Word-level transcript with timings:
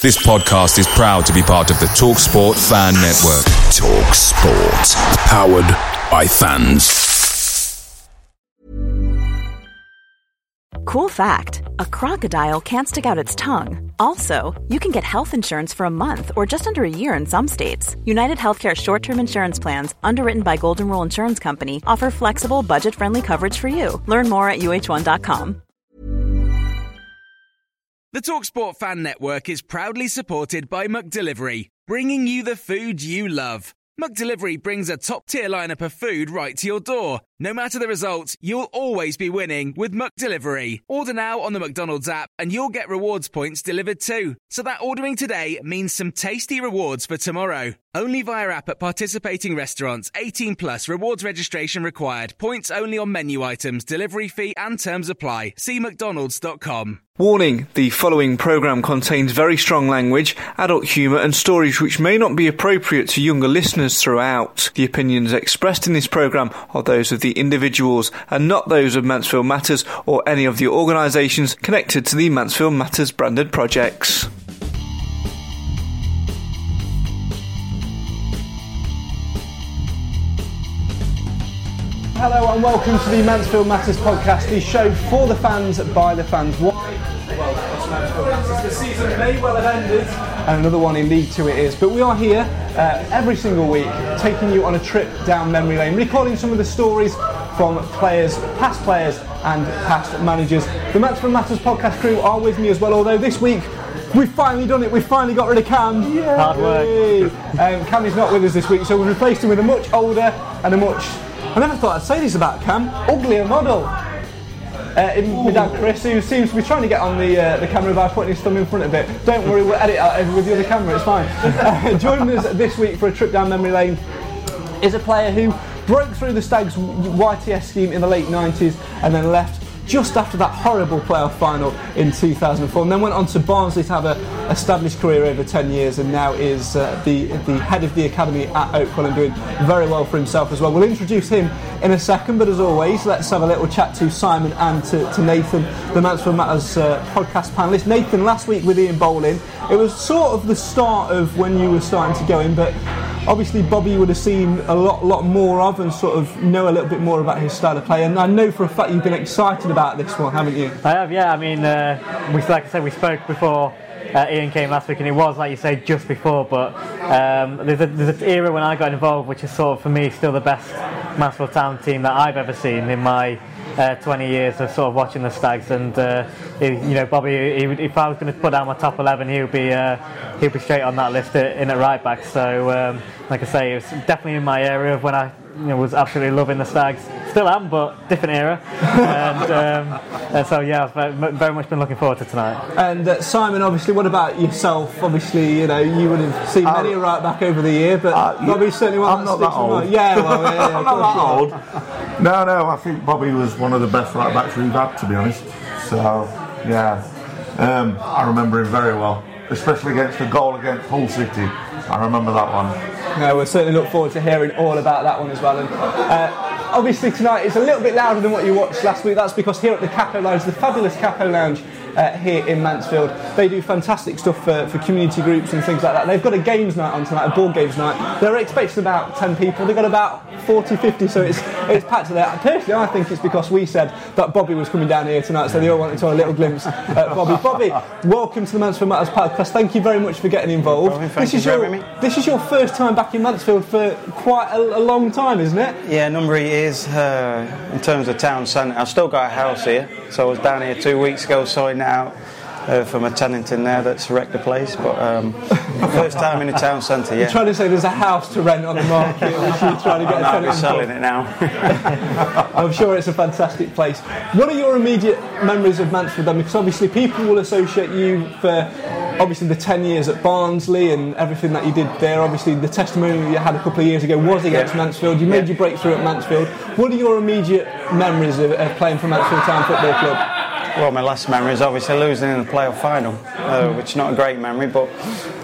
This 0.00 0.16
podcast 0.16 0.78
is 0.78 0.86
proud 0.86 1.26
to 1.26 1.32
be 1.32 1.42
part 1.42 1.72
of 1.72 1.80
the 1.80 1.86
Talk 1.86 2.18
Sport 2.18 2.56
Fan 2.56 2.94
Network. 2.94 3.44
Talk 3.74 4.14
Sport. 4.14 5.18
Powered 5.26 5.66
by 6.08 6.24
fans. 6.24 8.08
Cool 10.84 11.08
fact 11.08 11.62
a 11.80 11.84
crocodile 11.84 12.60
can't 12.60 12.86
stick 12.86 13.06
out 13.06 13.18
its 13.18 13.34
tongue. 13.34 13.90
Also, 13.98 14.54
you 14.68 14.78
can 14.78 14.92
get 14.92 15.02
health 15.02 15.34
insurance 15.34 15.74
for 15.74 15.84
a 15.84 15.90
month 15.90 16.30
or 16.36 16.46
just 16.46 16.68
under 16.68 16.84
a 16.84 16.88
year 16.88 17.14
in 17.14 17.26
some 17.26 17.48
states. 17.48 17.96
United 18.04 18.38
Healthcare 18.38 18.76
short 18.76 19.02
term 19.02 19.18
insurance 19.18 19.58
plans, 19.58 19.96
underwritten 20.04 20.42
by 20.44 20.56
Golden 20.56 20.88
Rule 20.88 21.02
Insurance 21.02 21.40
Company, 21.40 21.82
offer 21.88 22.12
flexible, 22.12 22.62
budget 22.62 22.94
friendly 22.94 23.20
coverage 23.20 23.58
for 23.58 23.66
you. 23.68 24.00
Learn 24.06 24.28
more 24.28 24.48
at 24.48 24.60
uh1.com. 24.60 25.60
The 28.14 28.22
Talksport 28.22 28.78
Fan 28.78 29.02
Network 29.02 29.50
is 29.50 29.60
proudly 29.60 30.08
supported 30.08 30.70
by 30.70 30.86
McDelivery, 30.86 31.68
bringing 31.86 32.26
you 32.26 32.42
the 32.42 32.56
food 32.56 33.02
you 33.02 33.28
love. 33.28 33.74
McDelivery 34.00 34.62
brings 34.62 34.88
a 34.88 34.96
top 34.96 35.26
tier 35.26 35.50
lineup 35.50 35.82
of 35.82 35.92
food 35.92 36.30
right 36.30 36.56
to 36.56 36.66
your 36.66 36.80
door. 36.80 37.20
No 37.40 37.54
matter 37.54 37.78
the 37.78 37.86
result, 37.86 38.34
you'll 38.40 38.68
always 38.72 39.16
be 39.16 39.30
winning 39.30 39.72
with 39.76 39.94
McDelivery. 39.94 40.80
Order 40.88 41.12
now 41.12 41.38
on 41.40 41.52
the 41.52 41.60
McDonald's 41.60 42.08
app 42.08 42.30
and 42.36 42.52
you'll 42.52 42.68
get 42.68 42.88
rewards 42.88 43.28
points 43.28 43.62
delivered 43.62 44.00
too. 44.00 44.34
So 44.50 44.64
that 44.64 44.82
ordering 44.82 45.14
today 45.14 45.60
means 45.62 45.92
some 45.92 46.10
tasty 46.10 46.60
rewards 46.60 47.06
for 47.06 47.16
tomorrow. 47.16 47.74
Only 47.94 48.22
via 48.22 48.48
app 48.50 48.68
at 48.68 48.80
participating 48.80 49.54
restaurants. 49.54 50.10
18 50.16 50.56
plus 50.56 50.88
rewards 50.88 51.22
registration 51.22 51.84
required. 51.84 52.34
Points 52.38 52.72
only 52.72 52.98
on 52.98 53.12
menu 53.12 53.44
items, 53.44 53.84
delivery 53.84 54.28
fee 54.28 54.54
and 54.56 54.78
terms 54.78 55.08
apply. 55.08 55.54
See 55.56 55.78
mcdonalds.com. 55.78 57.00
Warning 57.18 57.66
the 57.74 57.90
following 57.90 58.36
programme 58.36 58.80
contains 58.80 59.32
very 59.32 59.56
strong 59.56 59.88
language, 59.88 60.36
adult 60.56 60.84
humour, 60.84 61.18
and 61.18 61.34
stories 61.34 61.80
which 61.80 61.98
may 61.98 62.16
not 62.16 62.36
be 62.36 62.46
appropriate 62.46 63.08
to 63.08 63.20
younger 63.20 63.48
listeners 63.48 64.00
throughout. 64.00 64.70
The 64.76 64.84
opinions 64.84 65.32
expressed 65.32 65.88
in 65.88 65.94
this 65.94 66.06
programme 66.06 66.52
are 66.72 66.84
those 66.84 67.10
of 67.10 67.18
the 67.18 67.27
individuals 67.32 68.10
and 68.30 68.48
not 68.48 68.68
those 68.68 68.96
of 68.96 69.04
Mansfield 69.04 69.46
Matters 69.46 69.84
or 70.06 70.22
any 70.28 70.44
of 70.44 70.58
the 70.58 70.68
organisations 70.68 71.54
connected 71.54 72.06
to 72.06 72.16
the 72.16 72.30
Mansfield 72.30 72.74
Matters 72.74 73.12
branded 73.12 73.52
projects. 73.52 74.28
Hello 82.20 82.52
and 82.52 82.62
welcome 82.62 82.98
to 82.98 83.10
the 83.10 83.22
Mansfield 83.22 83.68
Matters 83.68 83.96
podcast, 83.98 84.48
the 84.48 84.60
show 84.60 84.92
for 85.08 85.28
the 85.28 85.36
fans 85.36 85.78
by 85.94 86.16
the 86.16 86.24
fans. 86.24 86.56
Why? 86.56 86.72
Well, 87.28 88.62
The 88.62 88.70
season 88.70 89.16
may 89.18 89.40
well 89.40 89.54
have 89.54 89.64
ended, 89.64 90.06
and 90.48 90.60
another 90.60 90.78
one 90.78 90.96
in 90.96 91.08
League 91.08 91.30
Two 91.30 91.48
it 91.48 91.56
is. 91.58 91.76
But 91.76 91.90
we 91.90 92.00
are 92.00 92.16
here 92.16 92.40
uh, 92.76 93.08
every 93.12 93.36
single 93.36 93.68
week, 93.68 93.86
taking 94.18 94.50
you 94.50 94.64
on 94.64 94.74
a 94.74 94.80
trip 94.80 95.08
down 95.26 95.52
memory 95.52 95.78
lane, 95.78 95.94
recalling 95.94 96.36
some 96.36 96.50
of 96.50 96.58
the 96.58 96.64
stories 96.64 97.14
from 97.56 97.78
players, 98.00 98.36
past 98.58 98.82
players, 98.82 99.18
and 99.44 99.64
past 99.86 100.20
managers. 100.22 100.66
The 100.92 100.98
Mansfield 100.98 101.32
Matters 101.32 101.58
podcast 101.58 102.00
crew 102.00 102.18
are 102.20 102.40
with 102.40 102.58
me 102.58 102.68
as 102.68 102.80
well, 102.80 102.94
although 102.94 103.18
this 103.18 103.40
week 103.40 103.62
We've 104.14 104.30
finally 104.30 104.66
done 104.66 104.82
it. 104.82 104.90
We've 104.90 105.06
finally 105.06 105.34
got 105.34 105.48
rid 105.48 105.58
of 105.58 105.66
Cam. 105.66 106.14
Yeah. 106.14 106.34
Hard 106.36 106.56
work. 106.56 107.32
Um, 107.60 107.84
Cam 107.84 108.06
is 108.06 108.16
not 108.16 108.32
with 108.32 108.42
us 108.42 108.54
this 108.54 108.70
week, 108.70 108.86
so 108.86 108.96
we've 108.96 109.06
replaced 109.06 109.42
him 109.42 109.50
with 109.50 109.58
a 109.58 109.62
much 109.62 109.92
older 109.92 110.32
and 110.64 110.72
a 110.72 110.76
much. 110.78 111.04
I 111.58 111.60
never 111.62 111.76
thought 111.76 111.96
I'd 111.96 112.06
say 112.06 112.20
this 112.20 112.36
about 112.36 112.62
Cam. 112.62 112.88
Uglier 113.10 113.44
model. 113.44 113.82
Uh, 113.82 115.42
my 115.44 115.50
dad 115.50 115.76
Chris, 115.76 116.04
who 116.04 116.22
seems 116.22 116.50
to 116.50 116.56
be 116.56 116.62
trying 116.62 116.82
to 116.82 116.88
get 116.88 117.00
on 117.00 117.18
the 117.18 117.36
uh, 117.36 117.56
the 117.56 117.66
camera 117.66 117.92
by 117.92 118.06
putting 118.06 118.32
his 118.32 118.40
thumb 118.40 118.56
in 118.56 118.64
front 118.64 118.84
of 118.84 118.94
it. 118.94 119.08
Don't 119.26 119.44
worry, 119.48 119.64
we'll 119.64 119.74
edit 119.74 119.96
out 119.96 120.24
with 120.36 120.46
the 120.46 120.52
other 120.52 120.62
camera. 120.62 120.94
It's 120.94 121.04
fine. 121.04 121.26
Uh, 121.26 121.98
joining 121.98 122.38
us 122.38 122.48
this 122.52 122.78
week 122.78 122.96
for 122.96 123.08
a 123.08 123.12
trip 123.12 123.32
down 123.32 123.48
memory 123.48 123.72
lane 123.72 123.98
is 124.84 124.94
a 124.94 125.00
player 125.00 125.32
who 125.32 125.52
broke 125.92 126.14
through 126.14 126.32
the 126.32 126.40
Stags 126.40 126.76
YTS 126.76 127.64
scheme 127.64 127.90
in 127.90 128.02
the 128.02 128.06
late 128.06 128.26
90s 128.26 128.76
and 129.02 129.12
then 129.12 129.32
left 129.32 129.67
just 129.88 130.18
after 130.18 130.36
that 130.36 130.50
horrible 130.50 131.00
playoff 131.00 131.32
final 131.38 131.70
in 131.96 132.12
2004 132.12 132.82
and 132.82 132.92
then 132.92 133.00
went 133.00 133.14
on 133.14 133.24
to 133.24 133.40
Barnsley 133.40 133.82
to 133.82 133.92
have 133.94 134.04
an 134.04 134.18
established 134.50 135.00
career 135.00 135.24
over 135.24 135.42
10 135.42 135.70
years 135.70 135.98
and 135.98 136.12
now 136.12 136.34
is 136.34 136.76
uh, 136.76 137.00
the, 137.06 137.26
the 137.46 137.58
head 137.58 137.82
of 137.82 137.94
the 137.94 138.04
academy 138.04 138.44
at 138.48 138.72
Oakwell 138.72 139.06
and 139.06 139.14
doing 139.14 139.34
very 139.66 139.86
well 139.86 140.04
for 140.04 140.18
himself 140.18 140.52
as 140.52 140.60
well. 140.60 140.70
We'll 140.72 140.82
introduce 140.82 141.30
him 141.30 141.50
in 141.82 141.92
a 141.92 141.98
second 141.98 142.38
but 142.38 142.48
as 142.48 142.60
always 142.60 143.06
let's 143.06 143.30
have 143.30 143.40
a 143.40 143.46
little 143.46 143.66
chat 143.66 143.94
to 143.96 144.10
Simon 144.10 144.52
and 144.52 144.84
to, 144.84 145.10
to 145.14 145.22
Nathan, 145.22 145.62
the 145.94 146.02
Mansfield 146.02 146.36
Matters 146.36 146.76
uh, 146.76 147.02
podcast 147.14 147.50
panellist. 147.52 147.86
Nathan, 147.86 148.24
last 148.24 148.46
week 148.46 148.64
with 148.64 148.78
Ian 148.78 148.98
Bowling, 148.98 149.40
it 149.70 149.76
was 149.76 149.98
sort 149.98 150.32
of 150.32 150.46
the 150.46 150.56
start 150.56 151.12
of 151.12 151.38
when 151.38 151.58
you 151.58 151.70
were 151.70 151.80
starting 151.80 152.14
to 152.20 152.28
go 152.30 152.40
in 152.40 152.54
but 152.54 152.74
obviously 153.28 153.62
Bobby 153.62 153.96
would 153.96 154.08
have 154.08 154.18
seen 154.18 154.58
a 154.66 154.74
lot, 154.74 155.04
lot 155.04 155.24
more 155.24 155.60
of 155.60 155.80
and 155.80 155.92
sort 155.92 156.16
of 156.16 156.42
know 156.42 156.68
a 156.68 156.72
little 156.72 156.88
bit 156.88 157.00
more 157.00 157.20
about 157.20 157.40
his 157.40 157.52
style 157.52 157.76
of 157.76 157.84
play. 157.84 158.04
And 158.04 158.18
I 158.18 158.26
know 158.26 158.50
for 158.50 158.64
a 158.64 158.68
fact 158.68 158.90
you've 158.90 159.04
been 159.04 159.12
excited 159.12 159.70
about 159.70 159.77
this 159.96 160.18
one, 160.18 160.32
haven't 160.32 160.56
you? 160.56 160.72
I 160.84 160.90
have, 160.90 161.12
yeah. 161.12 161.32
I 161.32 161.36
mean, 161.36 161.64
uh, 161.64 162.32
we 162.34 162.42
like 162.42 162.66
I 162.66 162.68
said, 162.68 162.82
we 162.82 162.90
spoke 162.90 163.26
before. 163.26 163.72
Uh, 164.14 164.26
Ian 164.30 164.50
came 164.50 164.70
last 164.70 164.88
week, 164.88 164.98
and 164.98 165.06
it 165.06 165.12
was 165.12 165.38
like 165.38 165.50
you 165.50 165.56
say, 165.56 165.76
just 165.76 166.08
before. 166.08 166.44
But 166.44 166.74
um, 167.02 167.58
there's, 167.64 167.80
a, 167.80 167.86
there's 167.86 168.20
an 168.20 168.28
era 168.28 168.50
when 168.50 168.62
I 168.64 168.74
got 168.74 168.92
involved, 168.92 169.28
which 169.28 169.44
is 169.44 169.52
sort 169.52 169.78
of 169.78 169.82
for 169.82 169.88
me 169.88 170.10
still 170.10 170.32
the 170.32 170.40
best 170.40 170.68
Mansfield 171.18 171.52
Town 171.52 171.80
team 171.80 172.02
that 172.02 172.12
I've 172.12 172.36
ever 172.36 172.52
seen 172.52 172.88
in 172.88 172.98
my 172.98 173.38
uh, 173.76 173.94
20 173.96 174.28
years 174.28 174.60
of 174.60 174.70
sort 174.70 174.88
of 174.88 174.94
watching 174.94 175.22
the 175.22 175.30
Stags. 175.30 175.70
And 175.70 175.96
uh, 175.96 176.28
he, 176.58 176.66
you 176.66 176.94
know, 176.94 177.06
Bobby, 177.06 177.30
he, 177.30 177.64
if 177.84 177.96
I 177.96 178.08
was 178.08 178.18
going 178.18 178.32
to 178.32 178.38
put 178.38 178.50
down 178.50 178.66
my 178.66 178.74
top 178.74 178.98
11, 178.98 179.28
he 179.28 179.40
would 179.40 179.52
be 179.52 179.72
uh, 179.72 179.96
he 180.38 180.46
would 180.46 180.54
be 180.54 180.58
straight 180.58 180.82
on 180.82 180.96
that 180.96 181.12
list 181.12 181.36
in 181.36 181.70
at 181.70 181.76
right 181.76 182.02
back. 182.02 182.24
So, 182.24 182.70
um, 182.70 183.00
like 183.30 183.42
I 183.42 183.46
say, 183.46 183.72
it 183.72 183.74
was 183.76 183.84
definitely 184.06 184.34
in 184.34 184.44
my 184.44 184.62
area 184.62 184.94
of 184.94 185.04
when 185.04 185.14
I 185.14 185.30
you 185.56 185.66
know, 185.66 185.76
was 185.76 185.94
absolutely 185.94 186.36
loving 186.36 186.58
the 186.58 186.64
Stags. 186.64 187.02
Still 187.38 187.48
am, 187.50 187.68
but 187.70 188.08
different 188.08 188.34
era. 188.34 188.60
and, 188.82 189.52
um, 189.52 190.00
and 190.34 190.44
so 190.44 190.58
yeah, 190.58 190.82
I've 190.86 190.92
very, 190.92 191.12
very 191.36 191.54
much 191.54 191.70
been 191.70 191.78
looking 191.78 191.94
forward 191.94 192.18
to 192.18 192.24
tonight. 192.24 192.60
And 192.76 193.06
uh, 193.06 193.22
Simon, 193.22 193.62
obviously, 193.62 193.94
what 193.94 194.06
about 194.06 194.40
yourself? 194.40 195.00
Obviously, 195.00 195.60
you 195.60 195.68
know, 195.68 195.78
you 195.78 196.10
would 196.10 196.18
have 196.18 196.48
seen 196.48 196.64
many 196.64 196.94
a 196.94 196.98
right 196.98 197.22
back 197.22 197.40
over 197.42 197.62
the 197.62 197.70
year, 197.70 197.96
but 197.96 198.12
Uh, 198.12 198.44
Bobby 198.44 198.64
you- 198.64 198.70
certainly 198.72 198.98
one 198.98 199.20
I'm 199.20 199.24
that 199.24 199.24
not 199.24 199.38
that 199.38 199.52
old. 199.52 199.70
mind. 199.70 199.90
Yeah, 199.92 200.16
well, 200.16 200.42
yeah, 200.42 200.52
yeah, 200.68 200.78
I'm 200.78 200.84
not 200.84 201.14
that 201.14 201.14
you 201.14 202.16
old. 202.16 202.22
No, 202.24 202.44
no, 202.44 202.66
I 202.70 202.76
think 202.76 203.06
Bobby 203.06 203.30
was 203.30 203.56
one 203.56 203.72
of 203.72 203.82
the 203.82 203.86
best 203.86 204.16
right 204.16 204.34
backs 204.34 204.56
we've 204.56 204.72
had, 204.72 204.96
to 204.96 205.06
be 205.06 205.14
honest. 205.14 205.44
So, 205.88 205.96
yeah, 206.66 207.06
um, 207.58 207.96
I 208.02 208.26
remember 208.26 208.62
him 208.62 208.66
very 208.66 208.94
well, 208.96 209.22
especially 209.50 209.92
against 209.92 210.18
the 210.18 210.26
goal 210.26 210.56
against 210.56 210.88
Hull 210.88 211.06
City. 211.06 211.42
I 211.88 212.04
remember 212.04 212.32
that 212.32 212.52
one. 212.52 213.20
No, 213.20 213.36
we'll 213.36 213.46
certainly 213.46 213.78
look 213.78 213.88
forward 213.90 214.10
to 214.12 214.20
hearing 214.20 214.50
all 214.56 214.76
about 214.78 215.04
that 215.04 215.20
one 215.20 215.30
as 215.30 215.40
well. 215.40 215.58
And 215.58 215.68
uh, 215.72 216.47
obviously 216.72 217.10
tonight 217.10 217.46
it's 217.46 217.56
a 217.56 217.60
little 217.60 217.80
bit 217.80 217.94
louder 217.94 218.20
than 218.20 218.30
what 218.30 218.44
you 218.44 218.54
watched 218.54 218.84
last 218.84 219.04
week. 219.04 219.14
That's 219.14 219.32
because 219.32 219.60
here 219.60 219.72
at 219.72 219.80
the 219.80 219.88
Capo 219.88 220.20
Lounge, 220.20 220.44
the 220.44 220.52
fabulous 220.52 220.96
Capo 220.96 221.28
Lounge 221.28 221.62
uh, 221.98 222.16
here 222.18 222.46
in 222.46 222.62
Mansfield, 222.62 223.10
they 223.36 223.48
do 223.48 223.60
fantastic 223.60 224.18
stuff 224.20 224.42
for, 224.44 224.68
for 224.68 224.78
community 224.78 225.20
groups 225.20 225.52
and 225.52 225.64
things 225.64 225.82
like 225.82 225.94
that. 225.94 226.06
They've 226.06 226.22
got 226.22 226.32
a 226.32 226.38
games 226.38 226.76
night 226.76 226.92
on 226.92 227.04
tonight, 227.04 227.26
a 227.26 227.34
board 227.34 227.54
games 227.54 227.76
night. 227.76 228.20
They're 228.20 228.36
expecting 228.36 228.78
about 228.78 229.16
10 229.16 229.34
people. 229.34 229.66
They've 229.66 229.74
got 229.74 229.84
about 229.84 230.22
40, 230.42 230.76
50, 230.76 231.08
so 231.08 231.22
it's, 231.22 231.38
it's 231.68 231.84
packed 231.86 232.08
to 232.08 232.14
there. 232.14 232.26
Personally, 232.40 232.74
I 232.74 232.86
think 232.86 233.10
it's 233.10 233.20
because 233.20 233.50
we 233.50 233.66
said 233.66 233.92
that 234.14 234.32
Bobby 234.32 234.54
was 234.54 234.68
coming 234.68 234.86
down 234.86 235.06
here 235.06 235.20
tonight, 235.22 235.48
so 235.48 235.58
they 235.58 235.68
all 235.68 235.78
wanted 235.78 235.98
to 235.98 236.06
have 236.06 236.14
a 236.14 236.16
little 236.16 236.32
glimpse 236.32 236.66
at 236.66 237.14
Bobby. 237.14 237.42
Bobby, 237.42 238.08
welcome 238.08 238.46
to 238.46 238.52
the 238.52 238.58
Mansfield 238.60 238.90
Matters 238.90 239.08
podcast. 239.08 239.50
Thank 239.50 239.74
you 239.74 239.80
very 239.80 239.98
much 239.98 240.20
for 240.20 240.28
getting 240.28 240.50
involved. 240.54 241.00
This 241.16 241.34
is 241.34 241.44
your 241.44 241.68
me. 241.68 241.82
this 242.00 242.16
is 242.16 242.26
your 242.26 242.38
first 242.38 242.76
time 242.76 242.94
back 242.94 243.14
in 243.14 243.22
Mansfield 243.22 243.64
for 243.64 243.94
quite 244.12 244.52
a, 244.52 244.58
a 244.58 244.78
long 244.78 245.10
time, 245.10 245.40
isn't 245.40 245.58
it? 245.58 245.90
Yeah, 245.90 246.06
a 246.06 246.10
number 246.10 246.36
of 246.36 246.42
years 246.42 246.86
uh, 246.86 247.70
in 247.72 247.80
terms 247.80 248.06
of 248.06 248.18
town 248.18 248.46
centre. 248.46 248.78
I've 248.78 248.88
still 248.88 249.08
got 249.08 249.26
a 249.26 249.34
house 249.34 249.64
here, 249.64 249.88
so 250.10 250.28
I 250.28 250.30
was 250.30 250.38
down 250.38 250.62
here 250.62 250.76
two 250.76 250.98
weeks 251.00 251.24
ago 251.24 251.44
sorting 251.44 251.80
it 251.80 251.87
out 251.88 252.14
uh, 252.68 252.84
from 252.84 253.04
a 253.04 253.10
tenant 253.10 253.50
in 253.50 253.64
there 253.64 253.82
that's 253.82 254.10
wrecked 254.10 254.32
the 254.32 254.38
place. 254.38 254.76
But 254.76 254.98
um, 255.00 255.32
first 255.96 256.18
time 256.18 256.40
in 256.42 256.48
the 256.48 256.52
town 256.52 256.82
centre, 256.82 257.16
You're 257.16 257.28
trying 257.30 257.46
to 257.46 257.54
say 257.54 257.66
there's 257.66 257.84
a 257.84 257.88
house 257.88 258.32
to 258.34 258.42
rent 258.42 258.64
on 258.66 258.76
the 258.76 258.82
market, 258.84 259.30
which 259.40 259.62
you're 259.62 259.80
trying 259.80 260.04
to 260.06 260.12
get 260.12 260.16
a 260.16 260.24
be 260.24 260.30
tenant 260.30 260.54
selling 260.54 260.90
it 260.90 261.00
now. 261.00 261.22
I'm 262.54 262.72
sure 262.72 262.96
it's 262.96 263.08
a 263.08 263.12
fantastic 263.12 263.74
place. 263.74 264.00
What 264.34 264.48
are 264.48 264.58
your 264.58 264.76
immediate 264.76 265.18
memories 265.42 265.80
of 265.80 265.90
Mansfield 265.90 266.26
then? 266.26 266.38
Because 266.38 266.54
obviously 266.54 266.88
people 266.88 267.24
will 267.24 267.38
associate 267.38 267.90
you 267.90 268.28
for 268.40 268.70
obviously 269.18 269.48
the 269.48 269.56
10 269.56 269.84
years 269.84 270.08
at 270.08 270.22
Barnsley 270.22 270.92
and 270.92 271.14
everything 271.16 271.52
that 271.52 271.66
you 271.66 271.72
did 271.72 271.88
there. 272.00 272.20
Obviously 272.20 272.54
the 272.54 272.68
testimony 272.68 273.18
you 273.32 273.38
had 273.38 273.56
a 273.56 273.62
couple 273.62 273.80
of 273.80 273.86
years 273.86 274.04
ago 274.04 274.16
was 274.18 274.44
against 274.44 274.74
Yeah. 274.74 274.84
Mansfield. 274.84 275.20
You 275.20 275.26
made 275.26 275.44
Yeah. 275.44 275.48
your 275.48 275.56
breakthrough 275.56 275.94
at 275.94 276.04
Mansfield. 276.04 276.46
What 276.76 276.92
are 276.92 276.96
your 276.96 277.18
immediate 277.18 277.66
memories 277.92 278.38
of, 278.38 278.52
of 278.52 278.76
playing 278.76 278.98
for 278.98 279.08
Mansfield 279.08 279.42
Town 279.42 279.64
Football 279.64 279.94
Club? 279.94 280.37
Well, 280.78 280.92
my 280.92 281.00
last 281.00 281.28
memory 281.28 281.54
is 281.54 281.60
obviously 281.60 281.98
losing 281.98 282.30
in 282.30 282.44
the 282.44 282.48
playoff 282.48 282.80
final, 282.80 283.12
uh, 283.36 283.72
which 283.72 283.90
is 283.90 283.96
not 283.96 284.12
a 284.12 284.16
great 284.16 284.38
memory, 284.38 284.68
but 284.68 284.88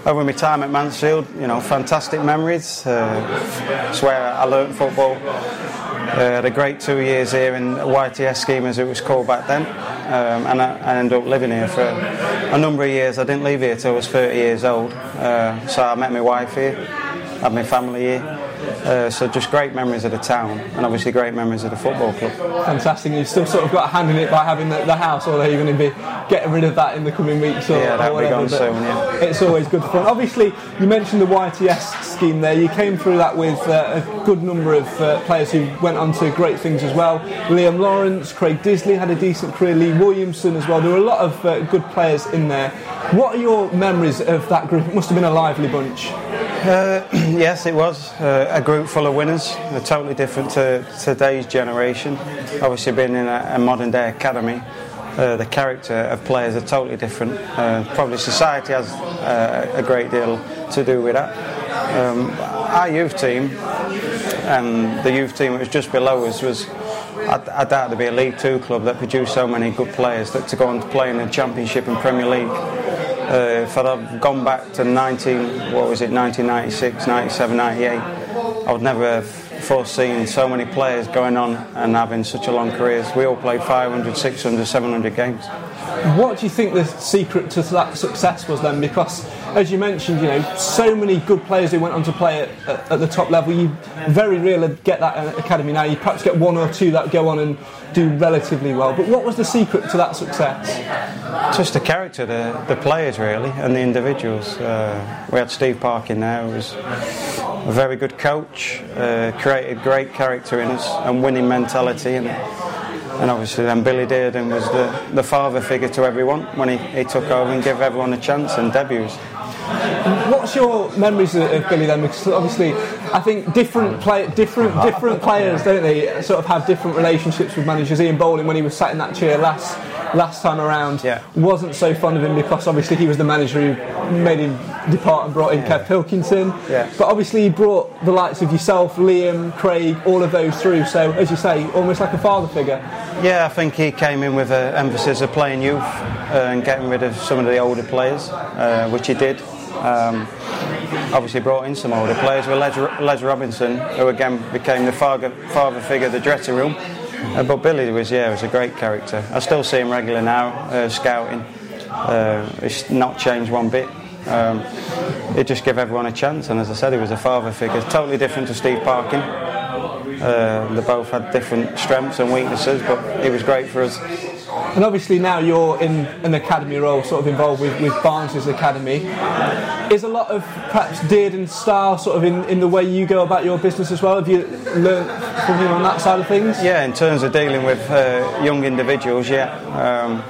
over 0.06 0.22
my 0.22 0.30
time 0.30 0.62
at 0.62 0.70
Mansfield, 0.70 1.26
you 1.34 1.48
know, 1.48 1.60
fantastic 1.60 2.22
memories. 2.22 2.86
Uh, 2.86 3.88
it's 3.90 4.00
where 4.00 4.32
I 4.32 4.44
learnt 4.44 4.76
football. 4.76 5.14
Uh, 5.16 6.14
had 6.14 6.44
a 6.44 6.50
great 6.50 6.78
two 6.78 7.00
years 7.00 7.32
here 7.32 7.56
in 7.56 7.74
YTS 7.74 8.36
scheme, 8.36 8.64
as 8.64 8.78
it 8.78 8.84
was 8.84 9.00
called 9.00 9.26
back 9.26 9.48
then, 9.48 9.62
um, 10.06 10.46
and 10.46 10.62
I, 10.62 10.78
I 10.78 10.96
ended 10.98 11.18
up 11.18 11.24
living 11.26 11.50
here 11.50 11.66
for 11.66 11.82
a 11.82 12.56
number 12.56 12.84
of 12.84 12.90
years. 12.90 13.18
I 13.18 13.24
didn't 13.24 13.42
leave 13.42 13.58
here 13.58 13.74
till 13.74 13.94
I 13.94 13.96
was 13.96 14.06
30 14.06 14.36
years 14.36 14.62
old. 14.62 14.92
Uh, 14.92 15.66
so 15.66 15.82
I 15.82 15.96
met 15.96 16.12
my 16.12 16.20
wife 16.20 16.54
here, 16.54 16.76
had 16.76 17.52
my 17.52 17.64
family 17.64 18.02
here. 18.02 18.43
Uh, 18.84 19.10
so 19.10 19.26
just 19.28 19.50
great 19.50 19.74
memories 19.74 20.04
of 20.04 20.10
the 20.12 20.18
town 20.18 20.58
and 20.60 20.84
obviously 20.84 21.12
great 21.12 21.34
memories 21.34 21.64
of 21.64 21.70
the 21.70 21.76
football 21.76 22.12
club. 22.14 22.32
Fantastic. 22.66 23.12
You've 23.12 23.28
still 23.28 23.46
sort 23.46 23.64
of 23.64 23.72
got 23.72 23.84
a 23.84 23.88
hand 23.88 24.10
in 24.10 24.16
it 24.16 24.30
by 24.30 24.44
having 24.44 24.68
the, 24.68 24.84
the 24.84 24.94
house, 24.96 25.26
although 25.26 25.44
you're 25.44 25.62
going 25.62 25.76
to 25.76 25.90
be 25.90 25.94
getting 26.28 26.52
rid 26.52 26.64
of 26.64 26.74
that 26.74 26.96
in 26.96 27.04
the 27.04 27.12
coming 27.12 27.40
weeks 27.40 27.68
or, 27.70 27.78
Yeah, 27.78 27.96
that'll 27.96 28.18
be 28.18 28.24
whatever. 28.24 28.42
gone 28.42 28.48
soon, 28.48 28.82
yeah. 28.82 29.14
It's 29.24 29.42
always 29.42 29.66
good 29.68 29.82
fun. 29.82 30.06
Obviously, 30.06 30.52
you 30.80 30.86
mentioned 30.86 31.20
the 31.22 31.26
YTS 31.26 32.02
scheme 32.02 32.40
there. 32.40 32.54
You 32.54 32.68
came 32.68 32.96
through 32.96 33.18
that 33.18 33.36
with 33.36 33.58
uh, 33.68 34.02
a 34.04 34.24
good 34.24 34.42
number 34.42 34.74
of 34.74 34.86
uh, 35.00 35.20
players 35.26 35.50
who 35.52 35.70
went 35.82 35.96
on 35.96 36.12
to 36.14 36.30
great 36.32 36.58
things 36.58 36.82
as 36.82 36.94
well. 36.94 37.20
Liam 37.48 37.78
Lawrence, 37.78 38.32
Craig 38.32 38.58
Disley 38.62 38.98
had 38.98 39.10
a 39.10 39.14
decent 39.14 39.54
career, 39.54 39.74
Lee 39.74 39.92
Williamson 39.92 40.56
as 40.56 40.66
well. 40.68 40.80
There 40.80 40.90
were 40.90 40.96
a 40.98 41.00
lot 41.00 41.20
of 41.20 41.44
uh, 41.44 41.60
good 41.70 41.84
players 41.90 42.26
in 42.26 42.48
there. 42.48 42.70
What 43.12 43.36
are 43.36 43.38
your 43.38 43.70
memories 43.72 44.20
of 44.20 44.48
that 44.48 44.68
group? 44.68 44.86
It 44.88 44.94
must 44.94 45.08
have 45.10 45.16
been 45.16 45.24
a 45.24 45.30
lively 45.30 45.68
bunch. 45.68 46.08
Uh, 46.64 47.06
yes, 47.12 47.66
it 47.66 47.74
was 47.74 48.10
uh, 48.14 48.48
a 48.50 48.62
group 48.62 48.88
full 48.88 49.06
of 49.06 49.14
winners. 49.14 49.54
They're 49.54 49.80
totally 49.80 50.14
different 50.14 50.50
to 50.52 50.82
today's 50.98 51.44
generation. 51.46 52.16
Obviously, 52.62 52.92
being 52.92 53.10
in 53.10 53.26
a, 53.26 53.52
a 53.56 53.58
modern 53.58 53.90
day 53.90 54.08
academy, 54.08 54.62
uh, 55.18 55.36
the 55.36 55.44
character 55.44 55.92
of 55.92 56.24
players 56.24 56.56
are 56.56 56.66
totally 56.66 56.96
different. 56.96 57.32
Uh, 57.58 57.84
probably 57.94 58.16
society 58.16 58.72
has 58.72 58.90
uh, 58.92 59.70
a 59.74 59.82
great 59.82 60.10
deal 60.10 60.42
to 60.72 60.82
do 60.82 61.02
with 61.02 61.16
that. 61.16 61.36
Um, 61.98 62.30
our 62.30 62.88
youth 62.88 63.18
team 63.18 63.50
and 64.48 65.04
the 65.04 65.12
youth 65.12 65.36
team 65.36 65.52
that 65.52 65.60
was 65.60 65.68
just 65.68 65.92
below 65.92 66.24
us 66.24 66.40
was. 66.40 66.66
I, 67.28 67.42
I 67.54 67.64
doubt 67.64 67.88
there'd 67.88 67.98
be 67.98 68.06
a 68.06 68.12
League 68.12 68.38
Two 68.38 68.58
club 68.60 68.84
that 68.84 68.96
produced 68.96 69.34
so 69.34 69.46
many 69.46 69.70
good 69.70 69.92
players 69.92 70.32
that 70.32 70.48
to 70.48 70.56
go 70.56 70.68
on 70.68 70.80
to 70.80 70.88
play 70.88 71.10
in 71.10 71.18
the 71.18 71.26
Championship 71.26 71.88
and 71.88 71.98
Premier 71.98 72.26
League. 72.26 72.83
Uh, 73.24 73.62
if 73.64 73.78
I'd 73.78 73.86
have 73.86 74.20
gone 74.20 74.44
back 74.44 74.72
to 74.74 74.84
19, 74.84 75.72
what 75.72 75.88
was 75.88 76.02
it, 76.02 76.10
1996, 76.10 77.06
97, 77.06 77.56
98, 77.56 77.88
I 77.90 78.72
would 78.72 78.82
never 78.82 79.02
have 79.02 79.26
foreseen 79.26 80.26
so 80.26 80.46
many 80.46 80.66
players 80.66 81.08
going 81.08 81.38
on 81.38 81.54
and 81.74 81.96
having 81.96 82.22
such 82.22 82.48
a 82.48 82.52
long 82.52 82.70
careers. 82.72 83.06
We 83.16 83.24
all 83.24 83.36
played 83.36 83.62
500, 83.62 84.14
600, 84.14 84.66
700 84.66 85.16
games. 85.16 85.44
What 86.18 86.38
do 86.38 86.44
you 86.46 86.50
think 86.50 86.74
the 86.74 86.84
secret 86.84 87.50
to 87.52 87.62
that 87.62 87.96
success 87.96 88.46
was 88.46 88.60
then? 88.60 88.80
Because, 88.80 89.24
as 89.54 89.70
you 89.70 89.78
mentioned, 89.78 90.20
you 90.20 90.26
know, 90.26 90.42
so 90.56 90.94
many 90.94 91.18
good 91.20 91.42
players 91.44 91.70
who 91.70 91.80
went 91.80 91.94
on 91.94 92.02
to 92.04 92.12
play 92.12 92.42
at, 92.42 92.48
at, 92.68 92.92
at 92.92 93.00
the 93.00 93.06
top 93.06 93.30
level. 93.30 93.52
You 93.52 93.68
very 94.08 94.38
rarely 94.38 94.76
get 94.84 95.00
that 95.00 95.16
at 95.16 95.38
academy 95.38 95.72
now. 95.72 95.84
You 95.84 95.96
perhaps 95.96 96.22
get 96.22 96.36
one 96.36 96.56
or 96.56 96.72
two 96.72 96.90
that 96.92 97.10
go 97.10 97.28
on 97.28 97.38
and 97.38 97.58
do 97.92 98.08
relatively 98.10 98.74
well. 98.74 98.94
But 98.94 99.08
what 99.08 99.24
was 99.24 99.36
the 99.36 99.44
secret 99.44 99.88
to 99.90 99.96
that 99.96 100.16
success? 100.16 101.56
Just 101.56 101.74
the 101.74 101.80
character, 101.80 102.26
the, 102.26 102.64
the 102.68 102.76
players 102.76 103.18
really, 103.18 103.50
and 103.50 103.74
the 103.74 103.80
individuals. 103.80 104.56
Uh, 104.58 105.26
we 105.30 105.38
had 105.38 105.50
Steve 105.50 105.78
Parkin 105.80 106.20
there, 106.20 106.46
who 106.46 106.54
was 106.54 106.74
a 106.74 107.72
very 107.72 107.96
good 107.96 108.18
coach, 108.18 108.82
uh, 108.96 109.32
created 109.38 109.82
great 109.82 110.12
character 110.12 110.60
in 110.60 110.70
us 110.70 110.86
and 111.06 111.22
winning 111.22 111.46
mentality. 111.48 112.14
And, 112.14 112.26
and 112.26 113.30
obviously, 113.30 113.64
then 113.64 113.84
Billy 113.84 114.06
Dearden 114.06 114.52
was 114.52 114.64
the, 114.72 115.14
the 115.14 115.22
father 115.22 115.60
figure 115.60 115.88
to 115.90 116.02
everyone 116.04 116.42
when 116.56 116.68
he, 116.68 116.76
he 116.76 117.04
took 117.04 117.24
over 117.24 117.52
and 117.52 117.62
gave 117.62 117.80
everyone 117.80 118.12
a 118.12 118.20
chance 118.20 118.54
and 118.54 118.72
debuts. 118.72 119.16
What's 120.30 120.54
your 120.54 120.90
memories 120.96 121.34
of, 121.34 121.50
of 121.50 121.68
Billy 121.68 121.86
then? 121.86 122.02
Because 122.02 122.26
obviously, 122.28 122.72
I 123.12 123.20
think 123.20 123.52
different 123.54 124.00
play, 124.00 124.26
different 124.34 124.80
different 124.82 125.22
players, 125.22 125.62
don't 125.62 125.82
they, 125.82 126.20
sort 126.22 126.38
of 126.38 126.46
have 126.46 126.66
different 126.66 126.96
relationships 126.96 127.56
with 127.56 127.66
managers. 127.66 128.00
Ian 128.00 128.18
Bowling, 128.18 128.46
when 128.46 128.56
he 128.56 128.62
was 128.62 128.76
sat 128.76 128.92
in 128.92 128.98
that 128.98 129.14
chair 129.14 129.38
last 129.38 129.78
last 130.14 130.42
time 130.42 130.60
around, 130.60 131.02
Yeah. 131.02 131.22
wasn't 131.34 131.74
so 131.74 131.92
fond 131.92 132.16
of 132.16 132.22
him 132.22 132.36
because 132.36 132.68
obviously 132.68 132.96
he 132.96 133.06
was 133.08 133.16
the 133.16 133.24
manager 133.24 133.74
who 133.74 134.12
made 134.22 134.38
him 134.38 134.56
depart 134.88 135.24
and 135.24 135.34
brought 135.34 135.52
in 135.54 135.62
Kev 135.62 135.86
Pilkington. 135.86 136.52
Yeah. 136.70 136.88
But 136.96 137.08
obviously 137.08 137.42
he 137.42 137.48
brought 137.48 137.90
the 138.04 138.12
likes 138.12 138.40
of 138.40 138.52
yourself, 138.52 138.94
Liam, 138.94 139.56
Craig, 139.56 139.96
all 140.06 140.22
of 140.22 140.30
those 140.30 140.60
through. 140.62 140.84
So 140.84 141.10
as 141.12 141.30
you 141.32 141.36
say, 141.36 141.68
almost 141.72 142.00
like 142.00 142.12
a 142.12 142.18
father 142.18 142.46
figure. 142.48 142.76
Yeah, 143.22 143.44
I 143.44 143.48
think 143.48 143.74
he 143.74 143.90
came 143.90 144.22
in 144.22 144.36
with 144.36 144.52
an 144.52 144.74
emphasis 144.74 145.20
of 145.20 145.32
playing 145.32 145.62
youth 145.62 145.80
uh, 145.82 146.48
and 146.52 146.64
getting 146.64 146.88
rid 146.88 147.02
of 147.02 147.16
some 147.16 147.38
of 147.40 147.46
the 147.46 147.58
older 147.58 147.82
players, 147.82 148.28
uh, 148.28 148.88
which 148.90 149.08
he 149.08 149.14
did. 149.14 149.40
Um, 149.76 150.26
obviously 151.12 151.40
brought 151.40 151.66
in 151.66 151.74
some 151.74 151.92
older 151.92 152.14
players 152.14 152.46
with 152.46 152.58
Les, 152.58 152.76
Les 153.00 153.22
Robinson, 153.22 153.78
who 153.96 154.08
again 154.08 154.42
became 154.52 154.84
the 154.84 154.92
father, 154.92 155.30
father 155.48 155.80
figure 155.80 156.06
of 156.06 156.12
the 156.12 156.20
dressing 156.20 156.54
room. 156.54 156.74
Uh, 156.78 157.42
but 157.42 157.56
Billy 157.56 157.90
was, 157.90 158.10
yeah, 158.10 158.30
was 158.30 158.42
a 158.42 158.48
great 158.48 158.76
character. 158.76 159.24
I 159.32 159.38
still 159.38 159.64
see 159.64 159.78
him 159.78 159.90
regular 159.90 160.22
now, 160.22 160.48
uh, 160.70 160.88
scouting. 160.88 161.40
Uh, 161.90 162.50
it's 162.62 162.90
not 162.90 163.18
changed 163.18 163.50
one 163.50 163.68
bit. 163.68 163.88
Um, 164.26 164.60
he 165.34 165.44
just 165.44 165.64
gave 165.64 165.78
everyone 165.78 166.06
a 166.06 166.12
chance, 166.12 166.48
and 166.48 166.58
as 166.58 166.70
I 166.70 166.74
said, 166.74 166.92
he 166.92 166.98
was 166.98 167.10
a 167.10 167.16
father 167.16 167.52
figure. 167.52 167.80
Totally 167.82 168.16
different 168.16 168.48
to 168.48 168.54
Steve 168.54 168.82
Parkin. 168.82 169.20
Uh, 169.20 170.68
they 170.72 170.80
both 170.86 171.10
had 171.10 171.30
different 171.32 171.78
strengths 171.78 172.20
and 172.20 172.32
weaknesses, 172.32 172.80
but 172.82 173.22
he 173.22 173.30
was 173.30 173.42
great 173.42 173.68
for 173.68 173.82
us. 173.82 173.98
And 174.74 174.84
obviously 174.84 175.18
now 175.18 175.38
you're 175.38 175.80
in 175.80 176.06
an 176.24 176.34
academy 176.34 176.76
role, 176.76 177.02
sort 177.02 177.20
of 177.20 177.26
involved 177.26 177.60
with, 177.60 177.80
with 177.80 177.92
Barnes' 178.02 178.46
academy. 178.46 179.06
Is 179.92 180.04
a 180.04 180.08
lot 180.08 180.30
of 180.30 180.42
perhaps 180.70 180.98
Dearden 181.00 181.48
style 181.48 181.98
sort 181.98 182.16
of 182.16 182.24
in, 182.24 182.44
in 182.44 182.60
the 182.60 182.68
way 182.68 182.82
you 182.82 183.06
go 183.06 183.22
about 183.22 183.44
your 183.44 183.58
business 183.58 183.90
as 183.90 184.02
well? 184.02 184.16
Have 184.16 184.28
you 184.28 184.46
learnt 184.76 185.10
from 185.46 185.58
him 185.58 185.72
on 185.72 185.82
that 185.82 186.00
side 186.00 186.20
of 186.20 186.26
things? 186.26 186.62
Yeah, 186.62 186.84
in 186.84 186.92
terms 186.92 187.22
of 187.22 187.32
dealing 187.32 187.64
with 187.64 187.90
uh, 187.90 188.40
young 188.42 188.64
individuals, 188.64 189.28
yeah. 189.28 189.54
Um, 189.70 190.22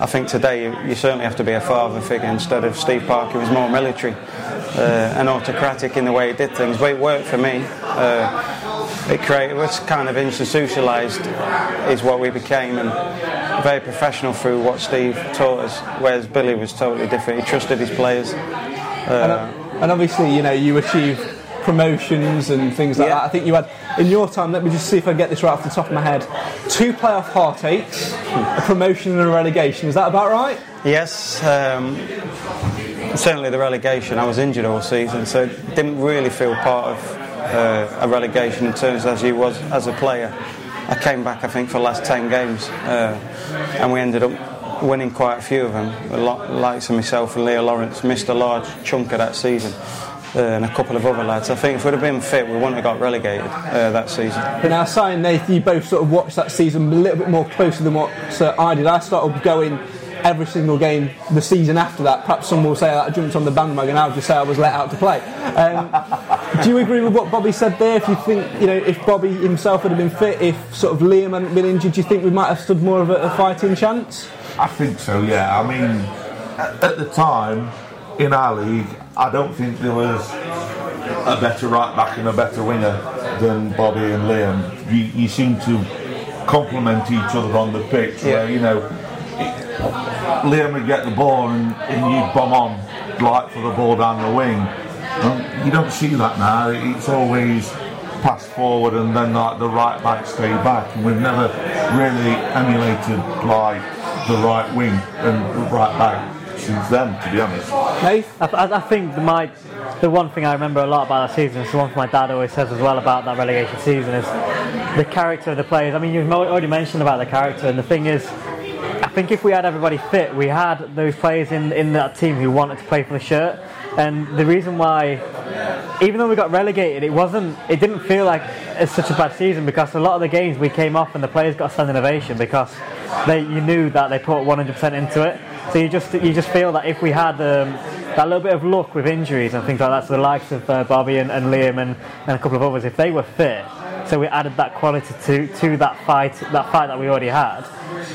I 0.00 0.06
think 0.06 0.26
today 0.26 0.64
you, 0.64 0.88
you 0.88 0.94
certainly 0.96 1.24
have 1.24 1.36
to 1.36 1.44
be 1.44 1.52
a 1.52 1.60
father 1.60 2.00
figure 2.00 2.28
instead 2.28 2.64
of 2.64 2.76
Steve 2.76 3.04
Parkin, 3.06 3.34
who 3.34 3.38
was 3.38 3.50
more 3.50 3.68
military 3.68 4.14
uh, 4.14 5.14
and 5.16 5.28
autocratic 5.28 5.96
in 5.96 6.04
the 6.04 6.12
way 6.12 6.28
he 6.32 6.36
did 6.36 6.56
things. 6.56 6.78
But 6.78 6.92
it 6.92 6.98
worked 6.98 7.26
for 7.26 7.38
me. 7.38 7.64
Uh, 7.82 8.71
it 9.10 9.20
created, 9.22 9.56
was 9.56 9.80
kind 9.80 10.08
of 10.08 10.16
institutionalised, 10.16 11.26
is 11.90 12.02
what 12.02 12.20
we 12.20 12.30
became, 12.30 12.78
and 12.78 12.90
very 13.62 13.80
professional 13.80 14.32
through 14.32 14.62
what 14.62 14.80
Steve 14.80 15.14
taught 15.34 15.60
us. 15.60 15.78
Whereas 16.00 16.26
Billy 16.26 16.54
was 16.54 16.72
totally 16.72 17.08
different. 17.08 17.40
He 17.40 17.46
trusted 17.46 17.78
his 17.78 17.90
players. 17.90 18.32
And, 18.32 19.32
uh, 19.32 19.52
and 19.80 19.90
obviously, 19.90 20.34
you 20.34 20.42
know, 20.42 20.52
you 20.52 20.76
achieve 20.76 21.18
promotions 21.64 22.50
and 22.50 22.74
things 22.74 22.98
like 22.98 23.08
Yeah. 23.08 23.14
that. 23.16 23.24
I 23.24 23.28
think 23.28 23.46
you 23.46 23.54
had, 23.54 23.66
in 23.98 24.06
your 24.06 24.28
time, 24.28 24.52
let 24.52 24.64
me 24.64 24.70
just 24.70 24.88
see 24.88 24.98
if 24.98 25.06
I 25.06 25.12
get 25.12 25.30
this 25.30 25.42
right 25.42 25.52
off 25.52 25.62
the 25.62 25.70
top 25.70 25.86
of 25.86 25.92
my 25.92 26.00
head, 26.00 26.26
two 26.68 26.92
playoff 26.92 27.30
heartaches, 27.30 28.12
a 28.32 28.62
promotion 28.62 29.12
and 29.12 29.20
a 29.20 29.32
relegation. 29.32 29.88
Is 29.88 29.94
that 29.94 30.08
about 30.08 30.30
right? 30.30 30.58
Yes, 30.84 31.42
um, 31.44 31.96
certainly 33.14 33.50
the 33.50 33.58
relegation. 33.58 34.18
I 34.18 34.24
was 34.24 34.38
injured 34.38 34.64
all 34.64 34.80
season, 34.80 35.24
so 35.26 35.46
didn't 35.74 36.00
really 36.00 36.30
feel 36.30 36.54
part 36.56 36.88
of 36.88 37.18
uh, 37.52 37.98
a 38.00 38.08
relegation 38.08 38.66
in 38.66 38.74
terms 38.74 39.06
as 39.06 39.20
he 39.20 39.32
was 39.32 39.60
as 39.70 39.86
a 39.86 39.92
player. 39.92 40.32
I 40.88 40.96
came 41.00 41.22
back, 41.22 41.44
I 41.44 41.48
think, 41.48 41.68
for 41.68 41.78
the 41.78 41.84
last 41.84 42.04
ten 42.04 42.28
games, 42.28 42.68
uh, 42.68 43.16
and 43.78 43.92
we 43.92 44.00
ended 44.00 44.22
up 44.22 44.82
winning 44.82 45.10
quite 45.10 45.38
a 45.38 45.42
few 45.42 45.66
of 45.66 45.72
them. 45.72 46.08
The 46.08 46.16
likes 46.18 46.90
of 46.90 46.96
myself 46.96 47.36
and 47.36 47.46
Liam 47.46 47.66
Lawrence 47.66 48.02
missed 48.02 48.28
a 48.28 48.34
large 48.34 48.66
chunk 48.84 49.12
of 49.12 49.18
that 49.18 49.36
season. 49.36 49.72
Uh, 50.34 50.40
and 50.40 50.64
a 50.64 50.74
couple 50.74 50.96
of 50.96 51.04
other 51.04 51.22
lads. 51.22 51.50
I 51.50 51.54
think 51.54 51.76
if 51.76 51.84
we'd 51.84 51.92
have 51.92 52.00
been 52.00 52.22
fit, 52.22 52.46
we 52.46 52.54
wouldn't 52.54 52.76
have 52.76 52.84
got 52.84 52.98
relegated 52.98 53.46
uh, 53.46 53.90
that 53.90 54.08
season. 54.08 54.40
But 54.40 54.68
now, 54.68 54.86
Si 54.86 54.98
and 54.98 55.22
Nathan, 55.22 55.56
you 55.56 55.60
both 55.60 55.86
sort 55.86 56.02
of 56.02 56.10
watched 56.10 56.36
that 56.36 56.50
season 56.50 56.90
a 56.90 56.96
little 56.96 57.18
bit 57.18 57.28
more 57.28 57.46
closely 57.50 57.84
than 57.84 57.92
what 57.92 58.10
uh, 58.40 58.54
I 58.58 58.74
did. 58.74 58.86
I 58.86 58.98
started 59.00 59.42
going 59.42 59.78
every 60.24 60.46
single 60.46 60.78
game 60.78 61.10
the 61.32 61.42
season 61.42 61.76
after 61.76 62.02
that. 62.02 62.24
Perhaps 62.24 62.48
some 62.48 62.64
will 62.64 62.74
say 62.74 62.86
that 62.86 63.08
I 63.08 63.10
jumped 63.10 63.36
on 63.36 63.44
the 63.44 63.50
bandwagon. 63.50 63.96
I'll 63.96 64.14
just 64.14 64.26
say 64.26 64.34
I 64.34 64.42
was 64.42 64.58
let 64.58 64.72
out 64.72 64.90
to 64.90 64.96
play. 64.96 65.20
Um, 65.20 65.90
do 66.62 66.70
you 66.70 66.78
agree 66.78 67.00
with 67.00 67.12
what 67.14 67.30
Bobby 67.30 67.52
said 67.52 67.78
there? 67.78 67.96
If 67.96 68.08
you 68.08 68.16
think, 68.16 68.60
you 68.60 68.66
know, 68.66 68.76
if 68.76 69.04
Bobby 69.04 69.32
himself 69.32 69.82
had 69.82 69.96
been 69.96 70.10
fit, 70.10 70.40
if 70.40 70.74
sort 70.74 70.94
of 70.94 71.00
Liam 71.00 71.32
hadn't 71.32 71.54
been 71.54 71.66
injured, 71.66 71.92
do 71.92 72.00
you 72.00 72.06
think 72.06 72.24
we 72.24 72.30
might 72.30 72.48
have 72.48 72.60
stood 72.60 72.82
more 72.82 73.00
of 73.00 73.10
a, 73.10 73.14
a 73.14 73.30
fighting 73.36 73.74
chance? 73.74 74.28
I 74.58 74.66
think 74.66 74.98
so, 74.98 75.22
yeah. 75.22 75.58
I 75.58 75.66
mean, 75.66 76.00
at, 76.58 76.82
at 76.84 76.98
the 76.98 77.08
time 77.10 77.70
in 78.18 78.32
our 78.32 78.54
league, 78.54 78.86
I 79.16 79.30
don't 79.30 79.54
think 79.54 79.78
there 79.78 79.94
was 79.94 80.30
a 80.30 81.38
better 81.40 81.68
right 81.68 81.94
back 81.96 82.18
and 82.18 82.28
a 82.28 82.32
better 82.32 82.62
winger 82.62 83.00
than 83.40 83.72
Bobby 83.76 84.00
and 84.00 84.24
Liam. 84.24 84.92
You, 84.92 85.22
you 85.22 85.28
seem 85.28 85.58
to 85.60 85.84
complement 86.46 87.10
each 87.10 87.34
other 87.34 87.56
on 87.56 87.72
the 87.72 87.82
pitch, 87.88 88.22
where, 88.24 88.50
you 88.50 88.60
know, 88.60 88.80
Liam 90.44 90.72
would 90.74 90.86
get 90.86 91.04
the 91.04 91.10
ball 91.10 91.48
and, 91.48 91.74
and 91.74 92.12
you'd 92.12 92.34
bomb 92.34 92.52
on, 92.52 93.22
like 93.22 93.50
for 93.50 93.62
the 93.62 93.70
ball 93.70 93.96
down 93.96 94.22
the 94.22 94.36
wing. 94.36 94.58
And 94.58 95.64
you 95.66 95.72
don't 95.72 95.90
see 95.90 96.08
that 96.08 96.38
now. 96.38 96.70
It's 96.70 97.08
always 97.08 97.70
pass 98.22 98.46
forward 98.46 98.94
and 98.94 99.14
then 99.16 99.34
like 99.34 99.58
the 99.58 99.68
right 99.68 100.02
back 100.02 100.26
stay 100.26 100.50
back. 100.62 100.94
And 100.96 101.04
we've 101.04 101.16
never 101.16 101.48
really 101.96 102.36
emulated 102.54 103.18
like 103.44 103.82
the 104.28 104.36
right 104.36 104.72
wing 104.74 104.92
and 104.92 105.44
the 105.56 105.70
right 105.70 105.96
back 105.98 106.42
since 106.58 106.88
then, 106.88 107.20
to 107.22 107.32
be 107.32 107.40
honest. 107.40 107.68
Nath? 107.70 108.42
I, 108.54 108.76
I, 108.76 108.80
think 108.80 109.16
my, 109.18 109.50
the 110.00 110.08
one 110.08 110.30
thing 110.30 110.44
I 110.44 110.52
remember 110.52 110.80
a 110.80 110.86
lot 110.86 111.06
about 111.06 111.28
that 111.28 111.36
season, 111.36 111.62
is 111.62 111.72
the 111.72 111.78
one 111.78 111.88
thing 111.88 111.98
my 111.98 112.06
dad 112.06 112.30
always 112.30 112.52
says 112.52 112.70
as 112.70 112.80
well 112.80 112.98
about 112.98 113.24
that 113.24 113.36
relegation 113.36 113.76
season, 113.80 114.14
is 114.14 114.24
the 114.96 115.04
character 115.04 115.50
of 115.50 115.56
the 115.56 115.64
players. 115.64 115.94
I 115.94 115.98
mean, 115.98 116.14
you've 116.14 116.30
already 116.30 116.68
mentioned 116.68 117.02
about 117.02 117.18
the 117.18 117.26
character, 117.26 117.66
and 117.66 117.76
the 117.76 117.82
thing 117.82 118.06
is, 118.06 118.30
think 119.12 119.30
if 119.30 119.44
we 119.44 119.52
had 119.52 119.66
everybody 119.66 119.98
fit, 119.98 120.34
we 120.34 120.48
had 120.48 120.96
those 120.96 121.14
players 121.14 121.52
in, 121.52 121.70
in 121.72 121.92
that 121.92 122.16
team 122.16 122.36
who 122.36 122.50
wanted 122.50 122.78
to 122.78 122.84
play 122.84 123.02
for 123.02 123.12
the 123.12 123.20
shirt. 123.20 123.60
And 123.98 124.38
the 124.38 124.46
reason 124.46 124.78
why, 124.78 125.20
even 126.00 126.16
though 126.16 126.28
we 126.28 126.34
got 126.34 126.50
relegated, 126.50 127.02
it 127.02 127.12
wasn't, 127.12 127.58
it 127.68 127.78
didn't 127.78 128.00
feel 128.00 128.24
like 128.24 128.42
it's 128.80 128.92
such 128.92 129.10
a 129.10 129.14
bad 129.14 129.34
season 129.36 129.66
because 129.66 129.94
a 129.94 130.00
lot 130.00 130.14
of 130.14 130.22
the 130.22 130.28
games 130.28 130.56
we 130.56 130.70
came 130.70 130.96
off 130.96 131.14
and 131.14 131.22
the 131.22 131.28
players 131.28 131.54
got 131.54 131.70
a 131.70 131.74
standing 131.74 131.96
ovation 131.96 132.38
because 132.38 132.74
they, 133.26 133.40
you 133.40 133.60
knew 133.60 133.90
that 133.90 134.08
they 134.08 134.18
put 134.18 134.38
100% 134.38 134.92
into 134.94 135.28
it. 135.28 135.38
So 135.72 135.78
you 135.78 135.90
just, 135.90 136.14
you 136.14 136.32
just 136.32 136.48
feel 136.48 136.72
that 136.72 136.86
if 136.86 137.02
we 137.02 137.10
had 137.10 137.34
um, 137.34 137.72
that 138.16 138.28
little 138.28 138.40
bit 138.40 138.54
of 138.54 138.64
luck 138.64 138.94
with 138.94 139.06
injuries 139.06 139.52
and 139.52 139.62
things 139.66 139.80
like 139.80 139.90
that, 139.90 140.08
so 140.08 140.14
the 140.14 140.22
likes 140.22 140.50
of 140.52 140.68
uh, 140.70 140.84
Bobby 140.84 141.18
and, 141.18 141.30
and 141.30 141.46
Liam 141.46 141.82
and, 141.82 141.96
and 142.26 142.30
a 142.30 142.38
couple 142.38 142.56
of 142.56 142.62
others, 142.62 142.84
if 142.84 142.96
they 142.96 143.10
were 143.10 143.22
fit, 143.22 143.64
so 144.12 144.18
we 144.18 144.26
added 144.26 144.54
that 144.58 144.74
quality 144.74 145.14
to, 145.24 145.46
to 145.56 145.74
that 145.78 145.98
fight, 146.04 146.34
that 146.52 146.70
fight 146.70 146.88
that 146.88 147.00
we 147.00 147.08
already 147.08 147.28
had. 147.28 147.62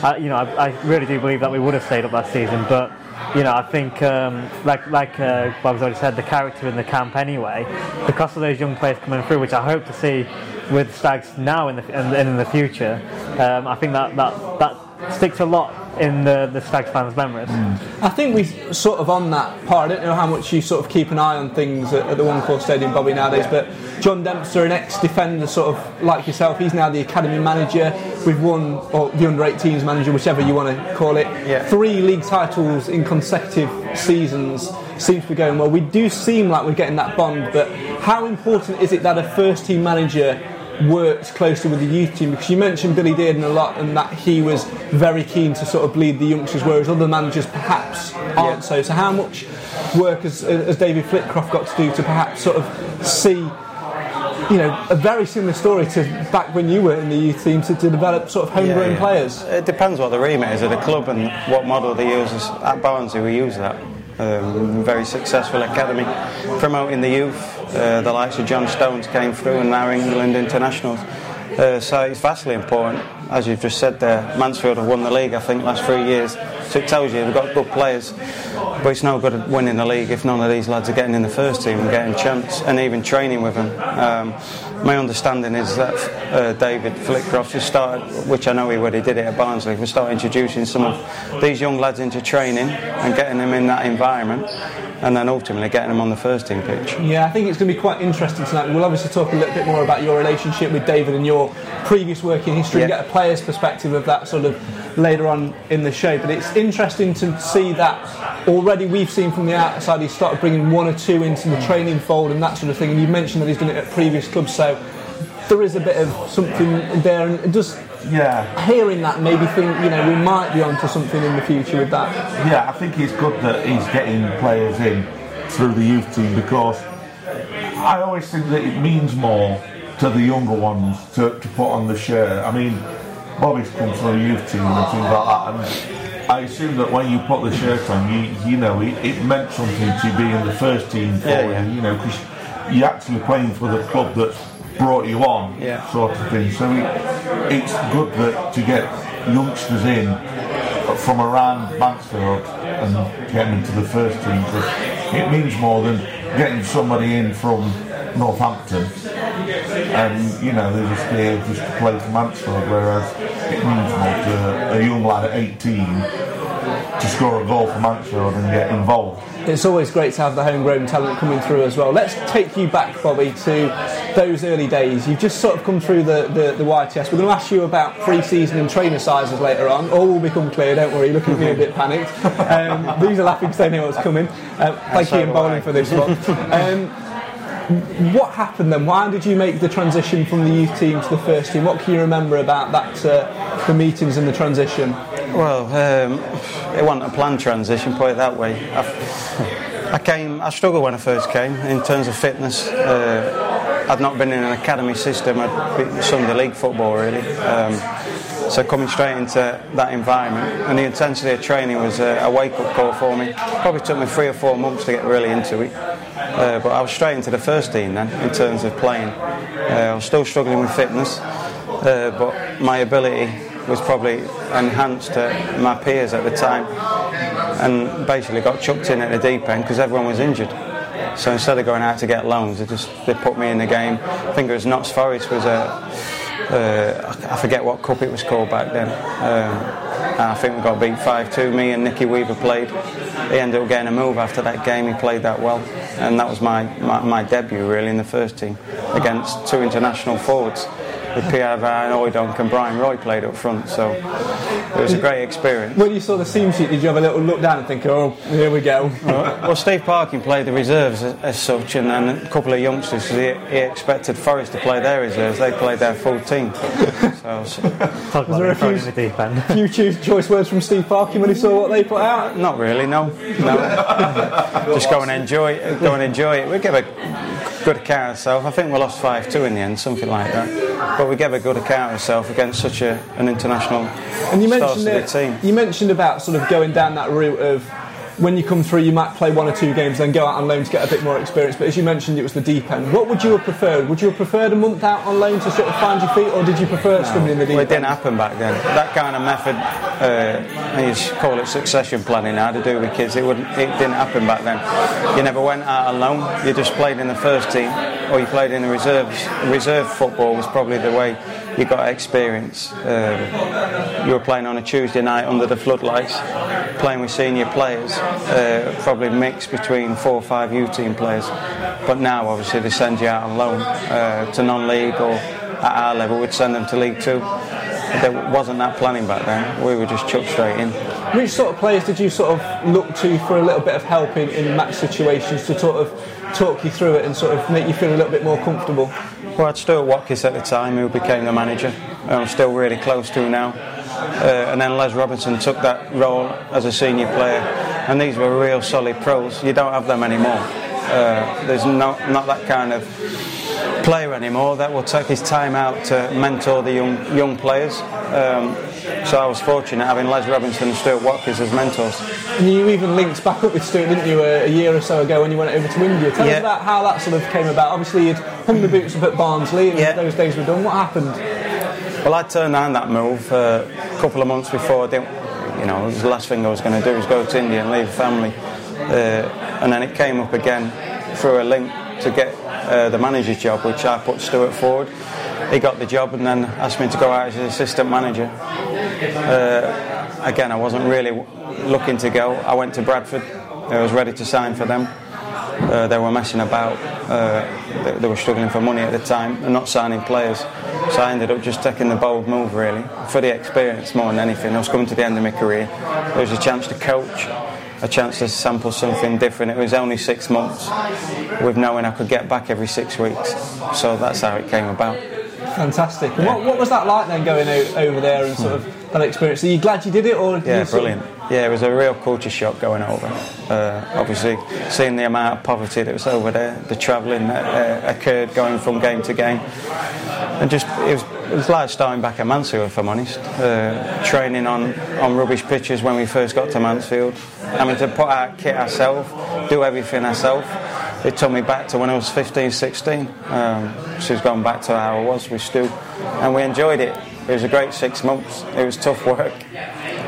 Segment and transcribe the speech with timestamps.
[0.04, 2.27] Uh, you know, I, I really do believe that we would have stayed up that
[2.27, 2.92] season, but
[3.36, 6.84] you know, I think, um, like like uh, Bob's already said, the character in the
[6.84, 7.66] camp anyway,
[8.06, 10.27] because of those young players coming through, which I hope to see
[10.72, 13.01] with Stags now in the and in the future.
[13.39, 17.50] Um, I think that, that that sticks a lot in the, the Stags fans' memories.
[18.01, 19.92] I think we sort of on that part.
[19.92, 22.18] I don't know how much you sort of keep an eye on things at, at
[22.18, 23.46] the One Call Stadium, Bobby, nowadays.
[23.50, 23.68] But
[24.01, 27.94] John Dempster, an ex-defender, sort of like yourself, he's now the academy manager.
[28.25, 31.27] We've won, or the under 18s manager, whichever you want to call it.
[31.48, 31.68] Yeah.
[31.68, 35.70] Three league titles in consecutive seasons seems to be going well.
[35.70, 39.24] We do seem like we're getting that bond, but how important is it that a
[39.36, 40.42] first-team manager?
[40.84, 44.14] Works closely with the youth team because you mentioned Billy Dearden a lot and that
[44.14, 48.64] he was very keen to sort of bleed the youngsters, whereas other managers perhaps aren't
[48.64, 48.82] so.
[48.84, 49.46] So, how much
[49.98, 53.50] work has, has David Flitcroft got to do to perhaps sort of see
[54.52, 57.62] you know, a very similar story to back when you were in the youth team
[57.64, 59.00] to, to develop sort of homegrown Yeah, yeah.
[59.00, 59.42] players.
[59.44, 62.32] It depends what the remit is of the club and what model they use.
[62.64, 63.76] At Barnsley, we use that.
[64.20, 66.06] Um, very successful academy,
[66.60, 67.57] promoting the youth.
[67.74, 71.00] Uh, the likes of John Stones came through and now England internationals.
[71.00, 73.04] Uh, so it's vastly important.
[73.30, 76.34] As you've just said there, Mansfield have won the league, I think, last three years.
[76.70, 78.14] So it tells you we've got good players.
[78.84, 81.16] But it's no good at winning the league if none of these lads are getting
[81.16, 83.68] in the first team and getting a chance and even training with them.
[84.00, 84.34] Um,
[84.86, 85.96] my understanding is that
[86.32, 89.88] uh, David Flitcroft has started, which I know he already did it at Barnsley, we
[89.88, 94.46] start introducing some of these young lads into training and getting them in that environment
[95.02, 96.96] and then ultimately getting them on the first team pitch.
[97.00, 98.68] Yeah, I think it's going to be quite interesting tonight.
[98.74, 101.50] We'll obviously talk a little bit more about your relationship with David and your
[101.86, 102.98] previous working history and Yeah.
[102.98, 104.54] get a player's perspective of that sort of
[104.96, 106.20] later on in the show.
[106.20, 110.70] But it's interesting to see that already we've seen from the outside he's started bringing
[110.70, 112.92] one or two into the training fold and that sort of thing.
[112.92, 114.76] And you mentioned that he's done it at previous clubs, so
[115.50, 117.28] there is a bit of something there.
[117.28, 121.36] And just Yeah, hearing that maybe think, you know, we might be onto something in
[121.36, 122.14] the future with that.
[122.46, 122.70] yeah.
[122.70, 125.04] I think it's good that he's getting players in
[125.50, 126.78] through the youth team because
[127.78, 129.60] I always think that it means more
[130.02, 132.46] to the younger ones to, to put on the shirt.
[132.46, 132.78] I mean,
[133.39, 137.12] Bobby's come from the youth team and things like that, and I assume that when
[137.12, 140.46] you put the shirt on, you you know it, it meant something to be in
[140.46, 142.20] the first team for Yeah, you, you know, because
[142.72, 144.38] you're actually playing for the club that's
[144.77, 145.88] brought you on, Yeah.
[145.91, 146.51] sort of thing.
[146.51, 146.84] So it,
[147.51, 148.84] it's good that to get
[149.34, 150.06] youngsters in
[150.98, 152.94] from around Mansfield and
[153.32, 155.98] get them into the first team because it means more than
[156.38, 157.72] getting somebody in from
[158.18, 158.84] Northampton
[159.96, 163.14] and you know they're just there just to play for Mansfield whereas
[163.52, 166.38] it means more to a young lad at 18
[167.00, 169.24] to score a goal for Mansfield and get involved.
[169.48, 171.92] It's always great to have the homegrown talent coming through as well.
[171.92, 175.08] Let's take you back, Bobby, to those early days.
[175.08, 177.12] You've just sort of come through the, the, the YTS.
[177.12, 179.90] We're going to ask you about pre-season and trainer sizes later on.
[179.92, 181.12] All will become clear, don't worry.
[181.12, 182.12] Looking at me a bit panicked.
[182.48, 184.28] Um, these are laughing because they know what's coming.
[184.58, 186.12] Um, thank so you, Ian do Bowling, for this one.
[186.52, 186.90] Um,
[187.68, 188.86] what happened then?
[188.86, 191.66] Why did you make the transition from the youth team to the first team?
[191.66, 194.92] What can you remember about that, uh, the meetings and the transition?
[195.34, 196.20] Well, um,
[196.78, 198.72] it wasn't a planned transition, put it that way.
[198.72, 202.68] I, I came, I struggled when I first came in terms of fitness.
[202.70, 207.22] Uh, I'd not been in an academy system, I'd been Sunday league football really.
[207.38, 207.74] Um,
[208.50, 212.74] so coming straight into that environment and the intensity of training was a, a wake-up
[212.76, 213.34] call for me.
[213.36, 215.74] Probably took me three or four months to get really into it.
[216.38, 219.10] Uh, but I was straight into the first team then in terms of playing.
[219.10, 223.25] Uh, I was still struggling with fitness, uh, but my ability
[223.67, 224.20] was probably
[224.53, 226.65] enhanced to my peers at the time
[227.60, 230.51] and basically got chucked in at the deep end because everyone was injured.
[231.17, 233.65] So instead of going out to get loans, they just they put me in the
[233.65, 234.00] game.
[234.03, 235.91] I think it was Notts Forest was a
[236.50, 238.88] uh, I forget what cup it was called back then.
[238.88, 239.87] Um,
[240.20, 241.54] I think we got beat 5-2.
[241.54, 242.70] Me and Nicky Weaver played.
[243.32, 244.88] He ended up getting a move after that game.
[244.88, 245.60] He played that well,
[246.00, 248.58] and that was my, my, my debut really in the first team
[248.94, 250.66] against two international forwards.
[251.18, 255.24] With Pierre Van Hooijdonk and Brian Roy played up front, so it was a great
[255.24, 255.76] experience.
[255.76, 257.88] When you saw the seam sheet, did you have a little look down and think,
[257.88, 258.92] oh, here we go?
[259.04, 263.10] Well, Steve Parkin played the reserves as, as such, and then a couple of youngsters,
[263.10, 263.16] He,
[263.50, 265.40] he expected Forest to play their reserves.
[265.40, 266.54] They played their full team.
[266.54, 267.62] So So, so
[268.12, 269.44] Talk about there a few- the deep end.
[269.46, 272.38] few choose, choice words from Steve Parkin when he saw what they put out.
[272.38, 273.08] not really, no,
[273.40, 273.56] no.
[274.76, 275.80] Just go and enjoy it.
[275.80, 276.48] Go and enjoy it.
[276.48, 276.84] We give a
[277.64, 278.46] good account of ourselves.
[278.46, 280.98] I think we lost five two in the end, something like that.
[280.98, 283.82] But we gave a good account of ourselves against such a, an international
[284.32, 285.38] And you mentioned that, team.
[285.44, 287.70] you mentioned about sort of going down that route of
[288.18, 290.48] when you come through, you might play one or two games, then go out on
[290.48, 291.56] loan to get a bit more experience.
[291.56, 292.92] But as you mentioned, it was the deep end.
[292.92, 293.88] What would you have preferred?
[293.90, 296.34] Would you have preferred a month out on loan to sort of find your feet,
[296.34, 297.72] or did you prefer swimming in the deep Well, end?
[297.72, 298.54] it didn't happen back then.
[298.76, 299.56] That kind of method,
[300.02, 303.16] uh, you call it succession planning now to do with kids.
[303.16, 303.48] It wouldn't.
[303.52, 304.58] It didn't happen back then.
[305.18, 306.46] You never went out alone.
[306.46, 307.70] You just played in the first team,
[308.12, 309.16] or you played in the reserves.
[309.46, 311.16] Reserve football was probably the way
[311.58, 312.72] you got experience.
[312.74, 316.18] Um, you were playing on a Tuesday night under the floodlights,
[316.80, 321.28] playing with senior players, uh, probably mixed between four or five U team players.
[321.88, 325.20] But now, obviously, they send you out on loan uh, to non-league or
[325.58, 327.20] at our level, we'd send them to League Two.
[327.20, 329.66] There wasn't that planning back then.
[329.66, 330.70] We were just chucked straight in.
[331.18, 333.84] Which sort of players did you sort of look to for a little bit of
[333.84, 337.50] help in, in match situations to sort of talk you through it and sort of
[337.50, 338.92] make you feel a little bit more comfortable?
[339.38, 341.67] Well, I had Stuart Watkiss at the time, who became the manager.
[341.67, 343.50] and I'm still really close to now.
[343.50, 347.41] Uh, and then Les Robinson took that role as a senior player.
[347.88, 349.44] And these were real solid pros.
[349.44, 350.39] You don't have them anymore.
[350.89, 352.84] Uh, there's not, not that kind of
[353.84, 357.79] player anymore that will take his time out to mentor the young young players.
[358.13, 358.56] Um,
[359.06, 362.00] so I was fortunate having Les Robinson and Stuart Watkiss as mentors.
[362.39, 365.01] And you even linked back up with Stuart, didn't you, a, a year or so
[365.01, 366.12] ago when you went over to India?
[366.12, 366.34] Tell Yeah.
[366.36, 367.72] us about how that sort of came about.
[367.72, 369.94] Obviously, you'd hung the boots up at Barnsley, and Yeah.
[369.94, 370.63] those days were done.
[370.63, 371.12] What happened?
[372.06, 374.86] Well, I turned down that move uh, a couple of months before.
[374.86, 375.10] I didn't,
[375.60, 377.72] you know, the last thing I was going to do was go to India and
[377.72, 378.34] leave family.
[378.89, 379.27] Uh,
[379.62, 380.72] and then it came up again
[381.18, 381.72] through a link
[382.02, 384.90] to get uh, the manager's job, which I put Stuart forward.
[385.52, 388.26] He got the job and then asked me to go out as assistant manager.
[388.26, 391.12] Uh, again, I wasn't really
[391.66, 392.34] looking to go.
[392.34, 393.24] I went to Bradford.
[393.24, 394.88] I was ready to sign for them.
[395.60, 396.78] Uh, they were messing about.
[397.10, 400.39] Uh, they, they were struggling for money at the time and not signing players.
[400.39, 404.20] So I ended up just taking the bold move, really, for the experience more than
[404.20, 404.54] anything.
[404.56, 405.65] I was coming to the end of my career.
[406.13, 407.26] There was a chance to coach,
[407.82, 409.52] a chance to sample something different.
[409.52, 410.70] It was only six months,
[411.42, 413.34] with knowing I could get back every six weeks.
[413.76, 414.98] So that's how it came about.
[415.56, 416.16] Fantastic.
[416.18, 419.02] And What, what was that like then, going o- over there and sort of that
[419.02, 419.44] experience?
[419.44, 421.18] Are you glad you did it, or did Yeah, you sort of- brilliant.
[421.32, 423.08] Yeah, it was a real culture shock going over.
[423.50, 424.38] Uh, obviously,
[424.70, 427.44] seeing the amount of poverty that was over there, the travelling that
[427.84, 429.40] uh, occurred going from game to game,
[430.40, 433.20] and just it was, it was like starting back at Mansfield, if I'm honest.
[433.20, 438.08] Uh, training on, on rubbish pitches when we first got to Mansfield, having to put
[438.08, 439.10] out kit ourselves,
[439.50, 440.48] do everything ourselves.
[441.06, 443.08] It took me back to when I was 15, 16.
[443.26, 446.98] Um, so it's gone back to how I was with Stu, and we enjoyed it.
[447.28, 448.44] It was a great six months.
[448.56, 449.34] It was tough work.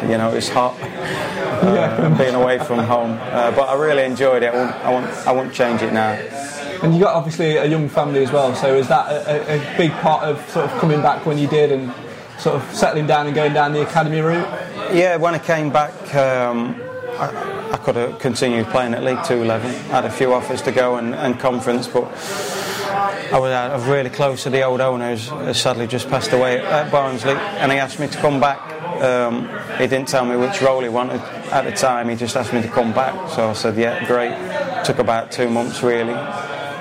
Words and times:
You 0.04 0.18
know, 0.18 0.32
it 0.32 0.36
was 0.36 0.48
hot 0.48 0.78
uh, 0.82 2.18
being 2.18 2.34
away 2.34 2.60
from 2.60 2.80
home, 2.80 3.20
uh, 3.22 3.52
but 3.52 3.68
I 3.68 3.76
really 3.76 4.04
enjoyed 4.04 4.44
it. 4.44 4.54
I 4.54 4.56
won't, 4.56 4.76
I, 4.76 4.92
won't, 4.92 5.28
I 5.28 5.32
won't 5.34 5.54
change 5.54 5.82
it 5.82 5.92
now. 5.92 6.16
And 6.82 6.94
you 6.94 7.02
got 7.02 7.14
obviously 7.14 7.58
a 7.58 7.66
young 7.66 7.90
family 7.90 8.24
as 8.24 8.32
well. 8.32 8.56
So 8.56 8.76
is 8.76 8.88
that 8.88 9.12
a, 9.12 9.56
a, 9.56 9.78
big 9.78 9.92
part 9.94 10.24
of 10.24 10.50
sort 10.50 10.66
of 10.66 10.80
coming 10.80 11.02
back 11.02 11.26
when 11.26 11.38
you 11.38 11.48
did 11.48 11.72
and 11.74 11.94
sort 12.40 12.56
of 12.56 12.74
settling 12.74 13.06
down 13.06 13.26
and 13.26 13.36
going 13.36 13.54
down 13.54 13.74
the 13.74 13.82
academy 13.82 14.22
route? 14.22 14.48
Yeah, 14.94 15.18
when 15.18 15.36
I 15.36 15.40
came 15.40 15.72
back, 15.72 16.16
um, 16.16 16.82
I, 17.18 17.72
I 17.74 17.78
could 17.78 17.98
have 17.98 18.20
continued 18.20 18.68
playing 18.68 18.94
at 18.94 19.04
League 19.04 19.24
Two 19.26 19.44
level. 19.44 19.70
I 19.70 19.74
had 19.74 20.06
a 20.06 20.10
few 20.10 20.34
offers 20.34 20.62
to 20.64 20.72
go 20.72 20.96
and, 20.96 21.14
and 21.14 21.38
conference, 21.38 21.88
but 21.88 22.06
I 23.32 23.38
was, 23.38 23.86
really 23.86 24.10
close 24.10 24.44
to 24.44 24.50
the 24.50 24.64
old 24.64 24.80
owner, 24.80 25.12
who's 25.12 25.28
who's 25.28 25.62
sadly 25.62 25.86
just 25.86 26.10
passed 26.10 26.32
away 26.32 26.60
at 26.60 26.90
Barnsley, 26.92 27.34
and 27.34 27.72
he 27.72 27.78
asked 27.78 28.00
me 28.00 28.08
to 28.08 28.18
come 28.20 28.40
back. 28.40 28.60
Um, 29.04 29.50
he 29.78 29.88
didn't 29.88 30.08
tell 30.08 30.26
me 30.26 30.36
which 30.38 30.62
role 30.62 30.82
he 30.82 30.90
wanted 30.90 31.22
at 31.52 31.66
the 31.66 31.72
time. 31.72 32.08
He 32.08 32.16
just 32.16 32.38
asked 32.38 32.54
me 32.54 32.62
to 32.62 32.70
come 32.70 32.94
back, 32.94 33.30
so 33.32 33.50
I 33.50 33.54
said, 33.54 33.76
"Yeah, 33.76 34.06
great." 34.08 34.34
Took 34.86 35.00
about 35.00 35.32
two 35.32 35.50
months 35.50 35.84
really 35.84 36.16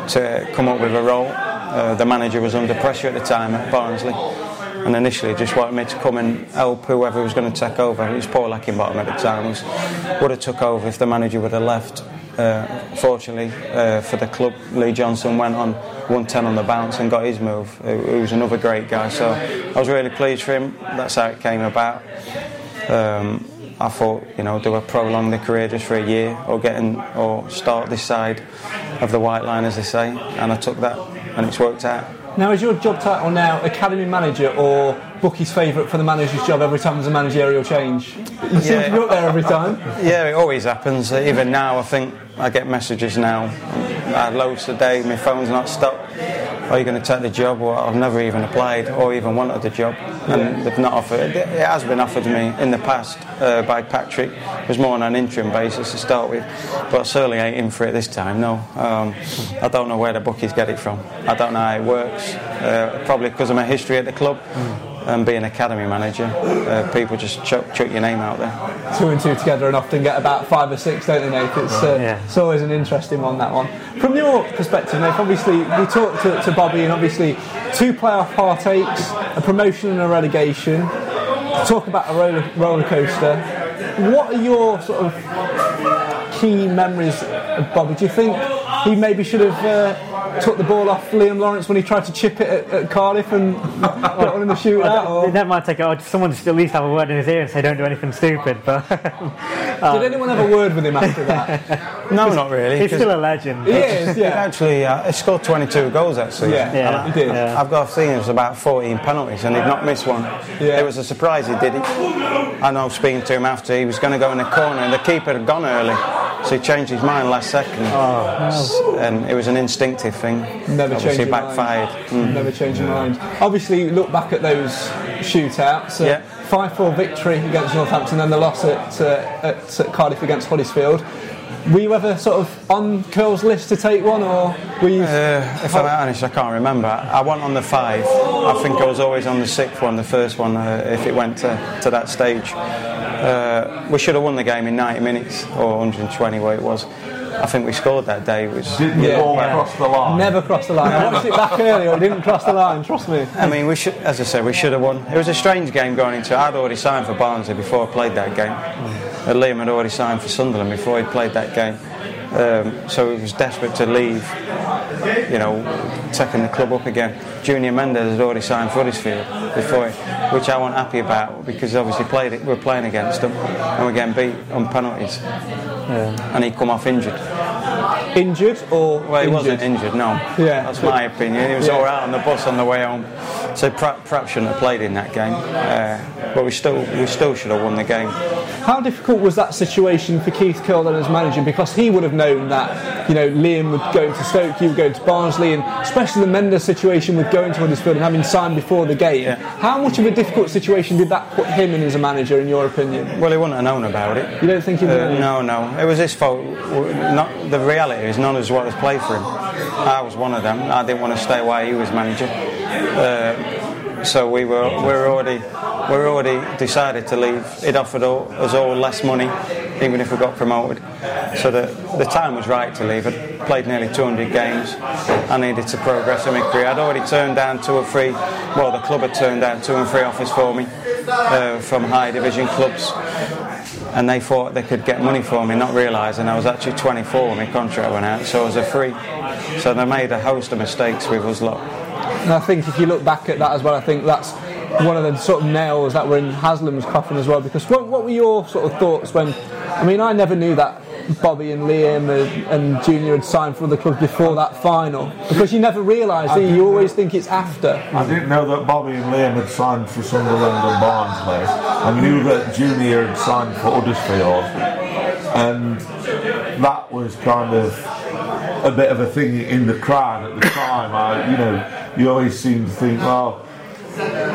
to 0.08 0.48
come 0.54 0.68
up 0.68 0.80
with 0.80 0.94
a 0.94 1.02
role. 1.02 1.28
Uh, 1.28 1.94
the 1.94 2.06
manager 2.06 2.40
was 2.40 2.54
under 2.54 2.74
pressure 2.74 3.08
at 3.08 3.14
the 3.14 3.20
time 3.20 3.54
at 3.54 3.70
Barnsley, 3.70 4.14
and 4.14 4.96
initially 4.96 5.34
just 5.34 5.56
wanted 5.56 5.74
me 5.74 5.84
to 5.84 5.96
come 5.98 6.16
and 6.16 6.46
help 6.52 6.84
whoever 6.86 7.22
was 7.22 7.34
going 7.34 7.52
to 7.52 7.60
take 7.60 7.78
over. 7.78 8.06
It 8.08 8.14
was 8.14 8.26
Paul 8.26 8.50
Heckingbottom 8.50 8.96
at 8.96 9.06
the 9.06 9.22
time. 9.22 9.46
Would 10.22 10.30
have 10.30 10.40
took 10.40 10.62
over 10.62 10.88
if 10.88 10.98
the 10.98 11.06
manager 11.06 11.40
would 11.40 11.52
have 11.52 11.62
left. 11.62 12.02
Uh, 12.38 12.66
fortunately 12.94 13.52
uh, 13.72 14.00
for 14.00 14.16
the 14.16 14.28
club, 14.28 14.54
Lee 14.72 14.92
Johnson 14.92 15.38
went 15.38 15.56
on 15.56 15.72
110 15.72 16.46
on 16.46 16.54
the 16.54 16.62
bounce 16.62 17.00
and 17.00 17.10
got 17.10 17.24
his 17.24 17.40
move. 17.40 17.80
He 17.84 18.20
was 18.20 18.32
another 18.32 18.56
great 18.56 18.88
guy, 18.88 19.08
so 19.08 19.30
I 19.30 19.78
was 19.78 19.88
really 19.88 20.10
pleased 20.10 20.42
for 20.42 20.54
him. 20.54 20.76
That's 20.80 21.16
how 21.16 21.26
it 21.26 21.40
came 21.40 21.60
about. 21.60 22.02
Um, 22.88 23.44
I 23.80 23.88
thought, 23.88 24.26
you 24.36 24.44
know, 24.44 24.58
do 24.58 24.74
I 24.74 24.80
prolong 24.80 25.30
the 25.30 25.38
career 25.38 25.68
just 25.68 25.84
for 25.84 25.96
a 25.96 26.04
year 26.04 26.36
or 26.48 26.58
get 26.58 26.76
in, 26.76 26.96
or 27.16 27.48
start 27.48 27.90
this 27.90 28.02
side 28.02 28.42
of 29.00 29.12
the 29.12 29.20
white 29.20 29.44
line, 29.44 29.64
as 29.64 29.76
they 29.76 29.82
say, 29.82 30.08
and 30.08 30.52
I 30.52 30.56
took 30.56 30.80
that, 30.80 30.98
and 31.36 31.46
it's 31.46 31.60
worked 31.60 31.84
out. 31.84 32.04
Now, 32.36 32.52
is 32.52 32.62
your 32.62 32.74
job 32.74 33.00
title 33.00 33.30
now 33.30 33.60
academy 33.62 34.04
manager 34.04 34.48
or 34.50 34.94
Bookie's 35.20 35.52
favourite 35.52 35.88
for 35.90 35.96
the 35.96 36.04
manager's 36.04 36.46
job 36.46 36.60
every 36.60 36.78
time 36.78 36.94
there's 36.94 37.08
a 37.08 37.10
managerial 37.10 37.64
change? 37.64 38.14
You 38.16 38.60
seem 38.60 38.82
to 38.82 38.90
be 38.92 38.98
up 38.98 39.10
there 39.10 39.28
every 39.28 39.42
time. 39.42 39.78
Yeah, 40.04 40.28
it 40.28 40.34
always 40.34 40.62
happens. 40.62 41.12
Even 41.12 41.50
now, 41.50 41.78
I 41.78 41.82
think 41.82 42.14
I 42.36 42.48
get 42.50 42.68
messages 42.68 43.18
now. 43.18 43.44
I 43.44 44.26
had 44.26 44.34
loads 44.34 44.66
today. 44.66 45.02
My 45.02 45.16
phone's 45.16 45.48
not 45.48 45.68
stopped. 45.68 46.12
Are 46.70 46.78
you 46.78 46.84
going 46.84 47.00
to 47.00 47.06
take 47.06 47.22
the 47.22 47.30
job? 47.30 47.60
Well, 47.60 47.78
I've 47.78 47.96
never 47.96 48.20
even 48.20 48.44
applied 48.44 48.90
or 48.90 49.14
even 49.14 49.34
wanted 49.34 49.62
the 49.62 49.70
job, 49.70 49.94
and 50.28 50.66
they've 50.66 50.78
not 50.78 50.92
offered. 50.92 51.34
It 51.34 51.36
It 51.36 51.66
has 51.66 51.82
been 51.82 51.98
offered 51.98 52.24
to 52.24 52.30
me 52.30 52.62
in 52.62 52.70
the 52.70 52.78
past 52.78 53.18
uh, 53.40 53.62
by 53.62 53.80
Patrick. 53.80 54.30
It 54.32 54.68
was 54.68 54.76
more 54.76 54.92
on 54.92 55.02
an 55.02 55.16
interim 55.16 55.50
basis 55.50 55.92
to 55.92 55.98
start 55.98 56.28
with, 56.28 56.44
but 56.90 57.00
I 57.00 57.02
certainly 57.04 57.38
ain't 57.38 57.56
in 57.56 57.70
for 57.70 57.86
it 57.86 57.92
this 57.92 58.06
time. 58.06 58.42
No, 58.42 58.56
um, 58.76 59.14
I 59.62 59.68
don't 59.68 59.88
know 59.88 59.96
where 59.96 60.12
the 60.12 60.20
bookies 60.20 60.52
get 60.52 60.68
it 60.68 60.78
from. 60.78 61.00
I 61.26 61.34
don't 61.34 61.54
know 61.54 61.60
how 61.60 61.76
it 61.76 61.84
works. 61.84 62.34
Uh, 62.34 63.02
probably 63.06 63.30
because 63.30 63.48
of 63.48 63.56
my 63.56 63.64
history 63.64 63.96
at 63.96 64.04
the 64.04 64.12
club. 64.12 64.38
And 65.08 65.24
being 65.24 65.44
academy 65.44 65.86
manager, 65.86 66.24
uh, 66.26 66.88
people 66.92 67.16
just 67.16 67.42
chuck, 67.42 67.64
chuck 67.74 67.90
your 67.90 68.02
name 68.02 68.18
out 68.18 68.38
there. 68.38 68.52
Two 68.98 69.08
and 69.08 69.18
two 69.20 69.34
together 69.34 69.66
and 69.66 69.74
often 69.74 70.02
get 70.02 70.18
about 70.18 70.46
five 70.46 70.70
or 70.70 70.76
six, 70.76 71.06
don't 71.06 71.22
they, 71.22 71.30
Nate? 71.30 71.50
It's, 71.56 71.82
uh, 71.82 71.98
Yeah. 72.00 72.20
it's 72.24 72.36
always 72.36 72.60
an 72.60 72.70
interesting 72.70 73.22
one, 73.22 73.38
that 73.38 73.50
one. 73.50 73.68
From 74.00 74.14
your 74.16 74.44
perspective, 74.44 75.00
Nate, 75.00 75.18
obviously, 75.18 75.56
we 75.58 75.86
talked 75.86 76.22
to, 76.22 76.40
to 76.42 76.52
Bobby 76.52 76.82
and 76.84 76.92
obviously 76.92 77.36
two 77.72 77.94
playoff 77.94 78.34
partakes, 78.34 79.10
a 79.34 79.40
promotion 79.40 79.90
and 79.92 80.00
a 80.02 80.08
relegation. 80.08 80.82
Talk 81.66 81.86
about 81.86 82.08
a 82.10 82.12
roller, 82.14 82.44
roller 82.56 82.84
coaster. 82.84 83.36
What 84.12 84.34
are 84.34 84.42
your 84.42 84.80
sort 84.82 85.06
of 85.06 85.14
key 86.38 86.68
memories 86.68 87.22
of 87.22 87.72
Bobby? 87.74 87.94
Do 87.94 88.04
you 88.04 88.10
think 88.10 88.36
he 88.84 88.94
maybe 88.94 89.24
should 89.24 89.40
have 89.40 89.64
uh, 89.64 89.94
took 90.42 90.56
the 90.58 90.64
ball 90.64 90.88
off 90.90 91.10
Liam 91.10 91.38
Lawrence 91.38 91.68
when 91.68 91.76
he 91.76 91.82
tried 91.82 92.04
to 92.06 92.12
chip 92.12 92.40
it 92.40 92.48
at, 92.48 92.70
at 92.70 92.90
Cardiff 92.90 93.32
and 93.32 93.54
got 93.82 94.32
one 94.34 94.42
in 94.42 94.48
the 94.48 94.54
shootout? 94.54 95.32
Never 95.32 95.48
mind 95.48 95.64
take 95.64 95.80
it. 95.80 95.82
Or 95.84 95.98
someone 96.00 96.30
just 96.32 96.46
at 96.46 96.54
least 96.56 96.72
have 96.72 96.84
a 96.84 96.92
word 96.92 97.10
in 97.10 97.16
his 97.16 97.28
ear 97.28 97.42
and 97.42 97.50
say, 97.50 97.62
"Don't 97.62 97.76
do 97.76 97.84
anything 97.84 98.12
stupid." 98.12 98.58
But 98.64 98.88
Did 98.88 100.02
anyone 100.02 100.28
have 100.28 100.38
a 100.50 100.54
word 100.54 100.74
with 100.74 100.84
him 100.86 100.96
after 100.96 101.24
that? 101.24 101.94
No, 102.08 102.32
not 102.32 102.50
really. 102.50 102.78
He's 102.78 102.88
still 102.90 103.14
a 103.14 103.20
legend. 103.20 103.66
He 103.66 103.72
is, 103.74 104.16
yeah. 104.16 104.28
actually 104.28 104.82
uh, 104.86 105.02
he 105.04 105.12
scored 105.12 105.44
22 105.44 105.90
goals 105.90 106.16
that 106.16 106.32
season. 106.32 106.52
Yeah, 106.52 106.72
Yeah. 106.72 106.88
And 106.88 106.96
I- 106.96 107.06
he 107.06 107.12
did. 107.12 107.28
Yeah. 107.28 107.60
I've 107.60 107.68
got 107.68 107.86
a 107.86 107.92
feeling 107.92 108.12
it 108.12 108.16
was 108.18 108.28
about 108.28 108.56
14 108.56 108.96
penalties 109.00 109.44
and 109.44 109.54
he'd 109.54 109.66
not 109.66 109.84
missed 109.84 110.06
one. 110.06 110.22
Yeah. 110.58 110.80
It 110.80 110.84
was 110.86 110.96
a 110.96 111.04
surprise 111.04 111.46
he 111.46 111.52
did 111.56 111.74
it. 111.74 111.82
I 111.82 112.70
know 112.70 112.88
speaking 112.88 113.20
to 113.24 113.34
him 113.34 113.44
after, 113.44 113.76
he 113.78 113.84
was 113.84 113.98
going 113.98 114.14
to 114.14 114.18
go 114.18 114.32
in 114.32 114.38
the 114.38 114.44
corner 114.44 114.80
and 114.80 114.90
the 114.90 114.98
keeper 114.98 115.34
had 115.34 115.44
gone 115.44 115.66
early. 115.66 115.92
So 116.44 116.56
he 116.58 116.62
changed 116.64 116.90
his 116.90 117.02
mind 117.02 117.30
last 117.30 117.50
second. 117.50 117.84
And 118.98 119.28
it 119.30 119.34
was 119.34 119.46
an 119.48 119.56
instinctive 119.56 120.14
thing. 120.14 120.40
Never 120.76 120.94
Obviously 120.94 121.08
change 121.08 121.18
your 121.18 121.26
backfired. 121.28 121.88
Mm. 122.08 122.32
Never 122.34 122.52
change 122.52 122.78
your 122.78 122.88
mind. 122.88 123.18
Obviously, 123.40 123.82
you 123.82 123.90
look 123.90 124.10
back 124.12 124.32
at 124.32 124.42
those 124.42 124.72
shootouts. 125.20 126.00
Uh, 126.00 126.04
Yeah. 126.04 126.22
5-4 126.48 126.96
victory 126.96 127.38
against 127.40 127.74
Northampton 127.74 128.20
and 128.20 128.32
the 128.32 128.36
loss 128.38 128.64
at, 128.64 128.98
uh, 129.02 129.40
at, 129.42 129.80
at 129.80 129.92
Cardiff 129.92 130.22
against 130.22 130.48
Huddersfield. 130.48 131.04
Were 131.66 131.80
you 131.80 131.94
ever 131.94 132.16
sort 132.16 132.36
of 132.38 132.70
on 132.70 133.04
Curle's 133.04 133.44
list 133.44 133.68
to 133.68 133.76
take 133.76 134.02
one, 134.02 134.22
or 134.22 134.56
were 134.80 134.88
you? 134.88 135.02
Uh, 135.02 135.60
if 135.62 135.74
I'm 135.74 135.84
honest, 135.84 136.22
I 136.22 136.30
can't 136.30 136.54
remember. 136.54 136.88
I 136.88 137.20
went 137.20 137.42
on 137.42 137.52
the 137.52 137.60
five. 137.60 138.06
I 138.06 138.58
think 138.62 138.80
I 138.80 138.86
was 138.86 139.00
always 139.00 139.26
on 139.26 139.38
the 139.38 139.46
sixth 139.46 139.82
one, 139.82 139.96
the 139.96 140.04
first 140.04 140.38
one, 140.38 140.56
uh, 140.56 140.82
if 140.86 141.06
it 141.06 141.14
went 141.14 141.36
to, 141.38 141.80
to 141.82 141.90
that 141.90 142.08
stage. 142.08 142.52
Uh, 142.54 143.86
we 143.90 143.98
should 143.98 144.14
have 144.14 144.24
won 144.24 144.36
the 144.36 144.44
game 144.44 144.66
in 144.66 144.76
90 144.76 145.00
minutes 145.00 145.44
or 145.56 145.76
120, 145.78 146.38
where 146.38 146.54
it 146.54 146.62
was. 146.62 146.86
I 147.42 147.46
think 147.46 147.66
we 147.66 147.72
scored 147.72 148.06
that 148.06 148.24
day. 148.24 148.44
It 148.44 148.52
was, 148.52 148.76
Didn't 148.76 149.02
Yeah. 149.02 149.20
all 149.20 149.34
Yeah. 149.36 149.52
cross 149.52 149.74
the 149.76 149.88
line. 149.88 150.18
Never 150.18 150.42
crossed 150.42 150.68
the 150.68 150.74
line. 150.74 150.92
I 150.92 151.12
watched 151.12 151.26
it 151.26 151.34
back 151.36 151.58
earlier. 151.58 151.94
It 151.94 152.00
didn't 152.00 152.22
cross 152.22 152.44
the 152.44 152.52
line. 152.52 152.82
Trust 152.82 153.08
me. 153.08 153.26
I 153.38 153.46
mean, 153.46 153.66
we 153.66 153.76
should, 153.76 153.94
as 154.04 154.20
I 154.20 154.24
said, 154.24 154.44
we 154.44 154.52
should 154.52 154.72
have 154.72 154.80
won. 154.80 155.04
It 155.12 155.16
was 155.16 155.28
a 155.28 155.34
strange 155.34 155.72
game 155.72 155.94
going 155.94 156.14
into 156.14 156.34
it. 156.34 156.38
I'd 156.38 156.54
already 156.54 156.76
signed 156.76 157.06
for 157.06 157.14
Barnsley 157.14 157.54
before 157.54 157.84
I 157.88 157.90
played 157.92 158.14
that 158.16 158.34
game. 158.34 158.52
Liam 159.34 159.58
had 159.58 159.68
already 159.68 159.88
signed 159.90 160.20
for 160.20 160.28
Sunderland 160.28 160.70
before 160.70 160.98
he 160.98 161.04
played 161.04 161.32
that 161.34 161.54
game. 161.54 161.78
Um, 162.32 162.88
so 162.88 163.14
he 163.14 163.20
was 163.22 163.32
desperate 163.32 163.74
to 163.76 163.86
leave, 163.86 164.22
you 165.30 165.38
know, 165.38 165.62
taking 166.12 166.42
the 166.42 166.48
club 166.48 166.72
up 166.72 166.84
again. 166.86 167.18
Junior 167.42 167.72
Mendes 167.72 168.10
had 168.12 168.20
already 168.20 168.42
signed 168.42 168.70
for 168.70 168.84
Huddersfield 168.84 169.26
before, 169.54 169.90
which 170.36 170.48
I 170.50 170.58
wasn't 170.58 170.76
happy 170.76 170.98
about 170.98 171.46
because 171.46 171.74
obviously 171.74 172.04
played 172.04 172.34
it, 172.34 172.40
we 172.42 172.48
were 172.48 172.56
playing 172.56 172.84
against 172.84 173.22
them 173.22 173.32
and 173.32 173.84
we're 173.86 173.92
getting 173.94 174.14
beat 174.14 174.52
on 174.52 174.68
penalties. 174.68 175.20
And 175.22 176.44
he 176.44 176.50
come 176.50 176.68
off 176.70 176.86
injured. 176.86 177.18
Injured 178.16 178.62
or 178.70 179.00
Well, 179.00 179.22
he 179.22 179.28
injured? 179.28 179.32
wasn't 179.32 179.62
injured, 179.62 179.94
no. 179.94 180.12
Yeah. 180.38 180.64
That's 180.64 180.82
my 180.82 181.04
opinion. 181.04 181.48
He 181.50 181.56
was 181.56 181.66
Yeah. 181.68 181.74
all 181.74 181.84
right 181.84 182.02
on 182.02 182.12
the 182.12 182.18
bus 182.18 182.46
on 182.46 182.56
the 182.58 182.64
way 182.64 182.84
home. 182.84 183.06
So 183.54 183.70
perhaps, 183.70 184.08
perhaps 184.08 184.32
shouldn't 184.32 184.50
have 184.52 184.60
played 184.60 184.82
in 184.82 184.92
that 184.94 185.12
game. 185.14 185.32
Uh, 185.34 185.98
but 186.34 186.44
we 186.44 186.50
still, 186.50 186.84
we 186.94 187.06
still 187.06 187.34
should 187.34 187.50
have 187.50 187.62
won 187.62 187.74
the 187.76 187.84
game. 187.84 188.08
How 188.68 188.80
difficult 188.80 189.22
was 189.22 189.34
that 189.36 189.54
situation 189.54 190.20
for 190.20 190.30
Keith 190.30 190.62
Curle 190.62 190.84
then 190.84 190.94
as 190.96 191.08
manager? 191.08 191.40
Because 191.40 191.74
he 191.74 191.88
would 191.88 192.02
have 192.02 192.12
known 192.12 192.50
that, 192.50 193.08
you 193.08 193.14
know, 193.14 193.26
Liam 193.30 193.70
would 193.70 193.94
go 193.94 194.12
to 194.12 194.24
Stoke, 194.24 194.60
you 194.60 194.68
would 194.68 194.76
go 194.76 194.92
to 194.92 195.00
Barnsley, 195.06 195.54
and 195.54 195.62
especially 195.80 196.20
the 196.20 196.26
Mendes 196.26 196.64
situation 196.64 197.16
with 197.16 197.32
going 197.32 197.54
to 197.54 197.60
Huddersfield 197.60 197.96
and 197.96 198.04
having 198.04 198.22
signed 198.22 198.56
before 198.56 198.84
the 198.84 198.94
game. 198.94 199.22
Yeah. 199.22 199.36
How 199.36 199.80
much 199.80 199.98
of 199.98 200.04
a 200.04 200.10
difficult 200.10 200.50
situation 200.50 200.98
did 200.98 201.08
that 201.08 201.30
put 201.30 201.46
him 201.46 201.70
in 201.70 201.82
as 201.82 201.94
a 201.94 201.98
manager, 201.98 202.42
in 202.42 202.46
your 202.46 202.66
opinion? 202.66 203.18
Well, 203.18 203.30
he 203.30 203.38
wouldn't 203.38 203.54
have 203.54 203.64
known 203.64 203.84
about 203.84 204.18
it. 204.18 204.42
You 204.42 204.48
don't 204.48 204.60
think 204.60 204.80
he 204.80 204.86
would? 204.86 205.00
Uh, 205.00 205.18
no, 205.18 205.40
no. 205.40 205.74
It 205.78 205.86
was 205.86 205.96
his 205.96 206.12
fault. 206.12 206.44
Not, 206.44 207.50
the 207.50 207.60
reality 207.60 208.06
is 208.06 208.18
none 208.18 208.36
of 208.36 208.42
us 208.42 208.50
wanted 208.50 208.72
to 208.72 208.76
play 208.80 208.98
for 208.98 209.16
him. 209.16 209.24
I 209.24 210.02
was 210.02 210.14
one 210.14 210.34
of 210.34 210.42
them. 210.42 210.60
I 210.70 210.84
didn't 210.84 211.00
want 211.00 211.16
to 211.16 211.24
stay 211.24 211.42
while 211.42 211.64
he 211.64 211.72
was 211.72 211.90
manager. 211.90 212.26
Uh, 212.26 213.57
so 214.04 214.30
we 214.30 214.44
were, 214.44 214.68
we 214.68 214.86
were 214.86 215.08
already, 215.08 215.38
we 215.38 215.96
were 215.96 216.08
already 216.08 216.58
decided 216.58 217.06
to 217.08 217.16
leave. 217.16 217.44
It 217.62 217.76
offered 217.76 218.02
all, 218.02 218.30
us 218.32 218.54
all 218.54 218.74
less 218.74 219.04
money, 219.04 219.28
even 219.84 220.00
if 220.00 220.10
we 220.10 220.18
got 220.18 220.36
promoted. 220.36 220.78
So 221.38 221.50
the, 221.50 221.66
the 221.98 222.04
time 222.04 222.34
was 222.34 222.46
right 222.46 222.74
to 222.76 222.84
leave. 222.84 223.06
I'd 223.06 223.40
played 223.46 223.66
nearly 223.66 223.92
200 223.92 224.32
games. 224.32 224.74
I 224.78 225.36
needed 225.36 225.66
to 225.68 225.76
progress 225.78 226.26
in 226.26 226.34
my 226.34 226.40
career. 226.50 226.66
I'd 226.66 226.78
already 226.78 227.06
turned 227.06 227.36
down 227.36 227.62
two 227.62 227.72
or 227.72 227.84
three. 227.84 228.10
Well, 228.10 228.72
the 228.72 228.80
club 228.80 229.00
had 229.00 229.14
turned 229.14 229.40
down 229.40 229.62
two 229.62 229.74
and 229.74 229.88
three 229.88 230.02
offers 230.02 230.30
for 230.30 230.54
me 230.54 230.66
uh, 231.08 231.60
from 231.60 231.84
high 231.84 232.10
division 232.10 232.46
clubs 232.48 232.92
and 233.94 234.08
they 234.08 234.20
thought 234.20 234.54
they 234.54 234.62
could 234.62 234.84
get 234.84 235.02
money 235.02 235.22
for 235.22 235.46
me, 235.46 235.54
not 235.54 235.74
realising 235.74 236.28
I 236.28 236.36
was 236.36 236.46
actually 236.46 236.76
24 236.76 237.28
when 237.28 237.36
my 237.38 237.46
contract 237.46 237.92
went 237.92 238.04
out, 238.04 238.24
so 238.26 238.42
I 238.42 238.44
was 238.44 238.56
a 238.56 238.62
free. 238.62 238.94
So 239.60 239.74
they 239.74 239.84
made 239.84 240.12
a 240.12 240.20
host 240.20 240.52
of 240.52 240.58
mistakes 240.58 241.08
with 241.08 241.24
us 241.24 241.40
lot. 241.40 241.87
And 242.22 242.32
I 242.32 242.40
think 242.40 242.66
if 242.68 242.78
you 242.78 242.86
look 242.86 243.04
back 243.04 243.28
at 243.28 243.38
that 243.38 243.52
as 243.52 243.62
well, 243.62 243.74
I 243.74 243.80
think 243.80 244.04
that's 244.04 244.32
one 244.84 244.96
of 244.96 245.02
the 245.02 245.16
sort 245.16 245.42
of 245.42 245.48
nails 245.48 245.92
that 245.94 246.06
were 246.06 246.18
in 246.18 246.30
Haslam's 246.30 246.84
coffin 246.84 247.16
as 247.16 247.26
well. 247.26 247.40
Because 247.40 247.68
what, 247.68 247.86
what 247.86 248.04
were 248.04 248.10
your 248.10 248.46
sort 248.48 248.70
of 248.70 248.78
thoughts 248.78 249.14
when? 249.14 249.34
I 249.68 249.84
mean, 249.84 250.00
I 250.00 250.12
never 250.12 250.34
knew 250.34 250.54
that 250.56 250.82
Bobby 251.22 251.52
and 251.52 251.62
Liam 251.62 252.10
and, 252.10 252.46
and 252.48 252.84
Junior 252.84 253.16
had 253.16 253.24
signed 253.24 253.56
for 253.56 253.64
other 253.64 253.76
clubs 253.76 253.98
before 253.98 254.34
that 254.34 254.62
final. 254.62 255.10
Because 255.28 255.52
you 255.52 255.58
never 255.58 255.82
realise, 255.82 256.32
do 256.34 256.40
you? 256.40 256.66
Always 256.66 256.92
think 256.92 257.14
it's 257.14 257.28
after. 257.28 257.82
I 257.92 258.06
didn't 258.06 258.28
know 258.28 258.46
that 258.48 258.66
Bobby 258.66 258.92
and 258.92 259.04
Liam 259.06 259.34
had 259.34 259.48
signed 259.48 259.88
for 259.88 260.02
Sunderland 260.02 260.44
and 260.44 260.80
Barnsley. 260.80 261.46
I 261.46 262.00
knew 262.00 262.22
that 262.24 262.54
Junior 262.54 263.06
had 263.06 263.16
signed 263.16 263.54
for 263.56 263.80
Huddersfield, 263.80 264.44
and 265.34 265.80
that 266.62 266.92
was 266.92 267.16
kind 267.16 267.54
of 267.54 267.72
a 268.64 268.72
bit 268.72 268.90
of 268.90 269.00
a 269.00 269.06
thing 269.06 269.40
in 269.40 269.66
the 269.66 269.78
crowd 269.78 270.30
at 270.30 270.34
the 270.40 270.48
time. 270.50 270.94
I, 270.94 271.30
you 271.30 271.36
know, 271.38 271.87
you 271.98 272.08
always 272.10 272.38
seem 272.38 272.64
to 272.64 272.70
think, 272.70 273.00
well, 273.00 273.44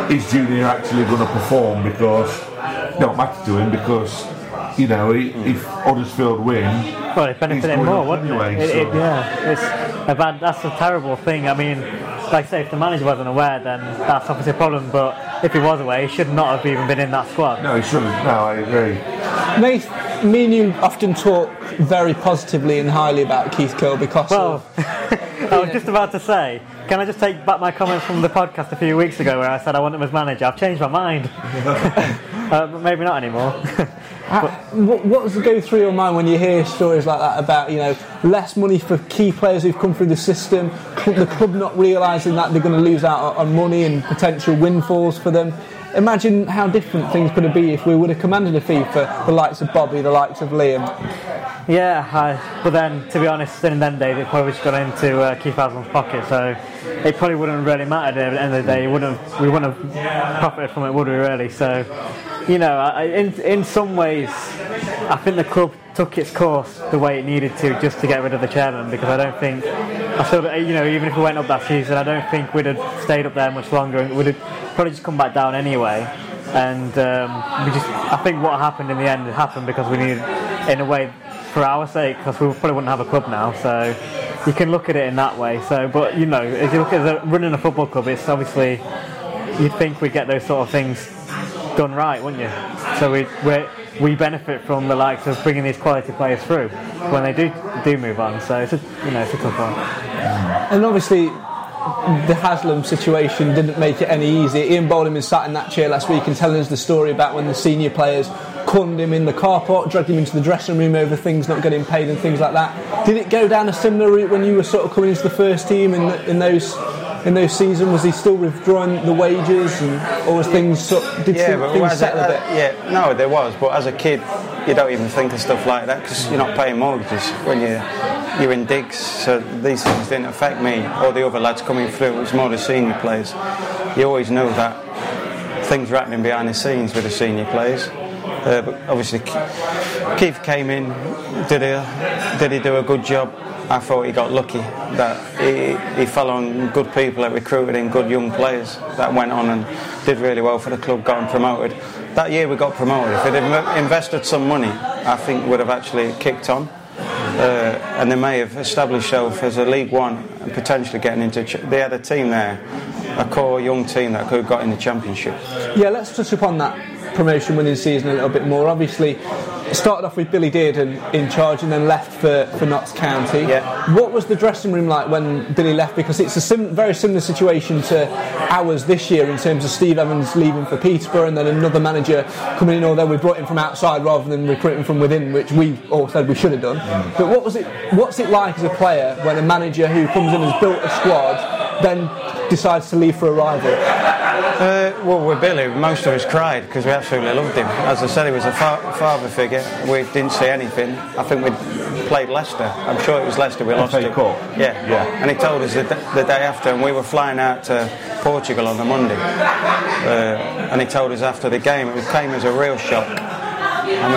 is 0.09 0.29
Junior 0.31 0.65
actually 0.65 1.05
going 1.05 1.19
to 1.19 1.25
perform? 1.25 1.83
Because 1.83 2.29
it 2.93 2.99
don't 2.99 3.17
matter 3.17 3.45
to 3.45 3.57
him 3.57 3.71
because. 3.71 4.27
You 4.75 4.87
know, 4.87 5.11
he, 5.13 5.29
if 5.29 5.63
Huddersfield 5.65 6.39
win, 6.39 6.63
Well, 7.15 7.25
it 7.25 7.39
benefited 7.39 7.69
He's 7.69 7.79
him 7.79 7.85
more, 7.85 8.07
wouldn't 8.07 8.27
anyway, 8.31 8.55
it? 8.55 8.69
It- 8.71 8.87
it- 8.87 8.95
Yeah, 8.95 9.51
it's 9.51 10.09
a 10.09 10.15
bad. 10.15 10.39
That's 10.39 10.65
a 10.65 10.71
terrible 10.79 11.15
thing. 11.15 11.47
I 11.47 11.53
mean, 11.53 11.79
like 12.31 12.45
I 12.45 12.49
say, 12.49 12.61
if 12.61 12.71
the 12.71 12.77
manager 12.77 13.05
wasn't 13.05 13.27
aware, 13.27 13.59
then 13.63 13.81
that's 13.99 14.27
obviously 14.31 14.49
a 14.53 14.55
problem. 14.55 14.89
But 14.91 15.15
if 15.43 15.53
he 15.53 15.59
was 15.59 15.79
aware, 15.79 16.07
he 16.07 16.15
should 16.15 16.33
not 16.33 16.57
have 16.57 16.65
even 16.65 16.87
been 16.87 16.99
in 16.99 17.11
that 17.11 17.27
squad. 17.29 17.61
no, 17.61 17.75
he 17.75 17.83
shouldn't. 17.83 18.09
No, 18.23 18.31
I 18.31 18.53
agree. 18.55 18.95
Nath, 19.61 20.23
me 20.23 20.45
and 20.45 20.53
you 20.55 20.71
often 20.81 21.13
talk 21.13 21.51
very 21.77 22.15
positively 22.15 22.79
and 22.79 22.89
highly 22.89 23.21
about 23.21 23.51
Keith 23.51 23.75
Curle 23.77 23.97
because 23.97 24.31
Well, 24.31 24.53
of, 24.53 24.69
I 25.51 25.59
was 25.59 25.71
just 25.71 25.87
about 25.87 26.11
to 26.13 26.19
say, 26.19 26.61
can 26.87 26.99
I 26.99 27.05
just 27.05 27.19
take 27.19 27.45
back 27.45 27.59
my 27.59 27.71
comments 27.71 28.05
from 28.05 28.21
the 28.21 28.29
podcast 28.29 28.71
a 28.71 28.75
few 28.75 28.95
weeks 28.95 29.19
ago 29.19 29.39
where 29.39 29.49
I 29.49 29.57
said 29.63 29.75
I 29.75 29.79
want 29.79 29.93
him 29.93 30.01
as 30.01 30.11
manager? 30.11 30.45
I've 30.45 30.57
changed 30.57 30.81
my 30.81 30.87
mind. 30.87 31.29
uh, 31.33 32.67
but 32.67 32.79
maybe 32.79 33.03
not 33.03 33.21
anymore. 33.21 33.51
what, 34.71 35.05
what 35.05 35.23
does 35.23 35.37
go 35.41 35.59
through 35.59 35.79
your 35.79 35.91
mind 35.91 36.15
when 36.15 36.27
you 36.27 36.37
hear 36.37 36.65
stories 36.65 37.05
like 37.05 37.19
that 37.19 37.43
about 37.43 37.71
you 37.71 37.77
know 37.77 37.95
less 38.23 38.55
money 38.55 38.79
for 38.79 38.97
key 39.09 39.31
players 39.31 39.63
who've 39.63 39.77
come 39.77 39.93
through 39.93 40.07
the 40.07 40.17
system, 40.17 40.69
the 41.05 41.27
club 41.37 41.53
not 41.53 41.77
realising 41.77 42.35
that 42.35 42.53
they're 42.53 42.61
going 42.61 42.75
to 42.75 42.89
lose 42.89 43.03
out 43.03 43.35
on 43.35 43.55
money 43.55 43.83
and 43.83 44.03
potential 44.03 44.55
windfalls 44.55 45.17
for 45.17 45.31
them? 45.31 45.53
Imagine 45.95 46.47
how 46.47 46.67
different 46.67 47.11
things 47.11 47.31
could 47.31 47.43
have 47.43 47.53
been 47.53 47.69
if 47.69 47.85
we 47.85 47.95
would 47.95 48.09
have 48.09 48.19
commanded 48.19 48.55
a 48.55 48.61
fee 48.61 48.83
for 48.85 49.05
the 49.27 49.31
likes 49.31 49.61
of 49.61 49.71
Bobby, 49.73 50.01
the 50.01 50.09
likes 50.11 50.41
of 50.41 50.49
Liam. 50.49 50.81
Yeah, 51.67 52.09
I, 52.11 52.61
but 52.63 52.71
then 52.71 53.07
to 53.09 53.19
be 53.19 53.27
honest, 53.27 53.63
in 53.63 53.79
them 53.79 53.99
days 53.99 54.17
it 54.17 54.27
probably 54.27 54.51
just 54.53 54.63
got 54.63 54.73
into 54.73 55.21
uh, 55.21 55.35
Keith 55.35 55.53
Haslam's 55.55 55.87
pocket, 55.89 56.27
so 56.27 56.55
it 57.05 57.15
probably 57.17 57.35
wouldn't 57.35 57.65
really 57.65 57.85
mattered 57.85 58.17
at 58.19 58.31
the 58.33 58.41
end 58.41 58.53
of 58.55 58.65
the 58.65 58.71
day. 58.73 58.85
It 58.85 58.87
wouldn't 58.87 59.19
we 59.39 59.49
wouldn't 59.49 59.71
have 59.75 60.39
profited 60.39 60.71
from 60.71 60.83
it, 60.85 60.91
would 60.93 61.07
we? 61.07 61.13
Really? 61.13 61.49
So, 61.49 61.85
you 62.47 62.57
know, 62.57 62.75
I- 62.77 63.03
in 63.03 63.31
in 63.41 63.63
some 63.63 63.95
ways, 63.95 64.29
I 65.09 65.17
think 65.23 65.35
the 65.37 65.43
club 65.43 65.73
took 65.95 66.17
its 66.17 66.31
course 66.31 66.79
the 66.91 66.97
way 66.99 67.19
it 67.19 67.25
needed 67.25 67.55
to 67.57 67.79
just 67.79 67.99
to 68.01 68.07
get 68.07 68.23
rid 68.23 68.33
of 68.33 68.41
the 68.41 68.47
chairman 68.47 68.89
because 68.89 69.07
I 69.09 69.17
don't 69.23 69.39
think. 69.39 69.63
I 70.15 70.23
still, 70.25 70.43
you 70.57 70.73
know, 70.73 70.85
even 70.85 71.09
if 71.09 71.17
we 71.17 71.23
went 71.23 71.37
up 71.39 71.47
that 71.47 71.67
season, 71.67 71.97
I 71.97 72.03
don't 72.03 72.29
think 72.29 72.53
we'd 72.53 72.67
have 72.67 73.03
stayed 73.03 73.25
up 73.25 73.33
there 73.33 73.49
much 73.51 73.71
longer. 73.71 73.97
and 73.97 74.15
We'd 74.15 74.27
have 74.27 74.73
probably 74.75 74.91
just 74.91 75.03
come 75.03 75.17
back 75.17 75.33
down 75.33 75.55
anyway. 75.55 76.01
And 76.53 76.95
um, 76.99 77.65
we 77.65 77.71
just, 77.71 77.87
I 77.87 78.19
think 78.23 78.43
what 78.43 78.59
happened 78.59 78.91
in 78.91 78.97
the 78.97 79.09
end 79.09 79.25
happened 79.33 79.65
because 79.65 79.89
we 79.89 79.97
needed, 79.97 80.23
in 80.69 80.81
a 80.81 80.85
way, 80.85 81.11
for 81.51 81.63
our 81.63 81.87
sake, 81.87 82.17
because 82.17 82.39
we 82.39 82.47
probably 82.47 82.73
wouldn't 82.73 82.89
have 82.89 82.99
a 82.99 83.05
club 83.05 83.27
now. 83.27 83.53
So 83.53 83.95
you 84.45 84.53
can 84.53 84.69
look 84.69 84.87
at 84.87 84.95
it 84.95 85.07
in 85.07 85.15
that 85.15 85.37
way. 85.37 85.61
So, 85.63 85.87
but 85.87 86.15
you 86.17 86.27
know, 86.27 86.43
if 86.43 86.71
you 86.73 86.79
look 86.79 86.93
at 86.93 87.03
the, 87.03 87.27
running 87.27 87.53
a 87.53 87.57
football 87.57 87.87
club, 87.87 88.07
it's 88.07 88.29
obviously 88.29 88.81
you'd 89.59 89.73
think 89.77 89.99
we'd 89.99 90.13
get 90.13 90.27
those 90.27 90.45
sort 90.45 90.67
of 90.67 90.69
things 90.69 91.09
done 91.75 91.93
right, 91.93 92.21
wouldn't 92.21 92.41
you? 92.41 92.49
So 92.99 93.11
we 93.11 93.27
we 93.45 93.65
we 94.01 94.15
benefit 94.15 94.61
from 94.61 94.87
the 94.87 94.95
likes 94.95 95.27
of 95.27 95.41
bringing 95.43 95.63
these 95.63 95.77
quality 95.77 96.11
players 96.13 96.43
through 96.43 96.69
when 97.09 97.23
they 97.23 97.33
do 97.33 97.51
do 97.83 97.97
move 97.97 98.19
on. 98.19 98.39
So 98.41 98.59
it's 98.61 98.73
a, 98.73 98.79
you 99.05 99.11
know 99.11 99.21
it's 99.21 99.33
a 99.33 99.37
tough 99.37 99.59
one. 99.59 99.73
And 100.71 100.85
obviously, 100.85 101.25
the 101.25 102.35
Haslam 102.35 102.83
situation 102.83 103.53
didn't 103.53 103.77
make 103.77 104.01
it 104.01 104.09
any 104.09 104.43
easier. 104.43 104.63
Ian 104.63 104.87
Bowling 104.87 105.19
sat 105.21 105.47
in 105.47 105.53
that 105.53 105.71
chair 105.71 105.89
last 105.89 106.09
week 106.09 106.27
and 106.27 106.35
telling 106.35 106.59
us 106.59 106.69
the 106.69 106.77
story 106.77 107.11
about 107.11 107.35
when 107.35 107.47
the 107.47 107.53
senior 107.53 107.89
players 107.89 108.29
cornered 108.65 108.99
him 108.99 109.13
in 109.13 109.25
the 109.25 109.33
car 109.33 109.61
park, 109.61 109.91
dragged 109.91 110.09
him 110.09 110.17
into 110.17 110.33
the 110.33 110.41
dressing 110.41 110.77
room 110.77 110.95
over 110.95 111.15
things 111.15 111.47
not 111.47 111.61
getting 111.61 111.85
paid 111.85 112.07
and 112.07 112.17
things 112.19 112.39
like 112.39 112.53
that. 112.53 113.05
Did 113.05 113.17
it 113.17 113.29
go 113.29 113.47
down 113.47 113.69
a 113.69 113.73
similar 113.73 114.11
route 114.11 114.31
when 114.31 114.43
you 114.43 114.55
were 114.55 114.63
sort 114.63 114.85
of 114.85 114.91
coming 114.91 115.09
into 115.09 115.23
the 115.23 115.29
first 115.29 115.67
team 115.67 115.93
in, 115.93 116.09
in 116.29 116.39
those 116.39 116.73
in 117.25 117.33
those 117.33 117.57
seasons? 117.57 117.89
Was 117.91 118.03
he 118.03 118.11
still 118.11 118.35
withdrawing 118.35 119.05
the 119.05 119.13
wages, 119.13 119.81
and 119.81 120.27
or 120.27 120.35
was 120.37 120.47
things 120.47 120.79
sort 120.83 121.03
did 121.25 121.35
Yeah, 121.35 121.51
some- 121.57 121.71
things 121.73 121.97
settle 121.99 122.19
a 122.19 122.25
a, 122.25 122.27
bit? 122.27 122.41
yeah, 122.83 122.91
no, 122.91 123.13
there 123.13 123.29
was. 123.29 123.53
But 123.59 123.73
as 123.73 123.85
a 123.85 123.91
kid, 123.91 124.21
you 124.67 124.73
don't 124.73 124.91
even 124.91 125.07
think 125.09 125.33
of 125.33 125.39
stuff 125.41 125.65
like 125.65 125.85
that 125.87 126.01
because 126.01 126.27
you're 126.29 126.37
not 126.37 126.55
paying 126.57 126.77
mortgages 126.79 127.29
when 127.45 127.59
you 127.61 127.81
you're 128.41 128.51
in 128.53 128.65
digs. 128.65 128.97
So 128.97 129.39
these 129.61 129.83
things 129.83 130.07
didn't 130.09 130.25
affect 130.25 130.61
me 130.61 130.85
or 131.03 131.11
the 131.11 131.25
other 131.25 131.39
lads 131.39 131.61
coming 131.61 131.87
through. 131.89 132.07
It 132.07 132.19
was 132.19 132.33
more 132.33 132.49
the 132.49 132.57
senior 132.57 132.97
players. 132.99 133.33
You 133.95 134.05
always 134.05 134.31
know 134.31 134.49
that 134.53 134.75
things 135.67 135.91
are 135.91 135.95
happening 135.97 136.23
behind 136.23 136.49
the 136.49 136.53
scenes 136.53 136.93
with 136.95 137.03
the 137.03 137.09
senior 137.11 137.45
players. 137.45 137.87
Uh, 138.45 138.61
but 138.65 138.75
obviously, 138.89 139.19
Keith 140.17 140.41
came 140.43 140.69
in. 140.69 140.89
Did 141.47 141.61
he? 141.61 142.39
Did 142.39 142.51
he 142.51 142.59
do 142.59 142.75
a 142.77 142.83
good 142.83 143.03
job? 143.05 143.33
I 143.69 143.79
thought 143.79 144.03
he 144.03 144.11
got 144.11 144.31
lucky 144.31 144.59
that 144.59 145.17
he, 145.39 145.99
he 145.99 146.05
fell 146.05 146.29
on 146.29 146.69
good 146.71 146.93
people 146.93 147.23
that 147.23 147.31
recruited 147.31 147.75
him, 147.75 147.89
good 147.89 148.09
young 148.09 148.31
players 148.31 148.77
that 148.97 149.13
went 149.13 149.31
on 149.31 149.49
and 149.49 150.05
did 150.05 150.17
really 150.19 150.41
well 150.41 150.59
for 150.59 150.69
the 150.69 150.77
club, 150.77 151.03
got 151.03 151.23
him 151.23 151.29
promoted. 151.29 151.71
That 152.15 152.31
year 152.31 152.47
we 152.47 152.55
got 152.55 152.73
promoted. 152.73 153.13
If 153.15 153.23
they'd 153.23 153.79
invested 153.79 154.25
some 154.25 154.47
money, 154.47 154.67
I 154.67 155.15
think 155.17 155.47
would 155.47 155.59
have 155.59 155.69
actually 155.69 156.13
kicked 156.19 156.49
on. 156.49 156.69
Uh, 156.97 157.95
and 157.97 158.11
they 158.11 158.15
may 158.15 158.37
have 158.37 158.55
established 158.57 159.09
themselves 159.09 159.39
as 159.39 159.57
a 159.57 159.65
League 159.65 159.91
One 159.91 160.17
and 160.41 160.53
potentially 160.53 160.99
getting 160.99 161.23
into. 161.23 161.43
Ch- 161.43 161.61
they 161.63 161.79
had 161.79 161.91
a 161.91 161.97
team 161.97 162.29
there, 162.29 162.63
a 163.17 163.25
core 163.25 163.59
young 163.59 163.85
team 163.85 164.13
that 164.13 164.27
could 164.29 164.41
have 164.41 164.47
got 164.47 164.61
in 164.61 164.69
the 164.69 164.77
Championship. 164.77 165.33
Yeah, 165.75 165.89
let's 165.89 166.15
touch 166.15 166.31
upon 166.31 166.59
that 166.59 166.77
promotion 167.15 167.55
winning 167.55 167.75
season 167.75 168.09
a 168.09 168.13
little 168.13 168.29
bit 168.29 168.45
more. 168.45 168.67
Obviously, 168.67 169.17
started 169.73 170.05
off 170.05 170.17
with 170.17 170.31
Billy 170.31 170.51
Dearden 170.51 171.13
in 171.13 171.29
charge 171.29 171.63
and 171.63 171.71
then 171.71 171.87
left 171.87 172.11
for, 172.13 172.45
for 172.57 172.65
Notts 172.65 172.91
County. 172.91 173.39
Yeah. 173.39 173.93
What 173.95 174.11
was 174.11 174.25
the 174.25 174.35
dressing 174.35 174.71
room 174.71 174.87
like 174.87 175.09
when 175.09 175.53
Billy 175.53 175.73
left? 175.73 175.95
Because 175.95 176.19
it's 176.19 176.35
a 176.35 176.41
sim- 176.41 176.75
very 176.75 176.93
similar 176.93 177.19
situation 177.21 177.81
to 177.83 178.07
ours 178.51 178.85
this 178.85 179.09
year 179.09 179.29
in 179.29 179.37
terms 179.37 179.65
of 179.65 179.71
Steve 179.71 179.97
Evans 179.97 180.35
leaving 180.35 180.65
for 180.65 180.77
Peterborough 180.77 181.27
and 181.27 181.37
then 181.37 181.47
another 181.47 181.79
manager 181.79 182.23
coming 182.57 182.77
in, 182.77 182.83
although 182.83 183.05
we 183.05 183.17
brought 183.17 183.37
him 183.37 183.45
from 183.45 183.57
outside 183.57 184.03
rather 184.03 184.29
than 184.29 184.47
recruiting 184.47 184.83
from 184.83 184.99
within, 184.99 185.33
which 185.33 185.51
we 185.51 185.79
all 185.89 186.07
said 186.07 186.27
we 186.27 186.35
should 186.35 186.51
have 186.51 186.61
done. 186.61 186.77
But 187.17 187.27
what 187.27 187.43
was 187.43 187.55
it? 187.55 187.65
What's 187.93 188.19
it 188.19 188.29
like 188.29 188.57
as 188.57 188.63
a 188.63 188.69
player 188.69 189.15
when 189.23 189.37
a 189.37 189.41
manager 189.41 189.87
who 189.87 190.07
comes 190.07 190.33
in 190.33 190.41
and 190.41 190.51
has 190.51 190.61
built 190.61 190.77
a 190.83 190.89
squad 190.89 191.81
then 191.81 192.09
decides 192.49 192.89
to 192.91 192.95
leave 192.95 193.15
for 193.15 193.27
a 193.27 193.31
rival? 193.31 193.71
Uh, 194.63 194.93
well, 195.03 195.19
with 195.25 195.41
Billy, 195.41 195.67
most 195.67 196.05
of 196.05 196.13
us 196.13 196.23
cried 196.25 196.65
because 196.65 196.85
we 196.85 196.91
absolutely 196.91 197.33
loved 197.33 197.53
him. 197.53 197.65
As 197.67 198.01
I 198.01 198.07
said, 198.07 198.27
he 198.27 198.31
was 198.31 198.45
a 198.45 198.51
fa- 198.53 198.95
father 198.97 199.27
figure. 199.27 199.61
We 199.91 200.03
didn't 200.13 200.31
see 200.31 200.45
anything. 200.45 200.91
I 201.17 201.23
think 201.23 201.43
we 201.43 201.51
played 202.07 202.29
Leicester. 202.29 202.63
I'm 202.63 202.97
sure 203.03 203.21
it 203.21 203.25
was 203.25 203.37
Leicester 203.37 203.65
we 203.65 203.73
lost 203.73 203.93
it. 203.93 204.13
Cup? 204.13 204.39
Yeah. 204.57 204.71
Yeah. 204.89 205.03
And 205.21 205.29
he 205.29 205.35
told 205.35 205.63
us 205.63 205.73
the, 205.73 205.83
d- 205.83 205.89
the 206.15 206.23
day 206.23 206.43
after, 206.43 206.69
and 206.69 206.81
we 206.81 206.93
were 206.93 207.03
flying 207.03 207.39
out 207.39 207.65
to 207.65 207.89
Portugal 208.21 208.69
on 208.69 208.77
the 208.77 208.85
Monday. 208.85 209.17
Uh, 209.17 210.71
and 210.71 210.79
he 210.79 210.87
told 210.87 211.11
us 211.11 211.21
after 211.21 211.49
the 211.49 211.59
game, 211.59 211.89
it 211.89 212.07
came 212.13 212.29
as 212.29 212.45
a 212.45 212.51
real 212.57 212.77
shock. 212.77 213.05
I 213.19 214.07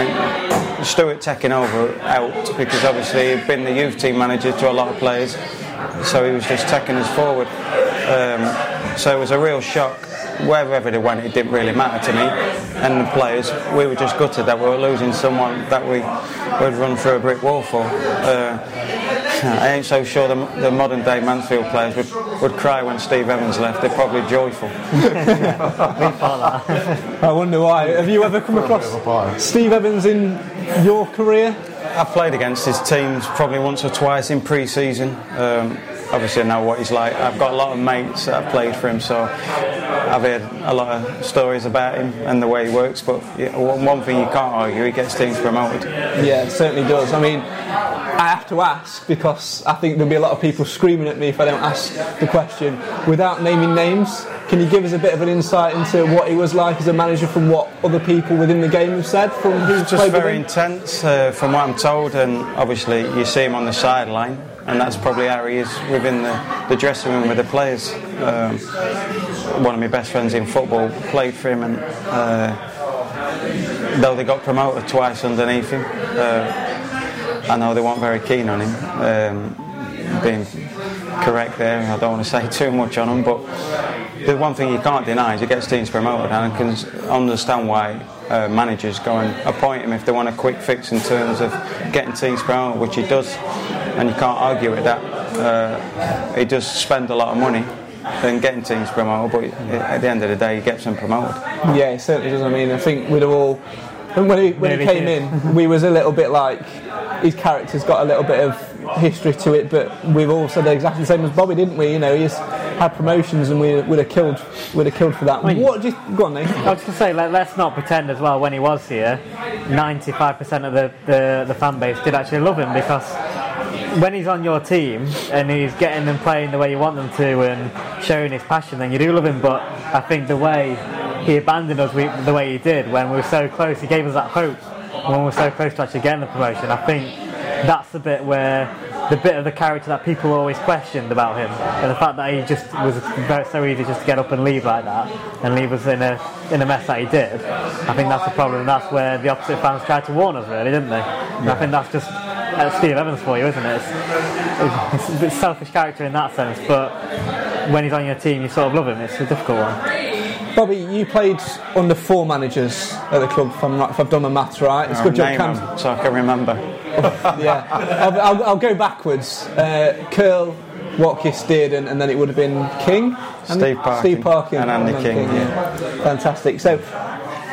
mean, 0.77 0.85
Stuart 0.85 1.21
taking 1.23 1.51
over 1.51 1.93
out 2.03 2.57
because 2.57 2.85
obviously 2.85 3.35
he'd 3.35 3.49
been 3.49 3.65
the 3.65 3.73
youth 3.73 3.99
team 3.99 4.17
manager 4.17 4.53
to 4.53 4.71
a 4.71 4.73
lot 4.73 4.87
of 4.87 4.97
players, 5.01 5.33
so 6.05 6.25
he 6.25 6.31
was 6.31 6.47
just 6.47 6.69
taking 6.69 6.95
us 6.95 7.13
forward. 7.17 7.49
Um, 8.07 8.97
so 8.97 9.17
it 9.17 9.19
was 9.19 9.33
a 9.33 9.39
real 9.41 9.61
shock. 9.61 9.99
Wherever 10.45 10.91
they 10.91 10.99
went, 10.99 11.25
it 11.25 11.33
didn't 11.33 11.53
really 11.53 11.73
matter 11.73 12.05
to 12.07 12.13
me 12.13 12.27
and 12.83 13.07
the 13.07 13.11
players. 13.13 13.51
We 13.75 13.87
were 13.87 13.95
just 13.95 14.19
gutted 14.19 14.47
that 14.47 14.59
we 14.59 14.67
were 14.67 14.77
losing 14.77 15.13
someone 15.13 15.69
that 15.71 15.83
we 15.83 16.01
would 16.65 16.75
run 16.79 16.97
through 16.97 17.17
a 17.17 17.21
brick 17.21 17.43
wall 17.43 17.63
for. 17.63 17.83
Uh, 17.83 18.59
I 19.43 19.69
ain't 19.69 19.85
so 19.85 20.03
sure 20.03 20.29
the, 20.29 20.47
the 20.61 20.71
modern 20.71 21.03
day 21.05 21.21
Mansfield 21.21 21.67
players 21.67 21.95
would, 21.97 22.11
would 22.41 22.53
cry 22.53 22.83
when 22.83 22.99
Steve 22.99 23.29
Evans 23.29 23.59
left. 23.59 23.83
They're 23.83 23.91
probably 23.91 24.23
joyful. 24.31 24.69
I 27.23 27.33
wonder 27.33 27.61
why. 27.61 27.89
Have 27.89 28.09
you 28.09 28.25
ever 28.25 28.41
come 28.41 28.57
across 28.59 29.43
Steve 29.43 29.73
Evans 29.73 30.07
in 30.07 30.39
your 30.85 31.07
career? 31.07 31.55
I've 31.97 32.09
played 32.09 32.35
against 32.35 32.67
his 32.67 32.81
teams 32.83 33.27
probably 33.27 33.59
once 33.59 33.85
or 33.85 33.91
twice 33.91 34.31
in 34.31 34.41
pre-season. 34.41 35.17
Um, 35.31 35.79
obviously, 36.13 36.43
I 36.43 36.47
know 36.47 36.63
what 36.63 36.79
he's 36.79 36.91
like. 36.91 37.15
I've 37.15 37.39
got 37.39 37.53
a 37.53 37.57
lot 37.57 37.73
of 37.73 37.79
mates 37.79 38.27
that 38.27 38.43
have 38.43 38.53
played 38.53 38.77
for 38.77 38.89
him, 38.89 39.01
so 39.01 39.25
I've 39.25 40.23
heard 40.23 40.43
a 40.63 40.75
lot 40.75 40.89
of 40.89 41.25
stories 41.25 41.65
about 41.65 41.99
him 41.99 42.13
and 42.27 42.43
the 42.43 42.49
way 42.49 42.69
he 42.69 42.75
works. 42.75 43.03
But 43.03 43.19
one 43.55 44.03
thing 44.03 44.19
you 44.19 44.27
can't 44.27 44.55
argue, 44.55 44.85
he 44.85 44.93
gets 44.93 45.17
teams 45.17 45.39
promoted. 45.39 45.83
Yeah, 45.83 46.45
it 46.45 46.51
certainly 46.51 46.89
does. 46.89 47.13
I 47.13 47.21
mean, 47.21 47.41
I 47.41 48.29
have 48.29 48.47
to 48.49 48.61
ask 48.63 49.07
because 49.07 49.63
I 49.65 49.75
think 49.75 49.97
there'll 49.99 50.09
be 50.09 50.17
a 50.17 50.21
lot 50.21 50.33
of 50.33 50.41
people 50.41 50.65
screaming 50.65 51.09
at 51.09 51.19
me 51.19 51.29
if 51.29 51.39
I 51.41 51.45
don't 51.45 51.63
ask 51.63 51.95
the 52.19 52.27
question. 52.27 52.79
Without 53.07 53.43
naming 53.43 53.75
names, 53.75 54.27
can 54.49 54.61
you 54.61 54.69
give 54.69 54.85
us 54.85 54.93
a 54.93 54.99
bit 54.99 55.13
of 55.13 55.21
an 55.21 55.29
insight 55.29 55.75
into 55.75 56.07
what 56.15 56.29
he 56.29 56.35
was 56.35 56.55
like 56.55 56.81
as 56.81 56.87
a 56.87 56.93
manager 56.93 57.27
from 57.27 57.51
what 57.51 57.69
other 57.85 58.01
people 58.01 58.37
within 58.37 58.61
the 58.61 58.69
game 58.69 58.91
have 58.91 59.07
said 59.07 59.33
from 59.33 59.53
who's 59.61 59.91
Just 59.91 60.11
very 60.11 60.37
intense, 60.37 61.05
uh, 61.05 61.33
from 61.33 61.53
what 61.53 61.69
I'm 61.69 61.77
told, 61.77 62.15
and 62.15 62.39
obviously 62.57 63.01
you 63.01 63.25
see 63.25 63.45
him 63.45 63.55
on 63.55 63.65
the 63.65 63.73
sideline, 63.73 64.41
and 64.67 64.81
that's 64.81 64.97
probably 64.97 65.29
how 65.29 65.47
he 65.47 65.57
is 65.57 65.69
within 65.91 66.23
the, 66.23 66.67
the 66.69 66.77
dressing 66.77 67.13
room 67.13 67.29
with 67.29 67.37
the 67.37 67.45
players. 67.45 67.93
Um, 68.21 68.59
one 69.63 69.75
of 69.75 69.81
my 69.81 69.87
best 69.87 70.11
friends 70.11 70.35
in 70.35 70.45
football 70.45 70.91
played 71.11 71.35
for 71.35 71.51
him, 71.51 71.63
and 71.63 71.79
uh, 72.07 72.55
though 74.01 74.17
they 74.17 74.25
got 74.25 74.43
promoted 74.43 74.89
twice 74.89 75.25
underneath 75.25 75.71
him, 75.71 75.85
uh, 75.85 77.45
I 77.49 77.57
know 77.57 77.75
they 77.75 77.81
weren't 77.81 78.01
very 78.01 78.19
keen 78.21 78.49
on 78.49 78.61
him. 78.61 78.75
Um, 79.01 80.23
being 80.23 80.45
correct 81.23 81.59
there, 81.59 81.83
I 81.83 81.97
don't 81.99 82.13
want 82.13 82.25
to 82.25 82.31
say 82.31 82.49
too 82.51 82.73
much 82.73 82.99
on 82.99 83.09
him, 83.09 83.23
but 83.23 83.39
the 84.27 84.37
one 84.37 84.55
thing 84.55 84.73
you 84.73 84.81
can't 84.81 85.07
deny 85.07 85.35
is 85.35 85.41
he 85.41 85.47
gets 85.47 85.69
teams 85.69 85.91
promoted, 85.91 86.33
and 86.33 86.53
I 86.53 86.57
can 86.57 87.09
understand 87.09 87.69
why 87.69 87.93
uh, 88.29 88.49
managers 88.49 88.99
go 88.99 89.19
and 89.19 89.47
appoint 89.47 89.85
him 89.85 89.93
if 89.93 90.05
they 90.05 90.11
want 90.11 90.29
a 90.29 90.33
quick 90.33 90.57
fix 90.57 90.91
in 90.91 90.99
terms 91.01 91.41
of 91.41 91.53
getting 91.93 92.13
teams 92.13 92.43
promoted, 92.43 92.81
which 92.81 92.97
he 92.97 93.03
does, 93.03 93.37
and 93.97 94.09
you 94.09 94.15
can't 94.15 94.39
argue 94.39 94.71
with 94.71 94.85
that. 94.85 95.01
Uh, 95.37 96.35
he 96.35 96.45
does 96.45 96.67
spend 96.67 97.11
a 97.11 97.15
lot 97.15 97.29
of 97.29 97.39
money 97.39 97.65
in 98.25 98.41
getting 98.41 98.63
teams 98.63 98.91
promoted, 98.91 99.33
but 99.33 99.59
at 99.73 100.01
the 100.01 100.09
end 100.09 100.23
of 100.23 100.29
the 100.31 100.37
day, 100.37 100.57
he 100.57 100.63
gets 100.63 100.85
them 100.85 100.97
promoted. 100.97 101.35
Yeah, 101.77 101.91
it 101.91 102.01
certainly 102.01 102.31
does. 102.31 102.43
I 102.43 102.49
mean, 102.49 102.71
I 102.71 102.79
think 102.79 103.09
we'd 103.09 103.23
have 103.23 103.31
all. 103.31 103.61
And 104.15 104.29
when 104.29 104.39
he, 104.39 104.53
when 104.53 104.79
he 104.79 104.87
came 104.87 105.05
did. 105.05 105.23
in, 105.23 105.55
we 105.55 105.67
was 105.67 105.83
a 105.83 105.91
little 105.91 106.13
bit 106.13 106.31
like 106.31 106.63
his 107.23 107.35
character's 107.35 107.85
got 107.85 108.03
a 108.03 108.05
little 108.05 108.23
bit 108.23 108.41
of 108.41 108.99
history 108.99 109.33
to 109.33 109.53
it, 109.55 109.69
but 109.69 110.05
we've 110.07 110.31
all 110.31 110.49
said 110.49 110.67
exactly 110.67 111.03
the 111.03 111.07
same 111.07 111.25
as 111.25 111.31
Bobby, 111.33 111.55
didn't 111.55 111.77
we? 111.77 111.93
You 111.93 111.99
know, 111.99 112.17
he's 112.17 112.35
had 112.79 112.89
promotions, 112.91 113.51
and 113.51 113.61
we 113.61 113.81
would 113.83 113.99
have 113.99 114.09
killed, 114.09 114.43
would 114.75 114.87
have 114.87 114.95
killed 114.95 115.17
for 115.17 115.25
that. 115.25 115.45
mean- 115.45 115.59
what? 115.59 115.83
Just 115.83 115.97
go 116.17 116.27
on, 116.27 116.35
Nate. 116.35 116.49
I 116.49 116.73
was 116.73 116.81
going 116.81 116.93
to 116.93 116.99
say, 116.99 117.13
let, 117.13 117.33
let's 117.33 117.57
not 117.57 117.75
pretend 117.75 118.11
as 118.11 118.21
well. 118.21 118.39
When 118.41 118.53
he 118.53 118.59
was 118.59 118.89
here, 118.89 119.21
95% 119.67 120.65
of 120.65 120.73
the, 120.73 120.93
the, 121.07 121.45
the 121.49 121.55
fan 121.55 121.79
base 121.79 121.99
did 122.05 122.15
actually 122.15 122.41
love 122.41 122.59
him 122.59 122.73
because 122.73 123.05
when 124.01 124.15
he's 124.15 124.27
on 124.27 124.45
your 124.45 124.61
team 124.61 125.07
and 125.31 125.51
he's 125.51 125.75
getting 125.75 126.05
them 126.05 126.19
playing 126.19 126.51
the 126.51 126.59
way 126.59 126.71
you 126.71 126.79
want 126.79 126.97
them 126.97 127.11
to 127.17 127.43
and 127.43 128.05
showing 128.05 128.33
his 128.33 128.43
passion, 128.43 128.79
then 128.79 128.93
you 128.93 128.99
do 128.99 129.13
love 129.13 129.25
him. 129.25 129.41
But 129.41 129.63
I 129.63 130.01
think 130.01 130.29
the 130.29 130.37
way 130.37 130.77
he 131.25 131.37
abandoned 131.37 131.81
us 131.81 131.95
we, 131.95 132.05
the 132.25 132.35
way 132.35 132.53
he 132.53 132.59
did 132.59 132.91
when 132.91 133.11
we 133.11 133.17
were 133.17 133.23
so 133.23 133.49
close, 133.49 133.81
he 133.81 133.87
gave 133.87 134.07
us 134.07 134.15
that 134.15 134.31
hope 134.31 134.59
when 135.09 135.21
we 135.21 135.25
were 135.25 135.33
so 135.33 135.51
close 135.51 135.75
to 135.75 135.83
actually 135.83 136.01
getting 136.01 136.21
the 136.21 136.27
promotion. 136.27 136.71
I 136.71 136.85
think 136.85 137.17
that's 137.67 137.91
the 137.93 137.99
bit 137.99 138.25
where 138.25 138.75
the 139.09 139.17
bit 139.17 139.37
of 139.37 139.45
the 139.45 139.53
character 139.53 139.89
that 139.89 140.05
people 140.05 140.33
always 140.33 140.59
questioned 140.59 141.13
about 141.13 141.37
him, 141.37 141.49
and 141.49 141.91
the 141.91 141.95
fact 141.95 142.17
that 142.17 142.35
he 142.35 142.43
just 142.43 142.73
was 142.75 143.01
so 143.51 143.65
easy 143.65 143.85
just 143.85 144.01
to 144.01 144.07
get 144.07 144.19
up 144.19 144.33
and 144.33 144.43
leave 144.43 144.65
like 144.65 144.85
that 144.85 145.09
and 145.45 145.55
leave 145.55 145.73
us 145.73 145.87
in 145.87 146.03
a 146.03 146.21
in 146.51 146.61
a 146.61 146.67
mess 146.67 146.87
that 146.89 147.01
he 147.01 147.07
did. 147.07 147.41
I 147.45 147.95
think 147.95 148.09
that's 148.09 148.25
the 148.25 148.33
problem. 148.33 148.61
and 148.61 148.69
That's 148.69 148.91
where 148.93 149.19
the 149.19 149.29
opposite 149.29 149.61
fans 149.61 149.85
tried 149.85 150.05
to 150.07 150.13
warn 150.13 150.37
us, 150.37 150.49
really, 150.49 150.73
didn't 150.73 150.91
they? 150.91 151.01
And 151.01 151.49
I 151.49 151.55
think 151.59 151.71
that's 151.71 151.93
just 151.93 152.11
that's 152.57 152.79
Steve 152.79 152.97
Evans 152.97 153.21
for 153.21 153.39
you, 153.39 153.47
isn't 153.47 153.65
it? 153.67 153.77
It's, 153.77 155.09
it's 155.09 155.17
a 155.17 155.21
bit 155.21 155.33
selfish 155.33 155.71
character 155.71 156.05
in 156.05 156.13
that 156.13 156.35
sense, 156.35 156.59
but 156.67 156.91
when 157.71 157.85
he's 157.85 157.93
on 157.93 158.05
your 158.05 158.15
team, 158.15 158.43
you 158.43 158.49
sort 158.49 158.69
of 158.69 158.75
love 158.75 158.89
him. 158.89 159.01
It's 159.01 159.15
a 159.21 159.27
difficult 159.27 159.59
one. 159.59 160.55
Bobby, 160.57 160.77
you 160.77 161.05
played 161.05 161.39
under 161.75 161.95
four 161.95 162.25
managers 162.25 162.93
at 163.11 163.19
the 163.19 163.27
club, 163.29 163.49
if, 163.55 163.63
I'm 163.63 163.79
right, 163.79 163.91
if 163.91 164.01
I've 164.01 164.09
done 164.09 164.23
my 164.23 164.31
maths 164.31 164.61
right. 164.63 164.91
It's 164.91 165.01
a 165.01 165.03
good 165.03 165.15
job, 165.15 165.29
Name 165.29 165.39
Cam. 165.39 165.79
so 165.79 165.91
I 165.91 166.03
can 166.03 166.15
remember. 166.15 166.55
yeah, 167.39 167.67
I'll, 167.71 168.21
I'll, 168.21 168.45
I'll 168.45 168.57
go 168.57 168.75
backwards. 168.75 169.45
Uh, 169.49 170.03
Curle, 170.11 170.57
Watkiss 170.97 171.47
did, 171.47 171.75
and, 171.75 171.87
and 171.89 172.01
then 172.01 172.09
it 172.09 172.17
would 172.17 172.29
have 172.29 172.37
been 172.37 172.67
King, 172.87 173.15
Steve 173.45 173.77
Parkin. 173.77 174.01
Steve 174.01 174.21
Parkin, 174.23 174.63
And 174.63 174.71
Andy 174.71 174.93
King, 175.03 175.19
Yeah, 175.25 176.03
Fantastic. 176.03 176.59
So. 176.61 176.79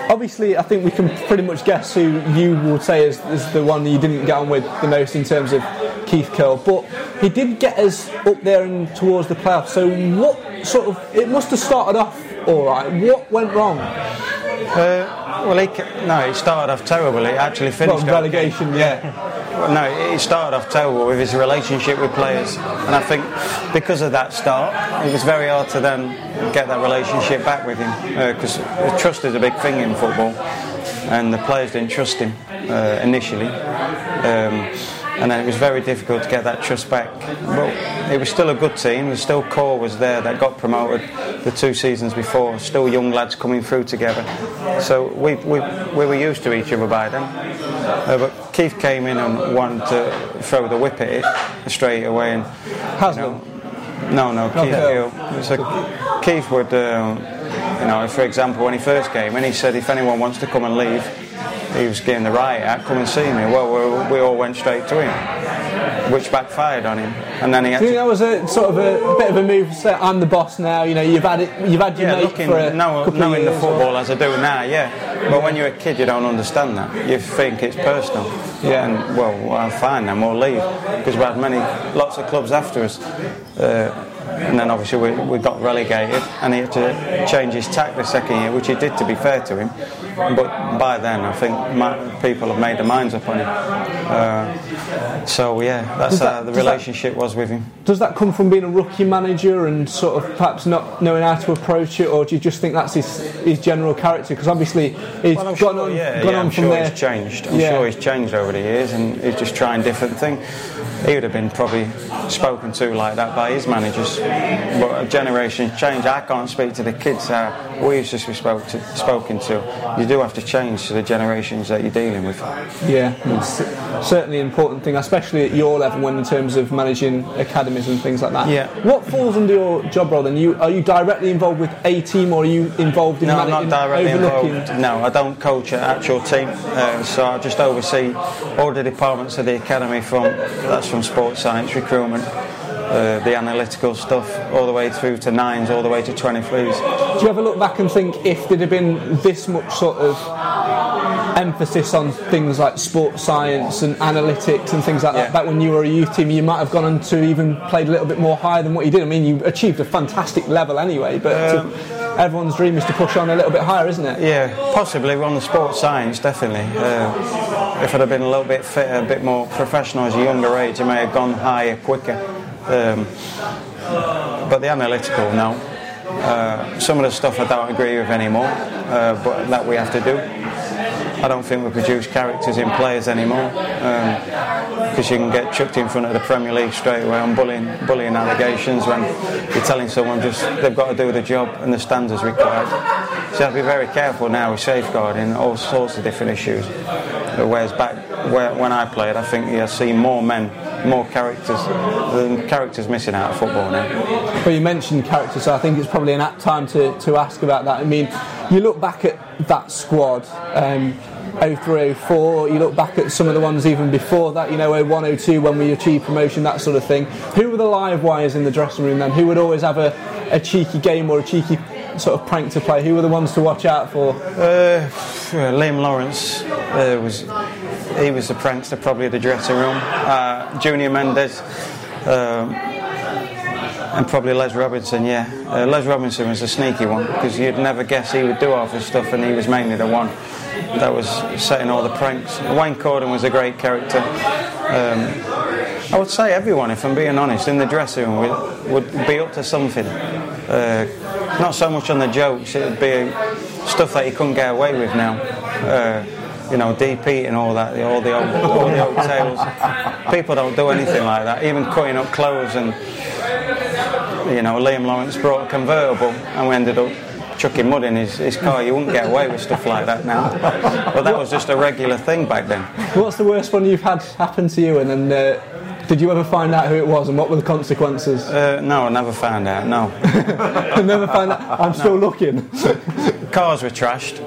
Obviously, 0.10 0.58
I 0.58 0.62
think 0.62 0.84
we 0.84 0.92
can 0.92 1.10
pretty 1.28 1.44
much 1.44 1.66
guess 1.66 1.94
who 1.94 2.22
you 2.34 2.60
would 2.62 2.84
say 2.84 3.08
is, 3.08 3.20
is 3.26 3.52
the 3.54 3.64
one 3.64 3.86
you 3.86 3.98
didn't 4.00 4.26
get 4.26 4.38
on 4.38 4.50
with 4.50 4.64
the 4.82 4.88
most 4.88 5.16
in 5.16 5.24
terms 5.24 5.54
of 5.54 5.64
Keith 6.06 6.30
Curle, 6.34 6.58
but 6.58 6.86
he 7.22 7.30
did 7.30 7.60
get 7.60 7.78
us 7.80 8.10
up 8.10 8.42
there 8.42 8.64
and 8.64 8.94
towards 8.96 9.28
the 9.28 9.36
playoffs. 9.36 9.70
So, 9.70 9.88
what 10.20 10.66
sort 10.66 10.88
of 10.88 11.16
it 11.16 11.28
must 11.30 11.50
have 11.52 11.60
started 11.60 11.98
off 11.98 12.48
all 12.48 12.66
right. 12.66 12.92
What 13.02 13.32
went 13.32 13.54
wrong? 13.54 13.80
Uh, 13.80 15.44
well, 15.46 15.58
he, 15.58 15.68
no, 16.06 16.20
it 16.20 16.36
started 16.36 16.72
off 16.72 16.86
terrible. 16.86 17.26
It 17.26 17.36
actually 17.36 17.72
finished 17.72 18.04
Well, 18.04 18.04
okay. 18.04 18.12
relegation, 18.12 18.74
yeah. 18.74 19.30
No, 19.70 20.14
it 20.14 20.20
started 20.20 20.58
off 20.58 20.70
terrible 20.70 21.08
with 21.08 21.20
his 21.20 21.34
relationship 21.34 22.00
with 22.00 22.12
players, 22.14 22.58
and 22.58 22.96
I 22.96 23.02
think 23.02 23.24
because 23.74 24.02
of 24.02 24.12
that 24.12 24.34
start, 24.34 24.74
it 25.06 25.12
was 25.14 25.24
very 25.24 25.48
hard 25.48 25.70
to 25.70 25.80
then 25.80 26.12
get 26.54 26.68
that 26.68 26.82
relationship 26.82 27.46
back 27.46 27.66
with 27.66 27.78
him 27.78 27.92
because 28.36 28.58
trust 29.02 29.24
is 29.24 29.36
a 29.36 29.40
big 29.40 29.56
thing 29.60 29.80
in 29.80 29.96
football, 29.96 30.34
and 31.10 31.34
the 31.34 31.38
players 31.40 31.72
didn't 31.72 31.92
trust 31.92 32.18
him 32.18 32.34
uh, 32.70 33.00
initially. 33.02 33.48
Um, 33.48 34.70
and 35.18 35.32
then 35.32 35.40
it 35.40 35.46
was 35.46 35.56
very 35.56 35.82
difficult 35.82 36.24
to 36.24 36.30
get 36.30 36.44
that 36.44 36.64
trust 36.64 36.90
back. 36.90 37.10
But 37.46 38.12
it 38.12 38.20
was 38.20 38.30
still 38.30 38.50
a 38.50 38.56
good 38.56 38.76
team. 38.76 39.04
There 39.06 39.12
was 39.12 39.22
still 39.22 39.44
core 39.44 39.80
was 39.80 39.98
there 39.98 40.22
that 40.22 40.40
got 40.40 40.58
promoted 40.58 41.02
the 41.44 41.52
two 41.52 41.74
seasons 41.74 42.14
before. 42.14 42.60
Still 42.60 42.90
young 42.90 43.12
lads 43.12 43.36
coming 43.36 43.62
through 43.62 43.86
together. 43.86 44.24
So 44.82 45.08
we, 45.14 45.36
we, 45.36 45.60
we 45.60 46.06
were 46.06 46.16
used 46.16 46.44
to 46.44 46.54
each 46.54 46.72
other 46.74 46.88
by 46.88 47.10
then. 47.10 47.24
Uh, 47.24 48.18
but 48.18 48.54
Keith 48.54 48.78
came 48.80 49.08
in 49.08 49.18
and 49.18 49.56
wanted 49.56 49.86
to 49.88 50.42
throw 50.42 50.68
the 50.68 50.78
whip 50.78 51.00
at 51.00 51.10
it 51.10 51.72
straight 51.72 52.04
away. 52.06 52.34
And 52.34 52.44
Haslam. 52.44 53.42
no, 54.14 54.32
no, 54.32 54.50
Keith. 54.50 55.46
So 55.46 56.22
Keith 56.22 56.50
would, 56.52 56.74
um, 56.74 57.18
you 57.80 57.88
know, 57.88 58.08
for 58.10 58.24
example, 58.24 58.66
when 58.66 58.74
he 58.74 58.80
first 58.80 59.12
came 59.12 59.36
in, 59.36 59.44
he 59.44 59.52
said 59.52 59.76
if 59.76 59.90
anyone 59.90 60.20
wants 60.20 60.40
to 60.40 60.48
come 60.48 60.64
and 60.64 60.76
leave, 60.76 61.04
he 61.76 61.88
was 61.88 62.00
getting 62.00 62.24
the 62.24 62.32
right 62.32 62.62
out, 62.62 62.84
come 62.86 62.98
and 62.98 63.08
see 63.08 63.24
me. 63.26 63.46
Well, 63.46 64.06
we, 64.08 64.14
we 64.14 64.20
all 64.20 64.36
went 64.36 64.56
straight 64.56 64.88
to 64.90 65.02
him, 65.02 66.12
which 66.12 66.32
backfired 66.32 66.86
on 66.86 66.98
him. 66.98 67.12
And 67.42 67.54
then 67.54 67.66
he 67.66 67.72
Do 67.72 67.74
you 67.76 67.80
think 67.80 67.96
that 67.96 68.06
was 68.08 68.22
a 68.22 68.48
sort 68.48 68.70
of 68.70 68.78
a, 68.78 69.18
bit 69.18 69.30
of 69.32 69.38
a 69.38 69.44
move 69.44 69.74
say 69.74 69.94
I'm 69.94 70.20
the 70.20 70.26
boss 70.26 70.60
now? 70.60 70.84
You 70.84 70.94
know, 70.96 71.02
you've 71.02 71.24
had 71.24 71.42
it, 71.42 71.70
you've 71.70 71.82
had 71.82 71.98
your 71.98 72.10
Yeah, 72.10 72.16
looking, 72.18 72.48
for 72.50 72.58
a 72.60 72.74
know, 72.74 73.04
couple 73.06 73.20
knowing 73.20 73.40
of 73.42 73.46
the 73.46 73.52
years. 73.52 73.64
or- 73.64 73.70
football 73.72 73.98
as 73.98 74.10
I 74.12 74.16
do 74.16 74.38
now, 74.38 74.62
yeah. 74.64 75.30
But 75.30 75.42
when 75.42 75.56
you're 75.56 75.68
a 75.68 75.78
kid, 75.78 75.98
you 76.00 76.06
don't 76.06 76.26
understand 76.26 76.78
that. 76.78 77.10
You 77.10 77.18
think 77.18 77.64
it's 77.64 77.76
personal. 77.78 78.26
Yeah. 78.62 78.86
And 78.88 79.18
well, 79.18 79.38
well 79.48 79.70
fine, 79.70 80.06
then 80.06 80.22
we'll 80.22 80.38
leave 80.38 80.62
because 80.98 81.16
we 81.16 81.24
had 81.24 81.38
many, 81.38 81.58
lots 81.98 82.18
of 82.18 82.28
clubs 82.28 82.52
after 82.52 82.84
us. 82.84 83.02
Uh, 83.58 84.10
and 84.28 84.58
then 84.60 84.70
obviously 84.72 84.98
we, 85.00 85.12
we 85.26 85.38
got 85.40 85.62
relegated, 85.62 86.22
and 86.42 86.54
he 86.54 86.62
had 86.62 86.72
to 86.74 87.26
change 87.28 87.54
his 87.54 87.68
tack 87.68 87.96
the 87.96 88.04
second 88.04 88.42
year, 88.42 88.52
which 88.52 88.68
he 88.68 88.76
did 88.76 88.98
to 88.98 89.06
be 89.06 89.16
fair 89.16 89.42
to 89.46 89.58
him. 89.58 89.70
But 90.16 90.78
by 90.78 90.98
then, 91.00 91.22
I 91.22 91.34
think 91.34 91.54
my, 91.76 91.98
people 92.22 92.50
have 92.50 92.60
made 92.60 92.78
their 92.78 92.86
minds 92.86 93.14
up 93.16 93.28
on 93.28 93.40
him. 93.40 93.48
Uh, 93.48 95.26
so 95.26 95.62
yeah, 95.62 95.82
that's 95.98 96.20
that- 96.20 96.34
how 96.34 96.40
the 96.44 96.52
does 96.52 96.56
that- 96.58 96.62
relationship 96.72 97.16
was 97.16 97.36
with 97.36 97.50
him. 97.50 97.66
Does 97.86 98.00
that 98.00 98.16
come 98.16 98.32
from 98.32 98.50
being 98.50 98.64
a 98.64 98.70
rookie 98.70 99.04
manager 99.04 99.68
and 99.68 99.90
sort 99.90 100.24
of 100.24 100.38
perhaps 100.38 100.66
not 100.66 101.02
knowing 101.02 101.24
how 101.24 101.36
to 101.36 101.52
approach 101.52 102.00
it, 102.00 102.08
or 102.08 102.24
do 102.26 102.36
you 102.36 102.40
just 102.42 102.62
think 102.62 102.74
that's 102.74 102.94
his, 102.94 103.20
his 103.42 103.60
general 103.60 103.94
character? 103.94 104.30
Because 104.36 104.48
obviously 104.48 104.90
he's 105.22 105.36
Well, 105.36 105.46
gone 105.46 105.56
sure, 105.56 105.80
on, 105.82 105.96
yeah, 105.96 106.22
gone 106.24 106.34
yeah, 106.34 106.40
on 106.40 106.46
I'm 106.46 106.52
from 106.52 106.64
sure 106.66 106.70
there. 106.74 106.90
he's 106.90 107.00
changed. 107.00 107.48
I'm 107.48 107.60
Yeah. 107.60 107.72
sure 107.72 107.86
he's 107.88 107.96
changed 107.98 108.34
over 108.34 108.52
the 108.52 108.60
years, 108.60 108.94
and 108.94 109.20
he's 109.22 109.36
just 109.36 109.56
trying 109.56 109.82
different 109.82 110.18
things. 110.18 110.46
He 111.06 111.16
would 111.16 111.24
have 111.24 111.34
been 111.34 111.50
probably 111.50 111.90
spoken 112.30 112.72
to 112.74 112.94
like 112.94 113.16
that 113.16 113.36
by 113.36 113.52
his 113.52 113.68
managers, 113.68 114.20
but 114.20 115.04
a 115.04 115.08
generation's 115.08 115.78
change. 115.78 116.06
I 116.06 116.22
can't 116.22 116.50
speak 116.50 116.74
to 116.76 116.84
the 116.84 116.94
kids 116.94 117.28
how 117.28 117.52
we 117.86 117.98
used 117.98 118.12
to 118.12 118.28
be 118.28 118.34
spoke 118.34 118.66
to, 118.68 118.82
spoken 118.96 119.38
to. 119.40 119.96
You 120.00 120.06
do 120.06 120.22
have 120.22 120.34
to 120.36 120.42
change 120.42 120.88
to 120.88 120.94
the 120.94 121.04
generations 121.04 121.68
that 121.68 121.82
you're 121.82 121.92
dealing 121.92 122.24
with. 122.24 122.40
Yeah, 122.88 123.16
it's 123.38 123.58
certainly 124.08 124.40
an 124.40 124.48
important 124.48 124.84
thing, 124.84 124.96
especially 124.96 125.44
at 125.44 125.54
your 125.54 125.78
level 125.78 126.00
when 126.00 126.18
in 126.18 126.24
terms 126.24 126.56
of 126.56 126.72
managing 126.72 127.26
academies 127.36 127.90
and 127.90 128.00
things 128.00 128.22
like 128.22 128.32
that. 128.32 128.48
Yeah. 128.48 128.68
What 128.86 129.06
falls 129.06 129.36
under 129.36 129.54
your 129.54 129.84
job 129.86 130.10
role 130.10 130.24
then? 130.24 130.38
You 130.38 130.56
are 130.62 130.70
you 130.70 130.82
directly 130.82 131.32
involved 131.32 131.60
with 131.60 131.76
a 131.84 132.02
team, 132.02 132.32
or 132.32 132.44
are 132.44 132.46
you 132.46 132.72
involved 132.78 133.22
in 133.22 133.28
No, 133.28 133.40
I'm 133.40 133.50
not 133.50 133.70
directly 133.70 134.12
involved. 134.12 134.80
No, 134.80 135.04
I 135.04 135.10
don't 135.10 135.38
coach 135.38 135.74
an 135.74 135.82
actual 135.82 136.22
team, 136.22 136.48
uh, 136.50 137.04
so 137.04 137.26
I 137.26 137.40
just 137.40 137.60
oversee 137.60 138.14
all 138.58 138.72
the 138.72 138.84
departments 138.84 139.38
of 139.38 139.46
the 139.46 139.58
academy 139.58 140.00
from 140.00 140.24
that's 140.24 140.93
from 140.94 141.02
sports 141.02 141.42
science, 141.42 141.74
recruitment, 141.74 142.24
uh, 142.24 143.18
the 143.24 143.36
analytical 143.36 143.96
stuff, 143.96 144.30
all 144.54 144.68
the 144.68 144.72
way 144.72 144.92
through 144.92 145.18
to 145.18 145.32
nines, 145.32 145.72
all 145.72 145.82
the 145.82 145.90
way 145.90 146.04
to 146.04 146.14
23s. 146.14 147.18
Do 147.18 147.24
you 147.26 147.30
ever 147.32 147.42
look 147.42 147.58
back 147.58 147.80
and 147.80 147.90
think 147.90 148.24
if 148.24 148.48
there'd 148.48 148.62
have 148.62 148.70
been 148.70 149.18
this 149.22 149.48
much 149.48 149.74
sort 149.74 149.98
of 149.98 150.16
emphasis 151.36 151.94
on 151.94 152.12
things 152.12 152.60
like 152.60 152.78
sports 152.78 153.24
science 153.24 153.82
and 153.82 153.96
analytics 153.98 154.74
and 154.74 154.84
things 154.84 155.04
like 155.04 155.14
Yeah. 155.16 155.24
that 155.24 155.34
back 155.34 155.46
when 155.46 155.60
you 155.62 155.72
were 155.72 155.84
a 155.84 155.88
youth 155.88 156.16
team, 156.16 156.30
you 156.30 156.44
might 156.44 156.60
have 156.60 156.72
gone 156.72 156.86
on 156.86 157.00
to 157.02 157.24
even 157.24 157.56
played 157.70 157.88
a 157.88 157.92
little 157.92 158.06
bit 158.06 158.20
more 158.20 158.38
higher 158.38 158.62
than 158.64 158.74
what 158.74 158.86
you 158.86 158.92
did? 158.92 159.02
I 159.02 159.06
mean, 159.06 159.24
you 159.26 159.42
achieved 159.46 159.80
a 159.80 159.86
fantastic 159.86 160.48
level 160.48 160.80
anyway, 160.80 161.20
but 161.20 161.34
to- 161.52 161.66
everyone's 162.18 162.56
dream 162.56 162.78
is 162.78 162.86
to 162.86 162.94
push 162.94 163.18
on 163.18 163.30
a 163.30 163.36
little 163.36 163.52
bit 163.52 163.62
higher, 163.62 163.88
isn't 163.88 164.06
it? 164.06 164.20
Yeah, 164.22 164.50
possibly 164.74 165.16
on 165.16 165.36
the 165.36 165.42
sports 165.42 165.80
science, 165.80 166.20
definitely. 166.20 166.66
Uh, 166.80 167.12
if 167.84 167.94
I'd 167.96 168.02
have 168.02 168.10
been 168.10 168.22
a 168.22 168.30
little 168.30 168.44
bit 168.46 168.64
fitter, 168.64 168.96
a 168.96 169.02
bit 169.02 169.24
more 169.24 169.48
professional 169.48 170.06
as 170.06 170.16
a 170.16 170.24
younger 170.24 170.56
age, 170.58 170.80
I 170.80 170.84
may 170.84 170.96
have 171.06 171.14
gone 171.14 171.34
higher 171.34 171.76
quicker. 171.78 172.20
Um, 172.68 173.06
but 174.50 174.60
the 174.60 174.70
analytical, 174.70 175.32
no. 175.34 175.56
Uh, 176.22 176.80
some 176.80 176.98
of 177.00 177.04
the 177.04 177.12
stuff 177.12 177.40
I 177.40 177.46
don't 177.46 177.70
agree 177.72 177.98
with 177.98 178.10
anymore, 178.10 178.46
uh, 178.46 179.20
but 179.24 179.50
that 179.50 179.66
we 179.68 179.76
have 179.76 179.92
to 179.94 180.00
do. 180.02 180.18
I 181.24 181.30
don't 181.30 181.44
think 181.44 181.64
we 181.64 181.72
produce 181.72 182.06
characters 182.06 182.58
in 182.58 182.70
players 182.72 183.08
anymore 183.08 183.50
because 184.90 185.10
you 185.10 185.16
can 185.16 185.32
get 185.32 185.54
chucked 185.54 185.78
in 185.78 185.88
front 185.88 186.06
of 186.06 186.12
the 186.12 186.20
Premier 186.20 186.52
League 186.52 186.74
straight 186.74 187.04
away 187.04 187.18
on 187.18 187.34
bullying, 187.34 187.66
bullying 187.88 188.18
allegations 188.18 188.86
when 188.86 189.04
you're 189.54 189.64
telling 189.64 189.88
someone 189.88 190.20
just 190.20 190.42
they've 190.62 190.76
got 190.76 190.92
to 190.92 190.98
do 190.98 191.14
the 191.14 191.22
job 191.22 191.48
and 191.62 191.74
the 191.74 191.80
standards 191.80 192.24
required. 192.24 192.68
So 193.32 193.40
you 193.40 193.46
have 193.46 193.54
to 193.54 193.56
be 193.56 193.62
very 193.62 193.88
careful 193.88 194.28
now 194.28 194.52
with 194.52 194.60
safeguarding 194.60 195.32
all 195.32 195.56
sorts 195.56 195.98
of 195.98 196.04
different 196.04 196.34
issues. 196.34 196.66
Whereas 197.38 197.72
back 197.72 197.96
where, 198.30 198.54
when 198.56 198.74
I 198.74 198.86
played, 198.86 199.16
I 199.16 199.24
think 199.24 199.50
you 199.50 199.66
see 199.68 199.94
more 199.94 200.22
men, 200.22 200.52
more 200.88 201.06
characters. 201.08 201.66
than 202.14 202.48
characters 202.48 202.88
missing 202.88 203.16
out 203.16 203.32
of 203.32 203.40
football 203.40 203.72
now. 203.72 203.88
Well, 204.46 204.52
you 204.54 204.62
mentioned 204.62 205.06
characters, 205.06 205.44
so 205.44 205.54
I 205.54 205.60
think 205.60 205.78
it's 205.78 205.88
probably 205.88 206.14
an 206.14 206.22
apt 206.22 206.42
time 206.42 206.68
to, 206.68 206.98
to 207.00 207.18
ask 207.18 207.44
about 207.44 207.66
that. 207.66 207.80
I 207.80 207.84
mean, 207.84 208.08
you 208.52 208.60
look 208.60 208.80
back 208.80 209.06
at 209.06 209.18
that 209.48 209.72
squad, 209.72 210.26
um, 210.54 210.94
03, 211.40 211.94
04, 211.94 212.50
you 212.50 212.60
look 212.60 212.76
back 212.76 212.98
at 212.98 213.12
some 213.12 213.28
of 213.28 213.34
the 213.34 213.40
ones 213.40 213.66
even 213.66 213.90
before 213.92 214.32
that, 214.34 214.52
you 214.52 214.58
know, 214.58 214.84
01, 214.84 215.18
02, 215.18 215.42
when 215.42 215.58
we 215.58 215.72
achieved 215.72 216.06
promotion, 216.06 216.44
that 216.44 216.62
sort 216.62 216.76
of 216.76 216.86
thing. 216.86 217.06
Who 217.36 217.50
were 217.50 217.58
the 217.58 217.66
live 217.66 218.04
wires 218.04 218.36
in 218.36 218.44
the 218.44 218.52
dressing 218.52 218.86
room 218.86 219.00
then? 219.00 219.12
Who 219.12 219.28
would 219.28 219.38
always 219.38 219.62
have 219.62 219.78
a, 219.78 219.94
a 220.32 220.40
cheeky 220.40 220.80
game 220.80 221.10
or 221.10 221.20
a 221.20 221.24
cheeky 221.24 221.58
sort 221.98 222.20
of 222.20 222.28
prank 222.28 222.52
to 222.54 222.62
play? 222.62 222.84
Who 222.84 222.96
were 222.96 223.02
the 223.02 223.08
ones 223.08 223.34
to 223.34 223.42
watch 223.42 223.66
out 223.66 223.92
for? 223.92 224.14
Uh, 224.14 224.90
Liam 225.32 225.82
Lawrence 225.82 226.44
uh, 226.44 227.00
was 227.02 227.22
he 228.00 228.12
was 228.12 228.28
the 228.28 228.34
prankster 228.36 228.80
probably 228.80 229.08
of 229.08 229.12
the 229.12 229.20
dressing 229.20 229.56
room. 229.56 229.80
Uh, 229.82 230.60
Junior 230.60 230.90
Mendes 230.90 231.42
um, 232.06 232.54
and 232.54 234.08
probably 234.08 234.34
Les 234.34 234.54
Robinson. 234.56 235.06
Yeah, 235.06 235.30
uh, 235.48 235.66
Les 235.66 235.86
Robinson 235.86 236.30
was 236.30 236.42
a 236.42 236.48
sneaky 236.48 236.86
one 236.86 237.06
because 237.08 237.38
you'd 237.40 237.58
never 237.58 237.84
guess 237.84 238.12
he 238.12 238.24
would 238.24 238.40
do 238.40 238.50
half 238.50 238.72
the 238.72 238.82
stuff, 238.82 239.14
and 239.14 239.24
he 239.24 239.32
was 239.32 239.48
mainly 239.48 239.76
the 239.76 239.88
one 239.88 240.10
that 240.80 240.94
was 240.94 241.08
setting 241.42 241.70
all 241.70 241.84
the 241.84 241.96
pranks. 241.96 242.40
Wayne 242.42 242.76
Corden 242.76 243.12
was 243.12 243.24
a 243.24 243.30
great 243.30 243.58
character. 243.58 244.00
Um, 244.00 245.10
I 245.94 246.00
would 246.00 246.10
say 246.10 246.34
everyone, 246.34 246.72
if 246.72 246.84
I'm 246.86 246.96
being 246.96 247.18
honest, 247.18 247.48
in 247.48 247.58
the 247.58 247.66
dressing 247.66 248.06
room 248.06 248.18
would, 248.18 248.72
would 248.72 249.08
be 249.08 249.20
up 249.20 249.34
to 249.34 249.44
something. 249.44 249.86
Uh, 249.86 250.88
not 251.40 251.56
so 251.56 251.70
much 251.70 251.90
on 251.90 252.00
the 252.00 252.08
jokes, 252.08 252.56
it 252.56 252.70
would 252.70 252.80
be 252.80 253.12
stuff 253.68 253.94
that 253.94 254.06
you 254.06 254.12
couldn't 254.12 254.34
get 254.34 254.52
away 254.52 254.78
with 254.78 254.96
now. 254.96 255.14
Uh, 255.14 256.06
you 256.52 256.58
know, 256.58 256.76
DP 256.76 257.26
and 257.28 257.36
all 257.36 257.54
that, 257.54 257.80
all 257.82 258.02
the 258.02 258.14
old, 258.14 258.30
all 258.44 258.68
the 258.68 258.86
old 258.86 258.96
tales. 258.98 259.40
People 260.14 260.36
don't 260.36 260.56
do 260.56 260.70
anything 260.70 261.04
like 261.04 261.24
that. 261.24 261.44
Even 261.44 261.66
cutting 261.66 261.98
up 261.98 262.06
clothes 262.08 262.56
and, 262.56 262.68
you 264.36 264.42
know, 264.42 264.60
Liam 264.60 264.86
Lawrence 264.86 265.18
brought 265.18 265.48
a 265.48 265.50
convertible 265.50 266.10
and 266.10 266.48
we 266.48 266.56
ended 266.56 266.78
up 266.78 266.92
chucking 267.38 267.70
mud 267.70 267.84
in 267.84 267.96
his, 267.96 268.18
his 268.18 268.38
car. 268.38 268.64
You 268.64 268.74
wouldn't 268.76 268.94
get 268.94 269.08
away 269.08 269.28
with 269.28 269.42
stuff 269.42 269.66
like 269.66 269.86
that 269.86 270.06
now. 270.06 270.30
But 270.94 271.04
that 271.04 271.18
was 271.18 271.30
just 271.30 271.50
a 271.50 271.56
regular 271.58 271.98
thing 271.98 272.28
back 272.28 272.48
then. 272.48 272.64
What's 272.96 273.18
the 273.18 273.24
worst 273.24 273.54
one 273.54 273.66
you've 273.66 273.82
had 273.82 274.02
happen 274.04 274.48
to 274.50 274.62
you? 274.62 274.80
And 274.80 274.90
then 274.90 275.12
uh, 275.12 275.86
did 275.88 276.00
you 276.00 276.12
ever 276.12 276.24
find 276.24 276.54
out 276.54 276.68
who 276.68 276.76
it 276.76 276.88
was 276.88 277.10
and 277.10 277.18
what 277.18 277.30
were 277.30 277.36
the 277.36 277.42
consequences? 277.42 278.24
Uh, 278.24 278.62
no, 278.62 278.84
I 278.84 278.90
never 278.90 279.12
found 279.12 279.48
out, 279.48 279.68
no. 279.68 279.92
I 280.04 280.82
never 280.82 281.08
found 281.08 281.32
out. 281.32 281.60
I'm 281.60 281.74
still 281.74 281.98
looking. 281.98 282.50
Cars 283.32 283.64
were 283.64 283.70
trashed. 283.70 284.18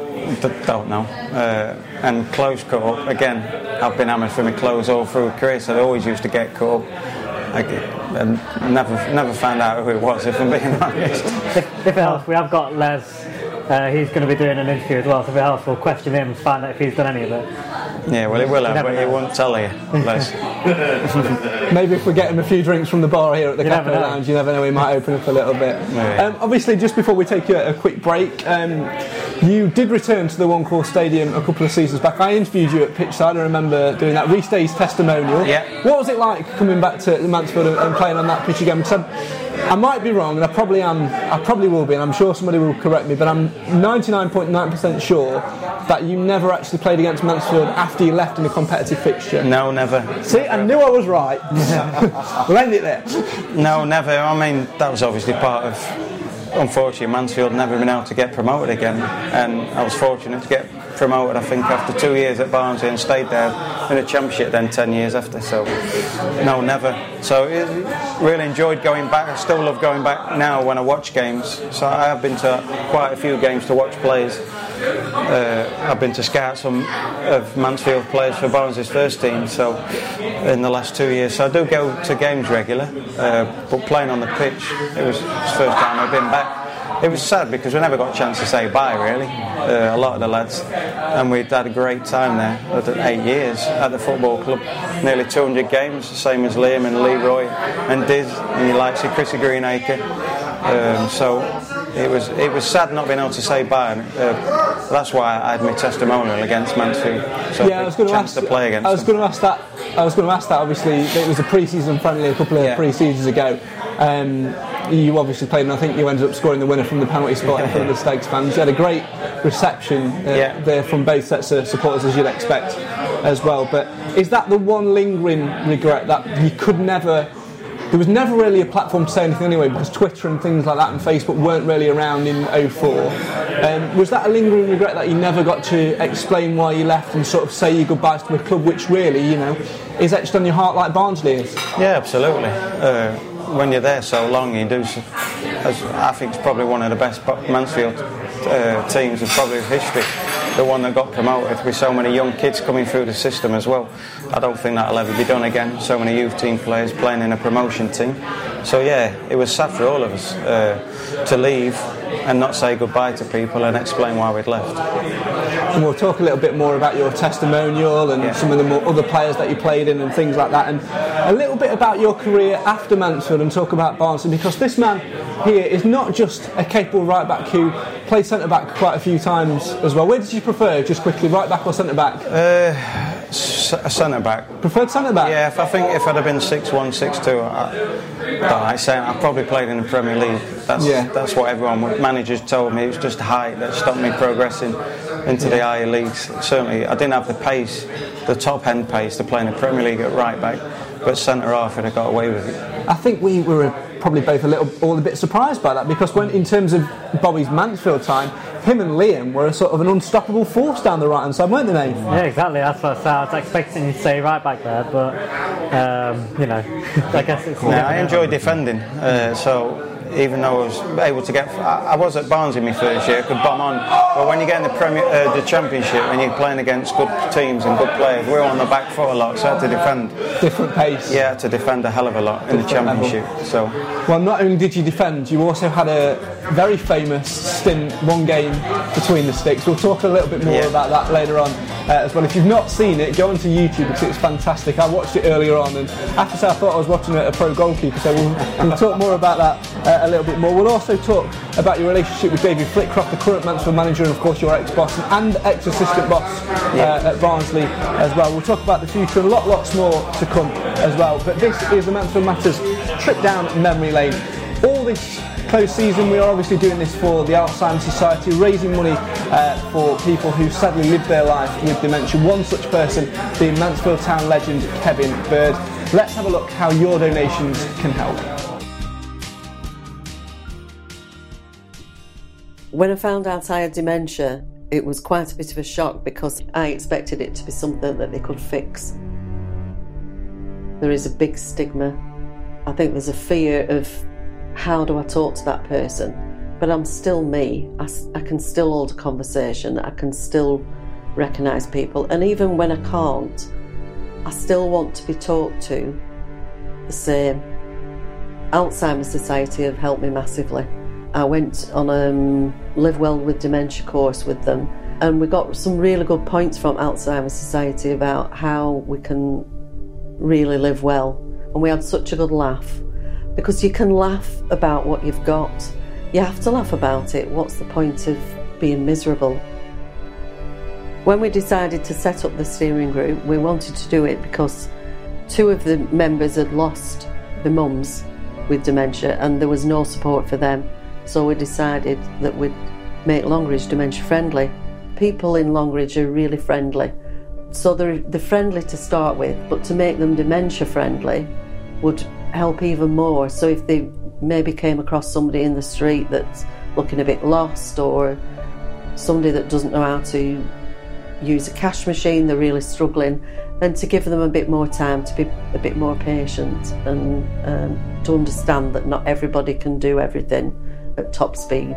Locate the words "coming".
36.56-36.80, 152.60-152.86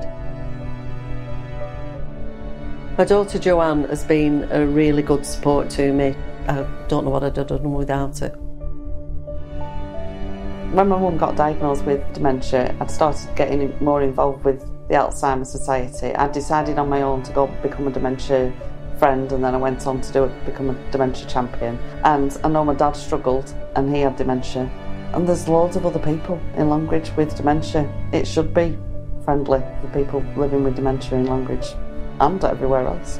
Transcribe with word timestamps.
My 2.97 3.05
daughter 3.05 3.39
Joanne 3.39 3.85
has 3.85 4.03
been 4.03 4.45
a 4.51 4.67
really 4.67 5.01
good 5.01 5.25
support 5.25 5.69
to 5.71 5.93
me. 5.93 6.15
I 6.49 6.67
don't 6.89 7.05
know 7.05 7.11
what 7.11 7.23
I'd 7.23 7.37
have 7.37 7.47
done 7.47 7.73
without 7.73 8.21
it. 8.21 8.35
When 10.71 10.87
my 10.87 10.99
mum 10.99 11.17
got 11.17 11.35
diagnosed 11.35 11.83
with 11.85 12.13
dementia, 12.13 12.75
I'd 12.79 12.91
started 12.91 13.35
getting 13.35 13.75
more 13.83 14.03
involved 14.03 14.45
with 14.45 14.59
the 14.87 14.93
Alzheimer's 14.93 15.51
Society. 15.51 16.13
I 16.13 16.27
decided 16.27 16.77
on 16.77 16.87
my 16.87 17.01
own 17.01 17.23
to 17.23 17.33
go 17.33 17.47
become 17.63 17.87
a 17.87 17.91
dementia 17.91 18.53
friend 18.99 19.31
and 19.31 19.43
then 19.43 19.55
I 19.55 19.57
went 19.57 19.87
on 19.87 19.99
to 19.99 20.13
do 20.13 20.25
it, 20.25 20.45
become 20.45 20.69
a 20.69 20.91
dementia 20.91 21.27
champion. 21.27 21.79
And 22.03 22.37
I 22.43 22.49
know 22.49 22.63
my 22.63 22.75
dad 22.75 22.91
struggled 22.91 23.51
and 23.75 23.93
he 23.95 24.01
had 24.01 24.15
dementia. 24.15 24.69
And 25.15 25.27
there's 25.27 25.47
loads 25.47 25.75
of 25.75 25.87
other 25.87 25.97
people 25.97 26.39
in 26.55 26.69
Longridge 26.69 27.11
with 27.17 27.35
dementia. 27.35 27.91
It 28.13 28.27
should 28.27 28.53
be 28.53 28.77
friendly 29.25 29.63
for 29.81 29.89
people 29.91 30.23
living 30.37 30.63
with 30.63 30.75
dementia 30.75 31.17
in 31.17 31.25
Longridge 31.25 31.73
and 32.19 32.43
everywhere 32.43 32.85
else. 32.85 33.19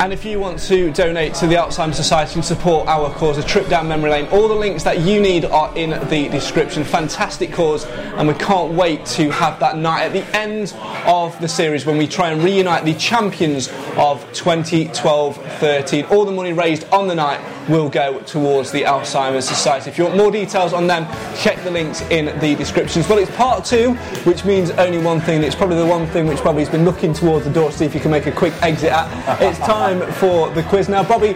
And 0.00 0.12
if 0.12 0.24
you 0.24 0.38
want 0.38 0.60
to 0.60 0.92
donate 0.92 1.34
to 1.34 1.48
the 1.48 1.56
Alzheimer's 1.56 1.96
Society 1.96 2.34
and 2.34 2.44
support 2.44 2.86
our 2.86 3.12
cause, 3.14 3.36
a 3.36 3.42
trip 3.42 3.68
down 3.68 3.88
memory 3.88 4.10
lane, 4.10 4.26
all 4.26 4.46
the 4.46 4.54
links 4.54 4.84
that 4.84 5.00
you 5.00 5.20
need 5.20 5.44
are 5.44 5.76
in 5.76 5.90
the 6.08 6.28
description. 6.28 6.84
Fantastic 6.84 7.52
cause, 7.52 7.84
and 7.84 8.28
we 8.28 8.34
can't 8.34 8.74
wait 8.74 9.04
to 9.06 9.28
have 9.30 9.58
that 9.58 9.76
night 9.76 10.04
at 10.04 10.12
the 10.12 10.24
end 10.36 10.72
of 11.04 11.38
the 11.40 11.48
series 11.48 11.84
when 11.84 11.98
we 11.98 12.06
try 12.06 12.30
and 12.30 12.44
reunite 12.44 12.84
the 12.84 12.94
champions 12.94 13.70
of 13.96 14.24
2012 14.34 15.36
13. 15.58 16.04
All 16.04 16.24
the 16.24 16.30
money 16.30 16.52
raised 16.52 16.88
on 16.92 17.08
the 17.08 17.16
night 17.16 17.40
will 17.68 17.88
go 17.88 18.20
towards 18.20 18.72
the 18.72 18.82
Alzheimer's 18.82 19.46
Society. 19.46 19.90
If 19.90 19.98
you 19.98 20.04
want 20.04 20.16
more 20.16 20.30
details 20.30 20.72
on 20.72 20.86
them, 20.86 21.06
check 21.36 21.62
the 21.64 21.70
links 21.70 22.00
in 22.10 22.26
the 22.40 22.54
descriptions. 22.54 23.08
Well, 23.08 23.18
it's 23.18 23.34
part 23.36 23.64
two, 23.64 23.94
which 24.24 24.44
means 24.44 24.70
only 24.72 24.98
one 24.98 25.20
thing. 25.20 25.42
It's 25.42 25.54
probably 25.54 25.76
the 25.76 25.86
one 25.86 26.06
thing 26.08 26.26
which 26.26 26.42
Bobby's 26.42 26.68
been 26.68 26.84
looking 26.84 27.12
towards 27.12 27.44
the 27.44 27.52
door 27.52 27.70
to 27.70 27.76
see 27.76 27.84
if 27.84 27.94
you 27.94 28.00
can 28.00 28.10
make 28.10 28.26
a 28.26 28.32
quick 28.32 28.54
exit 28.62 28.92
at. 28.92 29.42
It's 29.42 29.58
time 29.58 30.00
for 30.12 30.50
the 30.50 30.62
quiz. 30.62 30.88
Now, 30.88 31.02
Bobby, 31.02 31.34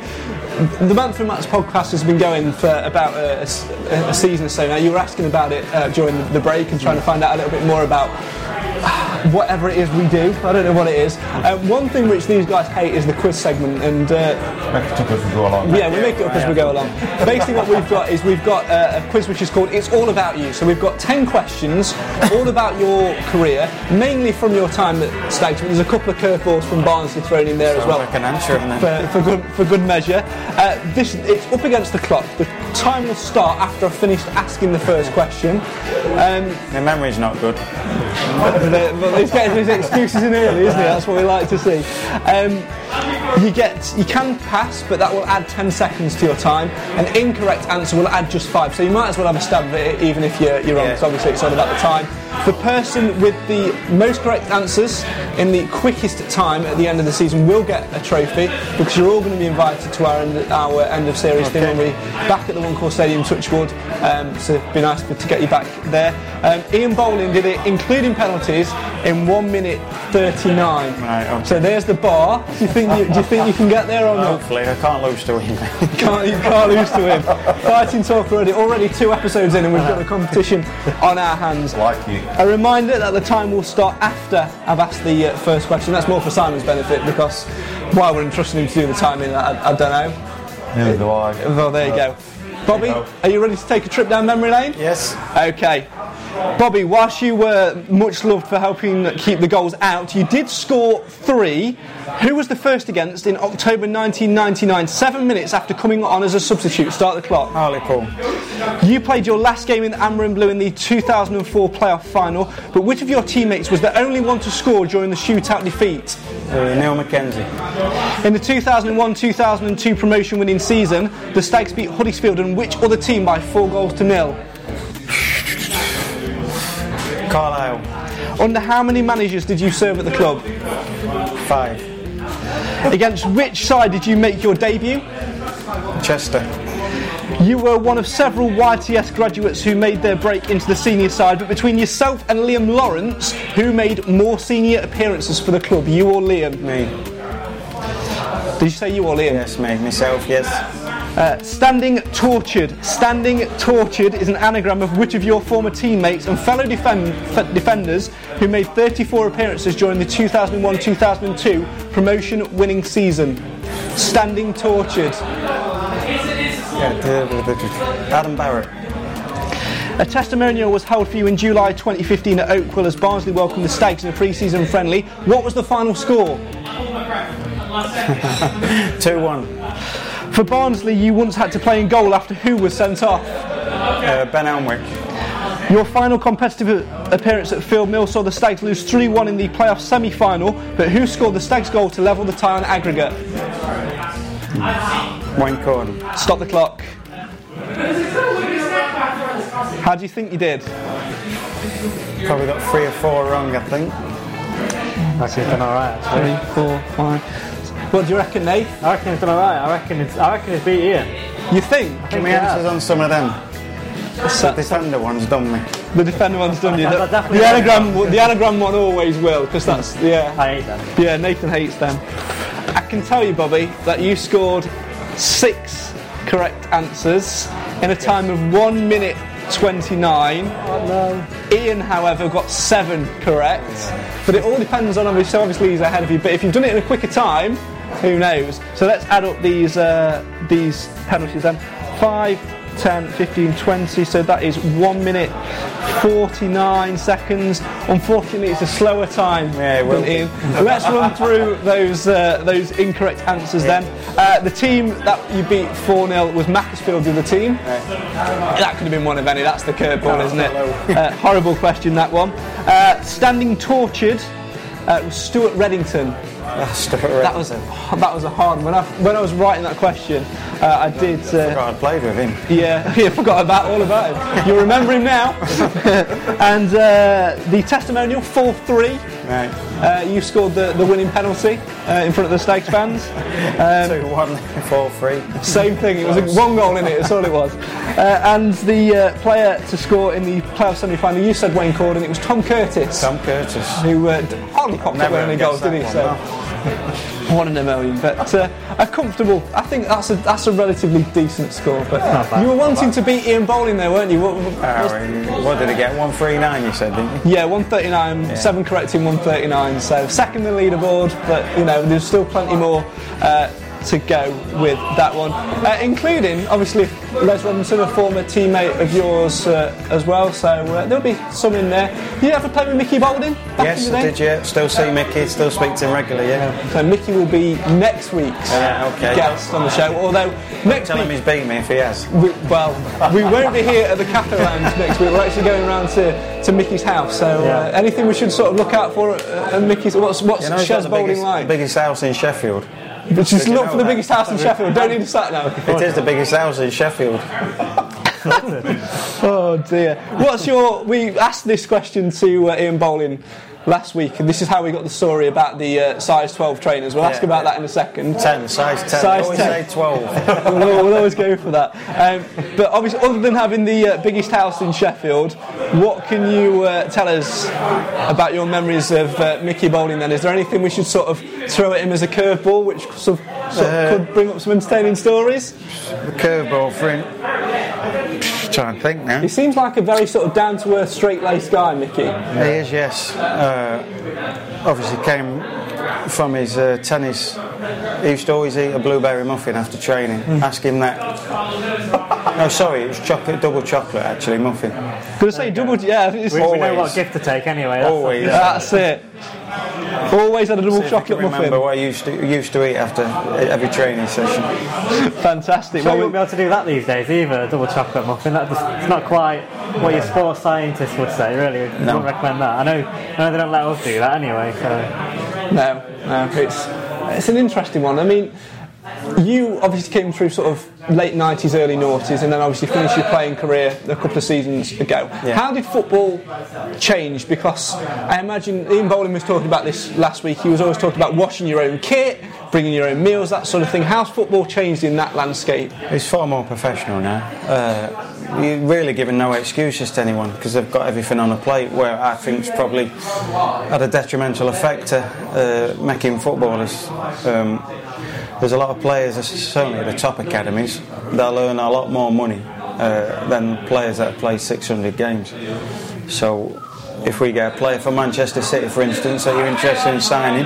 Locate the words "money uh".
452.10-453.28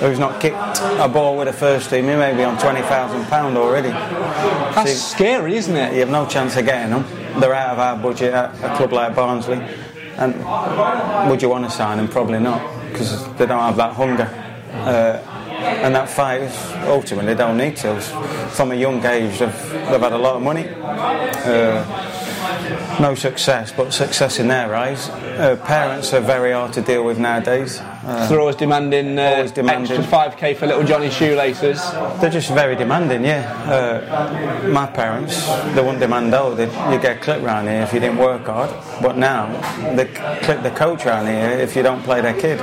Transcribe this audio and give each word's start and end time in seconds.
who's 0.00 0.18
not 0.18 0.40
kicked 0.40 0.56
a 0.56 1.08
ball 1.08 1.38
with 1.38 1.46
a 1.46 1.52
first 1.52 1.90
team, 1.90 2.06
he 2.06 2.16
may 2.16 2.34
be 2.34 2.42
on 2.42 2.58
twenty 2.58 2.82
thousand 2.82 3.24
pound 3.26 3.56
already. 3.56 3.90
That's 3.90 4.90
So 4.90 5.14
scary, 5.14 5.54
isn't 5.56 5.76
it? 5.76 5.92
you 5.94 6.00
have 6.00 6.10
no 6.10 6.26
chance 6.26 6.56
of 6.56 6.64
getting 6.64 6.90
them. 6.90 7.40
They're 7.40 7.54
out 7.54 7.70
of 7.74 7.78
our 7.78 7.96
budget 7.96 8.34
at 8.34 8.50
a 8.64 8.76
club 8.76 8.92
like 8.92 9.14
Barnsley. 9.14 9.58
And 10.16 10.34
would 11.30 11.40
you 11.40 11.48
want 11.48 11.64
to 11.66 11.70
sign 11.70 11.98
them? 11.98 12.08
Probably 12.08 12.40
not, 12.40 12.60
because 12.90 13.24
they 13.36 13.46
don't 13.46 13.60
have 13.60 13.76
that 13.76 13.94
hunger. 13.94 14.28
Uh, 14.72 15.31
and 15.82 15.94
that 15.94 16.08
fight, 16.08 16.50
ultimately, 16.86 17.34
don't 17.34 17.56
need 17.56 17.76
to. 17.78 18.00
From 18.00 18.72
a 18.72 18.74
young 18.74 19.04
age, 19.04 19.38
they've, 19.38 19.70
they've 19.72 20.00
had 20.00 20.12
a 20.12 20.18
lot 20.18 20.36
of 20.36 20.42
money. 20.42 20.66
Uh, 20.68 22.08
no 23.00 23.14
success, 23.14 23.72
but 23.72 23.92
success 23.92 24.38
in 24.38 24.48
their 24.48 24.74
eyes. 24.74 25.08
Uh, 25.08 25.56
parents 25.64 26.12
are 26.12 26.20
very 26.20 26.52
hard 26.52 26.72
to 26.72 26.82
deal 26.82 27.04
with 27.04 27.18
nowadays. 27.18 27.78
Uh, 27.80 28.28
They're 28.28 28.40
always 28.40 28.56
demanding, 28.56 29.18
uh, 29.18 29.22
Always 29.36 29.52
demanding. 29.52 29.96
extra 29.96 30.18
5k 30.18 30.56
for 30.56 30.66
little 30.66 30.82
Johnny's 30.84 31.14
shoelaces. 31.14 31.80
They're 32.20 32.30
just 32.30 32.50
very 32.50 32.74
demanding, 32.76 33.24
yeah. 33.24 33.52
Uh, 33.64 34.68
my 34.68 34.86
parents, 34.86 35.46
they 35.74 35.80
wouldn't 35.80 36.00
demand, 36.00 36.34
oh, 36.34 36.54
they, 36.54 36.64
you 36.92 37.00
get 37.00 37.22
clipped 37.22 37.42
round 37.44 37.68
here 37.68 37.82
if 37.82 37.92
you 37.92 38.00
didn't 38.00 38.18
work 38.18 38.44
hard. 38.46 38.70
But 39.00 39.16
now, 39.16 39.46
they 39.94 40.06
clip 40.42 40.62
the 40.62 40.70
coach 40.72 41.04
round 41.04 41.28
here 41.28 41.50
if 41.50 41.74
you 41.76 41.82
don't 41.82 42.02
play 42.02 42.20
their 42.20 42.38
kid. 42.38 42.58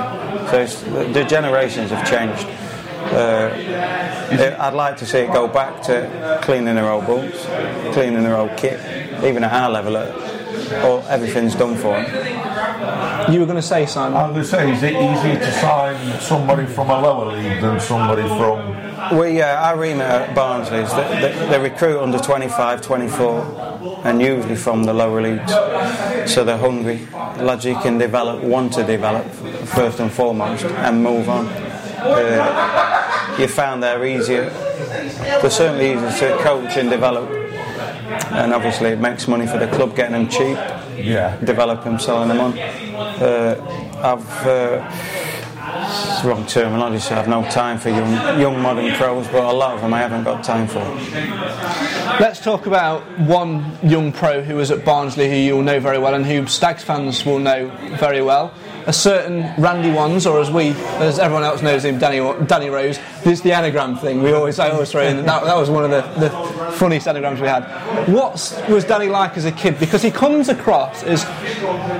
So 0.50 0.60
it's, 0.60 0.82
the 0.82 1.24
generations 1.24 1.90
have 1.90 2.08
changed. 2.08 2.46
Uh, 3.00 4.56
I'd 4.60 4.74
like 4.74 4.96
to 4.98 5.06
see 5.06 5.18
it 5.18 5.32
go 5.32 5.48
back 5.48 5.82
to 5.84 6.38
cleaning 6.42 6.74
their 6.74 6.88
old 6.90 7.06
boots, 7.06 7.44
cleaning 7.94 8.22
their 8.22 8.36
old 8.36 8.56
kit, 8.56 8.78
even 9.24 9.42
at 9.44 9.52
our 9.52 9.70
level. 9.70 9.96
uh, 9.96 10.12
All, 10.84 11.02
everything's 11.08 11.54
done 11.54 11.76
for 11.76 11.94
them. 12.00 13.32
You 13.32 13.40
were 13.40 13.46
going 13.46 13.56
to 13.56 13.62
say, 13.62 13.86
Simon? 13.86 14.16
I 14.16 14.28
was 14.30 14.32
going 14.32 14.44
to 14.44 14.50
say, 14.50 14.72
is 14.72 14.82
it 14.82 14.92
easier 14.94 15.38
to 15.38 15.52
sign 15.60 16.20
somebody 16.20 16.66
from 16.66 16.90
a 16.90 17.00
lower 17.00 17.32
league 17.32 17.60
than 17.60 17.80
somebody 17.80 18.22
from 18.22 19.18
We, 19.18 19.40
uh, 19.42 19.46
our 19.46 19.76
remit 19.78 20.06
at 20.06 20.34
Barnsley 20.34 20.78
is 20.78 20.90
that 20.90 21.20
they, 21.20 21.48
they 21.48 21.58
recruit 21.60 22.00
under 22.00 22.18
25, 22.18 22.80
24, 22.82 24.00
and 24.04 24.20
usually 24.20 24.56
from 24.56 24.84
the 24.84 24.92
lower 24.94 25.20
leagues. 25.22 25.52
So 26.32 26.44
they're 26.44 26.56
hungry. 26.58 27.06
Lads 27.12 27.64
you 27.64 27.74
can 27.76 27.98
develop, 27.98 28.42
want 28.42 28.72
to 28.74 28.84
develop, 28.84 29.26
first 29.66 30.00
and 30.00 30.10
foremost, 30.10 30.64
and 30.64 31.02
move 31.02 31.28
on. 31.28 31.46
Uh, 32.02 33.36
you 33.38 33.46
found 33.48 33.82
they're 33.82 34.04
easier. 34.04 34.50
They're 34.50 35.50
certainly 35.50 35.92
easier 35.92 36.10
to 36.36 36.42
coach 36.42 36.76
and 36.76 36.90
develop. 36.90 37.28
And 38.32 38.52
obviously, 38.52 38.90
it 38.90 38.98
makes 39.00 39.28
money 39.28 39.46
for 39.46 39.58
the 39.58 39.68
club 39.68 39.94
getting 39.94 40.12
them 40.12 40.28
cheap, 40.28 40.56
Yeah. 40.96 41.36
develop 41.44 41.84
them, 41.84 41.98
selling 41.98 42.28
them 42.28 42.40
on. 42.40 42.58
Uh, 42.58 43.56
I've. 44.02 44.46
Uh, 44.46 44.90
it's 45.72 46.22
the 46.22 46.28
wrong 46.28 46.46
terminology, 46.46 46.98
so 46.98 47.14
I've 47.16 47.28
no 47.28 47.42
time 47.50 47.78
for 47.78 47.90
young, 47.90 48.40
young 48.40 48.60
modern 48.60 48.92
pros, 48.94 49.26
but 49.28 49.44
a 49.44 49.52
lot 49.52 49.74
of 49.74 49.80
them 49.80 49.94
I 49.94 49.98
haven't 49.98 50.24
got 50.24 50.42
time 50.42 50.66
for. 50.66 50.80
Let's 52.20 52.40
talk 52.40 52.66
about 52.66 53.02
one 53.20 53.78
young 53.82 54.12
pro 54.12 54.42
who 54.42 54.56
was 54.56 54.70
at 54.70 54.84
Barnsley 54.84 55.28
who 55.28 55.36
you'll 55.36 55.62
know 55.62 55.78
very 55.80 55.98
well 55.98 56.14
and 56.14 56.26
who 56.26 56.46
Stags 56.46 56.82
fans 56.82 57.24
will 57.24 57.38
know 57.38 57.70
very 57.98 58.20
well. 58.20 58.52
A 58.86 58.92
certain 58.92 59.52
Randy 59.60 59.90
Ones, 59.90 60.26
or 60.26 60.40
as 60.40 60.50
we, 60.50 60.70
as 60.98 61.18
everyone 61.18 61.44
else 61.44 61.62
knows 61.62 61.84
him, 61.84 61.98
Danny, 61.98 62.18
Danny 62.46 62.70
Rose. 62.70 62.98
It's 63.24 63.42
the 63.42 63.52
anagram 63.52 63.96
thing. 63.96 64.22
We 64.22 64.32
always, 64.32 64.58
I 64.58 64.70
always 64.70 64.90
throw 64.90 65.02
in. 65.02 65.24
That, 65.26 65.44
that 65.44 65.56
was 65.56 65.68
one 65.68 65.84
of 65.84 65.90
the, 65.90 66.00
the 66.20 66.30
funniest 66.72 67.06
anagrams 67.06 67.40
we 67.40 67.46
had. 67.46 67.64
What 68.08 68.32
was 68.68 68.84
Danny 68.84 69.08
like 69.08 69.36
as 69.36 69.44
a 69.44 69.52
kid? 69.52 69.78
Because 69.78 70.02
he 70.02 70.10
comes 70.10 70.48
across 70.48 71.02
as 71.02 71.24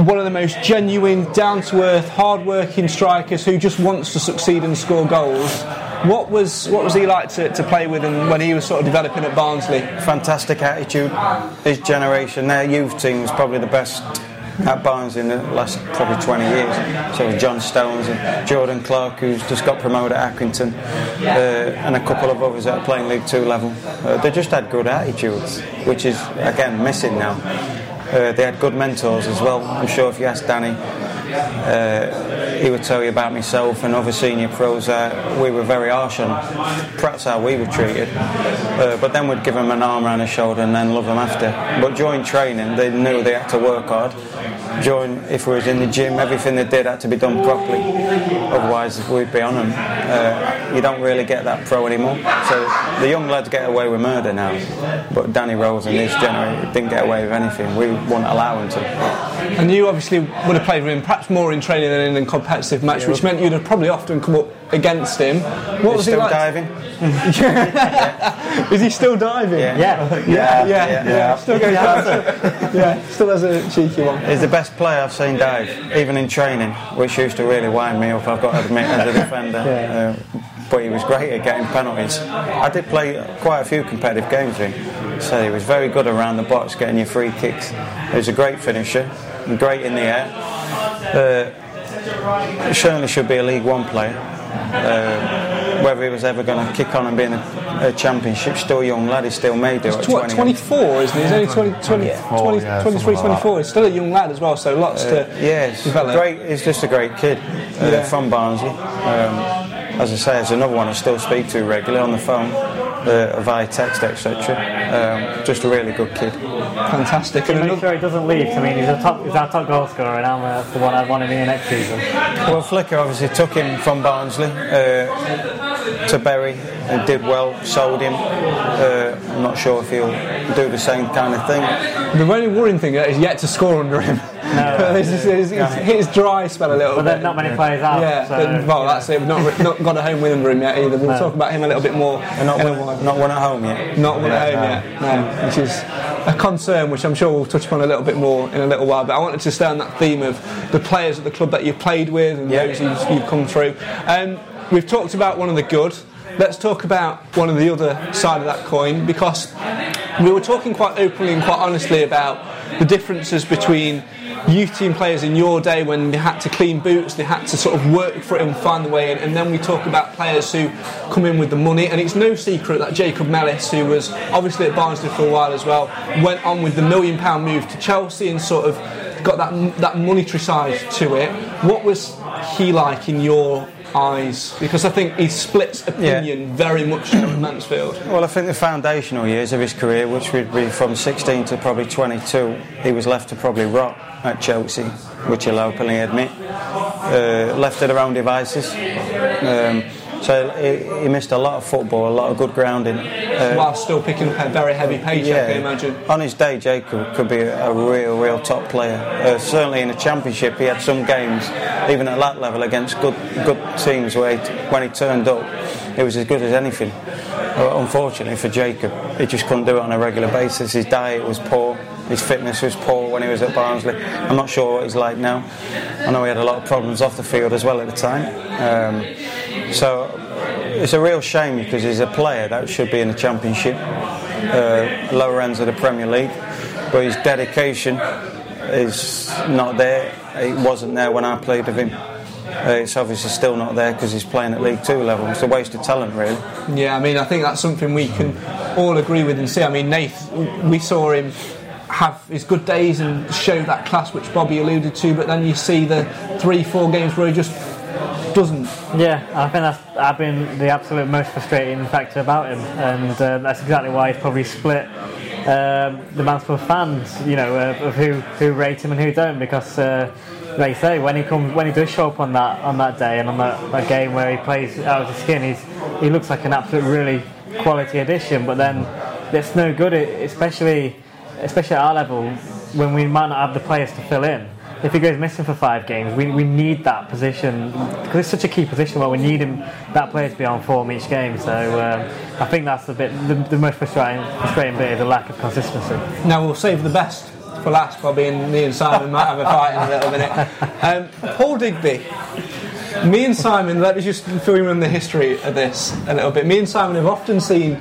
one 0.01 0.19
of 0.19 0.25
the 0.25 0.31
most 0.31 0.63
genuine, 0.63 1.31
down-to-earth, 1.33 2.09
hard-working 2.09 2.89
strikers 2.89 3.45
who 3.45 3.59
just 3.59 3.79
wants 3.79 4.13
to 4.15 4.21
succeed 4.21 4.65
and 4.65 4.77
score 4.77 5.07
goals. 5.07 5.63
What 6.05 6.31
was 6.31 6.67
what 6.71 6.83
was 6.83 6.95
he 6.95 7.07
like 7.07 7.29
to, 7.31 7.51
to 7.51 7.63
play 7.63 7.87
with 7.87 8.05
and 8.07 8.31
when 8.31 8.41
he 8.41 8.55
was 8.55 8.65
sort 8.65 8.81
of 8.81 8.87
developing 8.87 9.23
at 9.23 9.37
Barnsley? 9.37 9.81
Fantastic 9.81 10.63
attitude. 10.63 11.13
His 11.63 11.79
generation, 11.81 12.47
their 12.47 12.65
youth 12.65 12.99
team 12.99 13.21
was 13.21 13.31
probably 13.33 13.59
the 13.59 13.67
best 13.67 14.03
at 14.67 14.83
Barnes 14.83 15.17
in 15.17 15.29
the 15.29 15.43
last 15.53 15.79
probably 15.95 16.23
20 16.25 16.45
years. 16.45 17.17
So 17.17 17.37
John 17.39 17.61
Stones 17.61 18.09
and 18.09 18.47
Jordan 18.47 18.83
Clark, 18.83 19.19
who's 19.19 19.47
just 19.49 19.65
got 19.65 19.79
promoted 19.79 20.13
at 20.13 20.35
Accrington, 20.35 20.73
uh, 21.23 21.77
and 21.87 21.97
a 21.97 22.05
couple 22.05 22.31
of 22.31 22.43
others 22.43 22.65
that 22.65 22.79
are 22.79 22.85
playing 22.85 23.09
League 23.09 23.27
Two 23.27 23.45
level. 23.45 23.75
Uh, 23.85 24.17
they 24.19 24.31
just 24.31 24.51
had 24.51 24.71
good 24.71 24.87
attitudes, 24.87 25.61
which 25.85 26.05
is 26.05 26.21
again 26.37 26.83
missing 26.83 27.19
now. 27.19 27.33
Uh, 28.11 28.33
they 28.33 28.43
had 28.43 28.59
good 28.59 28.75
mentors 28.75 29.27
as 29.27 29.41
well. 29.41 29.65
I'm 29.65 29.87
sure 29.87 30.11
if 30.11 30.19
you 30.19 30.27
ask 30.27 30.45
Danny, 30.47 30.71
uh, 30.71 32.30
he 32.61 32.71
would 32.71 32.83
tell 32.83 33.03
you 33.03 33.09
about 33.09 33.33
myself 33.33 33.83
and 33.85 33.95
other 33.95 34.13
senior 34.13 34.49
pros 34.49 34.87
that 34.87 35.41
we 35.41 35.51
were 35.51 35.63
very 35.63 35.91
harsh 35.91 36.21
on 36.21 36.29
perhaps 36.99 37.25
how 37.25 37.41
we 37.41 37.57
were 37.57 37.67
treated. 37.67 38.09
Uh, 38.17 38.97
but 39.01 39.13
then 39.13 39.29
we'd 39.29 39.43
give 39.43 39.55
them 39.55 39.71
an 39.71 39.83
arm 39.83 40.05
around 40.05 40.19
the 40.19 40.27
shoulder 40.27 40.61
and 40.63 40.75
then 40.75 40.93
love 40.95 41.07
them 41.07 41.19
after. 41.19 41.51
But 41.81 41.97
during 41.97 42.23
training, 42.23 42.77
they 42.77 42.91
knew 42.91 43.23
they 43.23 43.35
had 43.35 43.49
to 43.51 43.59
work 43.59 43.87
hard. 43.87 44.13
During, 44.83 45.19
if 45.25 45.47
we 45.47 45.55
was 45.55 45.67
in 45.67 45.79
the 45.79 45.87
gym, 45.87 46.19
everything 46.19 46.57
they 46.57 46.65
did 46.65 46.87
had 46.87 47.01
to 47.01 47.09
be 47.09 47.17
done 47.17 47.43
properly. 47.43 47.81
Otherwise, 48.51 49.07
we'd 49.09 49.33
be 49.33 49.41
on 49.41 49.55
them. 49.55 49.73
Uh, 49.75 50.75
you 50.75 50.81
don't 50.81 51.01
really 51.01 51.25
get 51.25 51.45
that 51.45 51.67
pro 51.67 51.87
anymore. 51.87 52.17
So 52.49 52.63
the 53.01 53.09
young 53.09 53.29
lads 53.29 53.49
get 53.49 53.69
away 53.69 53.89
with 53.89 54.01
murder 54.01 54.33
now. 54.33 54.53
But 55.15 55.33
Danny 55.33 55.55
Rose 55.55 55.87
and 55.87 55.97
his 55.97 56.13
generation 56.13 56.73
didn't 56.73 56.91
get 56.91 57.05
away 57.05 57.23
with 57.23 57.33
anything. 57.33 57.77
We 57.77 57.89
wouldn't 57.89 58.25
allow 58.25 58.59
them 58.61 58.69
to. 58.71 58.81
And 58.81 59.71
you 59.71 59.89
obviously 59.89 60.21
would 60.21 60.57
have 60.57 60.65
played 60.65 60.83
with 60.83 60.93
him, 60.93 61.03
perhaps 61.03 61.31
more 61.31 61.53
in 61.53 61.61
training 61.61 61.91
than 61.91 62.17
in 62.17 62.23
a 62.23 62.27
competitive 62.27 62.83
match, 62.83 63.07
which 63.07 63.23
meant 63.23 63.41
you'd 63.41 63.53
have 63.53 63.65
probably 63.65 63.89
often 63.89 64.21
come 64.21 64.35
up 64.35 64.49
against 64.73 65.19
him. 65.19 65.41
What 65.85 65.97
was 65.97 66.07
he 66.07 66.13
still 66.13 66.21
like? 66.21 66.31
diving? 66.31 66.65
Is 68.73 68.81
he 68.81 68.91
still 68.91 69.17
diving? 69.17 69.59
Yeah. 69.59 69.79
Yeah. 69.79 70.19
yeah, 70.19 70.27
yeah. 70.27 70.67
Yeah. 70.67 71.05
yeah. 71.05 71.37
Still 71.37 71.59
goes 71.59 71.75
down. 71.75 72.75
yeah, 72.75 73.07
still 73.09 73.29
has 73.31 73.43
a 73.43 73.71
cheeky 73.71 74.03
one. 74.03 74.23
He's 74.25 74.41
the 74.41 74.49
best 74.49 74.77
player 74.77 75.03
I've 75.03 75.13
seen 75.13 75.37
dive, 75.37 75.97
even 75.97 76.17
in 76.17 76.29
training, 76.29 76.73
which 76.97 77.17
used 77.19 77.37
to 77.39 77.45
really 77.45 77.69
wind 77.69 78.01
me 78.01 78.11
up, 78.11 78.27
I've 78.29 78.43
got 78.43 78.53
to 78.53 78.65
admit, 78.65 78.85
as 78.85 79.15
a 79.15 79.19
defender. 79.19 79.59
Uh, 79.59 80.41
but 80.71 80.83
he 80.85 80.89
was 80.89 81.03
great 81.05 81.33
at 81.33 81.43
getting 81.43 81.67
penalties. 81.69 82.19
I 82.19 82.69
did 82.69 82.85
play 82.87 83.15
quite 83.41 83.61
a 83.61 83.65
few 83.65 83.83
competitive 83.83 84.31
games 84.31 84.59
with 84.59 84.73
him, 84.73 85.21
so 85.21 85.43
he 85.43 85.51
was 85.51 85.65
very 85.65 85.89
good 85.89 86.07
around 86.07 86.37
the 86.37 86.45
box, 86.45 86.75
getting 86.75 86.97
your 86.97 87.07
free 87.07 87.33
kicks. 87.33 87.71
He 88.11 88.17
was 88.17 88.29
a 88.29 88.33
great 88.33 88.61
finisher, 88.61 89.11
and 89.47 89.59
great 89.59 89.83
in 89.83 89.95
the 89.95 90.03
air. 90.03 91.53
Uh, 91.55 92.73
certainly 92.73 93.09
should 93.09 93.27
be 93.27 93.37
a 93.37 93.43
League 93.43 93.65
One 93.65 93.85
player. 93.85 94.40
Uh, 94.73 95.83
whether 95.83 96.03
he 96.05 96.11
was 96.11 96.25
ever 96.25 96.43
going 96.43 96.65
to 96.67 96.73
kick 96.73 96.95
on 96.95 97.07
and 97.07 97.17
be 97.17 97.25
in 97.25 97.33
a, 97.33 97.79
a 97.83 97.93
championship, 97.93 98.57
still 98.57 98.81
a 98.81 98.85
young 98.85 99.07
lad, 99.07 99.25
he 99.25 99.31
still 99.31 99.57
may 99.57 99.79
do 99.79 99.89
at 99.89 100.03
Tw- 100.03 100.11
20. 100.11 100.35
24, 100.35 101.03
isn't 101.03 101.17
he? 101.17 101.23
He's 101.23 101.33
only 101.33 101.47
20, 101.73 101.83
20, 101.85 102.07
Yeah. 102.07 102.29
20 102.29 102.43
Oh, 102.45 102.55
yeah, 102.61 102.83
23, 102.83 102.93
something 103.15 103.15
like 103.15 103.41
24. 103.43 103.59
He's 103.59 103.69
still 103.69 103.85
a 103.87 103.89
young 103.89 104.11
lad 104.13 104.31
as 104.31 104.41
well, 104.41 104.57
so 104.57 104.77
lots 104.79 105.05
to 105.05 105.27
Yeah, 105.41 105.67
it's 105.67 105.85
develop. 105.85 106.15
great. 106.17 106.41
He's 106.49 106.65
just 106.65 106.83
a 106.83 106.89
great 106.89 107.17
kid 107.17 107.39
uh, 107.39 107.87
Yeah. 107.91 108.03
from 108.05 108.31
Barnsley. 108.31 108.69
Um, 108.71 109.39
as 110.01 110.13
I 110.13 110.17
say, 110.17 110.33
there's 110.35 110.51
another 110.51 110.75
one 110.75 110.89
I 110.89 110.93
still 110.93 111.19
speak 111.19 111.49
to 111.49 111.65
regularly 111.65 112.03
on 112.03 112.13
the 112.13 112.19
phone, 112.19 112.51
uh, 113.07 113.41
via 113.41 113.67
text, 113.67 114.03
etc. 114.03 114.57
Um, 114.91 115.45
just 115.45 115.65
a 115.65 115.69
really 115.69 115.93
good 115.93 116.15
kid. 116.15 116.33
Fantastic. 116.33 117.49
And 117.49 117.61
Make 117.61 117.65
another, 117.65 117.81
sure 117.81 117.95
he 117.95 118.01
doesn't 118.01 118.27
leave. 118.27 118.49
I 118.49 118.63
mean, 118.63 118.79
he's, 118.79 118.89
a 118.89 119.01
top, 119.01 119.25
he's 119.25 119.35
our 119.35 119.51
top 119.51 119.69
goal 119.69 119.87
scorer, 119.87 120.17
and 120.17 120.27
I'm 120.27 120.43
uh, 120.43 120.63
the 120.73 120.79
one 120.79 120.95
I'd 120.95 121.09
want 121.09 121.23
him 121.23 121.31
here 121.31 121.47
next 121.47 121.69
season. 121.69 121.99
Well, 121.99 122.63
Flicker 122.63 122.97
obviously 122.97 123.29
took 123.29 123.53
him 123.55 123.79
from 123.81 124.03
Barnsley 124.03 124.47
uh, 124.47 125.70
to 126.11 126.19
Bury 126.19 126.55
and 126.89 127.07
did 127.07 127.23
well, 127.23 127.63
sold 127.65 128.01
him. 128.01 128.15
Uh, 128.15 129.17
I'm 129.31 129.43
not 129.43 129.57
sure 129.59 129.83
if 129.83 129.91
he'll 129.91 130.09
do 130.55 130.69
the 130.69 130.79
same 130.79 131.07
kind 131.11 131.35
of 131.35 131.47
thing. 131.47 131.61
the 132.19 132.33
only 132.33 132.49
worrying 132.49 132.79
thing 132.79 132.95
is 132.95 133.19
yet 133.19 133.39
to 133.39 133.47
score 133.47 133.81
under 133.81 134.01
him. 134.01 134.17
No. 134.51 134.93
This 134.93 135.09
is- 135.09 135.51
he's, 135.51 135.51
he's 135.51 135.75
his 135.75 136.07
dry 136.09 136.49
spell 136.49 136.73
a 136.73 136.77
little 136.77 136.97
But 136.97 137.03
bit. 137.05 137.11
then 137.13 137.23
not 137.23 137.37
many 137.37 137.55
players 137.55 137.81
have. 137.83 138.01
Yeah, 138.03 138.27
so, 138.27 138.37
but- 138.45 138.67
well, 138.67 138.85
that's 138.87 139.09
it. 139.09 139.21
We've 139.21 139.29
not, 139.29 139.61
not 139.61 139.83
got 139.83 139.97
a 139.97 140.03
home 140.03 140.21
win 140.21 140.33
under 140.33 140.51
him 140.51 140.61
yet 140.63 140.77
either. 140.79 140.97
We'll 140.99 141.11
No. 141.11 141.19
talk 141.19 141.35
about 141.35 141.53
him 141.53 141.63
a 141.63 141.69
little 141.69 141.83
bit 141.83 141.95
more 141.95 142.21
And 142.23 142.47
not 142.47 142.61
in 142.61 142.67
a 142.67 142.73
one, 142.81 143.05
not 143.05 143.17
one 143.17 143.31
at 143.31 143.39
home 143.39 143.65
yet. 143.65 143.97
Not 143.99 144.21
one 144.21 144.31
at 144.33 144.53
home 144.53 144.63
yet, 144.65 145.01
no, 145.01 145.47
which 145.47 145.59
is 145.59 145.71
a 146.27 146.35
concern, 146.37 146.91
which 146.91 147.05
I'm 147.05 147.15
sure 147.15 147.31
we'll 147.33 147.47
touch 147.47 147.67
upon 147.67 147.81
a 147.83 147.87
little 147.87 148.03
bit 148.03 148.17
more 148.17 148.49
in 148.51 148.61
a 148.61 148.67
little 148.67 148.87
while. 148.87 149.05
But 149.05 149.15
I 149.15 149.19
wanted 149.21 149.41
to 149.41 149.51
stay 149.53 149.67
on 149.67 149.79
that 149.79 149.97
theme 149.99 150.23
of 150.23 150.37
the 150.73 150.81
players 150.81 151.19
at 151.19 151.25
the 151.25 151.31
club 151.31 151.53
that 151.53 151.65
you've 151.65 151.79
played 151.79 152.09
with 152.09 152.39
and 152.39 152.51
Yeah. 152.51 152.67
those 152.67 152.81
you've, 152.81 153.11
you've 153.11 153.27
come 153.29 153.47
through. 153.47 153.75
Um, 154.07 154.39
we've 154.71 154.87
talked 154.87 155.15
about 155.15 155.39
one 155.39 155.49
of 155.49 155.57
the 155.57 155.63
good. 155.63 155.97
Let's 156.39 156.57
talk 156.57 156.85
about 156.85 157.37
one 157.37 157.51
of 157.51 157.57
the 157.57 157.73
other 157.73 158.13
side 158.13 158.41
of 158.41 158.47
that 158.47 158.65
coin 158.67 159.05
because 159.05 159.53
we 160.23 160.31
were 160.31 160.41
talking 160.41 160.75
quite 160.75 160.99
openly 160.99 161.33
and 161.33 161.43
quite 161.43 161.59
honestly 161.59 162.05
about 162.05 162.47
the 162.79 162.85
differences 162.85 163.45
between 163.45 164.05
youth 164.49 164.77
team 164.79 164.95
players 164.95 165.23
in 165.23 165.37
your 165.37 165.61
day 165.61 165.83
when 165.83 166.11
they 166.11 166.17
had 166.17 166.39
to 166.41 166.49
clean 166.49 166.81
boots, 166.81 167.15
they 167.15 167.25
had 167.25 167.47
to 167.47 167.57
sort 167.57 167.75
of 167.75 167.93
work 167.93 168.23
for 168.23 168.37
it 168.37 168.43
and 168.43 168.57
find 168.57 168.85
the 168.85 168.89
way 168.89 169.13
in, 169.13 169.19
and 169.19 169.37
then 169.37 169.51
we 169.51 169.59
talk 169.59 169.87
about 169.87 170.15
players 170.15 170.51
who 170.53 170.69
come 171.13 171.25
in 171.25 171.37
with 171.39 171.51
the 171.51 171.57
money. 171.57 171.89
And 171.89 172.01
it's 172.01 172.15
no 172.15 172.35
secret 172.35 172.79
that 172.79 172.95
Jacob 172.95 173.27
Mellis, 173.27 173.71
who 173.71 173.85
was 173.87 174.11
obviously 174.33 174.67
at 174.67 174.77
Barnsley 174.77 175.09
for 175.11 175.27
a 175.27 175.31
while 175.31 175.53
as 175.53 175.67
well, 175.67 175.87
went 176.23 176.45
on 176.47 176.63
with 176.63 176.77
the 176.77 176.83
million 176.83 177.19
pound 177.19 177.45
move 177.45 177.69
to 177.69 177.79
Chelsea 177.79 178.29
and 178.29 178.41
sort 178.41 178.67
of 178.67 178.77
got 179.25 179.37
that 179.37 179.77
that 179.79 179.99
monetary 179.99 180.39
side 180.39 180.79
to 180.93 181.17
it. 181.17 181.31
What 181.65 181.85
was 181.85 182.17
he 182.57 182.73
like 182.73 183.09
in 183.09 183.21
your 183.21 183.69
eyes? 183.95 184.57
Because 184.59 184.85
I 184.85 184.91
think 184.91 185.15
he 185.17 185.29
splits 185.29 185.87
opinion 185.87 186.55
very 186.57 186.85
much 186.85 187.15
on 187.15 187.41
Mansfield. 187.41 187.95
Well, 188.07 188.25
I 188.25 188.27
think 188.27 188.47
the 188.47 188.55
foundational 188.55 189.27
years 189.27 189.53
of 189.53 189.61
his 189.61 189.73
career, 189.73 190.07
which 190.09 190.33
would 190.33 190.53
be 190.53 190.69
from 190.69 190.97
16 190.97 191.45
to 191.47 191.57
probably 191.57 191.87
22, 191.87 192.55
he 192.83 192.93
was 192.93 193.07
left 193.07 193.29
to 193.31 193.37
probably 193.37 193.67
rot 193.67 193.97
at 194.25 194.41
Chelsea, 194.41 194.85
which 195.29 195.45
he'll 195.45 195.59
openly 195.59 195.99
admit. 195.99 196.31
Uh, 196.41 197.55
left 197.57 197.79
to 197.81 197.87
their 197.87 197.99
own 197.99 198.15
devices. 198.15 198.71
Um, 199.43 199.83
so 200.21 200.51
he, 200.51 201.03
he, 201.03 201.09
missed 201.09 201.33
a 201.33 201.39
lot 201.39 201.55
of 201.55 201.65
football, 201.65 202.09
a 202.09 202.15
lot 202.15 202.31
of 202.31 202.37
good 202.37 202.55
grounding. 202.55 202.99
Uh, 202.99 203.55
While 203.55 203.75
still 203.75 204.03
picking 204.03 204.29
up 204.29 204.47
a 204.47 204.49
very 204.49 204.75
heavy 204.75 204.99
paycheck, 204.99 205.27
yeah, 205.27 205.55
I 205.55 205.59
imagine. 205.59 205.97
On 206.09 206.21
his 206.21 206.35
day, 206.35 206.59
Jacob 206.59 207.15
could 207.15 207.29
be 207.29 207.41
a, 207.41 207.73
real, 207.73 208.19
real 208.19 208.41
top 208.41 208.69
player. 208.69 208.99
Uh, 208.99 209.39
certainly 209.39 209.81
in 209.81 209.89
the 209.89 209.95
Championship, 209.95 210.59
he 210.59 210.65
had 210.65 210.81
some 210.81 211.05
games, 211.05 211.45
even 211.91 212.09
at 212.09 212.19
that 212.19 212.41
level, 212.41 212.63
against 212.63 213.01
good, 213.01 213.15
good 213.45 213.79
teams 213.79 214.15
where 214.15 214.37
he, 214.37 214.53
when 214.71 214.83
he 214.83 214.89
turned 214.89 215.29
up, 215.29 215.43
it 215.99 216.03
was 216.03 216.17
as 216.17 216.27
good 216.27 216.43
as 216.43 216.53
anything. 216.53 216.91
Uh, 216.91 217.79
unfortunately 217.79 218.37
for 218.37 218.49
Jacob, 218.49 218.93
he 219.19 219.27
just 219.27 219.47
couldn't 219.47 219.65
do 219.65 219.77
it 219.77 219.81
on 219.81 219.93
a 219.93 219.99
regular 219.99 220.29
basis. 220.29 220.73
His 220.73 220.87
diet 220.87 221.27
was 221.27 221.39
poor. 221.39 221.75
His 222.09 222.23
fitness 222.23 222.63
was 222.63 222.75
poor 222.75 223.09
when 223.09 223.23
he 223.23 223.29
was 223.29 223.43
at 223.43 223.55
Barnsley. 223.55 223.95
I'm 223.95 224.37
not 224.37 224.49
sure 224.49 224.75
what 224.75 224.83
he's 224.85 224.97
like 224.97 225.17
now. 225.17 225.45
I 226.01 226.11
know 226.11 226.23
he 226.25 226.29
had 226.29 226.39
a 226.39 226.45
lot 226.45 226.59
of 226.59 226.65
problems 226.65 227.03
off 227.03 227.17
the 227.17 227.23
field 227.23 227.53
as 227.53 227.65
well 227.65 227.81
at 227.81 227.89
the 227.89 227.95
time. 227.95 228.25
Um, 228.61 229.03
so 229.73 230.15
it's 230.65 230.93
a 230.93 231.01
real 231.01 231.21
shame 231.21 231.57
because 231.57 231.83
he's 231.83 232.01
a 232.01 232.07
player 232.07 232.49
that 232.49 232.69
should 232.69 232.91
be 232.91 233.01
in 233.01 233.09
the 233.09 233.15
Championship, 233.15 233.77
uh, 233.77 235.09
lower 235.13 235.41
ends 235.41 235.61
of 235.61 235.67
the 235.67 235.73
Premier 235.73 236.07
League, 236.07 236.31
but 236.93 237.05
his 237.05 237.17
dedication 237.17 237.97
is 238.71 239.29
not 239.49 239.77
there. 239.77 240.15
It 240.35 240.57
wasn't 240.65 240.95
there 240.95 241.11
when 241.11 241.25
I 241.25 241.37
played 241.39 241.67
with 241.67 241.77
him. 241.77 241.91
Uh, 241.93 242.71
it's 242.73 242.97
obviously 242.97 243.31
still 243.31 243.57
not 243.57 243.75
there 243.75 243.93
because 243.93 244.13
he's 244.13 244.25
playing 244.25 244.53
at 244.53 244.61
League 244.61 244.83
Two 244.83 245.03
level. 245.03 245.27
It's 245.29 245.43
a 245.43 245.47
waste 245.47 245.75
of 245.75 245.83
talent, 245.83 246.15
really. 246.15 246.37
Yeah, 246.81 246.97
I 246.97 247.01
mean, 247.01 247.17
I 247.17 247.25
think 247.25 247.43
that's 247.43 247.61
something 247.61 247.95
we 247.95 248.09
can 248.09 248.37
all 248.77 248.97
agree 248.97 249.23
with 249.23 249.39
and 249.39 249.49
see. 249.49 249.63
I 249.63 249.69
mean, 249.69 249.89
Nath, 249.89 250.33
we 250.65 250.79
saw 250.79 251.13
him 251.13 251.33
have 251.89 252.25
his 252.29 252.45
good 252.45 252.65
days 252.65 253.01
and 253.01 253.33
show 253.35 253.63
that 253.63 253.87
class 253.87 254.15
which 254.15 254.33
Bobby 254.33 254.59
alluded 254.59 254.95
to, 254.97 255.15
but 255.15 255.27
then 255.27 255.45
you 255.45 255.55
see 255.55 255.85
the 255.85 256.05
three, 256.41 256.63
four 256.65 256.91
games 256.91 257.17
where 257.17 257.29
he 257.29 257.33
just 257.33 257.53
doesn't. 258.35 258.65
Yeah, 258.99 259.27
I 259.35 259.49
think 259.49 259.63
that's 259.63 259.97
I've 259.97 260.19
been 260.19 260.59
the 260.59 260.69
absolute 260.69 261.07
most 261.07 261.31
frustrating 261.31 261.85
factor 261.87 262.21
about 262.21 262.53
him, 262.53 262.59
and 262.59 263.13
uh, 263.21 263.39
that's 263.39 263.61
exactly 263.63 263.91
why 263.91 264.13
he's 264.13 264.21
probably 264.21 264.45
split 264.45 264.87
um, 265.47 266.01
the 266.15 266.23
Mansfield 266.23 266.61
fans, 266.61 267.21
you 267.27 267.37
know, 267.37 267.57
uh, 267.57 267.87
of 267.87 267.95
who 267.95 268.15
who 268.39 268.53
rate 268.53 268.81
him 268.83 268.93
and 268.93 269.01
who 269.01 269.13
don't, 269.13 269.39
because. 269.39 269.79
Uh, 269.79 270.15
say, 270.75 270.99
when 270.99 271.17
he 271.17 271.23
comes, 271.23 271.55
when 271.55 271.65
he 271.65 271.73
does 271.73 271.89
show 271.89 272.09
up 272.09 272.21
on 272.21 272.33
that 272.35 272.61
on 272.63 272.77
that 272.77 272.99
day 272.99 273.19
and 273.19 273.29
on 273.29 273.39
that, 273.39 273.73
that 273.73 273.89
game 273.89 274.13
where 274.13 274.37
he 274.37 274.37
plays 274.45 274.79
out 274.81 275.01
of 275.03 275.09
his 275.09 275.23
skin, 275.23 275.43
he's 275.43 276.01
he 276.01 276.11
looks 276.11 276.29
like 276.29 276.45
an 276.45 276.53
absolute 276.53 276.85
really 276.85 277.23
quality 277.61 277.99
addition. 277.99 278.45
But 278.45 278.57
then 278.57 278.85
it's 279.35 279.55
no 279.55 279.73
good, 279.73 279.95
especially 279.95 280.97
especially 281.39 281.77
at 281.77 281.83
our 281.83 281.95
level, 281.95 282.29
when 282.75 282.93
we 282.93 283.07
might 283.07 283.29
not 283.29 283.47
have 283.47 283.55
the 283.55 283.67
players 283.67 283.91
to 283.93 284.03
fill 284.03 284.25
in. 284.25 284.49
If 284.83 284.95
he 284.95 284.99
goes 284.99 285.19
missing 285.19 285.45
for 285.45 285.55
five 285.55 285.87
games, 285.87 286.15
we, 286.15 286.31
we 286.31 286.43
need 286.43 286.85
that 286.85 287.09
position 287.11 287.71
because 287.71 288.17
it's 288.17 288.29
such 288.29 288.45
a 288.45 288.49
key 288.49 288.65
position 288.65 289.01
where 289.01 289.11
we 289.11 289.19
need 289.19 289.41
him 289.41 289.59
that 289.93 290.11
player 290.11 290.31
to 290.31 290.37
be 290.37 290.47
on 290.47 290.63
form 290.63 290.91
each 290.91 291.09
game. 291.09 291.37
So 291.39 291.53
um, 291.81 292.01
I 292.41 292.47
think 292.47 292.65
that's 292.65 292.87
the 292.87 292.95
bit 292.95 293.13
the, 293.29 293.35
the 293.35 293.59
most 293.59 293.77
frustrating, 293.77 294.25
frustrating 294.39 294.79
bit 294.79 294.93
is 294.93 294.99
the 294.99 295.05
lack 295.05 295.29
of 295.29 295.39
consistency. 295.39 295.95
Now 296.27 296.45
we'll 296.45 296.55
save 296.55 296.83
the 296.83 296.91
best 296.91 297.29
for 297.63 297.71
last. 297.71 297.99
Probably 297.99 298.29
and 298.29 298.51
me 298.51 298.65
and 298.65 298.75
Simon 298.75 299.11
might 299.11 299.27
have 299.27 299.39
a 299.39 299.45
fight 299.45 299.75
in 299.75 299.83
a 299.83 299.91
little 299.91 300.11
minute. 300.11 300.31
Um, 300.83 301.35
Paul 301.37 301.59
Digby. 301.59 302.07
Me 303.05 303.25
and 303.25 303.37
Simon, 303.37 303.81
let 303.81 303.97
me 303.97 304.03
just 304.03 304.25
fill 304.25 304.57
you 304.57 304.69
in 304.69 304.81
the 304.81 304.89
history 304.89 305.41
of 305.43 305.55
this 305.55 305.97
a 306.09 306.15
little 306.15 306.31
bit. 306.31 306.47
Me 306.47 306.59
and 306.59 306.69
Simon 306.69 306.97
have 306.97 307.07
often 307.07 307.41
seen 307.41 307.81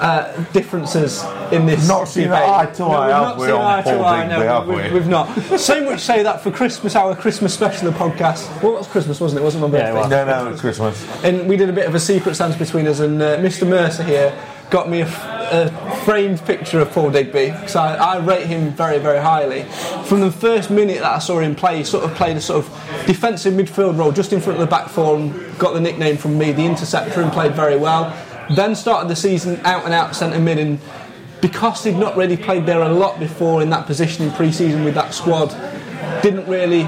uh, 0.00 0.44
differences 0.52 1.24
in 1.52 1.66
this. 1.66 1.88
Not 1.88 2.08
seen 2.08 2.24
debate. 2.24 2.42
eye 2.42 2.66
to 2.66 2.84
eye, 2.84 3.08
no, 3.08 3.24
have 3.24 3.38
we, 3.38 3.50
on 3.50 3.82
Paul 3.82 4.04
eye, 4.04 4.22
Digby, 4.22 4.44
no, 4.44 4.60
have 4.60 4.66
we? 4.66 4.92
We've 4.92 5.08
not. 5.08 5.26
so 5.58 5.84
much 5.84 6.00
say 6.00 6.22
that 6.22 6.42
for 6.42 6.50
Christmas, 6.50 6.96
our 6.96 7.14
Christmas 7.14 7.54
special 7.54 7.90
the 7.90 7.96
podcast. 7.96 8.62
Well, 8.62 8.74
it 8.74 8.78
was 8.78 8.88
Christmas, 8.88 9.20
wasn't 9.20 9.40
it? 9.40 9.42
It 9.42 9.44
wasn't 9.44 9.62
my 9.62 9.70
birthday. 9.70 10.00
Yeah, 10.00 10.24
No, 10.24 10.44
no, 10.44 10.50
it's 10.50 10.60
Christmas. 10.60 11.24
And 11.24 11.48
we 11.48 11.56
did 11.56 11.68
a 11.68 11.72
bit 11.72 11.86
of 11.86 11.94
a 11.94 12.00
secret 12.00 12.34
Santa 12.34 12.58
between 12.58 12.86
us, 12.86 13.00
and 13.00 13.20
uh, 13.20 13.38
Mr. 13.38 13.66
Mercer 13.68 14.04
here 14.04 14.36
got 14.70 14.88
me 14.88 15.02
a, 15.02 15.06
a 15.06 15.96
framed 16.04 16.44
picture 16.44 16.80
of 16.80 16.90
Paul 16.90 17.10
Digby 17.10 17.50
because 17.50 17.76
I, 17.76 17.94
I, 17.94 18.18
rate 18.18 18.46
him 18.46 18.70
very, 18.72 18.98
very 18.98 19.20
highly. 19.20 19.64
From 20.06 20.20
the 20.20 20.32
first 20.32 20.70
minute 20.70 21.00
that 21.00 21.12
I 21.12 21.18
saw 21.18 21.38
him 21.38 21.54
play, 21.54 21.78
he 21.78 21.84
sort 21.84 22.04
of 22.04 22.14
played 22.14 22.36
a 22.36 22.40
sort 22.40 22.64
of 22.64 23.06
defensive 23.06 23.54
midfield 23.54 23.98
role 23.98 24.10
just 24.10 24.32
in 24.32 24.40
front 24.40 24.58
of 24.58 24.66
the 24.66 24.70
back 24.70 24.88
four 24.88 25.16
and 25.16 25.58
got 25.58 25.74
the 25.74 25.80
nickname 25.80 26.16
from 26.16 26.38
me, 26.38 26.52
the 26.52 26.64
interceptor, 26.64 27.20
and 27.20 27.30
played 27.32 27.54
very 27.54 27.76
well. 27.76 28.12
Then 28.50 28.74
started 28.74 29.08
the 29.08 29.16
season 29.16 29.60
out 29.64 29.84
and 29.84 29.94
out 29.94 30.14
centre 30.14 30.38
mid, 30.38 30.58
and 30.58 30.78
because 31.40 31.84
he'd 31.84 31.96
not 31.96 32.16
really 32.16 32.36
played 32.36 32.66
there 32.66 32.82
a 32.82 32.88
lot 32.88 33.18
before 33.18 33.62
in 33.62 33.70
that 33.70 33.86
position 33.86 34.26
in 34.26 34.32
pre 34.32 34.52
season 34.52 34.84
with 34.84 34.94
that 34.94 35.14
squad, 35.14 35.48
didn't 36.22 36.46
really 36.48 36.84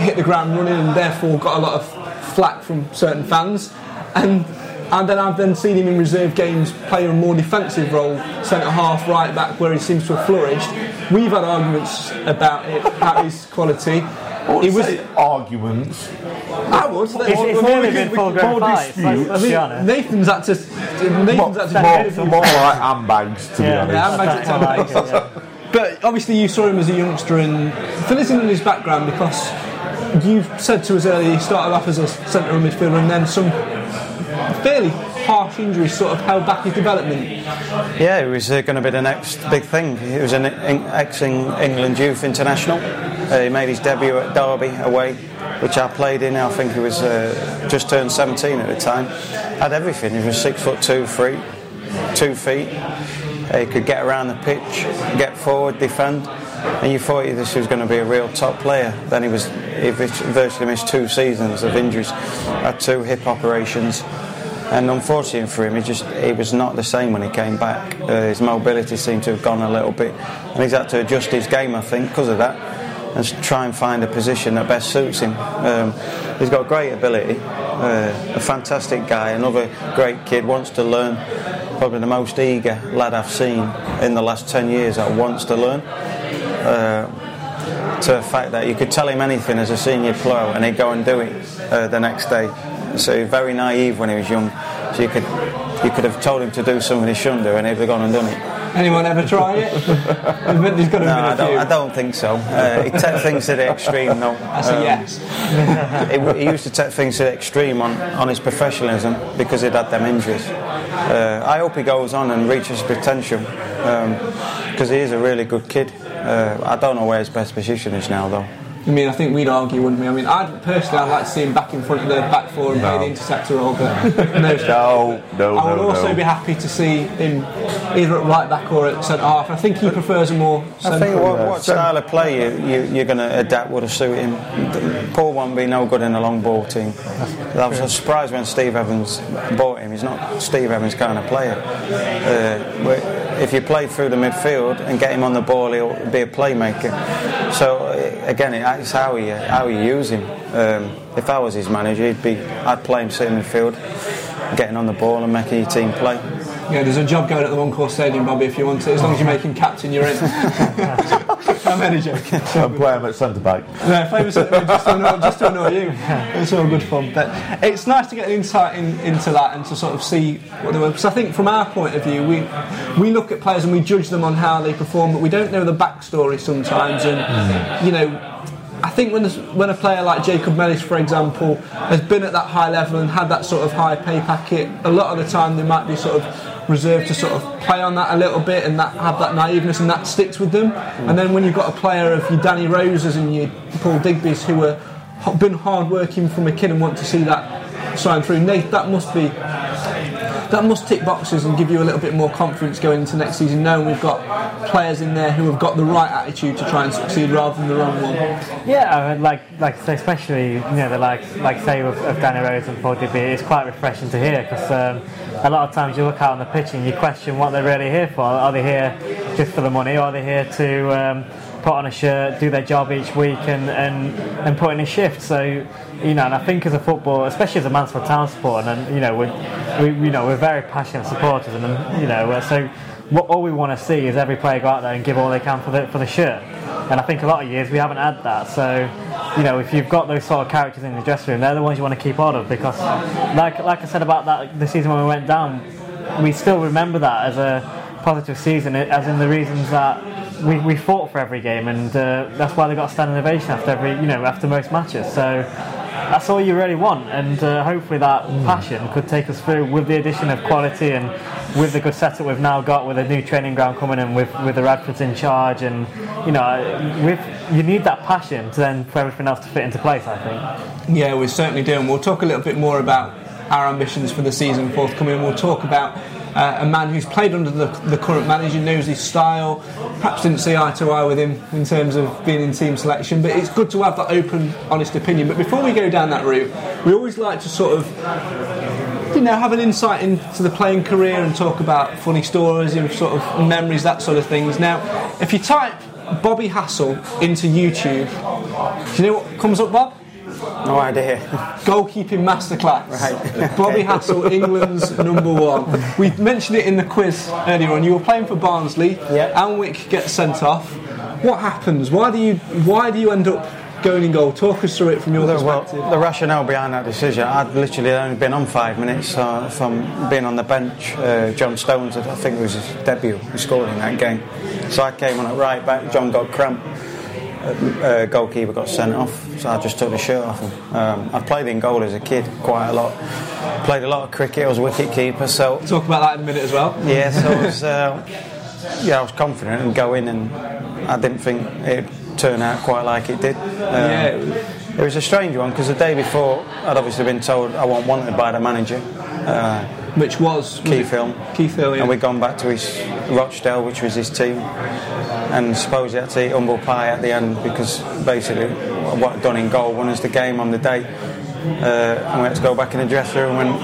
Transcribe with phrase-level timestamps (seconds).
[0.00, 3.72] hit the ground running and therefore got a lot of flack from certain fans.
[4.14, 4.44] And
[4.92, 8.70] and then I've then seen him in reserve games play a more defensive role, centre
[8.70, 10.68] half, right back, where he seems to have flourished.
[11.12, 14.00] We've had arguments about it, about his quality.
[14.58, 16.10] It was arguments.
[16.10, 17.08] I would.
[17.08, 18.96] It's, it's nearly been full grown fights.
[18.96, 19.86] Let's, let's be honest.
[19.86, 20.54] Nathan's had to.
[21.24, 22.24] Nathan's had to.
[22.24, 24.48] More, more like handbags, to Yeah, be Yeah, honest.
[24.50, 25.46] handbags at I times.
[25.72, 27.72] But obviously, you saw him as a youngster and
[28.06, 29.50] fill us in on his background because
[30.26, 33.50] you said to us earlier he started off as a centre midfielder and then some
[34.62, 34.90] fairly
[35.30, 37.22] harsh injury sort of held back his development.
[38.00, 39.96] Yeah, it was uh, going to be the next big thing.
[39.96, 42.78] He was an ex-England youth international.
[42.78, 45.14] Uh, he made his debut at Derby away,
[45.62, 46.34] which I played in.
[46.34, 49.06] I think he was uh, just turned 17 at the time.
[49.60, 50.12] Had everything.
[50.20, 51.38] He was six foot two, three,
[52.16, 52.68] two feet.
[52.72, 54.84] Uh, he could get around the pitch,
[55.16, 56.26] get forward, defend.
[56.82, 58.90] And you thought this was going to be a real top player.
[59.08, 64.02] Then he was he virtually missed two seasons of injuries, had two hip operations,
[64.70, 68.00] and unfortunately for him, he just he was not the same when he came back.
[68.00, 71.30] Uh, his mobility seemed to have gone a little bit, and he's had to adjust
[71.30, 72.56] his game, I think, because of that,
[73.16, 75.36] and try and find a position that best suits him.
[75.36, 75.92] Um,
[76.38, 81.16] he's got great ability, uh, a fantastic guy, another great kid, wants to learn.
[81.78, 83.60] Probably the most eager lad I've seen
[84.02, 85.80] in the last 10 years that wants to learn.
[85.80, 87.26] Uh,
[88.02, 90.76] to the fact that you could tell him anything as a senior pro and he'd
[90.76, 92.48] go and do it uh, the next day.
[92.98, 94.50] So he was very naive when he was young.
[94.94, 95.24] So you could
[95.84, 98.02] you could have told him to do something he shouldn't do and he'd have gone
[98.02, 98.60] and done it.
[98.76, 99.72] Anyone ever try it?
[99.86, 101.58] There's got to No, I don't, few.
[101.58, 102.36] I don't think so.
[102.36, 104.34] Uh, he took things to the extreme, no.
[104.34, 105.18] That's a Um, yes.
[106.36, 109.72] he, he used to take things to the extreme on, on his professionalism because he'd
[109.72, 110.46] had them injuries.
[110.48, 115.68] Uh, I hope he goes on and reaches potential because he is a really good
[115.68, 115.92] kid.
[116.06, 118.46] Uh, I don't know where his best position is now, though.
[118.90, 120.08] I mean, I think we'd argue, wouldn't we?
[120.08, 122.50] I mean, I'd personally, I'd like to see him back in front of the back
[122.50, 122.98] four and No.
[122.98, 124.02] play the interceptor role, but
[124.34, 124.56] no.
[124.56, 126.14] No, no, I would no, also no.
[126.16, 127.44] be happy to see him
[127.96, 129.48] either at right back or at centre half.
[129.48, 130.64] I think he prefers a more.
[130.84, 133.92] I think what, what style of play you, you, you're going to adapt would have
[133.92, 134.34] suit him.
[135.12, 136.92] Paul won't be no good in a long ball team.
[137.54, 139.18] I was surprised when Steve Evans
[139.56, 139.92] bought him.
[139.92, 141.62] He's not Steve Evans kind of player.
[141.62, 142.98] Uh, but
[143.40, 146.26] if you play through the midfield and get him on the ball, he'll be a
[146.26, 146.90] playmaker.
[147.52, 150.22] So uh, again, it's how you how you use him.
[150.54, 153.74] Um, if I was his manager, he'd be I'd play him sitting midfield,
[154.56, 156.14] getting on the ball and making your team play.
[156.70, 158.92] Yeah, there's a job going at the One Call Stadium, Bobby, if you want it.
[158.92, 160.16] As long as you make him captain, you're in.
[161.70, 162.40] I'm only joking.
[162.40, 163.66] And play him at centre back.
[163.86, 165.92] No, famous just to annoy, just to annoy you.
[166.40, 167.28] It's all good fun, but
[167.62, 170.72] it's nice to get an insight in, into that and to sort of see what
[170.72, 170.88] they were.
[170.88, 172.46] Because I think from our point of view, we
[173.00, 175.52] we look at players and we judge them on how they perform, but we don't
[175.52, 177.04] know the backstory sometimes.
[177.04, 178.08] And you know,
[178.90, 179.24] I think when
[179.54, 183.08] when a player like Jacob Mellis, for example, has been at that high level and
[183.08, 185.94] had that sort of high pay packet, a lot of the time they might be
[185.94, 189.20] sort of reserved to sort of play on that a little bit and that have
[189.20, 190.72] that naiveness and that sticks with them.
[191.08, 194.44] And then when you've got a player of your Danny Roses and your Paul Digby's
[194.44, 194.76] who are
[195.38, 198.88] been hard working from a kid and want to see that shine through, Nate, that
[198.88, 199.30] must be
[200.50, 203.38] that must tick boxes and give you a little bit more confidence going into next
[203.38, 204.20] season, knowing we've got
[204.68, 207.68] players in there who have got the right attitude to try and succeed rather than
[207.68, 208.14] the wrong one.
[208.68, 212.80] Yeah, like like especially you know the like like say of, of Danny Rose and
[212.82, 215.02] Paul Digby, it's quite refreshing to hear because um,
[215.44, 217.64] a lot of times you look out on the pitch and you question what they're
[217.64, 218.22] really here for.
[218.22, 218.96] Are they here
[219.36, 221.24] just for the money, or are they here to um,
[221.62, 224.86] put on a shirt, do their job each week, and and, and put in a
[224.86, 225.22] shift?
[225.22, 225.66] So
[226.02, 228.94] you know, and I think as a football, especially as a Mansfield Town supporter, and
[228.94, 229.26] you know we
[229.84, 232.68] we you know we're very passionate supporters, and you know so.
[233.10, 235.30] What all we want to see is every player go out there and give all
[235.30, 236.40] they can for the for the shirt.
[236.92, 238.46] And I think a lot of years we haven't had that.
[238.46, 238.88] So,
[239.36, 241.60] you know, if you've got those sort of characters in the dressing room, they're the
[241.60, 242.78] ones you want to keep hold of because,
[243.36, 245.60] like like I said about that the season when we went down,
[246.22, 250.76] we still remember that as a positive season, as in the reasons that we, we
[250.76, 253.90] fought for every game, and uh, that's why they got a standing ovation after every
[253.90, 255.12] you know after most matches.
[255.12, 255.79] So.
[256.10, 259.86] That's all you really want, and uh, hopefully that passion could take us through with
[259.86, 261.08] the addition of quality and
[261.56, 264.28] with the good setup we've now got with a new training ground coming in with,
[264.44, 265.86] with the Radfords in charge, and
[266.26, 267.20] you know, with
[267.52, 270.04] you need that passion to then for everything else to fit into place.
[270.08, 270.96] I think.
[270.96, 273.16] Yeah, we certainly do, and we'll talk a little bit more about
[273.52, 275.14] our ambitions for the season forthcoming.
[275.14, 275.96] And we'll talk about
[276.34, 279.56] uh, a man who's played under the, the current manager, knows his style.
[280.00, 283.22] Perhaps didn't see eye to eye with him in terms of being in team selection,
[283.22, 285.28] but it's good to have that open, honest opinion.
[285.28, 286.50] But before we go down that route,
[286.84, 287.86] we always like to sort of
[289.14, 292.90] you know, have an insight into the playing career and talk about funny stories and
[292.92, 294.58] sort of memories, that sort of things.
[294.58, 294.80] Now,
[295.20, 295.74] if you type
[296.22, 298.08] Bobby Hassell into YouTube,
[298.96, 299.99] do you know what comes up, Bob?
[300.38, 301.18] No idea.
[301.64, 302.88] Goalkeeping masterclass.
[302.90, 303.56] Right.
[303.56, 305.82] Bobby Hassell, England's number one.
[305.98, 307.84] We mentioned it in the quiz earlier on.
[307.84, 308.92] You were playing for Barnsley.
[308.92, 309.32] Yeah.
[309.40, 310.70] Anwick gets sent off.
[311.22, 311.90] What happens?
[311.90, 313.46] Why do you why do you end up
[313.82, 314.32] going in goal?
[314.32, 315.90] Talk us through it from your The, well, perspective.
[315.90, 320.24] the rationale behind that decision, I'd literally only been on five minutes so from being
[320.24, 320.94] on the bench.
[320.96, 324.22] Uh, John Stones, I think it was his debut, he scored in that game.
[324.70, 326.60] So I came on at right back, John got cramp.
[327.42, 330.76] Uh, goalkeeper got sent off, so I just took the shirt off him.
[330.76, 332.92] Um, I played in goal as a kid quite a lot.
[333.64, 334.44] Played a lot of cricket.
[334.44, 336.76] I was a wicket keeper, so Talk about that in a minute as well.
[336.86, 338.06] yeah, so I was, uh,
[338.82, 340.30] yeah, I was confident and go in, and
[340.86, 341.88] I didn't think it'd
[342.18, 343.36] turn out quite like it did.
[343.36, 344.44] Um, Yeah, it was-
[344.78, 347.88] it was a strange one because the day before I'd obviously been told I wasn't
[347.88, 348.80] wanted by the manager,
[349.26, 349.64] uh,
[349.96, 351.72] Which was, was Keith it- Hill, Keith yeah.
[351.74, 352.80] and we'd gone back to his
[353.10, 357.12] Rochdale, which was his team, and suppose he had to eat humble pie at the
[357.12, 358.48] end because basically
[359.00, 360.84] what I'd done in goal won us the game on the day.
[361.40, 363.54] Uh, and we had to go back in the dressing room and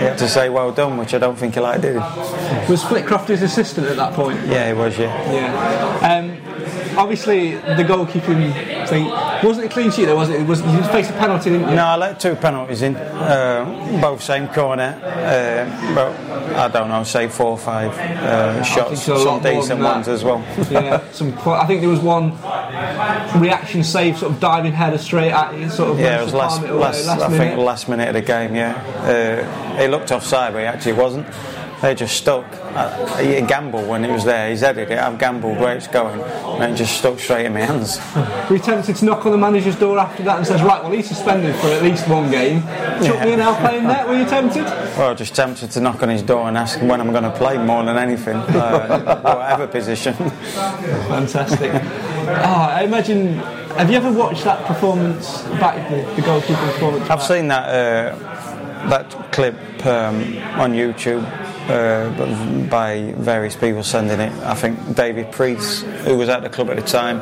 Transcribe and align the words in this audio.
he 0.00 0.04
had 0.04 0.18
to 0.18 0.28
say 0.28 0.48
well 0.48 0.72
done, 0.72 0.96
which 0.96 1.14
I 1.14 1.18
don't 1.18 1.36
think 1.36 1.54
he 1.54 1.60
liked, 1.60 1.82
did 1.82 1.92
he? 1.92 2.00
was 2.70 2.82
Flitcroft 2.82 3.28
his 3.28 3.42
assistant 3.42 3.86
at 3.86 3.96
that 3.96 4.14
point? 4.14 4.44
Yeah, 4.46 4.66
he 4.66 4.72
was, 4.72 4.98
yeah. 4.98 5.32
Yeah. 5.32 6.18
Um, 6.18 6.98
obviously, 6.98 7.52
the 7.54 7.84
goalkeeping 7.84 8.52
thing 8.88 9.04
wasn't 9.44 9.66
a 9.66 9.68
clean 9.68 9.90
sheet. 9.90 10.06
Though, 10.06 10.16
was 10.16 10.28
it? 10.28 10.40
it 10.40 10.46
was 10.46 10.60
you 10.62 10.82
faced 10.84 11.10
a 11.10 11.14
penalty, 11.14 11.50
didn't 11.50 11.68
you? 11.70 11.74
No, 11.76 11.84
I 11.86 11.96
let 11.96 12.20
two 12.20 12.34
penalties 12.36 12.82
in, 12.82 12.96
uh, 12.96 13.98
both 14.00 14.22
same 14.22 14.48
corner, 14.48 14.98
uh, 15.04 15.94
but 15.94 16.56
I 16.56 16.68
don't 16.68 16.88
know, 16.88 17.02
say 17.04 17.28
four 17.28 17.52
or 17.52 17.58
five 17.58 17.92
uh, 17.92 18.62
shots, 18.62 19.02
so 19.02 19.18
some 19.24 19.42
decent 19.42 19.80
ones 19.80 20.08
as 20.08 20.24
well. 20.24 20.38
yeah, 20.70 21.02
some. 21.12 21.32
quite- 21.32 21.60
I 21.62 21.66
think 21.66 21.80
there 21.80 21.90
was 21.90 22.00
one 22.00 22.32
reaction 23.40 23.82
save, 23.84 24.18
sort 24.18 24.32
of 24.32 24.40
diving 24.40 24.72
header 24.72 24.98
straight 24.98 25.32
at 25.32 25.56
you, 25.56 25.68
sort 25.70 25.90
of. 25.90 26.00
Yeah, 26.00 26.20
it 26.20 26.24
was 26.24 26.34
last, 26.34 26.62
it 26.62 26.70
away 26.70 26.80
last, 26.80 27.08
I 27.08 27.28
minute. 27.28 27.36
think 27.36 27.58
last 27.58 27.88
minute 27.88 28.08
of 28.08 28.14
the 28.14 28.22
game. 28.22 28.54
Yeah, 28.54 28.74
uh, 29.04 29.76
he 29.78 29.88
looked 29.88 30.12
offside, 30.12 30.52
but 30.52 30.60
he 30.60 30.64
actually 30.66 30.92
wasn't. 30.94 31.26
They 31.80 31.94
just 31.94 32.16
stuck. 32.16 32.44
Uh, 32.52 33.16
he 33.16 33.40
gambled 33.42 33.88
when 33.88 34.04
it 34.04 34.12
was 34.12 34.24
there. 34.24 34.50
He's 34.50 34.62
edited 34.62 34.92
it. 34.92 34.98
I've 34.98 35.18
gambled 35.18 35.58
where 35.58 35.76
it's 35.76 35.86
going, 35.86 36.20
and 36.20 36.72
it 36.74 36.76
just 36.76 36.98
stuck 36.98 37.18
straight 37.18 37.46
in 37.46 37.54
my 37.54 37.60
hands. 37.60 37.98
Were 38.50 38.56
you 38.56 38.62
tempted 38.62 38.96
to 38.96 39.04
knock 39.04 39.24
on 39.24 39.32
the 39.32 39.38
manager's 39.38 39.76
door 39.76 39.98
after 39.98 40.22
that 40.24 40.38
and 40.38 40.46
says, 40.46 40.62
right, 40.62 40.82
well, 40.82 40.92
he's 40.92 41.08
suspended 41.08 41.54
for 41.56 41.68
at 41.68 41.82
least 41.82 42.06
one 42.08 42.30
game. 42.30 42.62
Chuck 42.62 43.02
Yeah. 43.16 43.24
me 43.24 43.32
in, 43.32 43.40
I'll 43.40 43.54
that. 43.54 44.08
Were 44.08 44.18
you 44.18 44.26
tempted? 44.26 44.64
Well, 44.96 45.14
just 45.14 45.34
tempted 45.34 45.70
to 45.72 45.80
knock 45.80 46.02
on 46.02 46.10
his 46.10 46.22
door 46.22 46.48
and 46.48 46.56
ask 46.58 46.78
him 46.78 46.88
when 46.88 47.00
I'm 47.00 47.12
going 47.12 47.24
to 47.24 47.30
play 47.32 47.56
more 47.58 47.82
than 47.82 47.96
anything, 47.96 48.36
uh, 48.36 49.20
whatever 49.22 49.66
position. 49.66 50.14
Fantastic. 50.14 51.70
oh, 51.72 52.68
I 52.70 52.82
imagine. 52.82 53.34
Have 53.78 53.88
you 53.90 53.96
ever 53.96 54.12
watched 54.12 54.44
that 54.44 54.64
performance 54.66 55.42
back, 55.58 55.88
the, 55.90 56.02
the 56.20 56.22
goalkeeper 56.22 56.60
performance? 56.72 57.02
I've 57.04 57.18
back? 57.18 57.20
seen 57.28 57.48
that 57.48 57.68
uh, 57.68 58.88
that 58.88 59.32
clip 59.32 59.54
um, 59.86 60.16
on 60.60 60.72
YouTube 60.72 61.22
uh, 61.70 62.68
by 62.68 63.12
various 63.16 63.56
people 63.56 63.82
sending 63.82 64.20
it. 64.20 64.32
I 64.42 64.54
think 64.54 64.94
David 64.94 65.30
Priest, 65.32 65.84
who 65.84 66.16
was 66.18 66.28
at 66.28 66.42
the 66.42 66.48
club 66.48 66.70
at 66.70 66.76
the 66.76 66.82
time, 66.82 67.20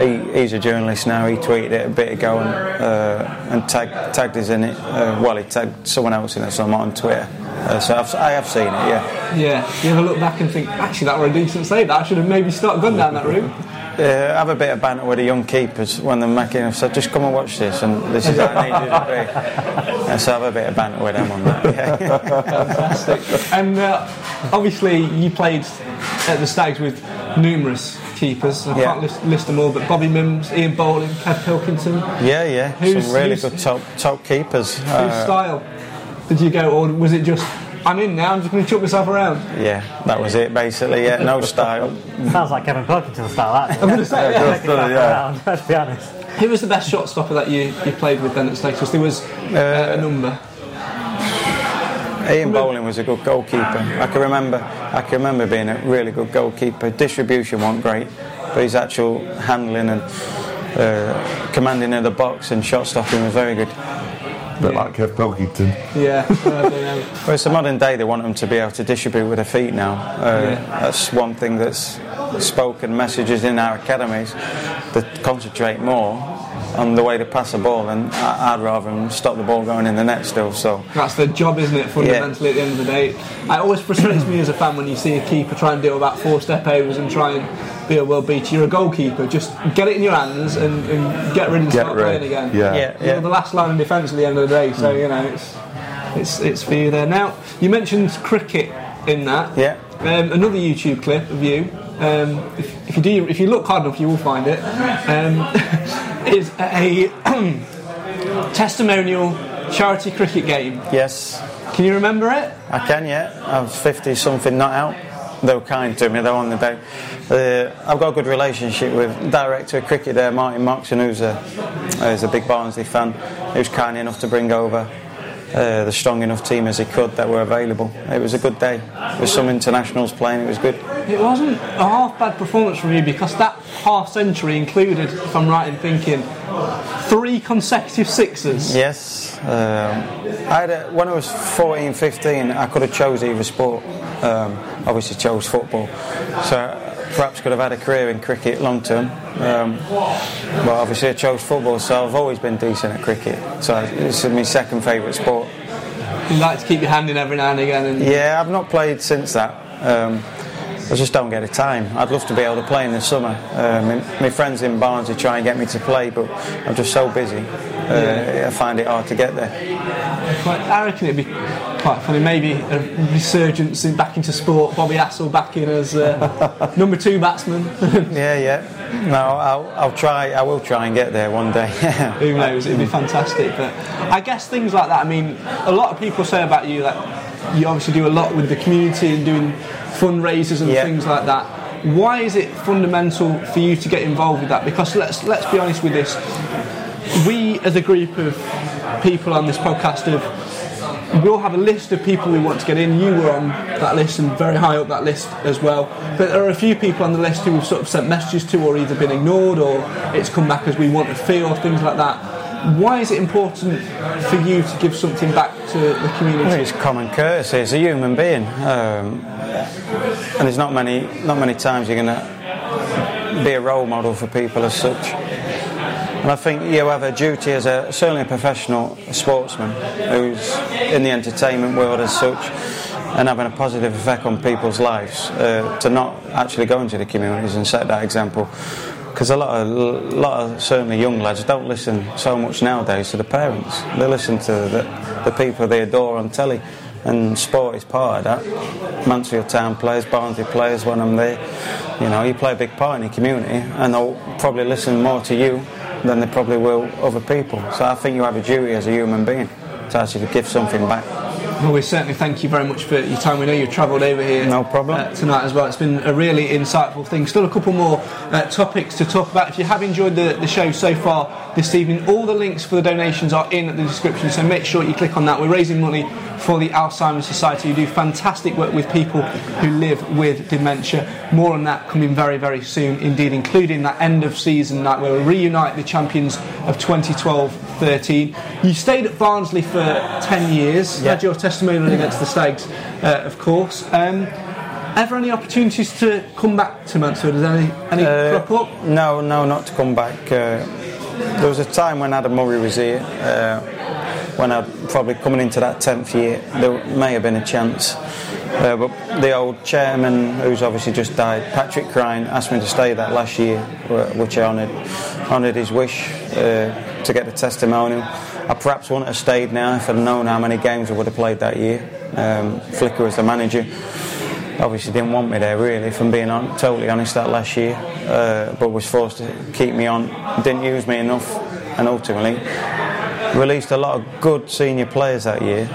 he, 0.00 0.40
he's 0.40 0.52
a 0.52 0.58
journalist 0.58 1.06
now. 1.06 1.26
He 1.26 1.36
tweeted 1.36 1.70
it 1.70 1.86
a 1.86 1.90
bit 1.90 2.12
ago 2.12 2.38
and, 2.38 2.48
uh, 2.82 3.46
and 3.50 3.68
tagged, 3.68 4.14
tagged 4.14 4.36
us 4.36 4.48
in 4.48 4.64
it. 4.64 4.76
Uh, 4.76 5.20
well, 5.22 5.36
he 5.36 5.44
tagged 5.44 5.86
someone 5.86 6.12
else 6.12 6.36
in 6.36 6.42
it, 6.42 6.50
so 6.50 6.64
I'm 6.64 6.74
on 6.74 6.94
Twitter. 6.94 7.28
Uh, 7.40 7.78
so 7.78 7.94
I've, 7.94 8.14
I 8.14 8.30
have 8.32 8.46
seen 8.46 8.66
it, 8.66 8.70
yeah. 8.70 9.36
Yeah. 9.36 9.82
You 9.82 9.90
ever 9.90 10.02
look 10.02 10.18
back 10.18 10.40
and 10.40 10.50
think, 10.50 10.68
actually, 10.68 11.06
that 11.06 11.18
were 11.18 11.26
a 11.26 11.32
decent 11.32 11.66
save. 11.66 11.88
That 11.88 12.00
I 12.00 12.04
should 12.04 12.16
have 12.16 12.28
maybe 12.28 12.50
started 12.50 12.82
gone 12.82 12.96
down 12.96 13.14
that 13.14 13.26
route. 13.26 13.50
Uh, 13.98 14.34
have 14.34 14.48
a 14.48 14.54
bit 14.54 14.70
of 14.70 14.80
banter 14.80 15.04
with 15.04 15.18
the 15.18 15.24
young 15.24 15.44
keepers 15.44 16.00
when 16.00 16.20
they're 16.20 16.28
making. 16.28 16.62
I've 16.62 16.76
said, 16.76 16.94
just 16.94 17.10
come 17.10 17.22
and 17.24 17.34
watch 17.34 17.58
this, 17.58 17.82
and 17.82 18.02
this 18.14 18.26
is 18.28 18.38
how 18.38 18.46
I 18.46 18.64
need 18.64 18.84
you 18.84 18.90
to 18.90 20.02
be. 20.04 20.10
And 20.10 20.20
so 20.20 20.32
have 20.32 20.42
a 20.42 20.52
bit 20.52 20.68
of 20.68 20.74
banter 20.76 21.02
with 21.04 21.14
them 21.16 21.30
on 21.32 21.44
that. 21.44 21.64
Yeah. 21.74 22.18
Fantastic. 22.18 23.52
And 23.52 23.78
uh, 23.78 24.06
obviously, 24.52 25.04
you 25.04 25.30
played 25.30 25.64
at 26.28 26.36
the 26.38 26.46
Stags 26.46 26.78
with 26.80 27.02
numerous 27.36 27.98
keepers. 28.16 28.66
I 28.66 28.78
Yeah. 28.78 28.84
can't 28.84 29.02
list, 29.02 29.24
list 29.24 29.46
them 29.46 29.58
all, 29.58 29.72
but 29.72 29.86
Bobby 29.88 30.06
Mimms, 30.06 30.56
Ian 30.56 30.74
Bowling, 30.76 31.10
Kev 31.10 31.44
Pilkington. 31.44 31.98
Yeah, 32.24 32.44
yeah. 32.44 32.72
Who's- 32.72 33.04
Some 33.06 33.14
really 33.14 33.36
good 33.36 33.58
top 33.58 33.80
top 33.98 34.24
keepers. 34.24 34.78
Whose 34.78 34.88
Uh, 34.90 35.24
style 35.24 35.62
did 36.28 36.40
you 36.40 36.50
go, 36.50 36.70
or 36.70 36.88
was 36.88 37.12
it 37.12 37.22
just, 37.22 37.44
I'm 37.86 37.98
in 37.98 38.14
now, 38.16 38.32
I'm 38.34 38.40
just 38.40 38.50
going 38.52 38.62
to 38.64 38.68
chuck 38.70 38.82
myself 38.82 39.08
around? 39.08 39.38
yeah, 39.60 39.80
that 40.04 40.20
was 40.20 40.34
it 40.34 40.52
basically. 40.52 41.04
Yeah, 41.04 41.16
no 41.22 41.40
style. 41.40 41.94
Sounds 42.30 42.50
like 42.50 42.64
Kevin 42.64 42.84
Pilkington 42.84 43.28
style, 43.28 43.54
that. 43.68 43.80
I'm 43.82 43.88
going 43.88 44.00
to 44.00 44.04
say, 44.06 44.30
yeah. 44.32 44.52
Taking 44.54 44.76
back 44.76 44.90
around, 44.90 45.40
Let's 45.46 45.66
be 45.66 45.74
honest. 45.74 46.10
Who 46.40 46.48
was 46.48 46.60
the 46.60 46.66
best 46.66 46.90
shot 46.90 47.08
stopper 47.08 47.34
that 47.34 47.48
you, 47.50 47.72
you 47.84 47.92
played 47.92 48.20
with 48.22 48.34
then 48.34 48.48
at 48.48 48.56
Stags? 48.56 48.78
'Cause 48.78 48.92
there 48.92 49.00
was 49.00 49.22
uh, 49.52 49.96
a 49.98 50.00
number. 50.00 50.38
Ian 52.30 52.52
Bowling 52.52 52.84
was 52.84 52.98
a 52.98 53.02
good 53.04 53.24
goalkeeper. 53.24 53.62
I 53.64 54.06
can 54.06 54.20
remember. 54.20 54.58
I 54.92 55.02
can 55.02 55.12
remember 55.18 55.46
being 55.46 55.68
a 55.68 55.80
really 55.84 56.12
good 56.12 56.30
goalkeeper. 56.32 56.90
Distribution 56.90 57.60
wasn't 57.60 57.82
great, 57.82 58.06
but 58.54 58.62
his 58.62 58.74
actual 58.76 59.24
handling 59.36 59.88
and 59.88 60.02
uh, 60.76 61.50
commanding 61.52 61.92
of 61.94 62.04
the 62.04 62.10
box 62.10 62.52
and 62.52 62.64
shot 62.64 62.86
stopping 62.86 63.24
was 63.24 63.32
very 63.32 63.54
good. 63.56 63.68
Bit 64.60 64.74
like 64.74 64.94
Kev 64.94 65.16
Pilkington. 65.16 65.68
Yeah. 65.94 66.26
I 66.28 66.34
don't 66.44 66.70
know. 66.72 67.06
Well, 67.26 67.30
it's 67.34 67.46
a 67.46 67.50
modern 67.50 67.78
day. 67.78 67.96
They 67.96 68.04
want 68.04 68.22
them 68.22 68.34
to 68.34 68.46
be 68.46 68.56
able 68.56 68.72
to 68.72 68.84
distribute 68.84 69.26
with 69.28 69.36
their 69.36 69.44
feet 69.44 69.74
now. 69.74 69.92
Uh, 69.94 70.40
Yeah. 70.50 70.80
That's 70.80 71.12
one 71.12 71.34
thing 71.34 71.56
that's 71.58 71.98
spoken 72.38 72.96
messages 72.96 73.44
in 73.44 73.58
our 73.58 73.76
academies 73.76 74.32
that 74.32 75.20
concentrate 75.22 75.80
more 75.80 76.14
on 76.76 76.94
the 76.94 77.02
way 77.02 77.18
to 77.18 77.24
pass 77.24 77.52
the 77.52 77.58
ball, 77.58 77.88
and 77.88 78.12
I- 78.14 78.54
I'd 78.54 78.60
rather 78.60 78.90
them 78.90 79.10
stop 79.10 79.36
the 79.36 79.42
ball 79.42 79.64
going 79.64 79.86
in 79.86 79.96
the 79.96 80.04
net 80.04 80.24
still. 80.24 80.52
So 80.52 80.82
That's 80.94 81.14
the 81.14 81.26
job, 81.26 81.58
isn't 81.58 81.76
it, 81.76 81.86
fundamentally, 81.90 82.50
at 82.50 82.54
the 82.54 82.62
end 82.62 82.72
of 82.72 82.78
the 82.78 82.84
day? 82.84 83.08
It 83.10 83.50
always 83.50 83.80
frustrates 83.80 84.24
me 84.24 84.38
as 84.40 84.48
a 84.48 84.52
fan 84.54 84.76
when 84.76 84.86
you 84.86 84.94
see 84.96 85.14
a 85.14 85.24
keeper 85.26 85.54
try 85.56 85.72
and 85.72 85.82
do 85.82 85.96
about 85.96 86.18
four 86.20 86.40
step 86.40 86.66
overs 86.66 86.96
and 86.96 87.10
try 87.10 87.32
and 87.32 87.79
be 87.90 87.98
a 87.98 88.04
world 88.04 88.26
beater. 88.26 88.54
You're 88.54 88.64
a 88.64 88.68
goalkeeper, 88.68 89.26
just 89.26 89.52
get 89.74 89.88
it 89.88 89.96
in 89.96 90.02
your 90.02 90.14
hands 90.14 90.56
and, 90.56 90.84
and 90.88 91.34
get 91.34 91.50
rid 91.50 91.62
and 91.62 91.70
Get 91.72 91.80
start 91.80 91.96
rid, 91.96 92.04
playing 92.04 92.22
again. 92.24 92.56
yeah. 92.56 92.74
Yeah, 92.74 93.04
You're 93.12 93.20
the 93.20 93.28
last 93.28 93.52
line 93.52 93.70
of 93.72 93.76
defence 93.78 94.12
at 94.12 94.16
the 94.16 94.24
end 94.24 94.38
of 94.38 94.48
the 94.48 94.54
day, 94.54 94.72
so, 94.72 94.92
you 94.96 95.08
know, 95.08 95.26
it's, 95.26 95.56
it's, 96.16 96.40
it's 96.40 96.62
for 96.62 96.74
you 96.74 96.90
there. 96.90 97.06
Now, 97.06 97.34
you 97.60 97.68
mentioned 97.68 98.10
cricket 98.22 98.70
in 99.08 99.24
that. 99.26 99.58
Yeah. 99.58 99.76
Um, 99.98 100.32
another 100.32 100.56
YouTube 100.56 101.02
clip 101.02 101.28
of 101.30 101.42
you. 101.42 101.68
Um, 101.98 102.38
if, 102.56 102.88
if 102.88 102.96
you 102.96 103.02
do, 103.02 103.28
if 103.28 103.38
you 103.40 103.48
look 103.48 103.66
hard 103.66 103.84
enough, 103.84 104.00
you 104.00 104.08
will 104.08 104.16
find 104.16 104.46
it. 104.46 104.58
Um, 105.08 106.26
is 106.32 106.50
a 106.60 107.08
testimonial 108.54 109.32
charity 109.72 110.10
cricket 110.10 110.46
game. 110.46 110.74
yes, 110.92 111.38
Can 111.74 111.84
you 111.84 111.94
remember 111.94 112.30
it? 112.30 112.52
I 112.70 112.78
can. 112.86 113.04
Yeah, 113.06 113.42
I 113.46 113.60
was 113.60 113.76
fifty 113.76 114.14
something, 114.14 114.56
not 114.56 114.72
out. 114.72 114.94
They 115.42 115.54
were 115.54 115.60
kind 115.60 115.96
to 115.98 116.08
me. 116.08 116.20
They 116.20 116.30
were 116.30 116.36
on 116.36 116.50
the 116.50 116.56
day. 116.56 116.78
Uh, 117.30 117.90
I've 117.90 117.98
got 117.98 118.10
a 118.10 118.12
good 118.12 118.26
relationship 118.26 118.94
with 118.94 119.32
director 119.32 119.78
of 119.78 119.86
cricket 119.86 120.14
there, 120.14 120.30
Martin 120.30 120.64
Moxon, 120.64 120.98
who's 120.98 121.22
a 121.22 121.34
who's 121.34 122.22
a 122.22 122.28
big 122.28 122.46
Barnsley 122.46 122.84
fan. 122.84 123.14
Was 123.54 123.68
kind 123.68 123.96
enough 123.96 124.20
to 124.20 124.28
bring 124.28 124.52
over 124.52 124.88
uh, 125.54 125.84
the 125.84 125.92
strong 125.92 126.22
enough 126.22 126.44
team 126.44 126.66
as 126.66 126.78
he 126.78 126.84
could 126.84 127.12
that 127.12 127.28
were 127.28 127.42
available. 127.42 127.90
It 128.08 128.20
was 128.20 128.34
a 128.34 128.38
good 128.38 128.58
day. 128.58 128.80
With 129.20 129.28
some 129.28 129.48
internationals 129.48 130.12
playing. 130.12 130.42
It 130.42 130.48
was 130.48 130.58
good. 130.58 130.74
It 131.08 131.20
wasn't 131.20 131.56
a 131.56 131.88
half 131.88 132.18
bad 132.18 132.36
performance 132.38 132.78
from 132.78 132.92
you 132.92 133.02
because 133.02 133.36
that 133.36 133.56
half 133.82 134.10
century 134.10 134.56
included, 134.56 135.10
if 135.10 135.34
I'm 135.34 135.48
right 135.48 135.68
in 135.68 135.76
thinking, 135.78 136.22
three 137.08 137.40
consecutive 137.40 138.08
sixes. 138.08 138.74
Yes. 138.74 139.38
Um, 139.40 139.48
I 139.48 140.60
had 140.60 140.70
a, 140.70 140.90
when 140.92 141.08
I 141.08 141.14
was 141.14 141.30
14, 141.56 141.94
15, 141.94 142.50
I 142.50 142.66
could 142.66 142.82
have 142.82 142.92
chose 142.92 143.24
either 143.24 143.44
sport. 143.44 143.84
Um, 144.22 144.58
obviously 144.86 145.16
chose 145.16 145.48
football. 145.48 145.86
So 146.44 146.89
perhaps 147.10 147.40
could 147.40 147.52
have 147.52 147.60
had 147.60 147.72
a 147.72 147.76
career 147.76 148.10
in 148.10 148.20
cricket 148.20 148.60
long 148.60 148.82
term. 148.82 149.10
Um, 149.40 149.78
but 149.88 150.68
obviously 150.68 151.08
I 151.08 151.12
chose 151.12 151.42
football, 151.42 151.78
so 151.78 152.06
I've 152.06 152.14
always 152.14 152.38
been 152.38 152.56
decent 152.56 152.94
at 152.94 153.02
cricket. 153.02 153.38
So 153.62 153.80
this 153.86 154.24
is 154.24 154.32
my 154.32 154.42
second 154.42 154.82
favourite 154.82 155.14
sport. 155.14 155.48
You 156.30 156.36
like 156.36 156.60
to 156.60 156.66
keep 156.66 156.80
your 156.80 156.90
hand 156.90 157.10
in 157.10 157.16
every 157.16 157.36
now 157.36 157.50
and 157.50 157.60
again. 157.60 157.86
And 157.86 158.00
Yeah, 158.00 158.40
I've 158.40 158.50
not 158.50 158.70
played 158.70 159.00
since 159.02 159.32
that. 159.32 159.52
Um, 159.82 160.22
I 160.90 160.96
just 160.96 161.12
don't 161.12 161.30
get 161.30 161.40
the 161.40 161.48
time. 161.48 161.96
I'd 161.96 162.10
love 162.10 162.26
to 162.26 162.34
be 162.34 162.42
able 162.42 162.56
to 162.56 162.66
play 162.66 162.84
in 162.84 162.90
the 162.90 163.00
summer. 163.00 163.38
Uh, 163.52 164.02
my, 164.20 164.28
friends 164.28 164.62
in 164.62 164.80
Barnsley 164.80 165.14
try 165.14 165.36
and 165.38 165.44
get 165.44 165.56
me 165.56 165.64
to 165.66 165.78
play, 165.78 166.10
but 166.10 166.28
I'm 166.66 166.74
just 166.74 166.92
so 166.92 167.08
busy. 167.08 167.38
Uh, 167.38 168.48
I 168.48 168.50
find 168.50 168.80
it 168.80 168.88
hard 168.88 169.06
to 169.06 169.14
get 169.14 169.36
there. 169.36 169.50
quite, 170.42 170.60
I 170.62 170.84
reckon 170.86 171.06
it'd 171.06 171.24
be 171.24 171.32
quite 171.80 172.02
funny. 172.02 172.18
Maybe 172.18 172.52
a 172.54 172.80
resurgence 173.12 173.84
in 173.84 173.96
back 173.96 174.16
into 174.16 174.32
sport. 174.32 174.74
Bobby 174.74 174.96
Hassell 174.96 175.30
back 175.30 175.56
in 175.56 175.68
as 175.68 175.94
uh, 175.94 176.74
number 176.76 176.96
two 176.96 177.20
batsman. 177.20 177.64
Yeah, 178.10 178.38
yeah. 178.38 179.06
No, 179.06 179.18
I'll, 179.18 179.68
I'll 179.76 179.92
try. 179.92 180.32
I 180.32 180.42
will 180.42 180.58
try 180.58 180.86
and 180.86 180.94
get 180.94 181.12
there 181.12 181.30
one 181.30 181.52
day. 181.52 181.68
Who 182.18 182.34
knows? 182.34 182.66
It'd 182.66 182.78
be 182.78 182.86
fantastic. 182.86 183.56
But 183.56 183.72
I 184.10 184.20
guess 184.20 184.48
things 184.48 184.74
like 184.74 184.88
that. 184.88 185.06
I 185.06 185.08
mean, 185.08 185.36
a 185.66 185.72
lot 185.72 185.92
of 185.92 186.00
people 186.00 186.24
say 186.24 186.42
about 186.42 186.66
you 186.66 186.82
that 186.82 187.56
you 187.56 187.66
obviously 187.66 187.94
do 187.94 188.06
a 188.06 188.08
lot 188.08 188.34
with 188.34 188.48
the 188.48 188.56
community 188.56 189.08
and 189.08 189.24
doing 189.24 189.52
fundraisers 190.00 190.60
and 190.60 190.70
Yeah. 190.70 190.84
things 190.84 191.06
like 191.06 191.26
that. 191.26 191.44
Why 191.84 192.20
is 192.20 192.34
it 192.36 192.48
fundamental 192.68 193.38
for 193.52 193.58
you 193.60 193.76
to 193.76 193.88
get 193.88 194.02
involved 194.02 194.40
with 194.40 194.48
that? 194.50 194.64
Because 194.64 194.96
let's 194.96 195.24
let's 195.24 195.46
be 195.52 195.58
honest 195.58 195.82
with 195.82 195.92
this. 195.92 196.16
We, 197.26 197.58
as 197.64 197.74
a 197.76 197.80
group 197.80 198.16
of 198.18 198.36
people 199.02 199.32
on 199.34 199.46
this 199.46 199.58
podcast, 199.58 200.02
have 200.04 200.22
we 201.22 201.28
all 201.28 201.38
have 201.38 201.54
a 201.54 201.62
list 201.72 201.90
of 201.92 202.02
people 202.04 202.30
we 202.30 202.38
want 202.38 202.60
to 202.60 202.66
get 202.66 202.78
in. 202.78 203.00
You 203.00 203.14
were 203.16 203.30
on 203.32 203.48
that 203.48 203.96
list 203.96 204.18
and 204.20 204.30
very 204.38 204.56
high 204.56 204.76
up 204.76 204.88
that 204.88 205.04
list 205.04 205.28
as 205.44 205.60
well. 205.60 205.88
But 206.16 206.28
there 206.28 206.44
are 206.44 206.50
a 206.50 206.54
few 206.54 206.74
people 206.76 207.04
on 207.04 207.12
the 207.12 207.18
list 207.18 207.42
who 207.44 207.52
we've 207.52 207.64
sort 207.64 207.80
of 207.82 207.88
sent 207.88 208.08
messages 208.08 208.44
to 208.52 208.62
or 208.64 208.76
either 208.78 208.94
been 208.94 209.10
ignored 209.10 209.58
or 209.58 209.82
it's 210.14 210.28
come 210.28 210.46
back 210.46 210.68
as 210.68 210.76
we 210.78 210.88
want 210.88 211.08
to 211.08 211.14
feel 211.14 211.46
or 211.46 211.56
things 211.56 211.82
like 211.82 211.96
that. 211.96 212.16
Why 212.60 213.00
is 213.00 213.10
it 213.10 213.18
important 213.18 213.80
for 214.24 214.36
you 214.36 214.62
to 214.62 214.78
give 214.80 214.94
something 214.94 215.30
back 215.32 215.50
to 215.68 215.78
the 215.78 216.14
community? 216.18 216.62
it's 216.62 216.72
common 216.72 217.08
courtesy. 217.10 217.58
It's 217.58 217.72
a 217.72 217.78
human 217.78 218.14
being, 218.14 218.46
um, 218.46 219.24
and 219.24 220.40
there's 220.40 220.58
not 220.58 220.72
many 220.72 221.00
not 221.24 221.38
many 221.38 221.54
times 221.54 221.88
you're 221.88 222.02
going 222.02 222.14
to 222.14 223.42
be 223.44 223.52
a 223.52 223.60
role 223.60 223.86
model 223.86 224.14
for 224.14 224.26
people 224.26 224.62
as 224.64 224.74
such. 224.74 225.08
And 226.20 226.30
I 226.30 226.36
think 226.36 226.62
you 226.64 226.84
have 226.84 227.02
a 227.02 227.12
duty 227.12 227.52
as 227.52 227.64
a 227.64 227.90
certainly 227.92 228.22
a 228.22 228.26
professional 228.26 228.96
sportsman 229.10 229.70
who's 230.10 230.54
in 230.92 231.02
the 231.02 231.10
entertainment 231.10 231.78
world 231.78 232.00
as 232.00 232.14
such, 232.14 232.50
and 233.16 233.26
having 233.26 233.46
a 233.46 233.56
positive 233.56 233.94
effect 233.94 234.26
on 234.26 234.42
people's 234.42 234.80
lives 234.80 235.30
uh, 235.30 235.78
to 235.80 235.88
not 235.88 236.14
actually 236.26 236.66
go 236.66 236.82
into 236.82 236.98
the 236.98 237.06
communities 237.06 237.54
and 237.54 237.66
set 237.66 237.88
that 237.88 238.04
example. 238.04 238.46
Because 239.10 239.30
a 239.30 239.36
lot 239.36 239.60
of, 239.60 240.12
lot 240.14 240.40
of 240.40 240.62
certainly 240.62 241.00
young 241.00 241.20
lads 241.20 241.44
don't 241.44 241.68
listen 241.68 242.06
so 242.16 242.36
much 242.36 242.62
nowadays 242.62 243.10
to 243.10 243.16
the 243.16 243.24
parents. 243.24 243.80
They 243.98 244.06
listen 244.06 244.38
to 244.38 244.52
the, 244.52 245.22
the 245.24 245.34
people 245.36 245.66
they 245.66 245.82
adore 245.82 246.16
on 246.18 246.30
telly, 246.30 246.60
and 247.04 247.38
sport 247.38 247.74
is 247.74 247.84
part 247.84 248.24
of 248.26 248.42
that. 248.42 249.06
Mansfield 249.06 249.48
Town 249.48 249.76
players, 249.76 250.04
Barnsley 250.04 250.44
players, 250.44 250.84
when 250.84 251.00
I'm 251.00 251.16
there, 251.16 251.38
you 252.00 252.08
know, 252.08 252.22
you 252.22 252.34
play 252.34 252.52
a 252.52 252.56
big 252.56 252.70
part 252.76 253.00
in 253.00 253.08
the 253.08 253.14
community, 253.14 253.52
and 253.52 253.94
they'll 253.94 254.14
probably 254.38 254.64
listen 254.64 255.02
more 255.02 255.20
to 255.22 255.34
you 255.34 255.60
than 256.04 256.20
they 256.20 256.26
probably 256.26 256.56
will 256.56 256.90
other 257.04 257.20
people. 257.20 257.60
So 257.72 257.84
I 257.84 257.94
think 257.94 258.16
you 258.16 258.22
have 258.22 258.36
a 258.36 258.42
duty 258.42 258.72
as 258.72 258.86
a 258.86 258.92
human 258.92 259.24
being 259.24 259.48
to 259.90 259.98
actually 259.98 260.26
give 260.28 260.46
something 260.46 260.86
back. 260.88 261.04
Well, 261.62 261.72
we 261.74 261.82
certainly 261.82 262.14
thank 262.14 262.42
you 262.42 262.48
very 262.48 262.64
much 262.64 262.84
for 262.84 262.98
your 262.98 263.18
time. 263.18 263.38
We 263.38 263.44
know 263.44 263.52
you've 263.52 263.70
travelled 263.70 264.02
over 264.02 264.22
here 264.22 264.46
No 264.46 264.64
problem. 264.64 264.98
uh, 264.98 265.14
tonight 265.14 265.44
as 265.44 265.52
well. 265.52 265.66
It's 265.66 265.76
been 265.76 265.98
a 266.04 266.14
really 266.14 266.48
insightful 266.48 267.06
thing. 267.06 267.26
Still 267.26 267.44
a 267.44 267.50
couple 267.50 267.74
more 267.74 268.00
uh, 268.30 268.46
topics 268.48 268.96
to 268.96 269.04
talk 269.04 269.30
about. 269.30 269.50
If 269.50 269.58
you 269.58 269.64
have 269.64 269.82
enjoyed 269.82 270.16
the, 270.16 270.38
the 270.40 270.46
show 270.46 270.72
so 270.72 270.94
far 270.94 271.52
this 271.56 271.74
evening, 271.74 272.08
all 272.08 272.24
the 272.24 272.32
links 272.32 272.64
for 272.64 272.76
the 272.76 272.82
donations 272.82 273.34
are 273.34 273.46
in 273.52 273.66
the 273.66 273.82
description, 273.82 274.30
so 274.30 274.42
make 274.42 274.64
sure 274.64 274.82
you 274.82 274.94
click 274.94 275.18
on 275.18 275.26
that. 275.26 275.38
We're 275.38 275.52
raising 275.52 275.82
money 275.82 276.08
for 276.38 276.58
the 276.58 276.70
Alzheimer's 276.70 277.26
Society, 277.26 277.68
who 277.68 277.74
do 277.74 277.86
fantastic 277.86 278.56
work 278.56 278.72
with 278.72 278.90
people 278.90 279.20
who 279.60 279.68
live 279.68 280.16
with 280.16 280.48
dementia. 280.48 281.28
More 281.30 281.52
on 281.52 281.64
that 281.64 281.86
coming 281.90 282.14
very, 282.14 282.38
very 282.38 282.62
soon 282.64 282.98
indeed, 283.00 283.34
including 283.34 283.82
that 283.82 284.00
end 284.00 284.24
of 284.24 284.38
season 284.38 284.82
night 284.82 285.00
where 285.02 285.12
we 285.12 285.18
reunite 285.22 285.76
the 285.76 285.82
champions 285.84 286.38
of 286.64 286.78
2012 286.78 287.54
13. 287.80 288.36
You 288.62 288.74
stayed 288.74 289.06
at 289.06 289.18
Barnsley 289.18 289.62
for 289.62 289.82
10 290.22 290.52
years, 290.52 291.02
Yeah. 291.02 291.10
had 291.12 291.22
your 291.22 291.34
testimonial 291.50 291.92
against 291.92 292.20
the 292.20 292.26
Stags, 292.26 292.70
uh, 293.02 293.22
of 293.26 293.36
course. 293.38 293.82
Um, 293.92 294.22
ever 294.96 295.16
any 295.16 295.32
opportunities 295.32 295.98
to 295.98 296.22
come 296.36 296.56
back 296.56 296.86
to 296.86 296.98
Mansfield? 297.00 297.34
Has 297.34 297.42
any, 297.42 297.72
any 297.90 298.04
Uh, 298.06 298.40
crop 298.44 298.68
up? 298.68 298.84
No, 298.84 299.20
no, 299.20 299.44
not 299.44 299.66
to 299.66 299.72
come 299.74 299.92
back. 299.96 300.14
Uh, 300.30 300.64
there 301.40 301.48
was 301.48 301.58
a 301.58 301.64
time 301.64 301.98
when 301.98 302.12
Adam 302.12 302.36
Murray 302.36 302.60
was 302.60 302.76
here, 302.76 303.00
uh, 303.22 303.58
when 304.36 304.52
I 304.52 304.62
probably 304.88 305.14
coming 305.14 305.40
into 305.40 305.58
that 305.58 305.80
10th 305.80 306.14
year, 306.14 306.40
there 306.60 306.84
may 306.96 307.14
have 307.14 307.22
been 307.24 307.36
a 307.36 307.44
chance. 307.44 307.96
Uh, 307.96 308.76
but 308.76 309.20
the 309.20 309.32
old 309.32 309.62
chairman, 309.64 310.34
who's 310.34 310.62
obviously 310.62 310.92
just 310.92 311.16
died, 311.16 311.42
Patrick 311.52 311.88
Cryne, 311.88 312.26
asked 312.28 312.52
me 312.52 312.60
to 312.60 312.66
stay 312.66 312.94
that 312.94 313.12
last 313.12 313.38
year, 313.40 313.58
which 314.14 314.38
I 314.38 314.42
honoured, 314.44 314.70
honoured 315.30 315.56
his 315.56 315.72
wish 315.72 316.10
uh, 316.36 317.02
to 317.02 317.12
get 317.12 317.26
the 317.26 317.32
testimonial. 317.32 318.02
I 318.50 318.54
perhaps 318.54 318.90
wouldn't 318.90 319.06
have 319.06 319.16
stayed 319.16 319.52
now 319.52 319.76
if 319.76 319.88
I'd 319.88 319.94
known 319.94 320.26
how 320.26 320.40
many 320.40 320.56
games 320.56 320.90
I 320.90 320.94
would 320.94 321.06
have 321.06 321.14
played 321.14 321.38
that 321.38 321.56
year. 321.56 321.88
Um, 322.16 322.58
Flicker 322.60 323.06
as 323.06 323.14
the 323.14 323.22
manager 323.22 323.64
obviously 324.58 324.92
didn't 324.92 325.12
want 325.12 325.30
me 325.30 325.38
there 325.38 325.56
really, 325.56 325.86
if 325.86 326.00
I'm 326.00 326.10
being 326.10 326.30
on, 326.30 326.58
totally 326.58 326.90
honest, 326.90 327.14
that 327.14 327.30
last 327.30 327.56
year, 327.56 327.76
uh, 328.08 328.56
but 328.58 328.70
was 328.70 328.84
forced 328.84 329.18
to 329.18 329.32
keep 329.52 329.72
me 329.76 329.86
on, 329.86 330.08
didn't 330.42 330.64
use 330.64 330.88
me 330.88 330.98
enough, 330.98 331.32
and 331.78 331.86
ultimately 331.86 332.40
released 333.38 333.70
a 333.70 333.76
lot 333.76 334.00
of 334.00 334.20
good 334.20 334.50
senior 334.50 334.86
players 334.86 335.22
that 335.22 335.42
year, 335.42 335.68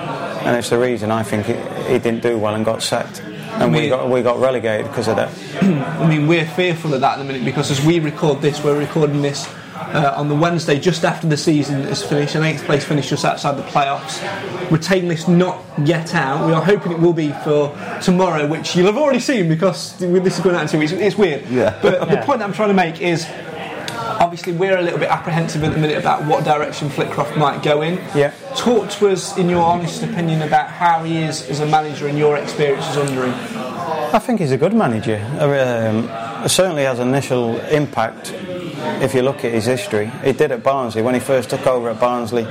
and 0.43 0.57
it's 0.57 0.69
the 0.69 0.77
reason 0.77 1.11
I 1.11 1.23
think 1.23 1.45
he, 1.45 1.53
he 1.93 1.97
didn't 1.97 2.23
do 2.23 2.37
well 2.37 2.55
and 2.55 2.65
got 2.65 2.83
sacked. 2.83 3.21
And 3.21 3.71
we 3.71 3.83
Me- 3.83 3.89
got, 3.89 4.09
we 4.09 4.21
got 4.21 4.37
relegated 4.37 4.87
because 4.87 5.07
of 5.07 5.15
that. 5.15 5.31
I 6.01 6.05
mean, 6.09 6.27
we're 6.27 6.45
fearful 6.45 6.93
of 6.93 6.99
that 6.99 7.13
at 7.13 7.17
the 7.19 7.23
minute 7.23 7.45
because 7.45 7.71
as 7.71 7.81
we 7.85 8.01
record 8.01 8.41
this, 8.41 8.61
we're 8.61 8.77
recording 8.77 9.21
this 9.21 9.47
uh, 9.75 10.13
on 10.15 10.29
the 10.29 10.35
Wednesday 10.35 10.79
just 10.79 11.03
after 11.03 11.27
the 11.27 11.37
season 11.37 11.81
is 11.81 12.03
finished, 12.03 12.35
an 12.35 12.43
eighth 12.43 12.63
place 12.63 12.83
finish 12.83 13.09
just 13.09 13.25
outside 13.25 13.57
the 13.57 13.63
playoffs. 13.63 14.21
We're 14.71 14.77
taking 14.77 15.09
this 15.09 15.27
not 15.27 15.63
yet 15.83 16.15
out. 16.15 16.45
We 16.47 16.53
are 16.53 16.63
hoping 16.63 16.91
it 16.91 16.99
will 16.99 17.13
be 17.13 17.31
for 17.43 17.75
tomorrow, 18.01 18.47
which 18.47 18.75
you'll 18.75 18.87
have 18.87 18.97
already 18.97 19.19
seen 19.19 19.47
because 19.47 19.97
this 19.97 20.37
is 20.37 20.43
going 20.43 20.55
out 20.55 20.63
in 20.63 20.67
two 20.67 20.79
weeks. 20.79 20.91
It's 20.91 21.17
weird. 21.17 21.47
Yeah. 21.49 21.77
But 21.81 22.09
the 22.09 22.17
point 22.17 22.39
that 22.39 22.45
I'm 22.45 22.53
trying 22.53 22.69
to 22.69 22.75
make 22.75 23.01
is. 23.01 23.27
Obviously, 24.17 24.53
we're 24.53 24.77
a 24.77 24.81
little 24.81 24.97
bit 24.97 25.09
apprehensive 25.09 25.61
at 25.65 25.73
the 25.73 25.77
minute 25.77 25.97
about 25.97 26.25
what 26.25 26.45
direction 26.45 26.87
Flitcroft 26.87 27.35
might 27.35 27.61
go 27.61 27.81
in. 27.81 27.95
Yeah. 28.15 28.33
Talk 28.55 28.89
to 28.91 29.09
us, 29.09 29.37
in 29.37 29.49
your 29.49 29.61
honest 29.61 30.03
opinion, 30.03 30.41
about 30.41 30.69
how 30.69 31.03
he 31.03 31.17
is 31.17 31.47
as 31.49 31.59
a 31.59 31.65
manager 31.65 32.07
and 32.07 32.17
your 32.17 32.37
experiences 32.37 32.95
under 32.95 33.25
him. 33.25 33.33
I 34.15 34.19
think 34.19 34.39
he's 34.39 34.53
a 34.53 34.57
good 34.57 34.73
manager. 34.73 35.17
Um, 35.37 36.07
certainly 36.47 36.83
has 36.83 36.99
initial 36.99 37.59
impact 37.65 38.33
if 39.01 39.13
you 39.13 39.21
look 39.21 39.43
at 39.43 39.53
his 39.53 39.65
history. 39.65 40.07
He 40.23 40.31
did 40.31 40.51
at 40.51 40.63
Barnsley 40.63 41.01
when 41.01 41.13
he 41.13 41.19
first 41.19 41.49
took 41.49 41.65
over 41.67 41.89
at 41.89 41.99
Barnsley. 41.99 42.43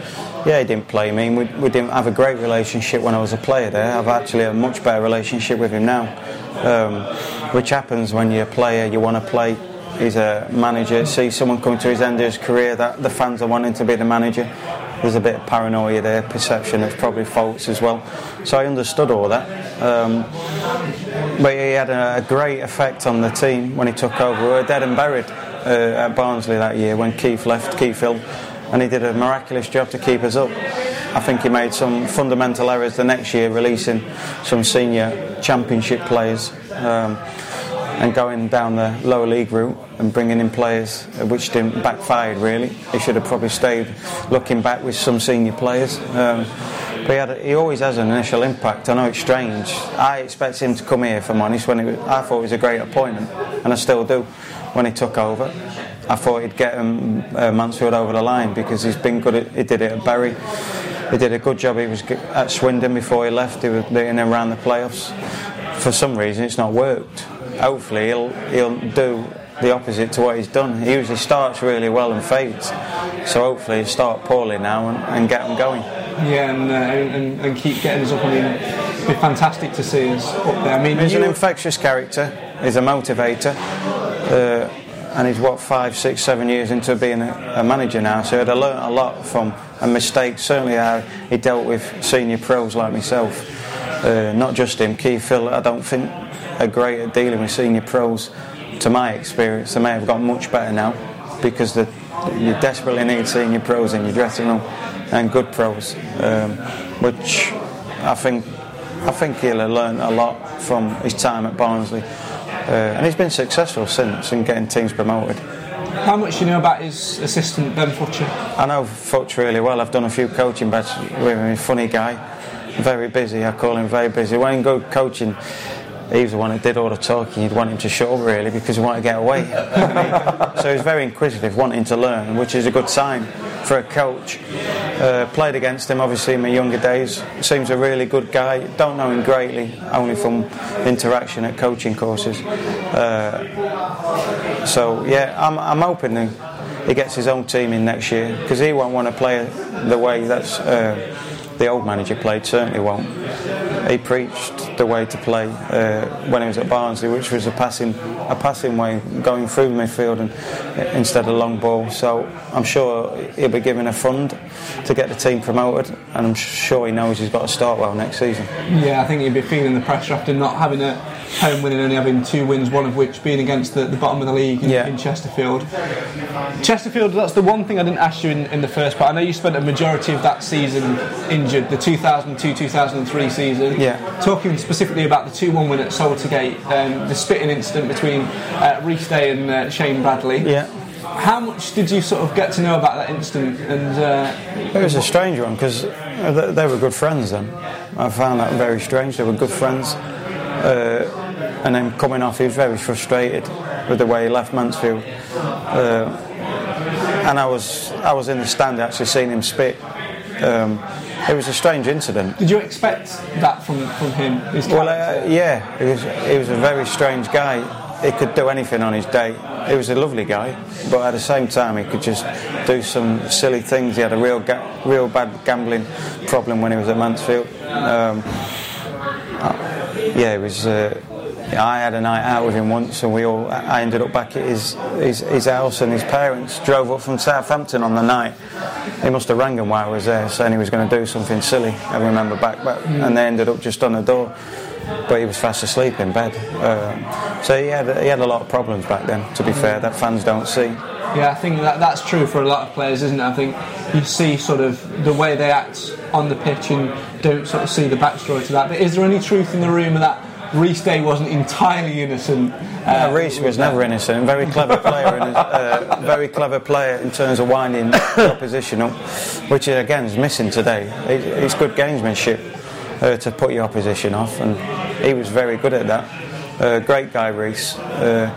Yeah, 0.47 0.59
he 0.59 0.65
didn't 0.65 0.89
play 0.89 1.11
me. 1.11 1.31
We, 1.31 1.45
we 1.45 1.69
didn't 1.69 1.91
have 1.91 2.07
a 2.07 2.11
great 2.11 2.39
relationship 2.39 3.03
when 3.03 3.15
I 3.15 3.19
was 3.19 3.33
a 3.33 3.39
player 3.39 3.71
there. 3.71 3.97
I've 3.97 4.09
actually 4.09 4.45
a 4.45 4.53
much 4.53 4.85
better 4.85 5.03
relationship 5.03 5.59
with 5.59 5.71
him 5.71 5.87
now, 5.87 6.03
um, 6.63 7.03
which 7.55 7.71
happens 7.71 8.13
when 8.13 8.31
you're 8.31 8.43
a 8.43 8.47
player. 8.47 8.87
You 8.87 9.01
want 9.01 9.23
to 9.23 9.31
play. 9.31 9.57
He's 9.99 10.17
a 10.17 10.49
manager. 10.53 11.07
See 11.07 11.31
someone 11.31 11.61
coming 11.61 11.79
to 11.79 11.89
his 11.89 12.01
end 12.01 12.21
of 12.21 12.27
his 12.27 12.37
career 12.37 12.77
that 12.77 13.03
the 13.03 13.11
fans 13.11 13.43
are 13.43 13.49
wanting 13.49 13.75
to 13.75 13.85
be 13.85 13.97
the 13.97 14.05
manager. 14.05 14.45
There's 15.01 15.15
a 15.15 15.21
bit 15.21 15.37
of 15.37 15.47
paranoia 15.47 16.01
there, 16.01 16.23
perception 16.23 16.83
of 16.83 16.97
probably 16.97 17.25
faults 17.25 17.69
as 17.69 17.81
well. 17.81 18.03
So 18.45 18.59
I 18.59 18.67
understood 18.67 19.11
all 19.11 19.29
that. 19.29 19.83
Um, 19.83 20.23
but 21.43 21.53
he 21.53 21.73
had 21.73 21.91
a, 21.91 22.17
a 22.17 22.23
great 22.23 22.61
effect 22.61 23.07
on 23.07 23.21
the 23.21 23.29
team 23.29 23.77
when 23.77 23.87
he 23.87 23.93
took 23.93 24.19
over. 24.21 24.41
We 24.43 24.49
were 24.49 24.63
dead 24.63 24.83
and 24.83 24.97
buried 24.97 25.27
uh, 25.65 26.07
at 26.09 26.15
Barnsley 26.15 26.57
that 26.57 26.77
year 26.77 26.97
when 26.97 27.13
Keith 27.17 27.47
left, 27.47 27.79
Keith 27.79 28.01
Hill, 28.01 28.17
and 28.73 28.83
he 28.83 28.89
did 28.89 29.03
a 29.03 29.13
miraculous 29.13 29.69
job 29.69 29.91
to 29.91 29.99
keep 29.99 30.23
us 30.23 30.37
up. 30.37 30.51
I 31.15 31.21
think 31.21 31.43
he 31.43 31.49
made 31.49 31.73
some 31.73 32.07
fundamental 32.07 32.71
errors 32.71 32.97
the 32.97 33.05
next 33.05 33.33
year, 33.35 33.51
releasing 33.51 34.03
some 34.43 34.65
senior 34.65 35.39
championship 35.43 36.01
players. 36.03 36.53
Um, 36.73 37.17
and 37.99 38.13
going 38.13 38.49
down 38.49 38.75
the 38.75 38.99
lower 39.05 39.27
league 39.27 39.53
route 39.53 39.77
and 39.99 40.13
bringing 40.13 40.41
in 40.41 40.51
players 40.51 41.05
which 41.29 41.51
didn't 41.51 41.81
backfired 41.83 42.39
really. 42.39 42.69
He 42.69 42.99
should 42.99 43.15
have 43.15 43.25
probably 43.25 43.49
stayed 43.49 43.87
looking 44.31 44.63
back 44.63 44.83
with 44.83 44.97
some 44.97 45.21
senior 45.21 45.53
players. 45.53 45.99
Um, 46.11 46.45
but 47.07 47.39
he, 47.39 47.49
he 47.49 47.55
always 47.55 47.81
has 47.81 47.99
an 47.99 48.11
initial 48.11 48.43
impact. 48.43 48.89
I 48.89 48.95
know 48.95 49.05
it's 49.05 49.19
strange. 49.19 49.71
I 49.97 50.19
expect 50.19 50.59
him 50.61 50.75
to 50.75 50.85
come 50.85 51.05
here, 51.05 51.19
if 51.19 51.31
I'm 51.31 51.41
honest. 51.41 51.69
When 51.69 51.81
it 51.81 51.99
I 52.01 52.23
thought 52.23 52.39
it 52.39 52.43
was 52.43 52.53
a 52.53 52.59
great 52.59 52.81
appointment, 52.81 53.31
and 53.31 53.73
I 53.73 53.77
still 53.77 54.05
do. 54.05 54.27
When 54.75 54.87
he 54.87 54.93
took 54.93 55.17
over, 55.17 55.45
I 56.09 56.17
thought 56.17 56.43
he'd 56.43 56.57
get 56.57 56.77
um, 56.77 57.25
uh, 57.35 57.51
Mansfield 57.53 57.95
over 57.95 58.13
the 58.13 58.23
line 58.23 58.53
because 58.53 58.83
he's 58.83 58.97
been 58.97 59.21
good. 59.21 59.35
At, 59.35 59.53
he 59.53 59.63
did 59.63 59.81
it 59.81 59.93
at 59.93 60.05
Bury. 60.05 60.35
He 61.11 61.17
did 61.17 61.33
a 61.33 61.39
good 61.39 61.59
job. 61.59 61.79
He 61.79 61.87
was 61.87 62.03
at 62.03 62.51
Swindon 62.51 62.93
before 62.93 63.25
he 63.25 63.31
left. 63.31 63.63
He 63.63 63.69
was 63.69 63.85
in 63.87 63.97
and 63.97 64.21
around 64.21 64.51
the 64.51 64.57
playoffs. 64.57 65.13
For 65.79 65.93
some 65.93 66.19
reason, 66.19 66.45
it's 66.45 66.59
not 66.59 66.73
worked. 66.73 67.21
Hopefully, 67.61 68.09
he'll 68.09 68.31
he'll 68.51 68.79
do 68.91 69.25
the 69.63 69.73
opposite 69.73 70.13
to 70.13 70.23
what 70.23 70.37
he's 70.37 70.49
done. 70.49 70.83
He 70.83 70.93
usually 70.93 71.17
starts 71.17 71.63
really 71.63 71.89
well 71.89 72.13
and 72.13 72.23
fades. 72.23 72.67
So 73.31 73.43
hopefully, 73.43 73.79
he'll 73.79 73.87
start 73.87 74.25
poorly 74.25 74.59
now 74.59 74.89
and, 74.89 74.99
and 75.05 75.29
get 75.29 75.47
them 75.47 75.57
going. 75.57 75.83
Yeah, 75.83 76.51
and, 76.51 76.71
uh, 76.71 76.75
and, 76.75 77.41
and 77.41 77.57
keep 77.57 77.81
getting 77.81 78.05
us 78.05 78.13
up. 78.13 78.25
I 78.25 78.35
mean, 78.35 78.45
it'd 78.45 79.09
be 79.09 79.15
fantastic 79.15 79.73
to 79.75 79.83
see 79.83 80.11
us 80.11 80.27
up 80.27 80.65
there. 80.65 80.79
I 80.79 80.83
mean, 80.83 80.99
He's 80.99 81.15
an 81.15 81.23
infectious 81.23 81.77
character. 81.77 82.27
He's 82.63 82.77
a 82.77 82.81
motivator. 82.81 83.55
Uh, 84.31 84.69
and 85.15 85.29
he's 85.29 85.39
what 85.39 85.61
five, 85.61 85.97
six, 85.97 86.23
seven 86.23 86.49
years 86.49 86.71
into 86.71 86.97
being 86.97 87.23
a, 87.23 87.55
a 87.57 87.65
manager 87.65 88.01
now. 88.01 88.23
So 88.23 88.41
I'd 88.41 88.49
learnt 88.49 88.81
a 88.81 88.91
lot 88.91 89.25
from 89.25 89.55
a 89.81 89.87
mistake. 89.87 90.39
Certainly 90.39 90.75
how 90.75 91.01
he 91.31 91.37
dealt 91.37 91.67
with 91.67 92.05
senior 92.05 92.39
pros 92.39 92.75
like 92.75 92.93
myself. 92.93 93.51
Uh, 94.05 94.33
not 94.33 94.55
just 94.55 94.81
him, 94.81 94.97
Keith 94.97 95.29
Hill. 95.29 95.49
I 95.49 95.61
don't 95.61 95.83
think 95.83 96.11
are 96.59 96.67
great 96.67 97.01
at 97.01 97.15
dealing 97.15 97.41
with 97.41 97.51
senior 97.51 97.81
pros. 97.81 98.31
To 98.81 98.91
my 98.91 99.13
experience, 99.13 99.75
they 99.75 99.81
may 99.81 99.91
have 99.91 100.07
got 100.07 100.21
much 100.21 100.51
better 100.51 100.73
now 100.73 100.93
because 101.41 101.75
the, 101.75 101.89
you 102.33 102.53
desperately 102.61 103.05
need 103.05 103.27
senior 103.27 103.61
pros 103.61 103.95
in 103.95 104.05
your 104.05 104.13
dressing 104.13 104.49
room 104.49 104.61
and 105.13 105.31
good 105.31 105.53
pros, 105.53 105.95
um, 106.21 106.57
which 107.01 107.53
I 108.03 108.15
think 108.15 108.45
I 109.07 109.11
think 109.11 109.39
he'll 109.39 109.57
learned 109.57 110.01
a 110.01 110.11
lot 110.11 110.61
from 110.63 110.95
his 111.03 111.15
time 111.15 111.47
at 111.47 111.57
Barnsley. 111.57 112.03
Uh, 112.45 112.95
and 112.97 113.07
he's 113.07 113.15
been 113.15 113.31
successful 113.31 113.87
since 113.87 114.33
in 114.33 114.45
getting 114.45 114.67
teams 114.69 114.93
promoted. 114.93 115.37
how 116.05 116.17
much 116.17 116.39
do 116.39 116.45
you 116.45 116.51
know 116.51 116.59
about 116.59 116.83
his 116.83 117.19
assistant 117.21 117.75
Ben 117.75 117.91
Futcher? 117.91 118.29
I 118.59 118.67
know 118.67 118.85
Futch 118.85 119.37
really 119.37 119.61
well. 119.61 119.81
I've 119.81 119.91
done 119.91 120.05
a 120.05 120.11
few 120.11 120.29
coaching 120.29 120.71
bets 120.71 120.97
with 120.99 121.11
him. 121.11 121.51
He's 121.51 121.61
a 121.61 121.63
funny 121.63 121.89
guy, 121.89 122.15
very 122.81 123.09
busy. 123.09 123.45
I 123.45 123.53
call 123.53 123.77
him 123.77 123.89
very 123.89 124.09
busy. 124.09 124.37
When 124.37 124.59
he 124.59 124.63
go 124.63 124.81
coaching, 124.81 125.37
he 126.13 126.23
was 126.23 126.33
the 126.33 126.39
one 126.39 126.51
that 126.51 126.63
did 126.63 126.77
all 126.77 126.91
the 126.91 126.97
talking. 126.97 127.43
You'd 127.43 127.53
want 127.53 127.71
him 127.71 127.79
to 127.79 127.89
shut 127.89 128.09
up 128.09 128.25
really 128.25 128.51
because 128.51 128.77
he 128.77 128.83
wanted 128.83 128.99
to 128.99 129.03
get 129.03 129.19
away. 129.19 129.45
so 130.61 130.73
he's 130.73 130.83
very 130.83 131.05
inquisitive, 131.05 131.57
wanting 131.57 131.85
to 131.85 131.97
learn, 131.97 132.37
which 132.37 132.55
is 132.55 132.67
a 132.67 132.71
good 132.71 132.89
sign 132.89 133.25
for 133.65 133.79
a 133.79 133.83
coach. 133.83 134.39
Uh, 135.01 135.27
played 135.33 135.55
against 135.55 135.91
him 135.91 136.01
obviously 136.01 136.35
in 136.35 136.43
my 136.43 136.49
younger 136.49 136.79
days. 136.79 137.23
Seems 137.41 137.71
a 137.71 137.77
really 137.77 138.07
good 138.07 138.31
guy. 138.31 138.67
Don't 138.77 138.97
know 138.97 139.11
him 139.11 139.23
greatly, 139.23 139.79
only 139.93 140.15
from 140.15 140.45
interaction 140.87 141.45
at 141.45 141.57
coaching 141.57 141.95
courses. 141.95 142.41
Uh, 142.93 143.45
so 144.67 145.05
yeah, 145.05 145.35
I'm, 145.39 145.59
I'm 145.59 145.81
hoping 145.81 146.15
that 146.15 146.87
he 146.87 146.95
gets 146.95 147.15
his 147.15 147.27
own 147.27 147.45
team 147.45 147.73
in 147.73 147.85
next 147.85 148.13
year 148.13 148.37
because 148.43 148.59
he 148.59 148.73
won't 148.73 148.93
want 148.93 149.09
to 149.09 149.15
play 149.15 149.45
the 149.89 149.99
way 149.99 150.27
that's 150.27 150.61
uh, 150.61 151.17
the 151.59 151.67
old 151.67 151.87
manager 151.87 152.17
played. 152.17 152.45
Certainly 152.45 152.81
won't. 152.81 153.07
He 153.89 153.99
preached 153.99 154.77
the 154.79 154.87
way 154.87 155.05
to 155.07 155.19
play 155.19 155.47
uh, 155.47 156.07
when 156.31 156.43
he 156.43 156.49
was 156.49 156.59
at 156.59 156.69
Barnsley, 156.69 157.09
which 157.09 157.31
was 157.31 157.47
a 157.47 157.51
passing 157.51 157.95
a 158.29 158.37
passing 158.39 158.77
way, 158.77 159.01
going 159.23 159.47
through 159.47 159.71
midfield 159.71 160.21
and 160.21 160.31
instead 160.97 161.29
of 161.29 161.35
long 161.35 161.59
ball. 161.59 161.91
So 161.91 162.25
I'm 162.53 162.65
sure 162.65 163.17
he'll 163.37 163.49
be 163.49 163.61
given 163.61 163.87
a 163.87 163.93
fund 163.93 164.39
to 164.87 164.95
get 164.95 165.09
the 165.09 165.15
team 165.15 165.41
promoted, 165.41 165.95
and 166.15 166.27
I'm 166.27 166.35
sure 166.35 166.87
he 166.87 166.93
knows 166.93 167.19
he's 167.19 167.31
got 167.31 167.43
to 167.43 167.49
start 167.49 167.79
well 167.79 167.95
next 167.95 168.19
season. 168.19 168.47
Yeah, 168.71 169.03
I 169.03 169.07
think 169.07 169.23
he'd 169.23 169.35
be 169.35 169.43
feeling 169.43 169.75
the 169.75 169.81
pressure 169.81 170.15
after 170.15 170.33
not 170.33 170.57
having 170.57 170.81
a, 170.83 170.95
home 171.41 171.63
winning, 171.63 171.81
only 171.81 171.97
having 171.97 172.23
two 172.23 172.47
wins, 172.47 172.71
one 172.71 172.87
of 172.87 172.97
which 172.97 173.23
being 173.23 173.41
against 173.41 173.75
the, 173.75 173.85
the 173.87 173.97
bottom 173.97 174.21
of 174.21 174.27
the 174.27 174.33
league 174.33 174.63
in, 174.63 174.71
Yeah. 174.71 174.87
in 174.87 174.97
Chesterfield. 174.97 175.67
Chesterfield, 176.63 177.13
that's 177.13 177.33
the 177.33 177.43
one 177.43 177.65
thing 177.65 177.79
I 177.79 177.83
didn't 177.83 177.99
ask 177.99 178.23
you 178.25 178.31
in, 178.31 178.47
in 178.47 178.61
the 178.61 178.69
first 178.69 178.97
part. 178.97 179.11
I 179.11 179.15
know 179.15 179.21
you 179.21 179.33
spent 179.33 179.57
a 179.57 179.61
majority 179.61 180.13
of 180.13 180.23
that 180.23 180.43
season 180.43 180.99
injured, 181.31 181.69
the 181.71 181.77
2002-2003 181.77 183.31
season. 183.31 183.81
Yeah. 183.81 183.99
Talking 184.21 184.57
specifically 184.59 185.05
about 185.05 185.27
the 185.27 185.31
2-1 185.33 185.69
win 185.69 185.81
at 185.81 185.89
Saltergate, 185.89 186.57
um, 186.67 187.09
the 187.09 187.15
spitting 187.15 187.51
incident 187.51 187.89
between 187.89 188.23
uh, 188.23 188.81
Rhys 188.85 189.09
Day 189.09 189.31
and 189.31 189.51
uh, 189.51 189.71
Shane 189.71 190.03
Bradley. 190.03 190.39
Yeah. 190.39 190.67
How 191.03 191.39
much 191.39 191.75
did 191.75 191.91
you 191.91 192.01
sort 192.01 192.23
of 192.23 192.35
get 192.35 192.53
to 192.55 192.63
know 192.63 192.79
about 192.79 192.95
that 192.97 193.11
incident? 193.11 193.61
And 193.61 193.99
uh, 193.99 194.79
It 194.79 194.83
was 194.83 194.95
a 194.95 195.03
strange 195.03 195.39
one 195.39 195.55
because 195.55 195.83
they, 195.83 196.53
they 196.53 196.67
were 196.67 196.79
good 196.79 196.95
friends 196.95 197.31
then. 197.31 197.53
I 197.97 198.09
found 198.09 198.41
that 198.41 198.53
very 198.55 198.81
strange. 198.81 199.17
They 199.19 199.25
were 199.25 199.33
good 199.35 199.51
friends. 199.51 199.95
Uh, 199.95 201.24
and 201.65 201.75
then 201.75 201.97
coming 201.99 202.23
off, 202.23 202.39
he 202.39 202.45
was 202.45 202.55
very 202.55 202.77
frustrated 202.77 203.49
with 203.89 203.99
the 203.99 204.07
way 204.07 204.25
he 204.25 204.29
left 204.29 204.53
Mansfield. 204.53 205.03
Uh, 205.35 206.21
and 207.27 207.41
I 207.41 207.47
was 207.47 207.91
I 207.93 208.13
was 208.13 208.29
in 208.29 208.39
the 208.39 208.47
stand 208.47 208.81
actually 208.81 209.07
seeing 209.07 209.31
him 209.31 209.43
spit. 209.43 209.83
Um, 210.43 210.79
it 211.29 211.35
was 211.35 211.49
a 211.49 211.55
strange 211.55 211.87
incident. 211.87 212.37
did 212.39 212.51
you 212.51 212.59
expect 212.59 213.09
that 213.41 213.63
from, 213.63 213.87
from 213.89 214.13
him? 214.13 214.41
His 214.53 214.69
Well, 214.69 214.89
uh, 214.89 215.27
yeah, 215.27 215.79
he 215.79 215.85
was, 215.85 216.03
he 216.03 216.37
was 216.37 216.51
a 216.51 216.57
very 216.57 216.85
strange 216.85 217.31
guy. 217.33 217.63
He 218.05 218.13
could 218.13 218.35
do 218.35 218.49
anything 218.49 218.83
on 218.83 218.93
his 218.93 219.07
day. 219.07 219.33
He 219.69 219.75
was 219.75 219.89
a 219.89 219.95
lovely 219.95 220.27
guy, 220.27 220.53
but 220.91 221.01
at 221.01 221.13
the 221.13 221.21
same 221.21 221.49
time, 221.49 221.79
he 221.79 221.85
could 221.85 222.03
just 222.03 222.27
do 222.67 222.83
some 222.83 223.27
silly 223.31 223.63
things. 223.63 223.97
He 223.97 224.03
had 224.03 224.13
a 224.13 224.19
real, 224.19 224.41
ga- 224.41 224.83
real 224.85 225.09
bad 225.09 225.45
gambling 225.47 225.87
problem 226.27 226.61
when 226.61 226.73
he 226.73 226.77
was 226.77 226.89
at 226.89 226.99
Mansfield. 226.99 227.47
Um, 227.63 228.23
uh, 228.27 230.13
yeah, 230.15 230.35
it 230.35 230.41
was. 230.41 230.67
Uh, 230.67 231.01
I 231.57 231.79
had 231.81 231.95
a 231.95 232.01
night 232.01 232.23
out 232.23 232.45
with 232.47 232.55
him 232.55 232.69
once, 232.69 233.03
and 233.03 233.13
we 233.13 233.25
all. 233.25 233.51
I 233.51 233.83
ended 233.83 234.01
up 234.01 234.13
back 234.13 234.37
at 234.37 234.47
his, 234.47 234.75
his 234.97 235.21
his 235.21 235.45
house, 235.47 235.81
and 235.81 235.93
his 235.93 236.05
parents 236.05 236.59
drove 236.65 236.91
up 236.91 237.01
from 237.01 237.19
Southampton 237.19 237.83
on 237.83 237.95
the 237.95 238.03
night. 238.03 238.35
He 239.03 239.11
must 239.11 239.29
have 239.29 239.39
rang 239.39 239.59
him 239.59 239.69
while 239.69 239.89
I 239.89 239.91
was 239.91 240.05
there, 240.05 240.29
saying 240.29 240.53
he 240.53 240.59
was 240.59 240.71
going 240.71 240.89
to 240.89 240.97
do 240.97 241.07
something 241.07 241.41
silly. 241.41 241.71
I 241.71 241.99
remember 241.99 242.37
back, 242.37 242.63
but 242.65 242.85
and 242.87 243.17
they 243.17 243.27
ended 243.27 243.49
up 243.49 243.61
just 243.61 243.83
on 243.83 243.93
the 243.93 244.03
door. 244.03 244.35
But 245.09 245.19
he 245.19 245.25
was 245.25 245.39
fast 245.39 245.63
asleep 245.63 245.99
in 245.99 246.13
bed. 246.13 246.37
Uh, 246.57 247.43
so 247.43 247.61
he 247.61 247.69
had 247.69 247.87
he 248.03 248.09
had 248.09 248.21
a 248.21 248.27
lot 248.27 248.43
of 248.43 248.49
problems 248.49 248.85
back 248.87 249.07
then. 249.07 249.33
To 249.35 249.43
be 249.43 249.53
fair, 249.53 249.81
that 249.81 249.95
fans 249.95 250.25
don't 250.25 250.47
see. 250.47 250.67
Yeah, 251.17 251.31
I 251.31 251.35
think 251.35 251.61
that 251.61 251.79
that's 251.79 252.07
true 252.07 252.27
for 252.27 252.43
a 252.43 252.47
lot 252.47 252.69
of 252.69 252.75
players, 252.75 253.03
isn't 253.03 253.21
it? 253.21 253.23
I 253.23 253.33
think 253.33 253.57
you 253.95 254.03
see 254.03 254.37
sort 254.37 254.61
of 254.61 255.05
the 255.05 255.13
way 255.13 255.37
they 255.37 255.51
act 255.51 255.97
on 256.13 256.29
the 256.29 256.35
pitch 256.35 256.71
and 256.71 256.93
don't 257.23 257.47
sort 257.47 257.63
of 257.63 257.71
see 257.71 257.87
the 257.87 257.97
backstory 257.97 258.45
to 258.47 258.53
that. 258.53 258.69
But 258.69 258.81
is 258.81 258.97
there 258.97 259.05
any 259.05 259.21
truth 259.21 259.55
in 259.55 259.61
the 259.61 259.71
rumour 259.71 260.01
that 260.01 260.23
Rhys 260.53 260.81
Day 260.83 261.01
wasn't 261.01 261.31
entirely 261.31 262.03
innocent? 262.03 262.53
Uh, 262.87 263.11
Rhys 263.13 263.41
was 263.41 263.59
never 263.59 263.83
innocent. 263.83 264.27
Very 264.27 264.47
clever 264.47 264.77
player, 264.77 265.07
and 265.07 265.35
uh, 265.35 266.01
very 266.01 266.29
clever 266.29 266.61
player 266.61 266.97
in 266.97 267.11
terms 267.11 267.41
of 267.41 267.49
winding 267.49 267.91
the 267.91 268.33
opposition 268.33 268.83
up, 268.83 268.93
which 269.51 269.69
uh, 269.69 269.73
again 269.73 270.05
is 270.05 270.17
missing 270.17 270.51
today. 270.51 270.89
It, 271.09 271.25
it's 271.43 271.55
good 271.55 271.73
gamesmanship 271.73 272.41
uh, 273.03 273.17
to 273.17 273.31
put 273.31 273.53
your 273.53 273.65
opposition 273.65 274.15
off, 274.15 274.41
and 274.41 274.57
he 275.05 275.15
was 275.15 275.29
very 275.29 275.57
good 275.57 275.73
at 275.73 275.87
that. 275.87 276.61
Uh, 276.61 276.79
great 276.81 277.13
guy, 277.13 277.29
Rhys. 277.29 277.77
Uh, 277.79 278.31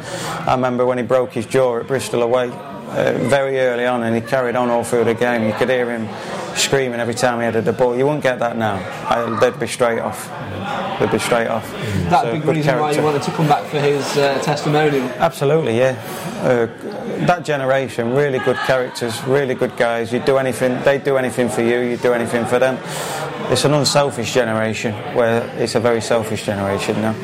I 0.47 0.53
remember 0.55 0.85
when 0.85 0.97
he 0.97 1.03
broke 1.03 1.33
his 1.33 1.45
jaw 1.45 1.77
at 1.79 1.87
Bristol 1.87 2.23
away. 2.23 2.49
Uh, 2.51 3.11
very 3.27 3.59
early 3.59 3.85
on, 3.85 4.01
and 4.03 4.15
he 4.15 4.21
carried 4.21 4.55
on 4.55 4.69
all 4.69 4.83
through 4.83 5.03
the 5.03 5.13
game. 5.13 5.45
You 5.45 5.53
could 5.53 5.69
hear 5.69 5.89
him 5.91 6.07
screaming 6.57 6.99
every 6.99 7.13
time 7.13 7.39
he 7.39 7.45
headed 7.45 7.65
the 7.65 7.73
ball. 7.73 7.97
You 7.97 8.05
wouldn't 8.05 8.23
get 8.23 8.39
that 8.39 8.57
now. 8.57 8.75
I, 9.09 9.39
they'd 9.39 9.59
be 9.59 9.67
straight 9.67 9.99
off. 9.99 10.29
They'd 10.99 11.11
be 11.11 11.19
straight 11.19 11.47
off. 11.47 11.71
that 12.09 12.23
So, 12.23 12.31
big 12.31 12.45
reason 12.45 12.79
why 12.79 12.91
you 12.91 13.03
wanted 13.03 13.21
to 13.23 13.31
come 13.31 13.47
back 13.47 13.65
for 13.65 13.79
his 13.79 14.05
uh, 14.17 14.39
testimonial. 14.41 15.03
Absolutely, 15.17 15.77
yeah. 15.77 15.95
Uh, 16.41 16.67
that 17.25 17.43
generation, 17.43 18.13
really 18.13 18.39
good 18.39 18.57
characters, 18.57 19.23
really 19.23 19.55
good 19.55 19.75
guys. 19.77 20.11
You'd 20.13 20.25
do 20.25 20.37
anything, 20.37 20.81
They'd 20.83 21.03
do 21.03 21.17
anything 21.17 21.49
for 21.49 21.61
you, 21.61 21.79
You'd 21.79 22.01
do 22.01 22.13
anything 22.13 22.45
for 22.45 22.59
them. 22.59 22.77
It's 23.49 23.63
an 23.63 23.73
unselfish 23.73 24.33
generation, 24.33 24.93
where 25.15 25.49
it's 25.55 25.75
a 25.75 25.79
very 25.79 26.01
selfish 26.01 26.45
generation 26.45 26.99
now. 27.01 27.15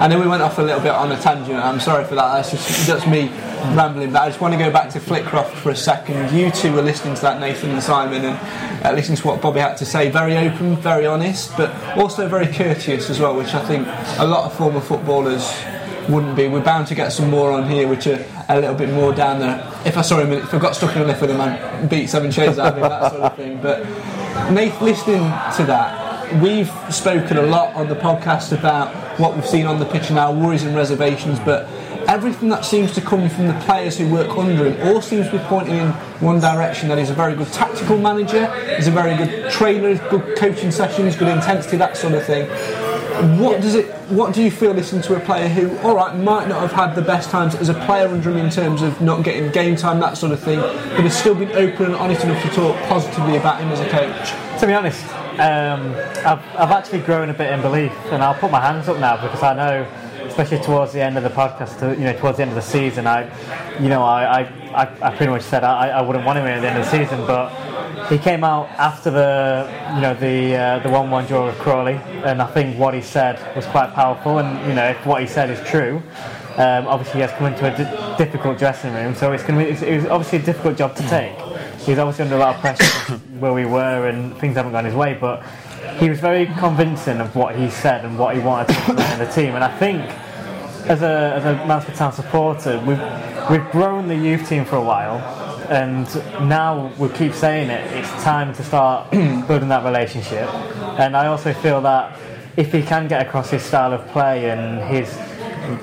I 0.00 0.08
know 0.08 0.18
we 0.18 0.26
went 0.26 0.42
off 0.42 0.58
a 0.58 0.62
little 0.62 0.80
bit 0.80 0.92
on 0.92 1.12
a 1.12 1.20
tangent. 1.20 1.58
I'm 1.58 1.80
sorry 1.80 2.04
for 2.06 2.14
that. 2.14 2.32
That's 2.32 2.50
just 2.50 2.86
that's 2.86 3.06
me 3.06 3.28
rambling. 3.76 4.10
But 4.12 4.22
I 4.22 4.28
just 4.28 4.40
want 4.40 4.54
to 4.54 4.58
go 4.58 4.70
back 4.70 4.88
to 4.90 5.00
Flitcroft 5.00 5.50
for 5.50 5.70
a 5.70 5.76
second. 5.76 6.32
You 6.32 6.50
two 6.50 6.72
were 6.72 6.80
listening 6.80 7.14
to 7.16 7.22
that 7.22 7.40
Nathan 7.40 7.70
and 7.72 7.82
Simon 7.82 8.24
and 8.34 8.96
listening 8.96 9.16
to 9.18 9.26
what 9.26 9.40
Bobby 9.40 9.60
had 9.60 9.76
to 9.78 9.84
say. 9.84 10.10
Very 10.10 10.36
open, 10.36 10.76
very 10.76 11.06
honest, 11.06 11.56
but 11.56 11.70
also 11.96 12.28
very 12.28 12.46
courteous 12.46 13.10
as 13.10 13.20
well, 13.20 13.36
which 13.36 13.54
I 13.54 13.64
think 13.66 13.86
a 14.18 14.26
lot 14.26 14.44
of 14.44 14.56
former 14.56 14.80
footballers 14.80 15.50
wouldn't 16.08 16.36
be. 16.36 16.48
We're 16.48 16.62
bound 16.62 16.86
to 16.88 16.94
get 16.94 17.10
some 17.10 17.30
more 17.30 17.52
on 17.52 17.68
here, 17.68 17.86
which 17.86 18.06
are 18.06 18.24
a 18.48 18.60
little 18.60 18.74
bit 18.74 18.90
more 18.90 19.12
down 19.12 19.40
there. 19.40 19.58
If 19.84 19.96
I 19.98 20.02
saw 20.02 20.18
him, 20.18 20.32
if 20.32 20.52
I 20.52 20.58
got 20.58 20.74
stuck 20.74 20.96
in 20.96 21.02
a 21.02 21.04
lift 21.04 21.20
with 21.20 21.30
him, 21.30 21.40
I'd 21.40 21.88
beat 21.88 22.08
seven 22.08 22.30
shades 22.30 22.58
out 22.58 22.72
of 22.72 22.78
him, 22.78 22.88
that 22.88 23.12
sort 23.12 23.22
of 23.22 23.36
thing. 23.36 23.60
But 23.60 23.84
Nate, 24.50 24.80
listening 24.80 25.20
to 25.56 25.64
that, 25.66 26.42
we've 26.42 26.70
spoken 26.90 27.36
a 27.36 27.42
lot 27.42 27.74
on 27.74 27.88
the 27.88 27.94
podcast 27.94 28.58
about 28.58 28.94
what 29.18 29.34
we've 29.34 29.46
seen 29.46 29.66
on 29.66 29.78
the 29.78 29.86
pitch 29.86 30.10
and 30.10 30.18
our 30.18 30.32
worries 30.32 30.62
and 30.62 30.74
reservations, 30.74 31.38
but 31.40 31.68
everything 32.08 32.48
that 32.48 32.64
seems 32.64 32.92
to 32.94 33.00
come 33.02 33.28
from 33.28 33.46
the 33.46 33.60
players 33.60 33.98
who 33.98 34.10
work 34.10 34.30
under 34.36 34.64
him 34.64 34.88
all 34.88 35.02
seems 35.02 35.26
to 35.26 35.32
be 35.32 35.44
pointing 35.44 35.76
in 35.76 35.88
one 36.20 36.40
direction 36.40 36.88
that 36.88 36.96
he's 36.98 37.10
a 37.10 37.14
very 37.14 37.36
good 37.36 37.52
tactical 37.52 37.98
manager, 37.98 38.46
he's 38.76 38.88
a 38.88 38.90
very 38.90 39.14
good 39.16 39.50
trainer, 39.50 39.94
good 40.08 40.36
coaching 40.36 40.70
sessions, 40.70 41.14
good 41.14 41.28
intensity, 41.28 41.76
that 41.76 41.96
sort 41.96 42.14
of 42.14 42.24
thing. 42.24 42.48
What 43.38 43.60
does 43.60 43.74
it? 43.74 43.92
What 44.10 44.32
do 44.32 44.42
you 44.42 44.50
feel 44.50 44.72
listening 44.72 45.02
to 45.02 45.16
a 45.16 45.20
player 45.20 45.48
who, 45.48 45.76
all 45.78 45.96
right, 45.96 46.16
might 46.16 46.46
not 46.46 46.60
have 46.60 46.72
had 46.72 46.94
the 46.94 47.02
best 47.02 47.30
times 47.30 47.56
as 47.56 47.68
a 47.68 47.74
player 47.84 48.06
under 48.06 48.30
him 48.30 48.36
in 48.36 48.48
terms 48.48 48.80
of 48.80 49.00
not 49.00 49.24
getting 49.24 49.50
game 49.50 49.74
time, 49.74 49.98
that 50.00 50.16
sort 50.16 50.30
of 50.30 50.40
thing, 50.40 50.60
but 50.60 51.00
has 51.00 51.18
still 51.18 51.34
been 51.34 51.50
open 51.50 51.86
and 51.86 51.94
honest 51.96 52.22
enough 52.22 52.40
to 52.44 52.48
talk 52.50 52.76
positively 52.88 53.36
about 53.36 53.60
him 53.60 53.70
as 53.70 53.80
a 53.80 53.88
coach? 53.88 54.60
To 54.60 54.66
be 54.68 54.72
honest, 54.72 55.04
um, 55.40 55.94
I've, 56.24 56.40
I've 56.56 56.70
actually 56.70 57.00
grown 57.00 57.28
a 57.28 57.34
bit 57.34 57.52
in 57.52 57.60
belief, 57.60 57.92
and 58.12 58.22
I'll 58.22 58.34
put 58.34 58.52
my 58.52 58.60
hands 58.60 58.88
up 58.88 58.98
now 58.98 59.20
because 59.20 59.42
I 59.42 59.52
know, 59.54 59.84
especially 60.28 60.60
towards 60.60 60.92
the 60.92 61.00
end 61.00 61.16
of 61.16 61.24
the 61.24 61.30
podcast, 61.30 61.80
you 61.98 62.04
know, 62.04 62.12
towards 62.12 62.36
the 62.36 62.42
end 62.42 62.50
of 62.50 62.56
the 62.56 62.62
season, 62.62 63.06
I, 63.06 63.24
you 63.80 63.88
know, 63.88 64.02
I, 64.02 64.42
I, 64.74 64.82
I, 65.02 65.16
pretty 65.16 65.32
much 65.32 65.42
said 65.42 65.64
I, 65.64 65.88
I 65.88 66.02
wouldn't 66.02 66.24
want 66.24 66.38
him 66.38 66.46
at 66.46 66.60
the 66.60 66.68
end 66.68 66.78
of 66.78 66.84
the 66.84 66.90
season, 66.90 67.26
but 67.26 67.48
he 68.08 68.18
came 68.18 68.44
out 68.44 68.68
after 68.70 69.10
the, 69.10 69.68
you 69.96 70.00
know, 70.00 70.14
the 70.14 70.56
uh, 70.56 70.78
the 70.80 70.88
one-one 70.88 71.26
draw 71.26 71.46
with 71.46 71.58
Crawley, 71.58 71.94
and 72.24 72.40
I 72.40 72.46
think 72.46 72.78
what 72.78 72.94
he 72.94 73.02
said 73.02 73.54
was 73.56 73.66
quite 73.66 73.92
powerful, 73.94 74.38
and 74.38 74.68
you 74.68 74.74
know, 74.74 74.88
if 74.90 75.04
what 75.04 75.20
he 75.20 75.26
said 75.26 75.50
is 75.50 75.60
true. 75.68 76.02
Um, 76.58 76.88
obviously, 76.88 77.14
he 77.14 77.20
has 77.20 77.30
come 77.38 77.46
into 77.46 77.72
a 77.72 77.76
di- 77.76 78.16
difficult 78.18 78.58
dressing 78.58 78.92
room, 78.92 79.14
so 79.14 79.30
it's 79.30 79.44
going 79.44 79.58
to 79.60 79.80
be, 79.80 79.86
it 79.86 79.96
was 80.02 80.06
obviously 80.06 80.38
a 80.38 80.42
difficult 80.42 80.76
job 80.76 80.96
to 80.96 81.08
take. 81.08 81.38
He's 81.82 81.98
obviously 81.98 82.24
under 82.24 82.34
a 82.34 82.40
lot 82.40 82.56
of 82.56 82.60
pressure 82.60 83.14
where 83.38 83.52
we 83.52 83.64
were, 83.64 84.08
and 84.08 84.36
things 84.38 84.56
haven't 84.56 84.72
gone 84.72 84.84
his 84.84 84.94
way. 84.94 85.16
But 85.20 85.44
he 85.98 86.08
was 86.08 86.20
very 86.20 86.46
convincing 86.58 87.20
of 87.20 87.34
what 87.34 87.56
he 87.56 87.70
said 87.70 88.04
and 88.04 88.18
what 88.18 88.34
he 88.36 88.40
wanted 88.40 88.72
to 88.72 88.78
implement 88.80 89.12
in 89.12 89.18
the 89.26 89.32
team. 89.32 89.54
And 89.54 89.64
I 89.64 89.76
think, 89.78 90.02
as 90.88 91.02
a 91.02 91.34
as 91.36 91.44
a 91.44 91.66
Mansfield 91.66 91.96
Town 91.96 92.12
supporter, 92.12 92.78
we've 92.80 93.02
we've 93.50 93.70
grown 93.70 94.08
the 94.08 94.16
youth 94.16 94.48
team 94.48 94.64
for 94.64 94.76
a 94.76 94.82
while, 94.82 95.18
and 95.68 96.06
now 96.48 96.92
we 96.98 97.08
keep 97.10 97.32
saying 97.32 97.70
it. 97.70 97.92
It's 97.92 98.10
time 98.22 98.54
to 98.54 98.62
start 98.62 99.10
building 99.10 99.68
that 99.68 99.84
relationship. 99.84 100.48
And 100.98 101.16
I 101.16 101.26
also 101.26 101.52
feel 101.52 101.80
that 101.82 102.18
if 102.56 102.72
he 102.72 102.82
can 102.82 103.08
get 103.08 103.26
across 103.26 103.50
his 103.50 103.62
style 103.62 103.92
of 103.92 104.06
play 104.08 104.50
and 104.50 104.80
his 104.88 105.14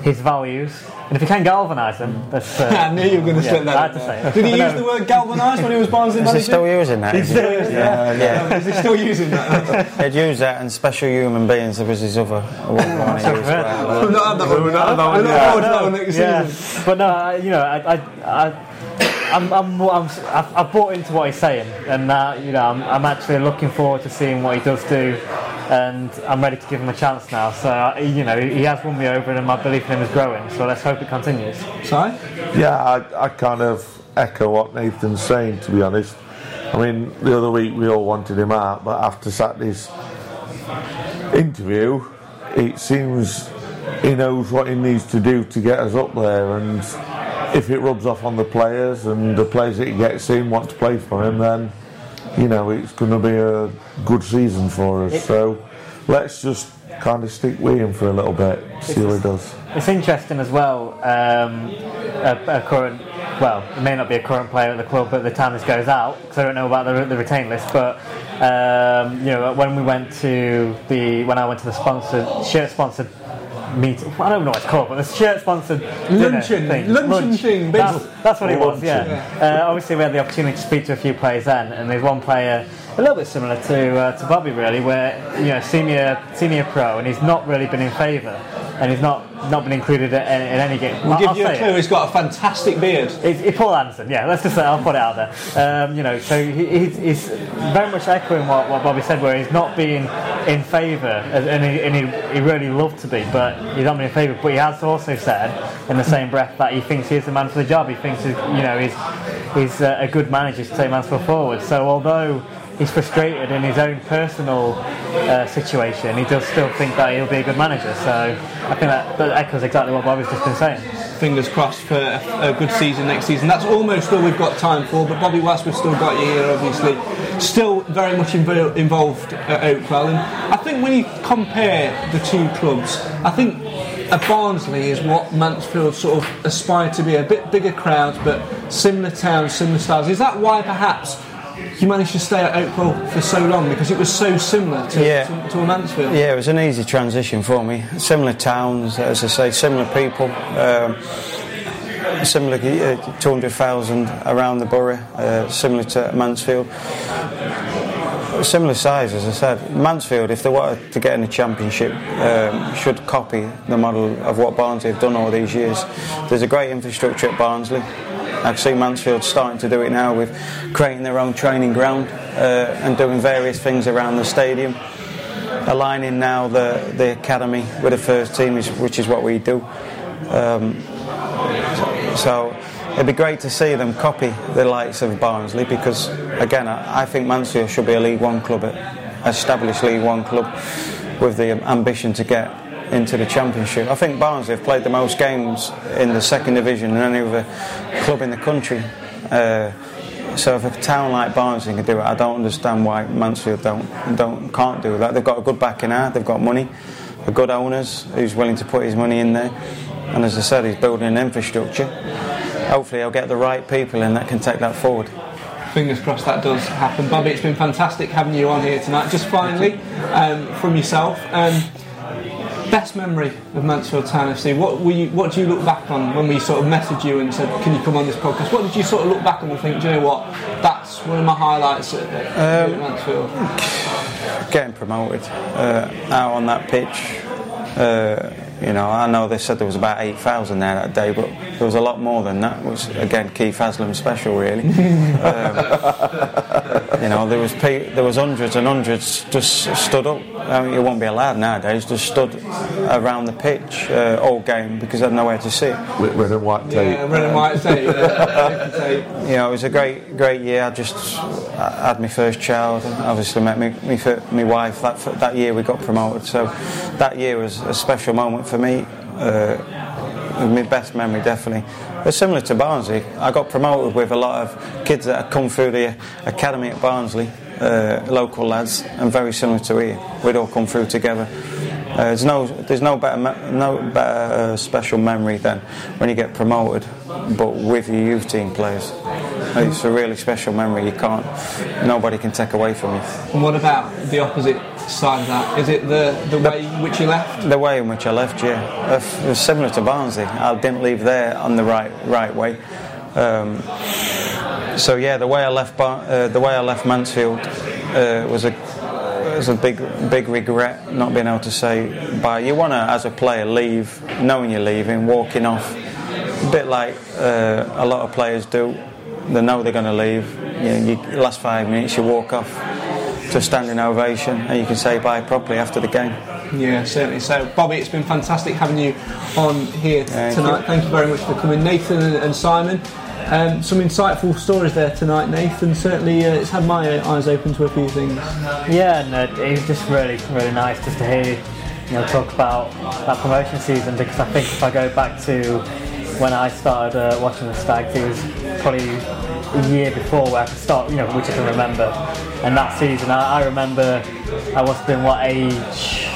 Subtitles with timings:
[0.02, 0.72] his values,
[1.08, 2.60] and if you can galvanise them, that's.
[2.60, 3.76] Uh, I knew you were going to yeah, say that.
[3.76, 4.34] I had to say it.
[4.34, 6.38] Did he use the word galvanise when he was Barnsley Is manager?
[6.38, 7.14] he still using that?
[7.14, 7.34] He's he?
[7.34, 8.18] still using that.
[8.18, 8.56] yeah.
[8.56, 9.96] Is he still using that?
[9.98, 11.78] They'd use that and special human beings.
[11.78, 14.64] There was his other one i don't had that one.
[14.64, 15.46] We've not had that one I look yet.
[15.46, 16.84] forward to that one next yeah.
[16.84, 21.26] But no, you know, I, I, I I'm, I'm, I'm, I've, I've bought into what
[21.26, 24.64] he's saying, and uh, you know, I'm, I'm actually looking forward to seeing what he
[24.64, 25.18] does do,
[25.68, 27.50] and I'm ready to give him a chance now.
[27.50, 30.10] So, uh, you know, he has won me over, and my belief in him is
[30.10, 30.48] growing.
[30.50, 31.58] So let's hope it continues.
[31.84, 32.12] Sorry?
[32.56, 36.16] Yeah, I, I kind of echo what Nathan's saying, to be honest.
[36.72, 39.88] I mean, the other week we all wanted him out, but after Saturday's
[41.34, 42.04] interview,
[42.54, 43.50] it seems
[44.02, 46.58] he knows what he needs to do to get us up there.
[46.58, 46.82] And
[47.54, 50.70] if it rubs off on the players and the players that he gets in want
[50.70, 51.72] to play for him, then,
[52.38, 53.70] you know, it's going to be a
[54.04, 55.24] good season for us.
[55.24, 55.64] So
[56.08, 59.54] let's just kind of stick with him for a little bit, see what he does.
[59.74, 60.94] It's interesting as well.
[61.02, 61.70] Um,
[62.24, 63.00] a, a current,
[63.40, 65.64] well, it may not be a current player at the club, but the time this
[65.64, 67.70] goes out, because I don't know about the, the retain list.
[67.72, 67.98] But
[68.40, 72.70] um, you know, when we went to the, when I went to the sponsor shirt
[72.70, 73.08] sponsored
[73.76, 74.02] meet.
[74.20, 76.92] I don't know what it's called, but the shirt sponsored dinner Luncheon, thing.
[76.92, 77.40] luncheon Lunch.
[77.40, 78.82] thing, That's, that's what it was.
[78.82, 79.08] Luncheon.
[79.10, 79.60] Yeah.
[79.64, 82.02] Uh, obviously, we had the opportunity to speak to a few players then, and there's
[82.02, 86.22] one player a little bit similar to uh, to Bobby, really, where you know senior
[86.34, 88.40] senior pro, and he's not really been in favour,
[88.80, 90.94] and he's not not been included in, in any game.
[91.02, 91.58] We'll I'll- give I'll you a say it.
[91.58, 91.74] clue.
[91.76, 93.10] He's got a fantastic beard.
[93.22, 94.26] It's, it's Paul Anderson, yeah.
[94.26, 95.84] Let's just say I'll put it out there.
[95.84, 99.36] Um, you know, so he, he's, he's very much echoing what, what Bobby said, where
[99.36, 100.04] he's not being
[100.48, 104.06] in favour, and, he, and he, he really loved to be, but he's not been
[104.06, 104.38] in favour.
[104.42, 105.50] But he has also said,
[105.90, 107.88] in the same breath, that he thinks he is the man for the job.
[107.88, 108.94] He thinks, he's, you know, he's
[109.54, 111.62] he's uh, a good manager to take Mansfield forward.
[111.62, 112.42] So although
[112.78, 117.36] he's frustrated in his own personal uh, situation, he does still think that he'll be
[117.36, 117.94] a good manager.
[117.94, 120.80] So I think that, that echoes exactly what Bobby's just been saying.
[121.18, 123.48] Fingers crossed for a, good season next season.
[123.48, 125.06] That's almost all we've got time for.
[125.06, 127.40] But Bobby West, we've still got you here, obviously.
[127.40, 130.08] Still very much invo- involved at Oakwell.
[130.08, 133.64] And I think when you compare the two clubs, I think
[134.12, 137.16] a Barnsley is what Mansfield sort of aspire to be.
[137.16, 140.08] A bit bigger crowd, but similar towns, similar styles.
[140.08, 141.16] Is that why perhaps
[141.80, 143.68] you managed to stay at Oakwell for so long?
[143.68, 145.24] Because it was so similar to, Yeah.
[145.24, 146.14] to, to Mansfield?
[146.14, 147.84] Yeah, it was an easy transition for me.
[147.98, 150.26] Similar towns, as I say, similar people.
[150.58, 150.96] Um,
[152.24, 156.66] similar uh, 200,000 around the borough, uh, similar to Mansfield.
[158.42, 159.74] Similar size, as I said.
[159.76, 164.36] Mansfield, if they wanted to get in the championship, um, should copy the model of
[164.38, 165.84] what Barnsley have done all these years.
[166.28, 167.82] There's a great infrastructure at Barnsley.
[168.44, 170.36] I see Mansfield starting to do it now with
[170.72, 174.74] creating their own training ground uh, and doing various things around the stadium
[175.66, 179.60] aligning now the, the academy with the first team, is, which is what we do.
[180.28, 180.80] Um,
[182.16, 182.56] so
[182.92, 186.08] it'd be great to see them copy the likes of Barnsley because,
[186.40, 188.64] again, I, I think Mansfield should be a League One club,
[189.24, 190.52] established League One club
[191.20, 193.88] with the ambition to get into the Championship.
[193.88, 197.44] I think Barnsley have played the most games in the second division than any other
[198.04, 198.82] club in the country.
[199.30, 199.72] Uh,
[200.36, 204.16] so if a town like Barnsley can do it, I don't understand why Mansfield don't
[204.16, 205.14] don't can't do that.
[205.14, 206.68] They've got a good backing out, they've got money,
[207.24, 209.50] they've good owners who's willing to put his money in there,
[210.08, 211.86] and as I said, he's building an infrastructure.
[212.68, 215.08] Hopefully, he'll get the right people in that can take that forward.
[215.72, 217.08] Fingers crossed that does happen.
[217.08, 219.10] Bobby, it's been fantastic having you on here tonight.
[219.10, 219.74] Just finally,
[220.12, 221.62] um, from yourself, um,
[222.70, 224.56] best memory of Mansfield Town FC.
[224.56, 227.20] What were you, What do you look back on when we sort of messaged you
[227.20, 229.42] and said, "Can you come on this podcast?" What did you sort of look back
[229.42, 230.30] on and think, "Do you know what?
[230.62, 233.30] That's one of my highlights at, at Um, Mansfield."
[234.50, 235.22] Getting promoted
[235.54, 237.20] uh, out on that pitch.
[237.76, 238.30] Uh,
[238.60, 241.28] you know, I know they said there was about 8,000 there that day, but
[241.58, 244.62] there was a lot more than that, which again, Keith Haslam special, really.
[245.20, 250.22] um, you know, there was pe- there was hundreds and hundreds just stood up.
[250.36, 251.84] I mean, it won't be allowed nowadays.
[251.84, 255.76] Just stood around the pitch uh, all game because they had nowhere to sit.
[256.00, 256.96] With red and white tape.
[256.98, 257.94] Yeah, red and white tape.
[258.74, 259.04] tape.
[259.26, 260.62] You know, it was a great, great year.
[260.62, 262.84] I just I had my first child.
[262.84, 264.80] and Obviously, met me, me, fir- my wife.
[264.82, 266.24] That that year we got promoted.
[266.24, 266.46] So
[266.98, 268.86] that year was a special moment for me.
[269.16, 269.56] Uh,
[270.36, 271.64] my best memory, definitely.
[272.04, 275.48] But similar to Barnsley, I got promoted with a lot of kids that had come
[275.48, 275.96] through the
[276.26, 279.98] academy at Barnsley, uh, local lads, and very similar to here.
[280.22, 281.26] We'd all come through together.
[281.88, 285.60] Uh, there's no, there's no better, me- no better uh, special memory than
[285.96, 286.86] when you get promoted,
[287.38, 288.92] but with your youth team players.
[289.56, 290.84] It's a really special memory.
[290.84, 291.24] You can't,
[291.86, 293.00] nobody can take away from you.
[293.32, 295.58] And what about the opposite side of that?
[295.58, 297.48] Is it the the way in which you left?
[297.48, 300.24] The way in which I left, yeah, Uh, it was similar to Barnsley.
[300.24, 302.56] I didn't leave there on the right right way.
[303.14, 303.62] Um,
[304.76, 308.44] so yeah, the way I left Bar- uh, the way I left Mansfield uh, was
[308.44, 308.52] a
[309.36, 309.78] was a big
[310.10, 311.88] big regret not being able to say
[312.22, 312.40] bye.
[312.40, 316.94] You want to, as a player, leave knowing you're leaving, walking off, a bit like
[317.18, 318.74] uh, a lot of players do.
[319.28, 320.32] They know they're going to leave.
[320.62, 322.48] You know, you, last five minutes, you walk off
[323.36, 326.12] to a standing ovation, and you can say bye properly after the game.
[326.58, 327.20] Yeah, certainly.
[327.20, 328.94] So, Bobby, it's been fantastic having you
[329.36, 330.60] on here Thank tonight.
[330.60, 330.66] you.
[330.66, 332.80] Thank you very much for coming, Nathan and, and Simon.
[333.26, 335.74] Um, some insightful stories there tonight, Nathan.
[335.74, 338.14] Certainly, uh, it's had my eyes open to a few things.
[338.70, 341.42] Yeah, and uh, it was just really, really nice just to hear
[341.88, 342.72] you know talk about
[343.06, 345.58] that promotion season because I think if I go back to
[346.20, 348.88] when I started uh, watching the Stags, it was probably
[349.56, 351.84] a year before where I could start, you know, which I can remember.
[352.44, 354.02] And that season, I, I remember
[354.54, 356.06] I must have been what age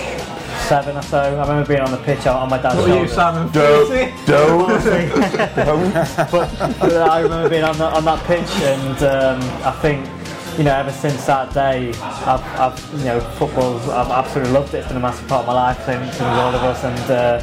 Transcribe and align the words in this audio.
seven 0.70 0.96
or 0.96 1.02
so. 1.02 1.18
I 1.18 1.30
remember 1.30 1.66
being 1.66 1.80
on 1.80 1.90
the 1.90 1.98
pitch 1.98 2.26
on 2.26 2.48
my 2.48 2.58
dad's 2.58 2.76
What 2.76 2.88
were 2.88 3.00
you, 3.00 3.08
shoulder. 3.08 3.12
Simon? 3.12 3.52
Don't, 3.52 4.26
don't, 4.26 4.68
but 6.80 6.92
I 6.96 7.20
remember 7.20 7.48
being 7.48 7.64
on, 7.64 7.76
the, 7.76 7.86
on 7.86 8.04
that 8.04 8.24
pitch, 8.24 8.48
and 8.62 9.02
um, 9.02 9.40
I 9.66 9.72
think 9.82 10.06
you 10.58 10.64
know 10.64 10.74
ever 10.74 10.92
since 10.92 11.24
that 11.26 11.52
day, 11.54 11.90
I've, 12.00 12.42
I've 12.60 12.98
you 12.98 13.04
know 13.06 13.20
football's 13.20 13.88
I've 13.88 14.10
absolutely 14.10 14.52
loved 14.52 14.74
it. 14.74 14.78
It's 14.78 14.88
been 14.88 14.96
a 14.96 15.00
massive 15.00 15.26
part 15.28 15.42
of 15.42 15.46
my 15.46 15.54
life, 15.54 15.84
same 15.86 16.00
with 16.00 16.20
all 16.20 16.54
of 16.54 16.62
us, 16.62 16.84
and 16.84 17.10
uh, 17.10 17.42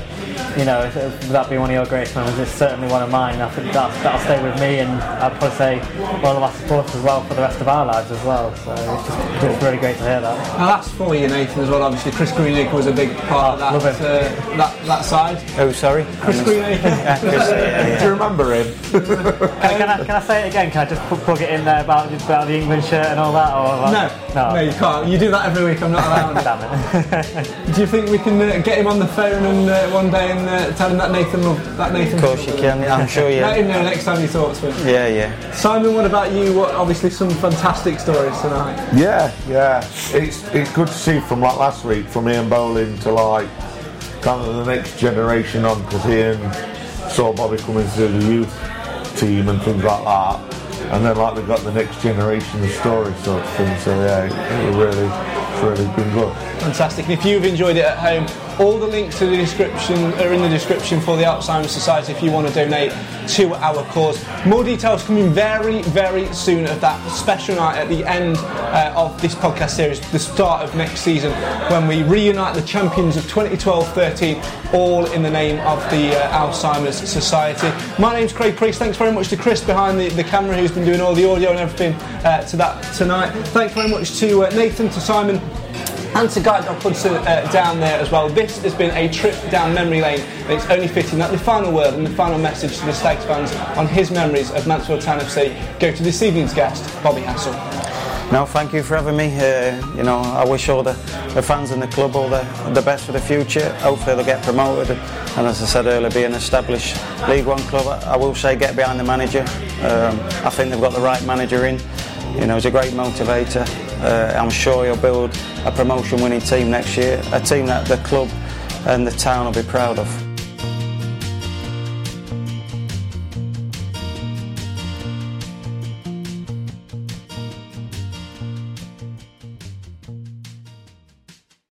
you 0.57 0.65
know 0.65 0.81
if- 0.83 0.95
if 0.97 1.29
that 1.29 1.47
being 1.49 1.61
one 1.61 1.69
of 1.69 1.73
your 1.75 1.85
greatest 1.85 2.15
memories, 2.15 2.37
it's 2.39 2.51
certainly 2.51 2.87
one 2.91 3.01
of 3.03 3.09
mine. 3.11 3.39
I 3.41 3.49
think 3.49 3.71
that 3.73 3.91
that'll 4.03 4.19
stay 4.21 4.41
with 4.41 4.59
me, 4.59 4.79
and 4.79 4.89
I'd 5.01 5.31
probably 5.39 5.57
say 5.57 5.79
all 6.23 6.35
of 6.37 6.43
our 6.43 6.51
supporters 6.51 6.95
as 6.95 7.01
well 7.03 7.21
for 7.23 7.33
the 7.35 7.41
rest 7.41 7.59
of 7.61 7.67
our 7.67 7.85
lives 7.85 8.11
as 8.11 8.23
well. 8.23 8.53
So 8.57 8.71
it's 8.73 9.07
just 9.07 9.43
it's 9.43 9.63
really 9.63 9.77
great 9.77 9.97
to 9.97 10.03
hear 10.03 10.21
that. 10.21 10.57
Now 10.57 10.67
that's 10.67 10.89
for 10.91 11.15
you, 11.15 11.27
Nathan, 11.27 11.63
as 11.63 11.69
well. 11.69 11.83
Obviously, 11.83 12.11
Chris 12.11 12.31
Greenacre 12.31 12.75
was 12.75 12.87
a 12.87 12.91
big 12.93 13.15
part 13.29 13.59
of 13.61 13.83
that, 13.83 14.01
uh, 14.01 14.57
that 14.57 14.85
that 14.85 15.05
side. 15.05 15.37
Oh, 15.57 15.71
sorry. 15.71 16.05
Chris 16.19 16.41
Greenacre. 16.43 17.97
do 17.99 18.05
you 18.05 18.11
remember 18.11 18.53
him? 18.53 18.73
Can, 18.91 19.05
can 19.05 19.89
I, 19.89 19.97
can 20.05 20.15
I 20.15 20.19
say 20.21 20.45
it 20.45 20.49
again? 20.49 20.71
Can 20.71 20.85
I 20.87 20.89
just 20.89 21.01
plug 21.23 21.41
it 21.41 21.49
in 21.49 21.63
there 21.65 21.81
about, 21.83 22.11
about 22.23 22.47
the 22.47 22.55
England 22.59 22.83
shirt 22.97 23.11
and 23.11 23.19
all 23.19 23.33
that? 23.33 23.53
Or 23.53 23.91
No, 23.91 24.53
no, 24.53 24.59
you 24.61 24.71
can't. 24.71 25.07
You 25.07 25.17
do 25.17 25.31
that 25.31 25.45
every 25.49 25.63
week. 25.65 25.81
I'm 25.81 25.91
not 25.91 26.05
allowing 26.07 26.37
it. 26.37 26.43
Damn 26.43 27.35
it. 27.35 27.65
Do 27.75 27.81
you 27.81 27.87
think 27.87 28.09
we 28.09 28.17
can 28.17 28.41
uh, 28.41 28.59
get 28.59 28.77
him 28.77 28.87
on 28.87 28.99
the 28.99 29.07
phone 29.07 29.43
and 29.45 29.69
uh, 29.69 29.89
one 29.91 30.11
day 30.11 30.31
and 30.31 30.47
uh, 30.47 30.71
tell 30.75 30.89
him 30.89 30.97
that 30.97 31.11
Nathan 31.11 31.43
love 31.43 31.77
that 31.77 31.93
Nathan? 31.93 32.17
Of 32.19 32.25
course 32.25 32.47
you 32.47 32.53
can. 32.53 32.83
I'm 32.89 33.07
sure 33.07 33.29
you. 33.29 33.41
Let 33.41 33.59
him 33.59 33.67
know 33.67 33.83
next 33.83 34.03
time 34.05 34.19
he 34.19 34.27
talks 34.27 34.59
to 34.59 34.71
him. 34.71 34.87
Yeah, 34.87 35.07
yeah. 35.07 35.51
Simon, 35.51 35.93
what 35.93 36.05
about 36.05 36.31
you? 36.31 36.53
What 36.55 36.73
obviously 36.75 37.09
some 37.09 37.29
fantastic 37.29 37.99
stories 37.99 38.39
tonight. 38.41 38.77
Yeah, 38.93 39.31
yeah. 39.47 39.87
It's 40.11 40.43
it's 40.53 40.71
good 40.73 40.87
to 40.87 40.93
see 40.93 41.19
from 41.19 41.41
like 41.41 41.57
last 41.57 41.85
week, 41.85 42.07
from 42.07 42.29
Ian 42.29 42.49
Bowling 42.49 42.97
to 42.99 43.11
like 43.11 43.49
kind 44.21 44.41
of 44.41 44.65
the 44.65 44.75
next 44.75 44.97
generation 44.99 45.65
on, 45.65 45.81
because 45.83 46.05
Ian 46.07 46.53
saw 47.09 47.33
Bobby 47.33 47.57
coming 47.57 47.87
through 47.87 48.19
the 48.19 48.25
youth 48.25 49.17
team 49.17 49.49
and 49.49 49.61
things 49.61 49.83
like 49.83 50.03
that. 50.03 50.56
And 50.91 51.05
then 51.05 51.17
like 51.17 51.35
they've 51.35 51.47
got 51.47 51.59
the 51.61 51.71
next 51.71 52.01
generation 52.01 52.63
of 52.63 52.71
stories 52.71 53.15
sort 53.23 53.43
of 53.43 53.49
thing. 53.51 53.77
So 53.79 53.91
yeah, 53.91 54.25
it, 54.25 54.31
it 54.31 54.77
really, 54.77 55.07
it's 55.07 55.63
really 55.63 55.95
been 55.95 56.13
good. 56.13 56.33
Fantastic. 56.61 57.05
And 57.05 57.13
if 57.13 57.25
you've 57.25 57.45
enjoyed 57.45 57.77
it 57.77 57.85
at 57.85 57.97
home, 57.97 58.25
all 58.59 58.79
the 58.79 58.87
links 58.87 59.19
to 59.19 59.27
the 59.27 59.37
description 59.37 59.97
are 60.13 60.33
in 60.33 60.41
the 60.41 60.49
description 60.49 60.99
for 60.99 61.15
the 61.15 61.23
Alzheimer's 61.23 61.71
Society 61.71 62.11
if 62.11 62.23
you 62.23 62.31
want 62.31 62.47
to 62.47 62.53
donate 62.53 62.91
to 63.29 63.53
our 63.55 63.83
cause. 63.91 64.23
More 64.45 64.63
details 64.63 65.03
coming 65.03 65.29
very, 65.29 65.81
very 65.83 66.31
soon 66.33 66.65
of 66.65 66.81
that 66.81 67.11
special 67.11 67.55
night 67.55 67.77
at 67.77 67.87
the 67.87 68.03
end 68.05 68.37
uh, 68.37 68.93
of 68.95 69.21
this 69.21 69.35
podcast 69.35 69.71
series, 69.71 69.99
the 70.11 70.19
start 70.19 70.63
of 70.63 70.75
next 70.75 71.01
season, 71.01 71.31
when 71.69 71.87
we 71.87 72.03
reunite 72.03 72.55
the 72.55 72.61
champions 72.63 73.15
of 73.15 73.25
2012-13, 73.25 74.73
all 74.73 75.05
in 75.11 75.21
the 75.21 75.29
name 75.29 75.59
of 75.59 75.79
the 75.91 76.15
uh, 76.15 76.47
Alzheimer's 76.47 76.97
Society. 76.97 77.69
My 78.01 78.13
name's 78.13 78.33
Craig 78.33 78.57
Priest. 78.57 78.79
Thanks 78.79 78.97
very 78.97 79.11
much 79.11 79.27
to 79.29 79.37
Chris 79.37 79.63
behind 79.63 79.99
the, 79.99 80.09
the 80.09 80.23
camera 80.23 80.57
who's 80.57 80.71
been 80.71 80.85
doing 80.85 81.01
all 81.01 81.13
the 81.13 81.29
audio 81.29 81.51
and 81.51 81.59
everything 81.59 81.93
uh, 82.25 82.41
to 82.47 82.57
that 82.57 82.81
tonight. 82.95 83.29
Thanks 83.49 83.73
very 83.73 83.89
much 83.89 84.17
to 84.19 84.45
uh, 84.45 84.49
Nathan, 84.51 84.89
to 84.89 84.99
Simon, 84.99 85.39
and 86.15 86.29
to 86.29 86.39
Guy 86.39 86.61
Dog 86.61 86.81
Hudson 86.81 87.13
uh, 87.15 87.49
down 87.51 87.79
there 87.79 87.99
as 87.99 88.11
well. 88.11 88.29
This 88.29 88.61
has 88.63 88.73
been 88.73 88.95
a 88.95 89.11
trip 89.11 89.35
down 89.49 89.73
memory 89.73 90.01
lane, 90.01 90.19
and 90.19 90.53
it's 90.53 90.69
only 90.69 90.87
fitting 90.87 91.19
that 91.19 91.31
the 91.31 91.37
final 91.37 91.71
word 91.71 91.93
and 91.93 92.05
the 92.05 92.11
final 92.11 92.39
message 92.39 92.77
to 92.79 92.85
the 92.85 92.93
Stags 92.93 93.25
fans 93.25 93.53
on 93.77 93.87
his 93.87 94.11
memories 94.11 94.51
of 94.51 94.67
Mansfield 94.67 95.01
Town 95.01 95.19
FC 95.19 95.79
go 95.79 95.91
to 95.91 96.03
this 96.03 96.21
evening's 96.21 96.53
guest, 96.53 96.83
Bobby 97.03 97.21
Hassell. 97.21 97.77
No, 98.31 98.45
thank 98.45 98.73
you 98.73 98.83
for 98.83 98.97
having 98.97 99.15
me. 99.15 99.33
Uh, 99.37 99.95
you 99.95 100.03
know, 100.03 100.17
I 100.17 100.43
wish 100.43 100.67
all 100.67 100.83
the, 100.83 100.91
the 101.33 101.41
fans 101.41 101.71
in 101.71 101.79
the 101.79 101.87
club 101.87 102.13
all 102.13 102.27
the, 102.27 102.43
the 102.73 102.81
best 102.81 103.05
for 103.05 103.13
the 103.13 103.21
future. 103.21 103.73
Hopefully 103.75 104.17
they'll 104.17 104.25
get 104.25 104.43
promoted. 104.43 104.97
And 105.37 105.47
as 105.47 105.61
I 105.63 105.65
said 105.65 105.85
earlier, 105.85 106.09
be 106.09 106.25
an 106.25 106.33
established 106.33 106.97
League 107.29 107.45
One 107.45 107.59
club. 107.59 107.87
I, 107.87 108.15
I 108.15 108.17
will 108.17 108.35
say 108.35 108.57
get 108.57 108.75
behind 108.75 108.99
the 108.99 109.05
manager. 109.05 109.45
Um, 109.81 110.19
I 110.45 110.49
think 110.49 110.71
they've 110.71 110.81
got 110.81 110.91
the 110.91 110.99
right 110.99 111.23
manager 111.23 111.67
in. 111.67 111.79
You 112.35 112.47
know, 112.47 112.55
he's 112.55 112.65
a 112.65 112.71
great 112.71 112.91
motivator. 112.91 113.65
Uh, 113.99 114.33
I'm 114.37 114.49
sure 114.49 114.85
he'll 114.85 114.95
build 114.97 115.35
a 115.65 115.71
promotion 115.71 116.21
winning 116.21 116.39
team 116.39 116.69
next 116.69 116.95
year. 116.97 117.21
A 117.33 117.39
team 117.39 117.65
that 117.65 117.87
the 117.87 117.97
club 117.97 118.29
and 118.85 119.05
the 119.07 119.11
town 119.11 119.45
will 119.45 119.53
be 119.53 119.67
proud 119.67 119.97
of. 119.99 120.07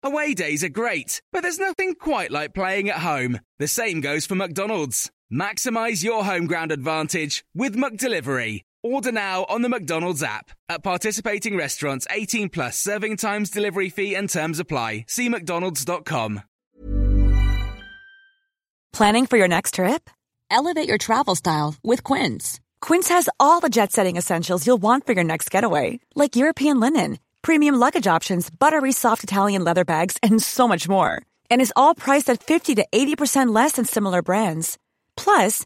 Away 0.01 0.33
days 0.33 0.63
are 0.63 0.69
great, 0.69 1.21
but 1.31 1.41
there's 1.41 1.59
nothing 1.59 1.95
quite 1.95 2.31
like 2.31 2.53
playing 2.53 2.89
at 2.89 2.97
home. 2.97 3.39
The 3.59 3.67
same 3.67 4.01
goes 4.01 4.25
for 4.25 4.35
McDonald's. 4.35 5.11
Maximize 5.33 6.03
your 6.03 6.23
home 6.23 6.45
ground 6.45 6.71
advantage 6.71 7.43
with 7.53 7.75
McDelivery. 7.75 8.61
Order 8.85 9.11
now 9.11 9.47
on 9.49 9.63
the 9.63 9.69
McDonald's 9.69 10.21
app. 10.21 10.51
At 10.69 10.83
participating 10.83 11.57
restaurants, 11.57 12.05
18 12.11 12.49
plus 12.49 12.77
serving 12.77 13.17
times, 13.17 13.49
delivery 13.49 13.89
fee 13.89 14.13
and 14.13 14.29
terms 14.29 14.59
apply. 14.59 15.05
See 15.07 15.27
mcdonalds.com. 15.27 16.43
Planning 18.93 19.25
for 19.25 19.37
your 19.37 19.47
next 19.47 19.73
trip? 19.73 20.07
Elevate 20.51 20.87
your 20.87 20.99
travel 20.99 21.33
style 21.33 21.73
with 21.83 22.03
Quince. 22.03 22.59
Quince 22.79 23.09
has 23.09 23.27
all 23.39 23.59
the 23.59 23.69
jet 23.69 23.91
setting 23.91 24.17
essentials 24.17 24.67
you'll 24.67 24.77
want 24.77 25.07
for 25.07 25.13
your 25.13 25.23
next 25.23 25.49
getaway, 25.49 25.99
like 26.13 26.35
European 26.35 26.79
linen, 26.79 27.17
premium 27.41 27.75
luggage 27.75 28.05
options, 28.05 28.51
buttery 28.51 28.91
soft 28.91 29.23
Italian 29.23 29.63
leather 29.63 29.83
bags, 29.83 30.19
and 30.21 30.43
so 30.43 30.67
much 30.67 30.87
more. 30.87 31.23
And 31.49 31.59
is 31.59 31.73
all 31.75 31.95
priced 31.95 32.29
at 32.29 32.43
50 32.43 32.75
to 32.75 32.85
80% 32.91 33.51
less 33.51 33.71
than 33.73 33.85
similar 33.85 34.21
brands. 34.21 34.77
Plus, 35.17 35.65